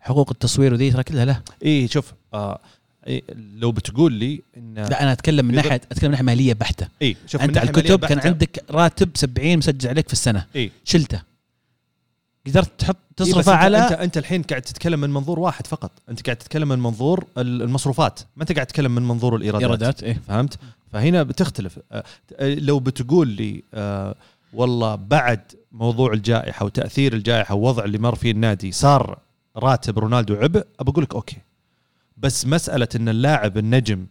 حقوق 0.00 0.30
التصوير 0.30 0.72
وذي 0.72 0.90
ترى 0.90 1.02
كلها 1.02 1.24
له. 1.24 1.40
إي 1.64 1.88
شوف 1.88 2.12
آه 2.34 2.60
إيه 3.06 3.22
لو 3.56 3.72
بتقول 3.72 4.12
لي 4.12 4.42
إن 4.56 4.74
لا 4.74 5.02
أنا 5.02 5.12
أتكلم 5.12 5.46
من 5.46 5.54
ناحيه 5.54 5.74
أتكلم 5.74 6.04
من 6.04 6.10
ناحية 6.10 6.24
مالية 6.24 6.54
بحتة. 6.54 6.88
إي 7.02 7.16
شوف 7.26 7.42
أنت 7.42 7.58
على 7.58 7.70
الكتب 7.70 8.04
كان 8.04 8.18
عندك 8.18 8.64
راتب 8.70 9.10
70 9.14 9.56
مسجل 9.56 9.88
عليك 9.88 10.06
في 10.06 10.12
السنة. 10.12 10.44
إي. 10.56 10.70
شلته. 10.84 11.22
قدرت 12.46 12.70
تحط 12.80 12.96
إيه 13.20 13.26
تصرفه 13.26 13.52
أنت- 13.52 13.56
على 13.56 13.78
انت 13.78 13.92
أنت 13.92 14.18
الحين 14.18 14.42
قاعد 14.42 14.62
تتكلم 14.62 15.00
من 15.00 15.10
منظور 15.10 15.38
واحد 15.40 15.66
فقط. 15.66 15.90
أنت 16.10 16.22
قاعد 16.26 16.36
تتكلم 16.36 16.68
من 16.68 16.78
منظور 16.78 17.24
ال- 17.38 17.62
المصروفات. 17.62 18.20
ما 18.36 18.42
أنت 18.42 18.52
قاعد 18.52 18.66
تتكلم 18.66 18.94
من 18.94 19.02
منظور 19.02 19.36
الإيرادات. 19.36 19.62
إيرادات 19.68 20.02
إيه. 20.02 20.20
فهمت؟ 20.28 20.58
فهنا 20.92 21.22
بتختلف. 21.22 21.78
آه، 21.92 22.04
آه، 22.36 22.54
لو 22.54 22.78
بتقول 22.80 23.28
لي 23.28 23.62
آه، 23.74 24.14
والله 24.52 24.94
بعد 24.94 25.40
موضوع 25.72 26.12
الجائحة 26.12 26.64
وتأثير 26.66 27.12
الجائحة 27.12 27.54
ووضع 27.54 27.84
اللي 27.84 27.98
مر 27.98 28.14
فيه 28.14 28.30
النادي 28.30 28.72
صار 28.72 29.18
راتب 29.56 29.98
رونالدو 29.98 30.34
عبء 30.34 30.66
بقول 30.80 31.04
لك 31.04 31.14
okay. 31.14 31.36
بس 32.16 32.46
مسألة 32.46 32.88
إن 32.96 33.08
اللاعب 33.08 33.58
النجم 33.58 34.06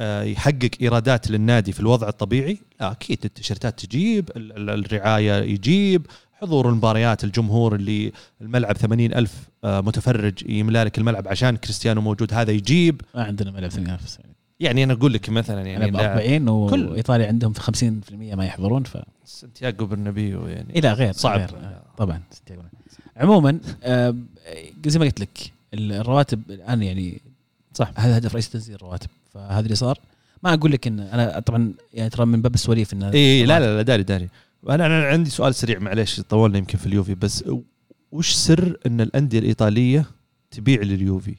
يحقق 0.00 0.70
إيرادات 0.82 1.30
للنادي 1.30 1.72
في 1.72 1.80
الوضع 1.80 2.08
الطبيعي 2.08 2.58
لا 2.80 2.92
أكيد 2.92 3.18
التيشيرتات 3.24 3.80
تجيب 3.84 4.30
ال- 4.36 4.70
ال- 4.70 4.84
الرعاية 4.84 5.42
يجيب 5.44 6.06
حضور 6.40 6.68
المباريات 6.68 7.24
الجمهور 7.24 7.74
اللي 7.74 8.12
الملعب 8.40 8.76
80 8.76 9.12
ألف 9.14 9.48
آه، 9.64 9.80
متفرج 9.80 10.50
يملا 10.50 10.84
لك 10.84 10.98
الملعب 10.98 11.28
عشان 11.28 11.56
كريستيانو 11.56 12.00
موجود 12.00 12.34
هذا 12.34 12.52
يجيب 12.52 13.00
ما 13.14 13.24
عندنا 13.24 13.50
ملعب 13.50 13.70
8000 13.70 14.18
يعني 14.60 14.84
أنا 14.84 14.92
أقول 14.92 15.12
لك 15.12 15.30
مثلا 15.30 15.62
يعني 15.66 15.90
ب 15.90 15.94
لاعب 15.96 16.18
40 16.18 16.70
كل- 16.70 16.86
وايطاليا 16.86 17.26
عندهم 17.26 17.52
في 17.52 17.60
50% 17.60 18.34
ما 18.34 18.44
يحضرون 18.46 18.82
ف 18.82 18.96
سانتياغو 19.24 19.86
برنابيو 19.86 20.46
يعني 20.46 20.78
إلى 20.78 20.92
غير 20.92 21.12
صعب. 21.12 21.38
غير. 21.40 21.50
طبعا 21.98 22.20
عموما 23.16 23.58
زي 24.86 24.98
ما 24.98 25.04
قلت 25.04 25.20
لك 25.20 25.52
الرواتب 25.74 26.42
الآن 26.50 26.82
يعني 26.82 27.20
صح. 27.74 27.90
هذا 27.96 28.16
هدف 28.18 28.32
رئيسي 28.32 28.50
تنزيل 28.50 28.74
الرواتب 28.76 29.08
فهذا 29.34 29.60
اللي 29.64 29.74
صار 29.74 29.98
ما 30.42 30.54
أقول 30.54 30.72
لك 30.72 30.86
إن 30.86 31.00
أنا 31.00 31.40
طبعا 31.40 31.72
يعني 31.94 32.10
ترى 32.10 32.26
من 32.26 32.42
باب 32.42 32.54
السواليف 32.54 32.92
إن 32.92 33.02
اي 33.02 33.14
إيه، 33.14 33.44
لا 33.44 33.60
لا 33.60 33.76
لا 33.76 33.82
داري 33.82 34.02
داري 34.02 34.28
أنا 34.68 34.86
أنا 34.86 35.06
عندي 35.06 35.30
سؤال 35.30 35.54
سريع 35.54 35.78
معليش 35.78 36.20
طولنا 36.20 36.58
يمكن 36.58 36.78
في 36.78 36.86
اليوفي 36.86 37.14
بس 37.14 37.44
وش 38.12 38.32
سر 38.32 38.78
إن 38.86 39.00
الأندية 39.00 39.38
الإيطالية 39.38 40.04
تبيع 40.50 40.82
لليوفي؟ 40.82 41.34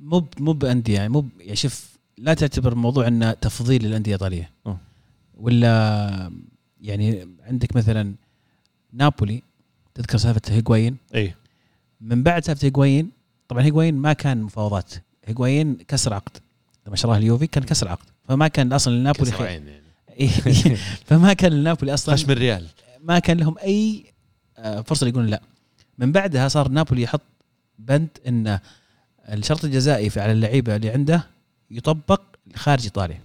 مو 0.00 0.26
مو 0.38 0.52
بأندية 0.52 0.94
يعني 0.94 1.08
مو 1.08 1.26
يعني 1.40 1.56
شوف 1.56 1.98
لا 2.18 2.34
تعتبر 2.34 2.72
الموضوع 2.72 3.06
إنه 3.08 3.32
تفضيل 3.32 3.82
للأندية 3.82 4.14
الإيطالية 4.14 4.50
أه. 4.66 4.78
ولا 5.34 6.32
يعني 6.80 7.28
عندك 7.40 7.76
مثلا 7.76 8.14
نابولي 8.92 9.42
تذكر 9.94 10.18
سالفة 10.18 10.40
هيغوايين 10.48 10.96
إي 11.14 11.34
من 12.00 12.22
بعد 12.22 12.44
سالفة 12.44 12.66
هيغوايين 12.66 13.10
طبعا 13.48 13.62
هيغوايين 13.62 13.94
ما 13.94 14.12
كان 14.12 14.42
مفاوضات 14.42 14.94
هيغوايين 15.24 15.74
كسر 15.74 16.14
عقد 16.14 16.36
لما 16.86 16.96
شراه 16.96 17.16
اليوفي 17.16 17.46
كان 17.46 17.64
كسر 17.64 17.88
عقد 17.88 18.06
فما 18.28 18.48
كان 18.48 18.72
أصلا 18.72 18.94
لنابولي 18.94 19.30
كسر. 19.30 19.44
عين 19.46 19.68
يعني. 19.68 19.81
إيه. 20.20 20.30
فما 21.06 21.32
كان 21.32 21.52
لنابولي 21.52 21.94
أصلا 21.94 22.14
خشم 22.14 22.30
الريال. 22.30 22.66
ما 23.00 23.18
كان 23.18 23.36
لهم 23.36 23.58
أي 23.58 24.04
آه، 24.58 24.80
فرصة 24.80 25.06
يقولون 25.06 25.30
لا. 25.30 25.42
من 25.98 26.12
بعدها 26.12 26.48
صار 26.48 26.68
نابولي 26.68 27.02
يحط 27.02 27.20
بند 27.78 28.08
إن 28.28 28.58
الشرط 29.28 29.64
الجزائي 29.64 30.10
في 30.10 30.20
على 30.20 30.32
اللعيبة 30.32 30.76
اللي 30.76 30.90
عنده 30.90 31.26
يطبق 31.70 32.22
خارج 32.54 32.84
إيطاليا. 32.84 33.20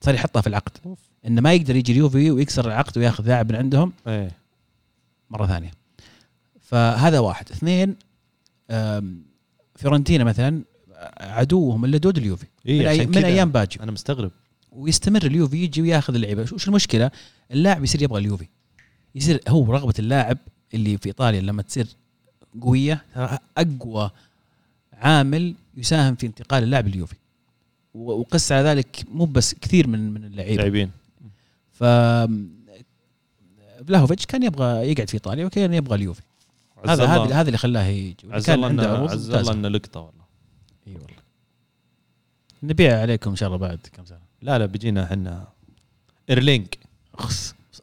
صار 0.00 0.14
يحطها 0.14 0.40
في 0.40 0.46
العقد. 0.46 0.96
انه 1.26 1.40
ما 1.40 1.52
يقدر 1.52 1.76
يجي 1.76 1.92
اليوفي 1.92 2.30
ويكسر 2.30 2.66
العقد 2.66 2.98
وياخذ 2.98 3.28
لاعب 3.28 3.52
من 3.52 3.58
عندهم 3.58 3.92
إيه. 4.06 4.30
مرة 5.30 5.46
ثانية. 5.46 5.70
فهذا 6.60 7.18
واحد. 7.18 7.50
اثنين 7.50 7.96
فيورنتينا 9.76 10.24
مثلا 10.24 10.62
عدوهم 11.20 11.84
اللدود 11.84 12.18
اليوفي. 12.18 12.46
إيه 12.66 12.80
من, 12.80 12.86
أي 12.86 13.06
من 13.06 13.24
أيام 13.24 13.50
باجيو 13.50 13.82
أنا 13.82 13.92
مستغرب. 13.92 14.30
ويستمر 14.72 15.22
اليوفي 15.22 15.64
يجي 15.64 15.82
وياخذ 15.82 16.14
اللعيبة. 16.14 16.42
وش 16.52 16.68
المشكلة؟ 16.68 17.10
اللاعب 17.50 17.84
يصير 17.84 18.02
يبغى 18.02 18.20
اليوفي. 18.20 18.46
يصير 19.14 19.40
هو 19.48 19.72
رغبة 19.72 19.94
اللاعب 19.98 20.38
اللي 20.74 20.98
في 20.98 21.06
إيطاليا 21.06 21.40
لما 21.40 21.62
تصير 21.62 21.86
قوية 22.60 23.04
ترى 23.14 23.38
أقوى 23.58 24.10
عامل 24.92 25.54
يساهم 25.76 26.14
في 26.14 26.26
انتقال 26.26 26.62
اللاعب 26.62 26.86
اليوفي. 26.86 27.16
وقس 27.94 28.52
على 28.52 28.68
ذلك 28.68 29.04
مو 29.12 29.24
بس 29.24 29.54
كثير 29.54 29.86
من 29.86 30.14
من 30.14 30.24
اللعيبة. 30.24 30.62
لاعبين. 30.62 30.90
ف 31.72 31.84
فلاهوفيتش 33.86 34.26
كان 34.26 34.42
يبغى 34.42 34.90
يقعد 34.90 35.08
في 35.08 35.14
إيطاليا 35.14 35.46
وكان 35.46 35.74
يبغى 35.74 35.94
اليوفي. 35.94 36.22
هذا 36.88 37.06
هذا 37.06 37.34
هذا 37.34 37.46
اللي 37.46 37.58
خلاه 37.58 37.86
يجي. 37.86 38.16
عز 38.30 38.46
كان 38.46 38.64
عنده 38.64 38.90
عز. 38.90 39.30
الله 39.30 39.52
إنه 39.52 39.68
لقطة 39.68 40.00
والله. 40.00 40.24
إي 40.86 40.92
والله. 40.92 41.20
نبيع 42.62 43.00
عليكم 43.00 43.30
ان 43.30 43.36
شاء 43.36 43.46
الله 43.46 43.58
بعد 43.58 43.78
كم 43.92 44.04
سنة. 44.04 44.29
لا 44.42 44.58
لا 44.58 44.66
بيجينا 44.66 45.04
إحنا 45.04 45.44
ايرلينج. 46.30 46.66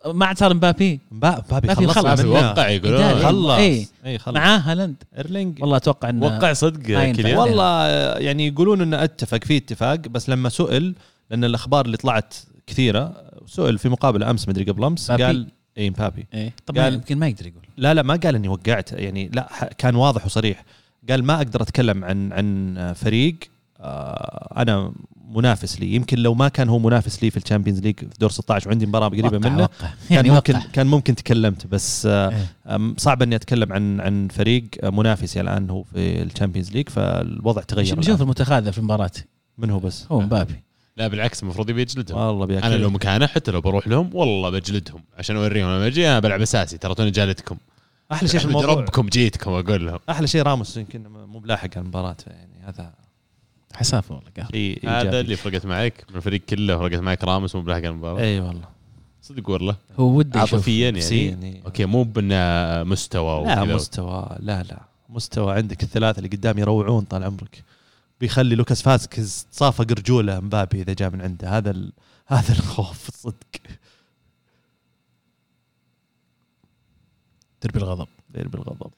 ما 0.06 0.26
عاد 0.26 0.38
صار 0.38 0.54
مبابي 0.54 1.00
مبابي 1.12 1.42
مبابي 1.52 1.68
خلص 1.88 1.98
خلص. 1.98 2.22
في 2.22 2.28
منه. 2.28 2.34
وقع 2.50 2.70
يقولون. 2.70 3.20
خلص. 3.20 3.60
إي 4.06 4.18
خلص 4.18 4.36
معاه 4.36 4.58
هالاند 4.58 4.96
ايرلينج 5.18 5.62
والله 5.62 5.78
أتوقع 5.78 6.10
إنه 6.10 6.26
وقع 6.26 6.54
صدق. 6.54 6.82
كيليان 6.82 7.38
والله. 7.38 7.88
يعني 8.18 8.48
يقولون 8.48 8.82
إنه 8.82 9.04
أتفق 9.04 9.44
في 9.44 9.58
اتفاق 9.58 9.96
بس 9.96 10.30
لما 10.30 10.50
سئل 10.50 10.96
لأن 11.30 11.44
الأخبار 11.44 11.86
اللي 11.86 11.98
طلعت 11.98 12.36
كثيرة 12.68 13.14
سئل 13.48 13.78
في 13.78 13.90
مقابله 13.90 14.30
أمس 14.30 14.50
مدري 14.50 14.64
قبل 14.64 14.84
أمس 14.84 15.12
مبابي. 15.12 15.24
قال 15.24 15.48
إي 15.78 15.90
مبابي 15.90 16.26
إيه 16.34 16.54
طبعا 16.66 16.84
قال- 16.84 16.94
يمكن 16.94 17.18
ما 17.18 17.28
يقدر 17.28 17.48
يقول 17.48 17.64
لا 17.78 17.94
لا 17.94 18.02
ما 18.02 18.16
قال 18.16 18.36
إني 18.36 18.48
وقعت 18.48 18.92
يعني 18.92 19.30
لا 19.34 19.70
كان 19.78 19.96
واضح 19.96 20.26
وصريح 20.26 20.64
قال 21.10 21.24
ما 21.24 21.36
أقدر 21.36 21.62
أتكلم 21.62 22.04
عن 22.06 22.34
عن 22.34 22.94
فريق 22.96 23.36
آه، 23.80 24.54
أنا 24.62 24.92
منافس 25.36 25.80
لي. 25.80 25.96
يمكن 25.96 26.18
لو 26.18 26.34
ما 26.34 26.48
كان 26.48 26.70
هو 26.70 26.80
منافس 26.80 27.24
لي 27.24 27.30
في 27.30 27.38
ال 27.38 27.42
Champions 27.42 27.80
League 27.80 28.00
في 28.00 28.08
دور 28.20 28.30
16 28.30 28.68
وعندي 28.68 28.86
مباراة 28.86 29.08
قريبة 29.08 29.28
وقع 29.28 29.50
منه. 29.50 29.64
وقع. 29.64 29.70
كان 29.80 29.90
يعني 30.10 30.30
ممكن 30.30 30.56
وقع. 30.56 30.66
كان 30.74 30.88
ممكن 30.88 31.16
تكلمت 31.16 31.68
بس 31.68 32.06
آه، 32.06 32.34
إيه. 32.70 32.94
صعب 32.98 33.22
إني 33.22 33.36
أتكلم 33.36 33.74
عن 33.74 34.02
عن 34.02 34.28
فريق 34.32 34.68
منافسي 34.84 35.42
الآن 35.42 35.70
هو 35.70 35.84
في 35.84 36.22
ال 36.24 36.29
Champions 36.29 36.72
League 36.72 36.90
فالوضع 36.90 37.62
تغير 37.62 38.00
نشوف 38.00 38.10
الآن. 38.16 38.22
المتخاذل 38.22 38.74
في 38.74 38.78
المباراة؟ 38.80 39.12
من 39.58 39.70
هو 39.70 39.80
بس؟ 39.80 40.06
هو 40.12 40.22
مبابي. 40.22 40.64
لا 40.98 41.08
بالعكس 41.08 41.44
المفروض 41.44 41.70
يبي 41.70 41.82
يجلدهم. 41.82 42.18
والله 42.20 42.46
بياكل. 42.46 42.66
أنا 42.68 42.76
لو 42.76 42.90
مكانه 42.90 43.28
حتى 43.28 43.52
لو 43.52 43.62
بروح 43.62 43.88
لهم 43.88 44.10
والله 44.14 44.50
بجلدهم. 44.50 45.04
عشان 45.18 45.36
أوريهم 45.36 45.68
لما 45.68 45.88
أجي 45.88 46.08
أنا 46.08 46.20
بلعب 46.20 46.42
أساسي 46.42 46.78
ترى 46.78 46.96
توني 46.96 47.12
جالدكم. 47.12 47.58
أحلى 48.12 48.30
شيء 48.30 48.40
في 48.40 48.46
احمد 48.48 48.56
الموضوع. 48.62 48.82
ربكم 48.82 49.08
جيتكم 49.08 49.52
أقول 49.52 49.86
لهم. 49.86 50.00
أحلى 50.10 50.28
شيء 50.28 50.42
راموس 50.42 50.78
يمكن 50.78 51.04
مو 51.08 51.40
بلاحق 51.40 51.70
على 51.76 51.82
المباراة 51.84 52.16
يعني 52.28 52.62
هذا 52.68 52.94
حسافه 53.76 54.16
والله 54.16 54.30
قهر 54.38 54.48
شيء 54.52 54.90
هذا 54.90 55.20
اللي 55.20 55.36
فرقت 55.36 55.66
معك. 55.66 56.06
من 56.10 56.16
الفريق 56.16 56.42
كله 56.42 56.78
فرقت 56.78 57.00
معك 57.02 57.24
راموس 57.24 57.56
مو 57.56 57.62
بلاحق 57.62 57.84
المباراة. 57.84 58.22
إي 58.22 58.40
والله. 58.40 58.68
صدق 59.22 59.50
والله. 59.50 59.76
هو 60.00 60.22
يشوف. 60.22 60.38
عاطفيا 60.38 60.90
يعني؟ 60.90 61.02
إيه. 61.12 61.62
okay 61.66 61.86
مو 61.86 62.04
بإنه 62.04 62.84
مستوى 62.84 63.44
لا. 63.46 63.64
مستوى 63.64 64.38
لا 64.40 64.64
لا. 64.64 64.82
مستوى 65.10 65.54
عندك 65.56 65.84
الثلاثة 65.84 66.18
اللي 66.18 66.30
قدام 66.30 66.58
يروعون 66.60 67.04
طال 67.04 67.24
عمرك. 67.24 67.64
بيخلي 68.22 68.56
لوكاس 68.56 68.82
فاسكيز 68.82 69.48
تصافق 69.52 69.92
رجوله 69.92 70.40
مبابي 70.40 70.82
إذا 70.82 70.94
جاء 70.94 71.10
من 71.10 71.22
عنده. 71.22 71.58
هذا 71.58 71.72
ال... 71.72 71.92
هذا 72.28 72.54
الخوف 72.54 73.10
صدق. 73.24 73.62
ديربي 77.64 77.78
الغضب. 77.78 78.08
ديربي 78.30 78.48
الغضب 78.48 78.92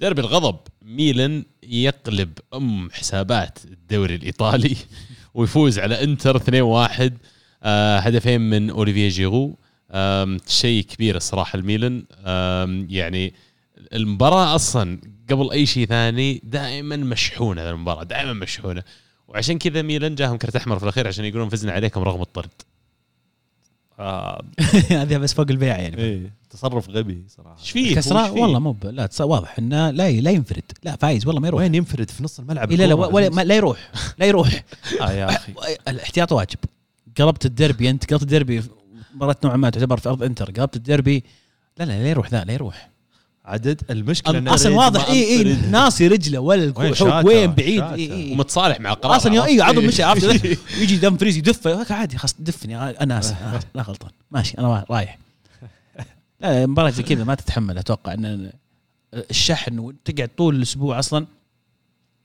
ديربي 0.00 0.20
الغضب. 0.20 0.56
ميلان 0.82 1.44
يقلب 1.62 2.38
أم 2.54 2.90
حسابات 2.90 3.58
الدوري 3.64 4.14
الإيطالي 4.14 4.76
ويفوز 5.34 5.78
على 5.78 6.04
إنتر 6.04 6.38
2-1 6.38 7.12
آه 7.62 7.98
هدفين 7.98 8.40
من 8.40 8.70
اوليفيه 8.70 9.08
جيرو. 9.08 9.58
شيء 10.46 10.82
كبير 10.82 11.16
الصراحة 11.16 11.56
الميلان 11.56 12.04
يعني 12.90 13.34
المباراة 13.92 14.54
أصلا 14.54 15.00
قبل 15.30 15.50
أي 15.50 15.66
شيء 15.66 15.86
ثاني 15.86 16.40
دائما 16.44 16.96
مشحونة 16.96 17.70
المباراة 17.70 18.04
دائما 18.04 18.32
مشحونة. 18.32 18.82
وعشان 19.28 19.58
كذا 19.58 19.82
ميلان 19.82 20.14
جاهم 20.14 20.36
كرت 20.36 20.56
أحمر 20.56 20.78
في 20.78 20.82
الأخير 20.82 21.06
عشان 21.06 21.24
يقولون 21.24 21.48
فزنا 21.48 21.72
عليكم 21.72 22.02
رغم 22.02 22.22
الطرد. 22.22 22.62
آه 23.98 24.44
هذا 24.90 25.18
بس 25.18 25.34
فوق 25.34 25.46
البيع 25.50 25.76
يعني. 25.78 25.98
إيه 25.98 26.32
تصرف 26.50 26.90
غبي 26.90 27.24
صراحة. 27.28 27.60
إيش 27.60 27.70
فيه؟ 27.70 27.94
كسرة 27.96 28.32
فيه؟ 28.32 28.40
والله 28.40 28.58
مو 28.58 28.76
لا 28.84 29.08
واضح 29.20 29.58
إنه 29.58 29.90
لا 29.90 30.10
لا 30.10 30.30
ينفرد. 30.30 30.72
لا 30.82 30.96
فايز 30.96 31.26
والله 31.26 31.40
ما 31.40 31.48
يروح. 31.48 31.60
وين 31.60 31.74
ينفرد؟ 31.74 32.10
في 32.10 32.24
نص 32.24 32.38
الملعب 32.38 32.70
إيه 32.70 32.76
لا 32.76 32.84
لا؟ 32.84 32.94
ولا 32.94 33.28
ما 33.28 33.42
لا 33.42 33.54
يروح. 33.54 33.90
لا 34.18 34.26
يروح. 34.26 34.48
آه 35.02 35.12
يا 35.12 35.30
أخي. 35.30 35.52
الاحتياط 35.88 36.32
واجب. 36.32 36.58
قلبت 37.18 37.46
الديربي 37.46 37.90
أنت 37.90 38.10
قلبت 38.10 38.22
الديربي 38.22 38.62
مباراة 39.14 39.36
نوعا 39.44 39.56
ما 39.56 39.70
تعتبر 39.70 39.96
في 39.96 40.08
أرض 40.08 40.22
إنتر. 40.22 40.50
قلبت 40.50 40.76
الديربي 40.76 41.24
لا 41.78 41.84
لا 41.84 42.02
لا 42.02 42.10
يروح 42.10 42.30
ذا 42.30 42.44
لا 42.44 42.52
يروح. 42.52 42.90
عدد 43.46 43.82
المشكلة 43.90 44.38
إن 44.38 44.48
أصلا 44.48 44.74
واضح. 44.74 45.08
اي 45.08 45.24
اي 45.24 45.40
أنفرد. 45.42 45.70
ناصي 45.70 46.08
رجله 46.08 46.38
ولا 46.38 46.94
شاته؟ 46.94 47.26
وين 47.26 47.52
بعيد. 47.52 47.82
اي 47.82 48.12
اي 48.12 48.32
ومتصالح 48.32 48.80
مع 48.80 48.92
القرار 48.92 49.16
أصلا؟ 49.16 49.44
اي 49.46 49.60
عضو 49.60 49.80
إيه. 49.80 49.86
مشي 49.86 50.02
عرفت 50.02 50.58
يجي 50.80 50.96
دمفريز 50.96 51.36
يدفه 51.36 51.94
عادي 51.94 52.18
خلاص 52.18 52.34
دفني. 52.38 52.76
أنا 52.76 53.18
آسف 53.18 53.36
لا 53.74 53.82
غلطان. 53.82 54.10
ماشي 54.30 54.58
أنا 54.58 54.84
رايح 54.90 55.18
لا 56.40 56.66
مباراة 56.66 56.90
زي 56.90 57.02
كذا 57.02 57.24
ما 57.24 57.34
تتحمل 57.34 57.78
أتوقع 57.78 58.14
إن 58.14 58.50
الشحن 59.14 59.78
وتقعد 59.78 60.30
طول 60.36 60.56
الأسبوع 60.56 60.98
أصلا. 60.98 61.26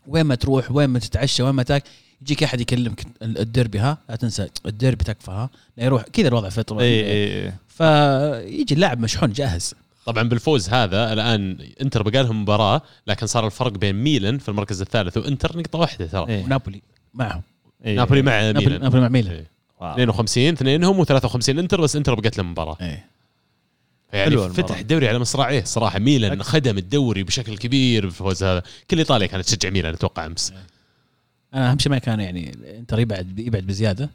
وين 0.08 0.26
ما 0.26 0.36
تروح 0.36 0.72
وين 0.72 0.90
ما 0.90 1.00
تتعشى 1.00 1.44
وين 1.44 1.56
ما 1.56 1.64
تاكل 1.64 1.84
يجيك 2.22 2.44
أحد 2.44 2.62
يكلمك 2.62 3.06
الديربي 3.22 3.80
ها؟ 3.80 3.98
لا 4.10 4.16
تنسى 4.16 4.50
الديربي 4.66 5.04
تكفى 5.04 5.32
ها؟ 5.32 5.50
لا 5.78 5.84
يروح 5.84 6.04
كذا 6.04 6.28
الوضع 6.28 6.50
فتره 6.50 6.80
اي 6.80 7.06
اي 7.06 7.46
اي 7.46 7.54
فيجي 7.68 8.74
اللاعب 8.74 9.00
مشحون 9.00 9.32
جاهز. 9.32 9.74
طبعا 10.06 10.24
بالفوز 10.24 10.70
هذا 10.70 11.14
الآن 11.14 11.58
إنتر 11.82 12.04
بقى 12.04 12.24
لهم 12.24 12.42
مباراة 12.42 12.82
لكن 13.08 13.26
صار 13.28 13.46
الفرق 13.46 13.72
بين 13.72 13.96
ميلان 13.96 14.38
في 14.38 14.50
المركز 14.50 14.82
الثالث 14.82 15.18
وإنتر 15.18 15.58
نقطة 15.58 15.80
واحدة 15.80 16.06
ترى 16.06 16.28
إيه. 16.30 16.44
ونابولي 16.44 16.82
معهم 17.14 17.42
إيه. 17.86 17.96
نابولي 17.96 18.22
مع 18.22 18.42
نابولي 18.42 18.66
ميلان 18.66 18.82
نابولي 18.82 19.02
مع 19.02 19.08
ميلان 19.08 19.34
إيه. 19.34 19.52
wow. 19.80 19.94
52 19.94 20.54
اثنينهم 20.54 21.06
و53 21.06 21.50
إنتر 21.50 21.82
بس 21.82 21.96
إنتر 21.96 22.16
بقت 22.16 22.38
لهم 22.38 22.52
مباراة 22.52 22.78
إيه 22.82 23.12
يعني. 24.14 24.50
فتح 24.50 24.80
الدوري 24.80 25.08
على 25.08 25.20
مصراعيه 25.20 25.64
صراحة 25.64 26.00
ميلان. 26.00 26.44
خدم 26.44 26.78
الدوري 26.78 27.24
بشكل 27.24 27.58
كبير 27.58 28.06
بالفوز 28.06 28.44
هذا 28.44 28.64
كل 28.92 28.98
إيطاليا 28.98 29.28
كانت 29.28 29.46
تشجع 29.46 29.70
ميلان 29.70 29.94
أتوقع 29.94 30.26
أمس 30.26 30.54
أنا 31.54 31.72
أهم 31.72 31.80
شيء 31.80 31.92
ما 31.92 31.98
كان 31.98 32.20
يعني 32.20 32.56
إنتر 32.80 33.00
يبعد 33.00 33.40
يبعد 33.40 33.64
بزيادة 33.64 34.10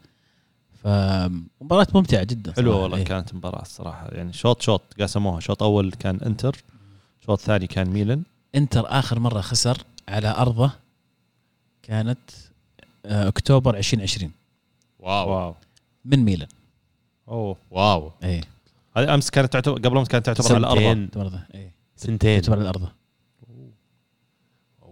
فمباراة 0.87 1.87
ممتعة 1.95 2.23
جدا 2.23 2.53
حلوة 2.53 2.71
صراحة. 2.71 2.83
والله 2.83 2.97
إيه. 2.97 3.03
كانت 3.03 3.31
المباراه 3.31 3.61
الصراحه 3.61 4.07
يعني 4.07 4.33
شوط 4.33 4.61
شوط 4.61 4.81
قسموها. 4.99 5.39
شوط 5.39 5.63
أول 5.63 5.91
كان 5.91 6.19
إنتر 6.25 6.55
شوط 7.25 7.39
ثاني 7.39 7.67
كان 7.67 7.89
ميلان. 7.89 8.23
إنتر 8.55 8.83
آخر 8.87 9.19
مرة 9.19 9.41
خسر 9.41 9.77
على 10.07 10.27
أرضه 10.27 10.71
كانت 11.83 12.19
آه، 13.05 13.27
أكتوبر 13.27 13.77
2020 13.77 14.31
واو. 14.99 15.29
واو. 15.29 15.55
من 16.05 16.19
ميلان. 16.19 16.47
أوه 17.27 17.57
واو. 17.71 18.11
اي 18.23 18.41
هذه 18.97 19.13
أمس 19.13 19.29
كانت 19.29 19.53
تعتبر 19.53 19.75
قبل 19.75 19.97
أمس 19.97 20.07
كانت 20.07 20.25
تعتبر 20.25 20.55
على 20.55 20.57
الأرض. 20.57 20.77
سنتين 20.79 21.11
تعتبر 21.11 21.39
اي 21.55 21.71
سنتين. 21.95 22.41
تعتبر 22.41 22.55
على 22.55 22.61
الأرض. 22.69 22.89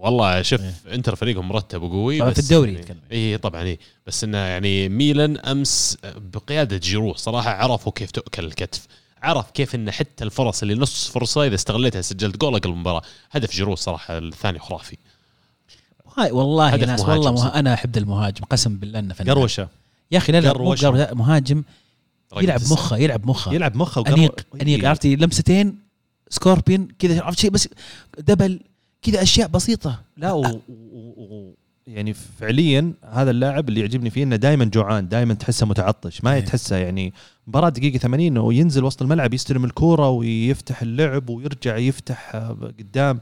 والله 0.06 0.42
شوف 0.42 0.62
انتر 0.94 1.16
فريقهم 1.16 1.48
مرتب 1.48 1.82
وقوي 1.82 2.20
طبعاً 2.20 2.30
بس 2.30 2.36
في 2.36 2.42
الدوري 2.42 2.74
يعني. 2.74 3.00
اي 3.12 3.38
طبعا 3.38 3.62
اي 3.64 3.80
بس 4.08 4.24
إنه 4.24 4.38
يعني 4.38 4.90
ميلان 4.90 5.38
أمس 5.38 5.98
بقيادة 6.34 6.78
جيرو 6.78 7.14
صراحة 7.14 7.50
عرفوا 7.52 7.92
كيف 7.92 8.12
تؤكل 8.12 8.46
الكتف. 8.46 8.88
عرف 9.22 9.52
كيف 9.52 9.76
إن 9.76 9.92
حتى 9.92 10.24
الفرص 10.24 10.62
اللي 10.62 10.76
نص 10.76 11.08
فرصة 11.08 11.46
إذا 11.48 11.56
استغلتها 11.56 12.02
سجلت 12.02 12.38
جول 12.38 12.60
قبل 12.60 12.70
المباراه 12.70 13.02
هدف 13.32 13.52
جيرو 13.52 13.76
صراحة 13.76 14.18
الثاني 14.18 14.60
خرافي. 14.60 14.98
هاي 16.18 16.32
والله 16.32 16.76
ناس 16.76 17.02
والله. 17.02 17.32
مه... 17.32 17.48
أنا 17.48 17.74
أحب 17.74 17.98
المهاجم 17.98 18.44
قسم 18.46 18.78
بالله 18.78 19.00
إنه 19.00 19.14
فنان. 19.14 19.36
قروشة. 19.36 19.68
يا 20.12 20.18
أخي 20.18 20.32
لا 20.32 20.40
لا 20.42 21.14
مهاجم 21.14 21.64
يلعب. 22.38 22.62
مخه 22.72 22.98
يلعب 22.98 23.28
مخه. 23.28 23.54
يلعب 23.54 23.76
مخه 23.76 24.02
وقرو- 24.02 24.14
أنيق 24.14 24.46
إيه. 24.56 24.62
انيق 24.62 24.90
عرفتي؟ 24.90 25.16
لمستين 25.16 25.80
سكوربيون 26.30 26.88
كذا 27.00 27.22
عرفت 27.22 27.40
شيء؟ 27.40 27.50
بس 27.50 27.70
دبل 28.20 28.60
كذا 29.02 29.22
أشياء 29.22 29.48
بسيطة 29.48 30.02
لا 30.18 30.32
و... 30.32 30.42
و... 30.42 30.62
و... 31.18 31.56
يعني 31.88 32.14
فعليا 32.14 32.94
هذا 33.04 33.32
اللاعب 33.32 33.70
اللي 33.70 33.80
يعجبني 33.80 34.10
فيه 34.10 34.24
إنه 34.24 34.36
دائما 34.36 34.66
جوعان 34.66 35.08
دائما 35.08 35.34
تحسه 35.34 35.66
متعطش 35.66 36.24
ما 36.24 36.34
إيه. 36.34 36.40
تحسه 36.40 36.76
يعني 36.76 37.14
مباراة 37.48 37.70
دقيقة 37.70 37.98
80 37.98 38.38
وينزل 38.38 38.84
وسط 38.84 39.02
الملعب 39.02 39.34
يستلم 39.34 39.66
الكورة 39.66 40.10
ويفتح 40.10 40.82
اللعب 40.82 41.30
ويرجع 41.30 41.78
يفتح 41.78 42.36
آه، 42.36 42.74
قدام 42.80 43.20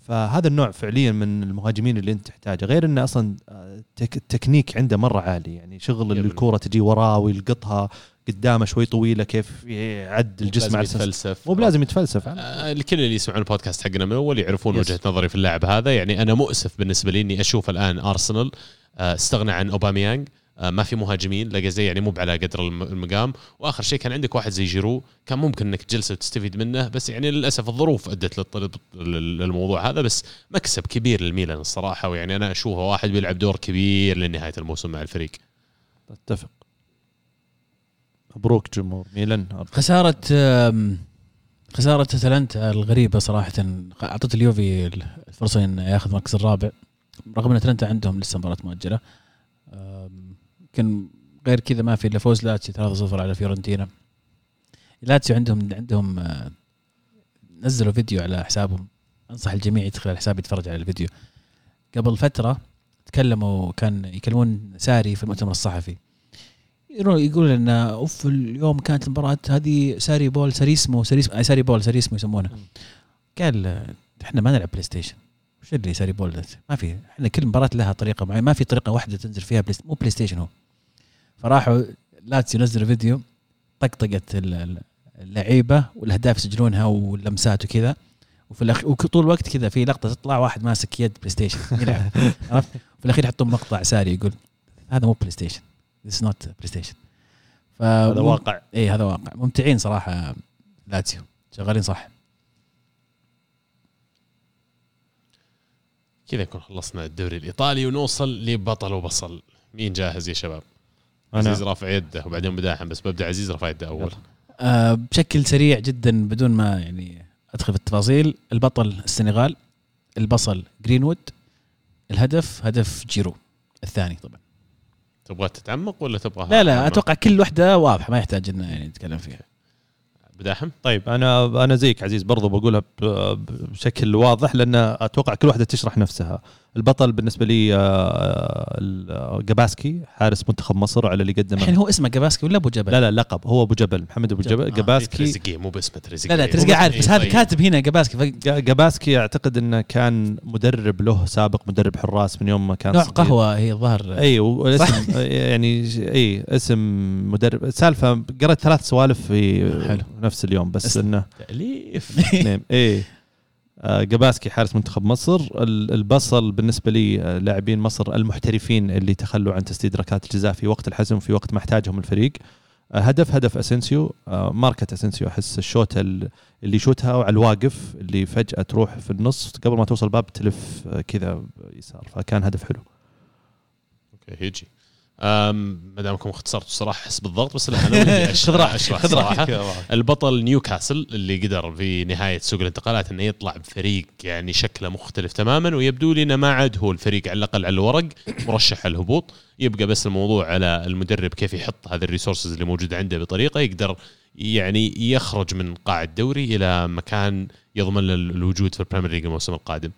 فهذا 0.00 0.48
النوع 0.48 0.70
فعليا 0.70 1.12
من 1.12 1.42
المهاجمين 1.42 1.98
اللي 1.98 2.12
أنت 2.12 2.26
تحتاجه 2.26 2.64
غير 2.64 2.84
إنه 2.84 3.04
أصلا 3.04 3.36
آه، 3.48 3.82
تك... 3.96 4.16
التكنيك 4.16 4.76
عنده 4.76 4.96
مرة 4.96 5.20
عالي 5.20 5.54
يعني 5.54 5.78
شغل 5.78 6.12
اللي. 6.12 6.20
الكورة 6.20 6.56
تجي 6.56 6.80
وراه 6.80 7.18
ويلقطها 7.18 7.88
قدامه 8.28 8.64
شوي 8.64 8.86
طويلة 8.86 9.24
كيف 9.24 9.64
يعد 9.64 10.42
الجسم 10.42 10.76
على 10.76 10.86
أساس- 10.86 10.90
يتفلسف. 10.90 11.38
مو 11.46 11.54
بلازم 11.54 11.82
يتفلسف. 11.82 12.28
آه، 12.28 12.72
الكل 12.72 12.96
اللي 13.00 13.14
يسمعون 13.14 13.40
البودكاست 13.42 13.82
حقنا 13.82 14.04
من 14.04 14.12
أول 14.12 14.38
يعرفون 14.38 14.76
yes. 14.76 14.90
وجهة 14.90 15.00
نظري 15.06 15.28
في 15.28 15.34
اللاعب 15.34 15.64
هذا. 15.64 15.96
يعني 15.96 16.22
أنا 16.22 16.34
مؤسف 16.34 16.78
بالنسبة 16.78 17.10
لي 17.10 17.20
إني 17.20 17.40
أشوف 17.40 17.70
الآن 17.70 17.98
أرسنال 17.98 18.50
آه، 18.98 19.14
استغنى 19.14 19.52
عن 19.52 19.70
اوباميانج 19.70 20.28
آه، 20.58 20.70
ما 20.70 20.82
في 20.82 20.96
مهاجمين. 20.96 21.48
لقى 21.48 21.70
زي 21.70 21.86
يعني 21.86 22.00
مو 22.00 22.14
على 22.18 22.32
قدر 22.36 22.60
الم- 22.60 22.82
المقام. 22.82 23.32
وآخر 23.58 23.82
شيء 23.82 23.98
كان 23.98 24.12
عندك 24.12 24.34
واحد 24.34 24.50
زي 24.50 24.64
جيرو. 24.64 25.02
كان 25.26 25.38
ممكن 25.38 25.66
إنك 25.66 25.82
تجلسه 25.82 26.12
وتستفيد 26.12 26.56
منه 26.56 26.88
بس 26.88 27.10
يعني 27.10 27.30
للأسف 27.30 27.68
الظروف 27.68 28.08
أدت 28.08 28.56
للموضوع 28.94 29.90
هذا. 29.90 30.00
بس 30.02 30.24
مكسب 30.50 30.86
كبير 30.86 31.20
للميلان 31.22 31.58
الصراحة. 31.58 32.08
ويعني 32.08 32.36
أنا 32.36 32.50
أشوفه 32.50 32.90
واحد 32.90 33.08
بيلعب 33.10 33.38
دور 33.38 33.56
كبير 33.56 34.18
لنهاية 34.18 34.52
الموسم 34.58 34.90
مع 34.90 35.02
الفريق. 35.02 35.30
أتفق. 36.10 36.48
مبروك 38.36 38.74
جمهور 38.78 39.06
ميلان. 39.14 39.46
خسارة 39.72 40.20
خسارة 41.74 42.02
أتلانتا 42.02 42.70
الغريبة 42.70 43.18
صراحة 43.18 43.52
أعطت 44.02 44.34
اليوفي 44.34 44.86
الفرصة 45.28 45.64
إنه 45.64 45.88
ياخذ 45.88 46.08
المركز 46.10 46.34
الرابع. 46.34 46.70
رغم 47.36 47.50
إن 47.50 47.56
أتلانتا 47.56 47.84
عندهم 47.84 48.20
لسه 48.20 48.38
مباراة 48.38 48.56
مؤجلة 48.64 49.00
يمكن 50.60 51.08
غير 51.46 51.60
كذا 51.60 51.82
ما 51.82 51.96
في 51.96 52.08
إلا 52.08 52.18
فوز 52.18 52.44
لاتسيو 52.44 52.74
3-0 52.74 53.20
على 53.20 53.34
فيورنتينا. 53.34 53.88
لاتسيو 55.02 55.36
عندهم 55.36 55.68
عندهم 55.72 56.18
آه، 56.18 56.50
نزلوا 57.60 57.92
فيديو 57.92 58.22
على 58.22 58.44
حسابهم. 58.44 58.86
أنصح 59.30 59.52
الجميع 59.52 59.84
يدخل 59.84 60.10
على 60.10 60.12
الحساب 60.12 60.38
يتفرج 60.38 60.68
على 60.68 60.76
الفيديو. 60.76 61.08
قبل 61.96 62.16
فترة 62.16 62.60
تكلموا 63.06 63.72
كان 63.72 64.04
يكلمون 64.04 64.72
ساري 64.76 65.16
في 65.16 65.22
المؤتمر 65.22 65.50
الصحفي. 65.50 65.96
يقول 67.00 67.50
إن 67.50 67.68
أوف 67.68 68.26
اليوم 68.26 68.78
كانت 68.78 69.04
المباراه 69.06 69.38
هذه 69.50 69.98
ساري 69.98 70.28
ball 70.28 70.52
ساريسمو 70.52 71.04
ساريسمو 71.04 71.34
آه، 71.38 71.42
ساري 71.42 71.62
ball 71.62 71.82
ساريسمو 71.84 72.16
يسمونه. 72.16 72.50
قال 73.38 73.82
إحنا 74.22 74.40
ما 74.40 74.52
نلعب 74.52 74.68
بلاي 74.70 74.82
ستيشن 74.82 75.14
وش 75.62 75.74
اللي 75.74 75.94
ساري 75.94 76.12
ball 76.12 76.30
ده؟ 76.30 76.42
ما 76.70 76.76
في 76.76 76.96
إحنا 77.10 77.28
كل 77.28 77.46
مباراة 77.46 77.70
لها 77.74 77.92
طريقة 77.92 78.26
معينه 78.26 78.44
ما 78.44 78.52
في 78.52 78.64
طريقة 78.64 78.92
واحدة 78.92 79.16
تنزل 79.16 79.40
فيها 79.40 79.60
play 79.60 79.74
مو 79.84 79.94
بلاي 79.94 80.10
ستيشن 80.10 80.38
هو. 80.38 80.46
فراحوا 81.38 81.82
لاتسيو 82.26 82.60
نزلوا 82.60 82.86
فيديو 82.86 83.20
ال- 84.34 84.78
اللعيبة 85.18 85.84
والأهداف 85.96 86.36
يسجلونها 86.36 86.84
واللمسات 86.84 87.64
وكذا. 87.64 87.96
وفي 88.50 88.62
الاخير 88.62 88.88
وطول 88.88 89.24
الوقت 89.24 89.48
كذا 89.48 89.68
في 89.68 89.84
لقطة 89.84 90.08
تطلع 90.14 90.38
واحد 90.38 90.64
ماسك 90.64 91.00
يد 91.00 91.12
بلاي 91.18 91.30
ستيشن 91.30 91.58
يلعب 91.72 92.10
عرفت؟ 92.50 92.68
في 92.98 93.04
الأخير 93.04 93.24
يحطون 93.24 93.50
مقطع 93.50 93.82
ساري 93.82 94.14
يقول 94.14 94.32
هذا 94.88 95.06
مو 95.06 95.12
بلاي 95.12 95.30
ستيشن 95.30 95.60
this 96.06 96.22
not 96.22 96.44
بلاي 96.44 96.66
ستيشن 96.66 96.94
هذا 97.80 98.20
واقع. 98.20 98.60
اي 98.74 98.90
هذا 98.90 99.04
واقع. 99.04 99.32
ممتعين 99.34 99.78
صراحة 99.78 100.34
لاتسيو 100.86 101.22
شغالين 101.56 101.82
صح. 101.82 102.08
كذا 106.28 106.42
نكون 106.42 106.60
خلصنا 106.60 107.04
الدوري 107.04 107.36
الإيطالي 107.36 107.86
ونوصل 107.86 108.44
لبطل 108.44 108.92
وبصل. 108.92 109.42
مين 109.74 109.92
جاهز 109.92 110.28
يا 110.28 110.34
شباب؟ 110.34 110.62
عزيز 111.34 111.62
أنا 111.62 111.70
رافع 111.70 111.88
يده 111.88 112.22
وبعدين 112.26 112.56
بزاحم 112.56 112.88
بس 112.88 113.00
ببدأ 113.00 113.26
عزيز 113.26 113.50
رفع 113.50 113.68
يده 113.68 113.88
أول. 113.88 114.12
آه 114.60 114.94
بشكل 114.94 115.46
سريع 115.46 115.78
جدا 115.78 116.28
بدون 116.28 116.50
ما 116.50 116.80
يعني 116.80 117.24
أدخل 117.54 117.72
في 117.72 117.78
التفاصيل. 117.78 118.34
البطل 118.52 118.88
السنغال 118.88 119.56
البصل 120.18 120.64
جرينوود 120.84 121.18
الهدف 122.10 122.66
هدف 122.66 123.06
جيرو 123.06 123.36
الثاني 123.84 124.14
طبعا. 124.14 124.45
تبغى 125.26 125.48
تتعمق 125.48 125.94
ولا 126.00 126.18
تبغى 126.18 126.48
لا 126.50 126.62
لا 126.62 126.86
أتوقع 126.86 127.14
كل 127.14 127.40
واحدة 127.40 127.78
واضحة 127.78 128.10
ما 128.10 128.18
يحتاج 128.18 128.48
ان 128.48 128.60
يعني 128.60 128.86
نتكلم 128.88 129.18
فيها. 129.18 129.40
بداحم 130.38 130.68
طيب 130.82 131.08
أنا 131.08 131.64
أنا 131.64 131.76
زيك 131.76 132.02
عزيز 132.02 132.22
برضو 132.22 132.48
بقولها 132.48 132.80
ب- 132.80 133.36
بشكل 133.72 134.14
واضح 134.16 134.54
لأن 134.54 134.74
أتوقع 134.74 135.34
كل 135.34 135.48
واحدة 135.48 135.64
تشرح 135.64 135.98
نفسها. 135.98 136.42
البطل 136.76 137.12
بالنسبة 137.12 137.46
لي 137.46 137.74
آه، 137.74 137.78
آه، 137.78 139.40
جاباسكي 139.42 140.00
حارس 140.06 140.44
منتخب 140.48 140.76
مصر 140.76 141.06
على 141.06 141.22
اللي 141.22 141.32
قدمه 141.32 141.60
الحين 141.60 141.76
هو 141.76 141.88
اسمه 141.88 142.08
جاباسكي 142.08 142.46
ولا 142.46 142.56
أبو 142.56 142.68
جبل؟ 142.68 142.92
لا 142.92 143.00
لا 143.00 143.10
لقب 143.20 143.40
هو 143.46 143.62
أبو 143.62 143.74
جبل 143.74 144.02
محمد 144.10 144.32
أبو 144.32 144.42
جبل 144.42 144.64
آه. 144.64 144.68
جاباسكي 144.68 145.16
تريزيجيه 145.16 145.56
مو 145.56 145.70
باسمه 145.70 145.98
تريزيجيه 145.98 146.34
لا 146.34 146.40
لا 146.42 146.46
تريزيجيه 146.46 146.74
عارف 146.74 146.98
بس 146.98 147.08
هذا 147.08 147.18
طيب. 147.22 147.32
كاتب 147.32 147.60
هنا 147.62 147.80
جاباسكي 147.80 148.30
جاباسكي 148.44 149.18
أعتقد 149.18 149.56
إنه 149.58 149.80
كان 149.80 150.36
مدرب 150.42 151.02
له 151.02 151.24
سابق 151.26 151.62
مدرب 151.66 151.96
حراس 151.96 152.42
من 152.42 152.48
يوم 152.48 152.66
ما 152.68 152.74
كان 152.74 152.92
نوع 152.92 153.02
صغير. 153.02 153.14
قهوة 153.14 153.56
هي 153.56 153.72
الظاهر 153.72 154.18
أي 154.18 154.38
والاسم 154.40 155.12
يعني 155.20 155.88
اي 155.98 156.44
اسم 156.48 156.78
مدرب 157.32 157.70
سالفة 157.70 158.22
قرأت 158.40 158.60
ثلاث 158.60 158.88
سوالف 158.88 159.26
في 159.26 159.70
حلو. 159.88 160.02
نفس 160.22 160.44
اليوم 160.44 160.70
بس. 160.70 160.96
إنه 160.96 161.24
تأليف 161.48 162.34
اي 162.70 163.02
آه، 163.80 164.02
جاباسكي 164.02 164.50
حارس 164.50 164.76
منتخب 164.76 165.04
مصر. 165.04 165.40
ال- 165.40 165.92
البصل 165.92 166.52
بالنسبة 166.52 166.90
لي 166.90 167.22
آه، 167.22 167.38
لاعبين 167.38 167.78
مصر 167.78 168.14
المحترفين 168.14 168.90
اللي 168.90 169.14
تخلوا 169.14 169.54
عن 169.54 169.64
تسديد 169.64 169.96
ركلات 169.96 170.24
الجزاء 170.24 170.52
في 170.52 170.66
وقت 170.66 170.88
الحزم 170.88 171.18
في 171.18 171.32
وقت 171.32 171.52
ما 171.52 171.58
احتاجهم 171.58 171.98
الفريق. 171.98 172.32
آه، 172.92 172.98
هدف 172.98 173.34
هدف 173.34 173.56
اسنسيو 173.58 174.14
ماركو 174.52 174.94
اسنسيو 174.94 175.28
أحس 175.28 175.58
ال 175.58 175.66
shot 175.66 175.96
ال- 175.98 176.28
اللي 176.64 176.76
يشوتها 176.76 177.14
وعلى 177.14 177.30
الواقف 177.30 177.94
اللي 177.94 178.26
فجأة 178.26 178.62
تروح 178.62 178.98
في 178.98 179.10
النص 179.10 179.52
قبل 179.64 179.76
ما 179.76 179.84
توصل 179.84 180.08
باب 180.08 180.26
تلف 180.26 180.88
كذا 181.08 181.42
يسار. 181.72 182.08
فكان 182.14 182.44
هدف 182.44 182.64
حلو. 182.64 182.80
okay 184.12 184.44
هيجي. 184.44 184.68
ما 185.22 186.02
دامكم 186.02 186.30
اختصرتوا 186.30 186.66
الصراحه 186.68 186.98
أحس 187.00 187.20
بالضغط 187.20 187.54
بس 187.54 187.70
لا 187.70 187.86
أنا 187.86 188.00
ودي 188.00 188.10
اشرح 188.30 188.74
أشرح 188.74 189.06
صراحة. 189.06 189.46
البطل 189.92 190.44
نيوكاسل 190.44 191.06
اللي 191.12 191.36
قدر 191.46 191.72
في 191.72 192.04
نهاية 192.04 192.38
سوق 192.38 192.60
الانتقالات 192.60 193.10
إنه 193.10 193.22
يطلع 193.22 193.56
بفريق 193.56 194.06
يعني 194.24 194.52
شكله 194.52 194.88
مختلف 194.88 195.32
تماما 195.32 195.76
ويبدو 195.76 196.12
لي 196.12 196.22
إنه 196.22 196.36
ما 196.36 196.52
عاد 196.52 196.78
هو 196.78 196.92
الفريق 196.92 197.28
على 197.28 197.38
الأقل 197.38 197.66
على 197.66 197.72
الورق 197.72 198.08
مرشح 198.48 198.86
على 198.86 198.92
الهبوط. 198.94 199.34
يبقى 199.58 199.86
بس 199.86 200.06
الموضوع 200.06 200.46
على 200.46 200.82
المدرب 200.86 201.34
كيف 201.34 201.54
يحط 201.54 201.88
هذه 201.88 202.04
ال 202.04 202.09
resources 202.09 202.52
اللي 202.52 202.64
موجودة 202.64 202.96
عنده 202.96 203.18
بطريقة 203.18 203.60
يقدر 203.60 203.96
يعني 204.34 205.10
يخرج 205.12 205.54
من 205.54 205.74
قاع 205.74 206.02
الدوري 206.02 206.56
إلى 206.56 206.88
مكان 206.88 207.48
يضمن 207.76 208.06
له 208.06 208.14
الوجود 208.14 208.74
في 208.74 208.80
البريمير 208.80 209.10
ليج 209.10 209.24
الموسم 209.24 209.54
القادم. 209.54 209.90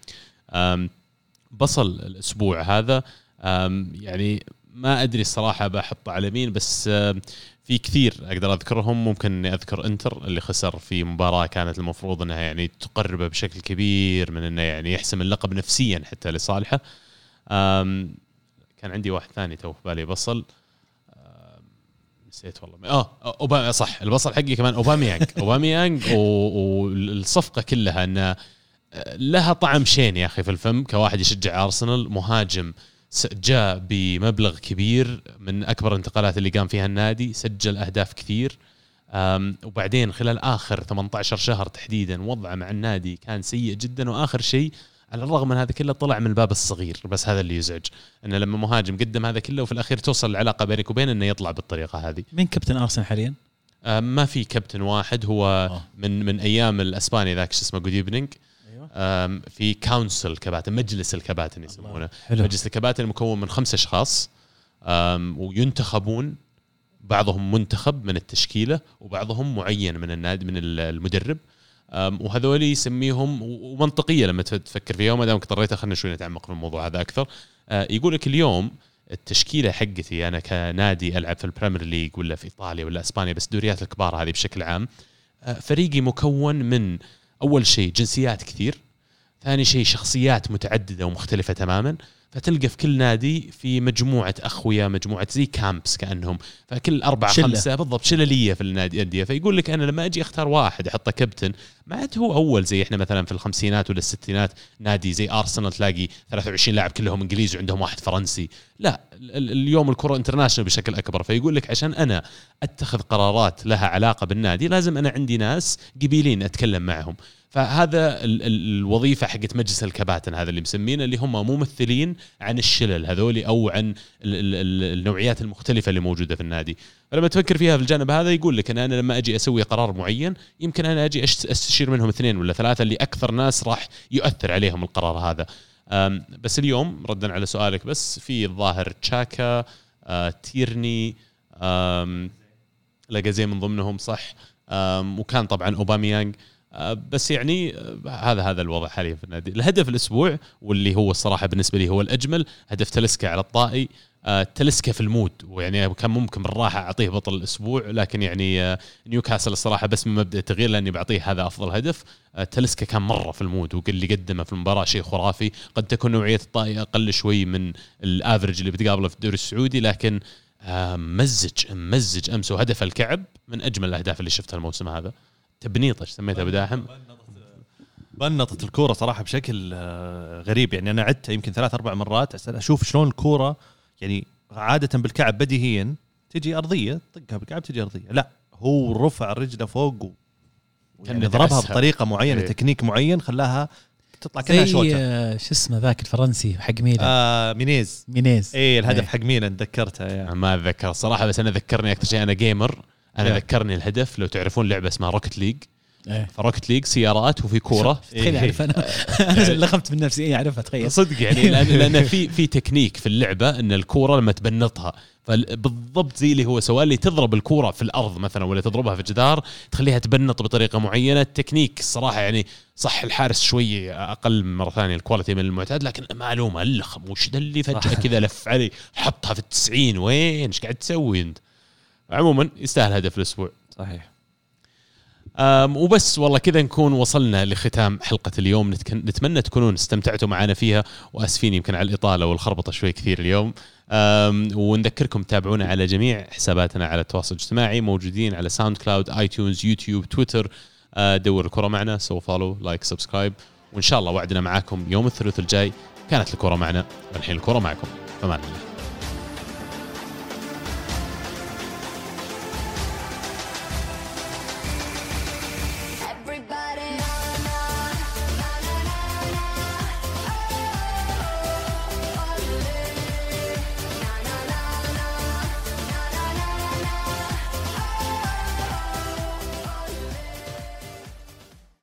بصل 1.50 1.86
الأسبوع 1.86 2.62
هذا 2.62 3.02
يعني 4.00 4.46
ما 4.78 5.02
أدري 5.02 5.20
الصراحة 5.22 5.68
بحطه 5.68 6.12
على 6.12 6.30
مين 6.30 6.52
بس 6.52 6.88
أم، 6.92 7.20
في 7.64 7.78
كثير 7.78 8.14
أقدر 8.22 8.52
أذكرهم. 8.52 9.04
ممكن 9.04 9.32
إني 9.32 9.54
أذكر 9.54 9.86
إنتر 9.86 10.24
اللي 10.26 10.40
خسر 10.40 10.78
في 10.78 11.04
مباراة 11.04 11.46
كانت 11.46 11.78
المفروض 11.78 12.22
إنها 12.22 12.40
يعني 12.40 12.68
تقربه 12.68 13.28
بشكل 13.28 13.60
كبير 13.60 14.32
من 14.32 14.42
إنه 14.42 14.62
يعني 14.62 14.92
يحسم 14.92 15.20
اللقب 15.22 15.54
نفسيا 15.54 16.02
حتى 16.04 16.30
لصالحه. 16.30 16.80
كان 18.78 18.90
عندي 18.92 19.10
واحد 19.10 19.28
ثاني 19.34 19.56
توه 19.56 19.72
في 19.72 19.78
بالي 19.84 20.04
بصل. 20.04 20.44
نسيت 22.28 22.62
والله. 22.62 22.88
آه 22.88 23.36
اوباما 23.40 23.72
صح 23.72 24.02
البصل 24.02 24.34
حقي 24.34 24.56
كمان 24.56 24.74
اوباميانج 24.74 25.22
اوباميانج 25.38 26.02
والصفقة 26.12 27.62
كلها 27.62 28.04
إنه 28.04 28.36
لها 29.14 29.52
طعم 29.52 29.84
شين 29.84 30.16
يا 30.16 30.26
أخي 30.26 30.42
في 30.42 30.50
الفم 30.50 30.84
كواحد 30.84 31.20
يشجع 31.20 31.64
أرسنال 31.64 32.10
مهاجم 32.12 32.72
س- 32.72 32.74
جاء 33.32 33.78
بمبلغ 33.88 34.58
كبير 34.58 35.22
من 35.40 35.64
أكبر 35.64 35.92
الانتقالات 35.92 36.38
اللي 36.38 36.48
قام 36.50 36.68
فيها 36.68 36.86
النادي 36.86 37.32
سجل 37.32 37.76
أهداف 37.76 38.12
كثير 38.12 38.58
وبعدين 39.64 40.12
خلال 40.12 40.38
آخر 40.38 40.82
18 40.84 41.36
شهر 41.36 41.66
تحديدا 41.66 42.22
وضعه 42.22 42.54
مع 42.54 42.70
النادي 42.70 43.16
كان 43.16 43.42
سيء 43.42 43.74
جدا 43.74 44.10
وآخر 44.10 44.40
شيء 44.40 44.72
على 45.12 45.24
الرغم 45.24 45.48
من 45.48 45.56
هذا 45.56 45.72
كله 45.72 45.92
طلع 45.92 46.18
من 46.18 46.26
الباب 46.26 46.50
الصغير 46.50 47.00
بس 47.04 47.28
هذا 47.28 47.40
اللي 47.40 47.56
يزعج 47.56 47.86
إنه 48.24 48.38
لما 48.38 48.58
مهاجم 48.58 48.96
قدم 48.96 49.26
هذا 49.26 49.40
كله 49.40 49.62
وفي 49.62 49.72
الأخير 49.72 49.98
توصل 49.98 50.30
العلاقة 50.30 50.64
بينك 50.64 50.90
وبينه 50.90 51.12
إنه 51.12 51.24
يطلع 51.24 51.50
بالطريقة 51.50 52.08
هذه 52.08 52.24
مين 52.32 52.46
كابتن 52.46 52.76
أرسنال 52.76 53.06
حاليا؟ 53.06 53.34
أم، 53.84 54.04
ما 54.14 54.24
في 54.24 54.44
كابتن 54.44 54.80
واحد 54.80 55.26
هو 55.26 55.46
آه. 55.46 55.82
من 55.98 56.24
من 56.24 56.40
أيام 56.40 56.80
الأسباني 56.80 57.34
ذاك 57.34 57.52
شو 57.52 57.62
اسمه 57.62 57.80
جود 57.80 57.92
ايفنينج 57.92 58.28
في 59.50 59.74
كونسل 59.82 60.36
كباتن 60.36 60.72
مجلس 60.72 61.14
الكباتن 61.14 61.64
يسمونه. 61.64 62.08
مجلس 62.30 62.66
الكباتن 62.66 63.06
مكون 63.06 63.40
من 63.40 63.48
خمسة 63.48 63.74
أشخاص 63.74 64.30
وينتخبون 65.36 66.34
بعضهم 67.00 67.52
منتخب 67.52 68.04
من 68.04 68.16
التشكيلة 68.16 68.80
وبعضهم 69.00 69.56
معين 69.56 69.98
من 70.00 70.10
النادي 70.10 70.44
من 70.44 70.56
ال- 70.56 70.80
المدرب. 70.80 71.38
وهذول 71.94 72.62
يسميهم 72.62 73.42
ومنطقية 73.42 74.26
لما 74.26 74.42
تف- 74.42 74.54
تفكر 74.54 74.96
فيها. 74.96 75.12
وما 75.12 75.24
دامك 75.26 75.42
اضطريت 75.42 75.74
خلينا 75.74 75.94
شوي 75.94 76.12
نتعمق 76.12 76.46
في 76.46 76.52
الموضوع 76.52 76.86
هذا 76.86 77.00
أكثر. 77.00 77.28
أه، 77.68 77.88
يقول 77.90 78.14
لك 78.14 78.26
اليوم 78.26 78.70
التشكيلة 79.10 79.70
حقتي 79.72 80.28
أنا 80.28 80.40
كنادي 80.40 81.18
ألعب 81.18 81.36
في 81.38 81.44
البريمير 81.44 81.82
ليج 81.82 82.18
ولا 82.18 82.36
في 82.36 82.44
إيطاليا 82.44 82.84
ولا 82.84 83.00
إسبانيا 83.00 83.32
بس 83.32 83.44
الدوريات 83.44 83.82
الكبار 83.82 84.22
هذه 84.22 84.30
بشكل 84.30 84.62
عام. 84.62 84.88
أه، 85.42 85.52
فريقي 85.52 86.00
مكون 86.00 86.56
من 86.56 86.98
أول 87.42 87.66
شيء 87.66 87.92
جنسيات 87.92 88.42
كثير 88.42 88.78
ثاني 89.42 89.64
شيء 89.64 89.84
شخصيات 89.84 90.50
متعددة 90.50 91.06
ومختلفة 91.06 91.52
تماما 91.52 91.96
فتلقى 92.30 92.68
في 92.68 92.76
كل 92.76 92.96
نادي 92.98 93.50
في 93.60 93.80
مجموعة 93.80 94.34
أخويا 94.40 94.88
مجموعة 94.88 95.26
زي 95.30 95.46
camps 95.46 95.96
كأنهم. 95.96 96.38
فكل 96.68 97.02
أربعة 97.02 97.32
شلة. 97.32 97.46
خمسة 97.46 97.74
بالضبط 97.74 98.04
شلليه 98.04 98.54
في 98.54 98.60
النادي 98.60 98.96
الأندية. 98.96 99.24
فيقول 99.24 99.56
لك 99.56 99.70
أنا 99.70 99.84
لما 99.84 100.04
أجي 100.04 100.22
أختار 100.22 100.48
واحد 100.48 100.88
أحطه 100.88 101.10
كابتن 101.10 101.52
ما 101.86 101.96
عاد 101.96 102.18
هو 102.18 102.32
أول 102.34 102.64
زي 102.64 102.82
إحنا 102.82 102.96
مثلا 102.96 103.24
في 103.26 103.32
الخمسينات 103.32 103.90
ولا 103.90 103.98
الستينات 103.98 104.52
نادي 104.80 105.12
زي 105.12 105.30
أرسنال 105.30 105.72
تلاقي 105.72 106.08
23 106.30 106.76
لاعب 106.76 106.90
كلهم 106.90 107.20
إنجليزي 107.22 107.56
وعندهم 107.56 107.80
واحد 107.80 108.00
فرنسي. 108.00 108.48
لا 108.78 109.00
ال- 109.12 109.36
ال- 109.36 109.52
اليوم 109.52 109.90
الكرة 109.90 110.16
انترناشونال 110.16 110.66
بشكل 110.66 110.94
أكبر. 110.94 111.22
فيقول 111.22 111.56
لك 111.56 111.70
عشان 111.70 111.94
أنا 111.94 112.22
أتخذ 112.62 112.98
قرارات 113.00 113.66
لها 113.66 113.86
علاقة 113.86 114.26
بالنادي 114.26 114.68
لازم 114.68 114.98
أنا 114.98 115.08
عندي 115.08 115.36
ناس 115.36 115.78
قبيلين 116.02 116.42
أتكلم 116.42 116.82
معهم. 116.82 117.16
فهذا 117.50 118.24
ال- 118.24 118.42
ال- 118.42 118.78
الوظيفة 118.78 119.26
حقت 119.26 119.56
مجلس 119.56 119.84
الكباتن 119.84 120.34
هذا 120.34 120.50
اللي 120.50 120.60
مسمينه 120.60 121.04
اللي 121.04 121.16
هم 121.16 121.32
ممثلين 121.32 122.16
عن 122.40 122.58
الشلل 122.58 123.06
هذولي 123.06 123.46
أو 123.46 123.68
عن 123.68 123.90
ال- 123.90 123.94
ال- 124.24 124.54
ال- 124.54 124.98
النوعيات 124.98 125.40
المختلفة 125.40 125.88
اللي 125.90 126.00
موجودة 126.00 126.34
في 126.34 126.40
النادي. 126.40 126.76
فلما 127.12 127.28
تفكر 127.28 127.58
فيها 127.58 127.76
في 127.76 127.82
الجانب 127.82 128.10
هذا 128.10 128.32
يقول 128.32 128.56
لك 128.56 128.70
إن 128.70 128.78
أنا 128.78 128.94
لما 128.94 129.18
أجي 129.18 129.36
أسوي 129.36 129.62
قرار 129.62 129.92
معين 129.92 130.34
يمكن 130.60 130.86
أنا 130.86 131.04
أجي 131.04 131.24
أستشير 131.24 131.90
منهم 131.90 132.08
اثنين 132.08 132.36
ولا 132.36 132.52
ثلاثة 132.52 132.82
اللي 132.82 132.96
أكثر 132.96 133.30
ناس 133.30 133.64
راح 133.64 133.88
يؤثر 134.10 134.52
عليهم 134.52 134.82
القرار 134.82 135.18
هذا. 135.18 135.46
بس 136.42 136.58
اليوم 136.58 137.04
ردا 137.10 137.32
على 137.32 137.46
سؤالك 137.46 137.86
بس 137.86 138.18
في 138.18 138.44
الظاهر 138.44 138.90
تشاكا 138.90 139.64
آه، 140.04 140.30
تيرني 140.30 141.16
لاجازي 143.08 143.46
من 143.46 143.60
ضمنهم 143.60 143.98
صح؟ 143.98 144.34
وكان 145.18 145.46
طبعا 145.46 145.76
اوباميانج 145.76 146.34
بس 147.10 147.30
يعني 147.30 147.76
أه، 147.76 148.08
هذا 148.08 148.42
هذا 148.42 148.62
الوضع 148.62 148.88
حاليا 148.88 149.14
في 149.14 149.24
النادي. 149.24 149.50
الهدف 149.50 149.88
الأسبوع 149.88 150.38
واللي 150.62 150.96
هو 150.96 151.10
الصراحه 151.10 151.46
بالنسبة 151.46 151.78
لي 151.78 151.88
هو 151.88 152.00
الأجمل 152.00 152.46
هدف 152.68 152.90
تلسكا 152.90 153.28
على 153.28 153.40
الطائي. 153.40 153.88
أه، 154.24 154.42
تلسكا 154.42 154.92
في 154.92 155.00
ال 155.00 155.07
mood 155.07 155.32
ويعني 155.48 155.94
كان 155.94 156.10
ممكن 156.10 156.42
بالراحة 156.42 156.80
أعطيه 156.80 157.08
بطل 157.08 157.34
الأسبوع 157.34 157.82
لكن 157.86 158.22
يعني 158.22 158.78
نيوكاسل 159.06 159.52
الصراحة 159.52 159.86
بس 159.86 160.06
من 160.06 160.14
مبدأ 160.14 160.38
التغيير 160.38 160.70
لأني 160.70 160.90
بعطيه 160.90 161.30
هذا 161.30 161.46
أفضل 161.46 161.70
هدف. 161.70 162.04
تلسكا 162.50 162.86
كان 162.86 163.02
مرة 163.02 163.32
في 163.32 163.42
ال 163.42 163.49
mood 163.49 163.74
واللي 163.74 164.06
قدمه 164.06 164.44
في 164.44 164.52
المباراة 164.52 164.84
شيء 164.84 165.02
خرافي. 165.02 165.50
قد 165.74 165.82
تكون 165.82 166.12
نوعية 166.12 166.40
الطائي 166.42 166.80
أقل 166.80 167.12
شوي 167.12 167.44
من 167.44 167.72
ال 168.04 168.11
average 168.11 168.58
اللي 168.58 168.70
بتقابله 168.70 169.08
في 169.08 169.14
الدوري 169.14 169.34
السعودي 169.34 169.80
لكن 169.80 170.20
آه، 170.62 170.96
مزج 170.96 171.72
مزج 171.72 172.30
أمس 172.30 172.52
وهدف 172.52 172.82
الكعب 172.82 173.24
من 173.48 173.62
أجمل 173.62 173.88
الأهداف 173.88 174.20
اللي 174.20 174.30
شفتها 174.30 174.56
الموسم 174.56 174.88
هذا. 174.88 175.12
تبنيطة 175.60 176.02
إيش 176.02 176.10
سميتها 176.10 176.44
بداحم؟ 176.44 176.82
بنطت 178.14 178.64
الكورة 178.64 178.92
صراحة 178.92 179.22
بشكل 179.22 179.70
آه، 179.74 180.40
غريب. 180.42 180.74
يعني 180.74 180.90
أنا 180.90 181.02
عدتها 181.02 181.32
يمكن 181.32 181.52
ثلاث 181.52 181.74
أربع 181.74 181.94
مرات 181.94 182.34
عشان 182.34 182.54
أشوف 182.54 182.84
شلون 182.84 183.08
الكورة 183.08 183.56
يعني 184.00 184.26
عادة 184.50 184.98
بالكعب 184.98 185.38
بديهيا 185.38 185.94
تجي 186.30 186.56
أرضية 186.56 187.00
طقها 187.14 187.38
بالكعب 187.38 187.62
تجي 187.62 187.82
أرضية. 187.82 188.08
لا 188.10 188.28
هو 188.54 189.06
رفع 189.06 189.32
رجله 189.32 189.66
فوق 189.66 190.04
و 190.04 190.12
كان 191.04 191.14
يعني 191.14 191.26
ضربها. 191.26 191.60
بطريقة 191.60 192.04
معينة 192.04 192.40
إيه. 192.40 192.46
تكنيك 192.46 192.84
معين 192.84 193.20
خلاها 193.20 193.68
تطلع 194.20 194.42
كأنها 194.42 194.64
زي 194.64 194.72
شوطه 194.72 194.96
آه، 194.96 195.36
شو 195.36 195.52
اسمه 195.52 195.78
ذاك 195.78 196.00
الفرنسي 196.00 196.58
حق 196.58 196.80
ميلان. 196.80 196.98
آه 197.00 197.52
مينيز. 197.52 198.04
مينيز. 198.08 198.52
إيه 198.54 198.80
الهدف 198.80 199.00
إيه. 199.00 199.06
حق 199.06 199.20
ميلان 199.20 199.56
تذكرته 199.56 200.04
يعني. 200.04 200.34
ما 200.34 200.54
أتذكر 200.54 200.92
صراحة 200.92 201.26
بس 201.26 201.40
أنا 201.40 201.50
ذكرني 201.50 201.92
أكثر 201.92 202.06
شيء 202.06 202.22
أنا 202.22 202.32
gamer. 202.32 202.84
أنا. 203.18 203.36
ذكرني 203.36 203.74
الهدف 203.74 204.18
لو 204.18 204.26
تعرفون 204.26 204.68
لعبة 204.68 204.88
اسمها 204.88 205.10
Rocket 205.10 205.38
League 205.38 205.56
إيه. 206.08 206.28
ف 206.34 206.39
Rocket 206.39 206.70
League 206.70 206.84
سيارات 206.84 207.44
وفي 207.44 207.58
كورة. 207.58 208.00
تخيل 208.10 208.36
إيه. 208.36 208.38
أعرف 208.38 208.62
أنا. 208.62 208.84
أنا 209.30 209.64
لخمت 209.64 209.92
من 209.92 209.98
نفسي. 209.98 210.24
اي 210.24 210.34
أعرفها 210.34 210.62
تخيل. 210.62 210.90
صدق 210.90 211.22
يعني 211.22 211.48
لأن 211.50 211.66
لأن 211.66 212.04
في 212.04 212.28
في 212.28 212.46
تكنيك 212.46 212.96
في 212.96 213.06
اللعبة 213.06 213.50
إن 213.50 213.72
الكورة 213.72 214.20
لما 214.20 214.32
تبنطها. 214.32 214.92
فبالضبط 215.24 216.16
زي 216.16 216.32
اللي 216.32 216.44
هو 216.44 216.60
سواه 216.60 216.82
اللي 216.82 216.96
تضرب 216.96 217.34
الكورة 217.34 217.70
في 217.70 217.82
الأرض 217.82 218.18
مثلا 218.18 218.44
ولا 218.44 218.60
تضربها 218.60 218.94
في 218.94 219.00
الجدار 219.00 219.44
تخليها 219.70 219.98
تبنط 219.98 220.42
بطريقة 220.42 220.78
معينة. 220.78 221.20
التكنيك 221.20 221.80
الصراحة 221.80 222.20
يعني 222.20 222.46
صح 222.76 223.02
الحارس 223.02 223.42
شوي 223.42 223.92
أقل 223.92 224.44
مرة 224.44 224.70
ثانية 224.70 224.96
ال 224.96 225.01
quality 225.01 225.34
من 225.34 225.40
المعتاد 225.40 225.82
لكن 225.82 226.04
معلومة 226.14 226.62
اللخم 226.62 227.10
وش 227.10 227.30
ذا 227.30 227.38
اللي 227.38 227.62
فجأة 227.62 227.94
كذا 227.94 228.20
لف 228.20 228.48
علي؟ 228.48 228.70
حطها 228.94 229.34
في 229.34 229.40
التسعين 229.40 229.98
وين؟ 229.98 230.46
إيش 230.46 230.60
قاعد 230.60 230.74
تسوي 230.74 231.20
أنت؟ 231.20 231.38
عموما 232.10 232.48
يستاهل 232.56 232.92
هدف 232.92 233.16
الأسبوع. 233.16 233.50
صحيح. 233.78 234.08
وبس 235.76 236.18
والله 236.18 236.38
كذا 236.38 236.62
نكون 236.62 236.92
وصلنا 236.92 237.44
لختام 237.44 237.98
حلقة 238.02 238.30
اليوم. 238.38 238.70
نتمنى 238.92 239.42
تكونون 239.42 239.74
استمتعتوا 239.74 240.28
معنا 240.28 240.54
فيها 240.54 240.84
وآسفين 241.12 241.54
يمكن 241.54 241.74
على 241.74 241.88
الإطالة 241.88 242.26
والخربطة 242.26 242.72
شوي 242.72 242.92
كثير 242.92 243.18
اليوم. 243.18 243.54
ونذكركم 244.54 245.22
تتابعونا 245.22 245.64
على 245.64 245.86
جميع 245.86 246.26
حساباتنا 246.30 246.86
على 246.86 247.00
التواصل 247.00 247.34
الاجتماعي 247.34 247.80
موجودين 247.80 248.34
على 248.34 248.48
SoundCloud 248.48 249.10
iTunes 249.10 249.66
يوتيوب 249.66 250.04
تويتر 250.04 250.50
دور 250.98 251.44
الكرة 251.44 251.68
معنا 251.68 251.98
so 251.98 252.20
follow 252.20 252.58
like 252.60 252.84
subscribe 252.84 253.32
وإن 253.72 253.82
شاء 253.82 253.98
الله 253.98 254.12
وعدنا 254.12 254.40
معاكم 254.40 254.86
يوم 254.88 255.06
الثلاثاء 255.06 255.40
الجاي. 255.40 255.72
كانت 256.10 256.34
الكرة 256.34 256.54
معنا 256.54 256.84
والحين 257.14 257.36
الكرة 257.36 257.58
معكم. 257.58 257.88
فمان 258.22 258.40
الله. 258.40 258.67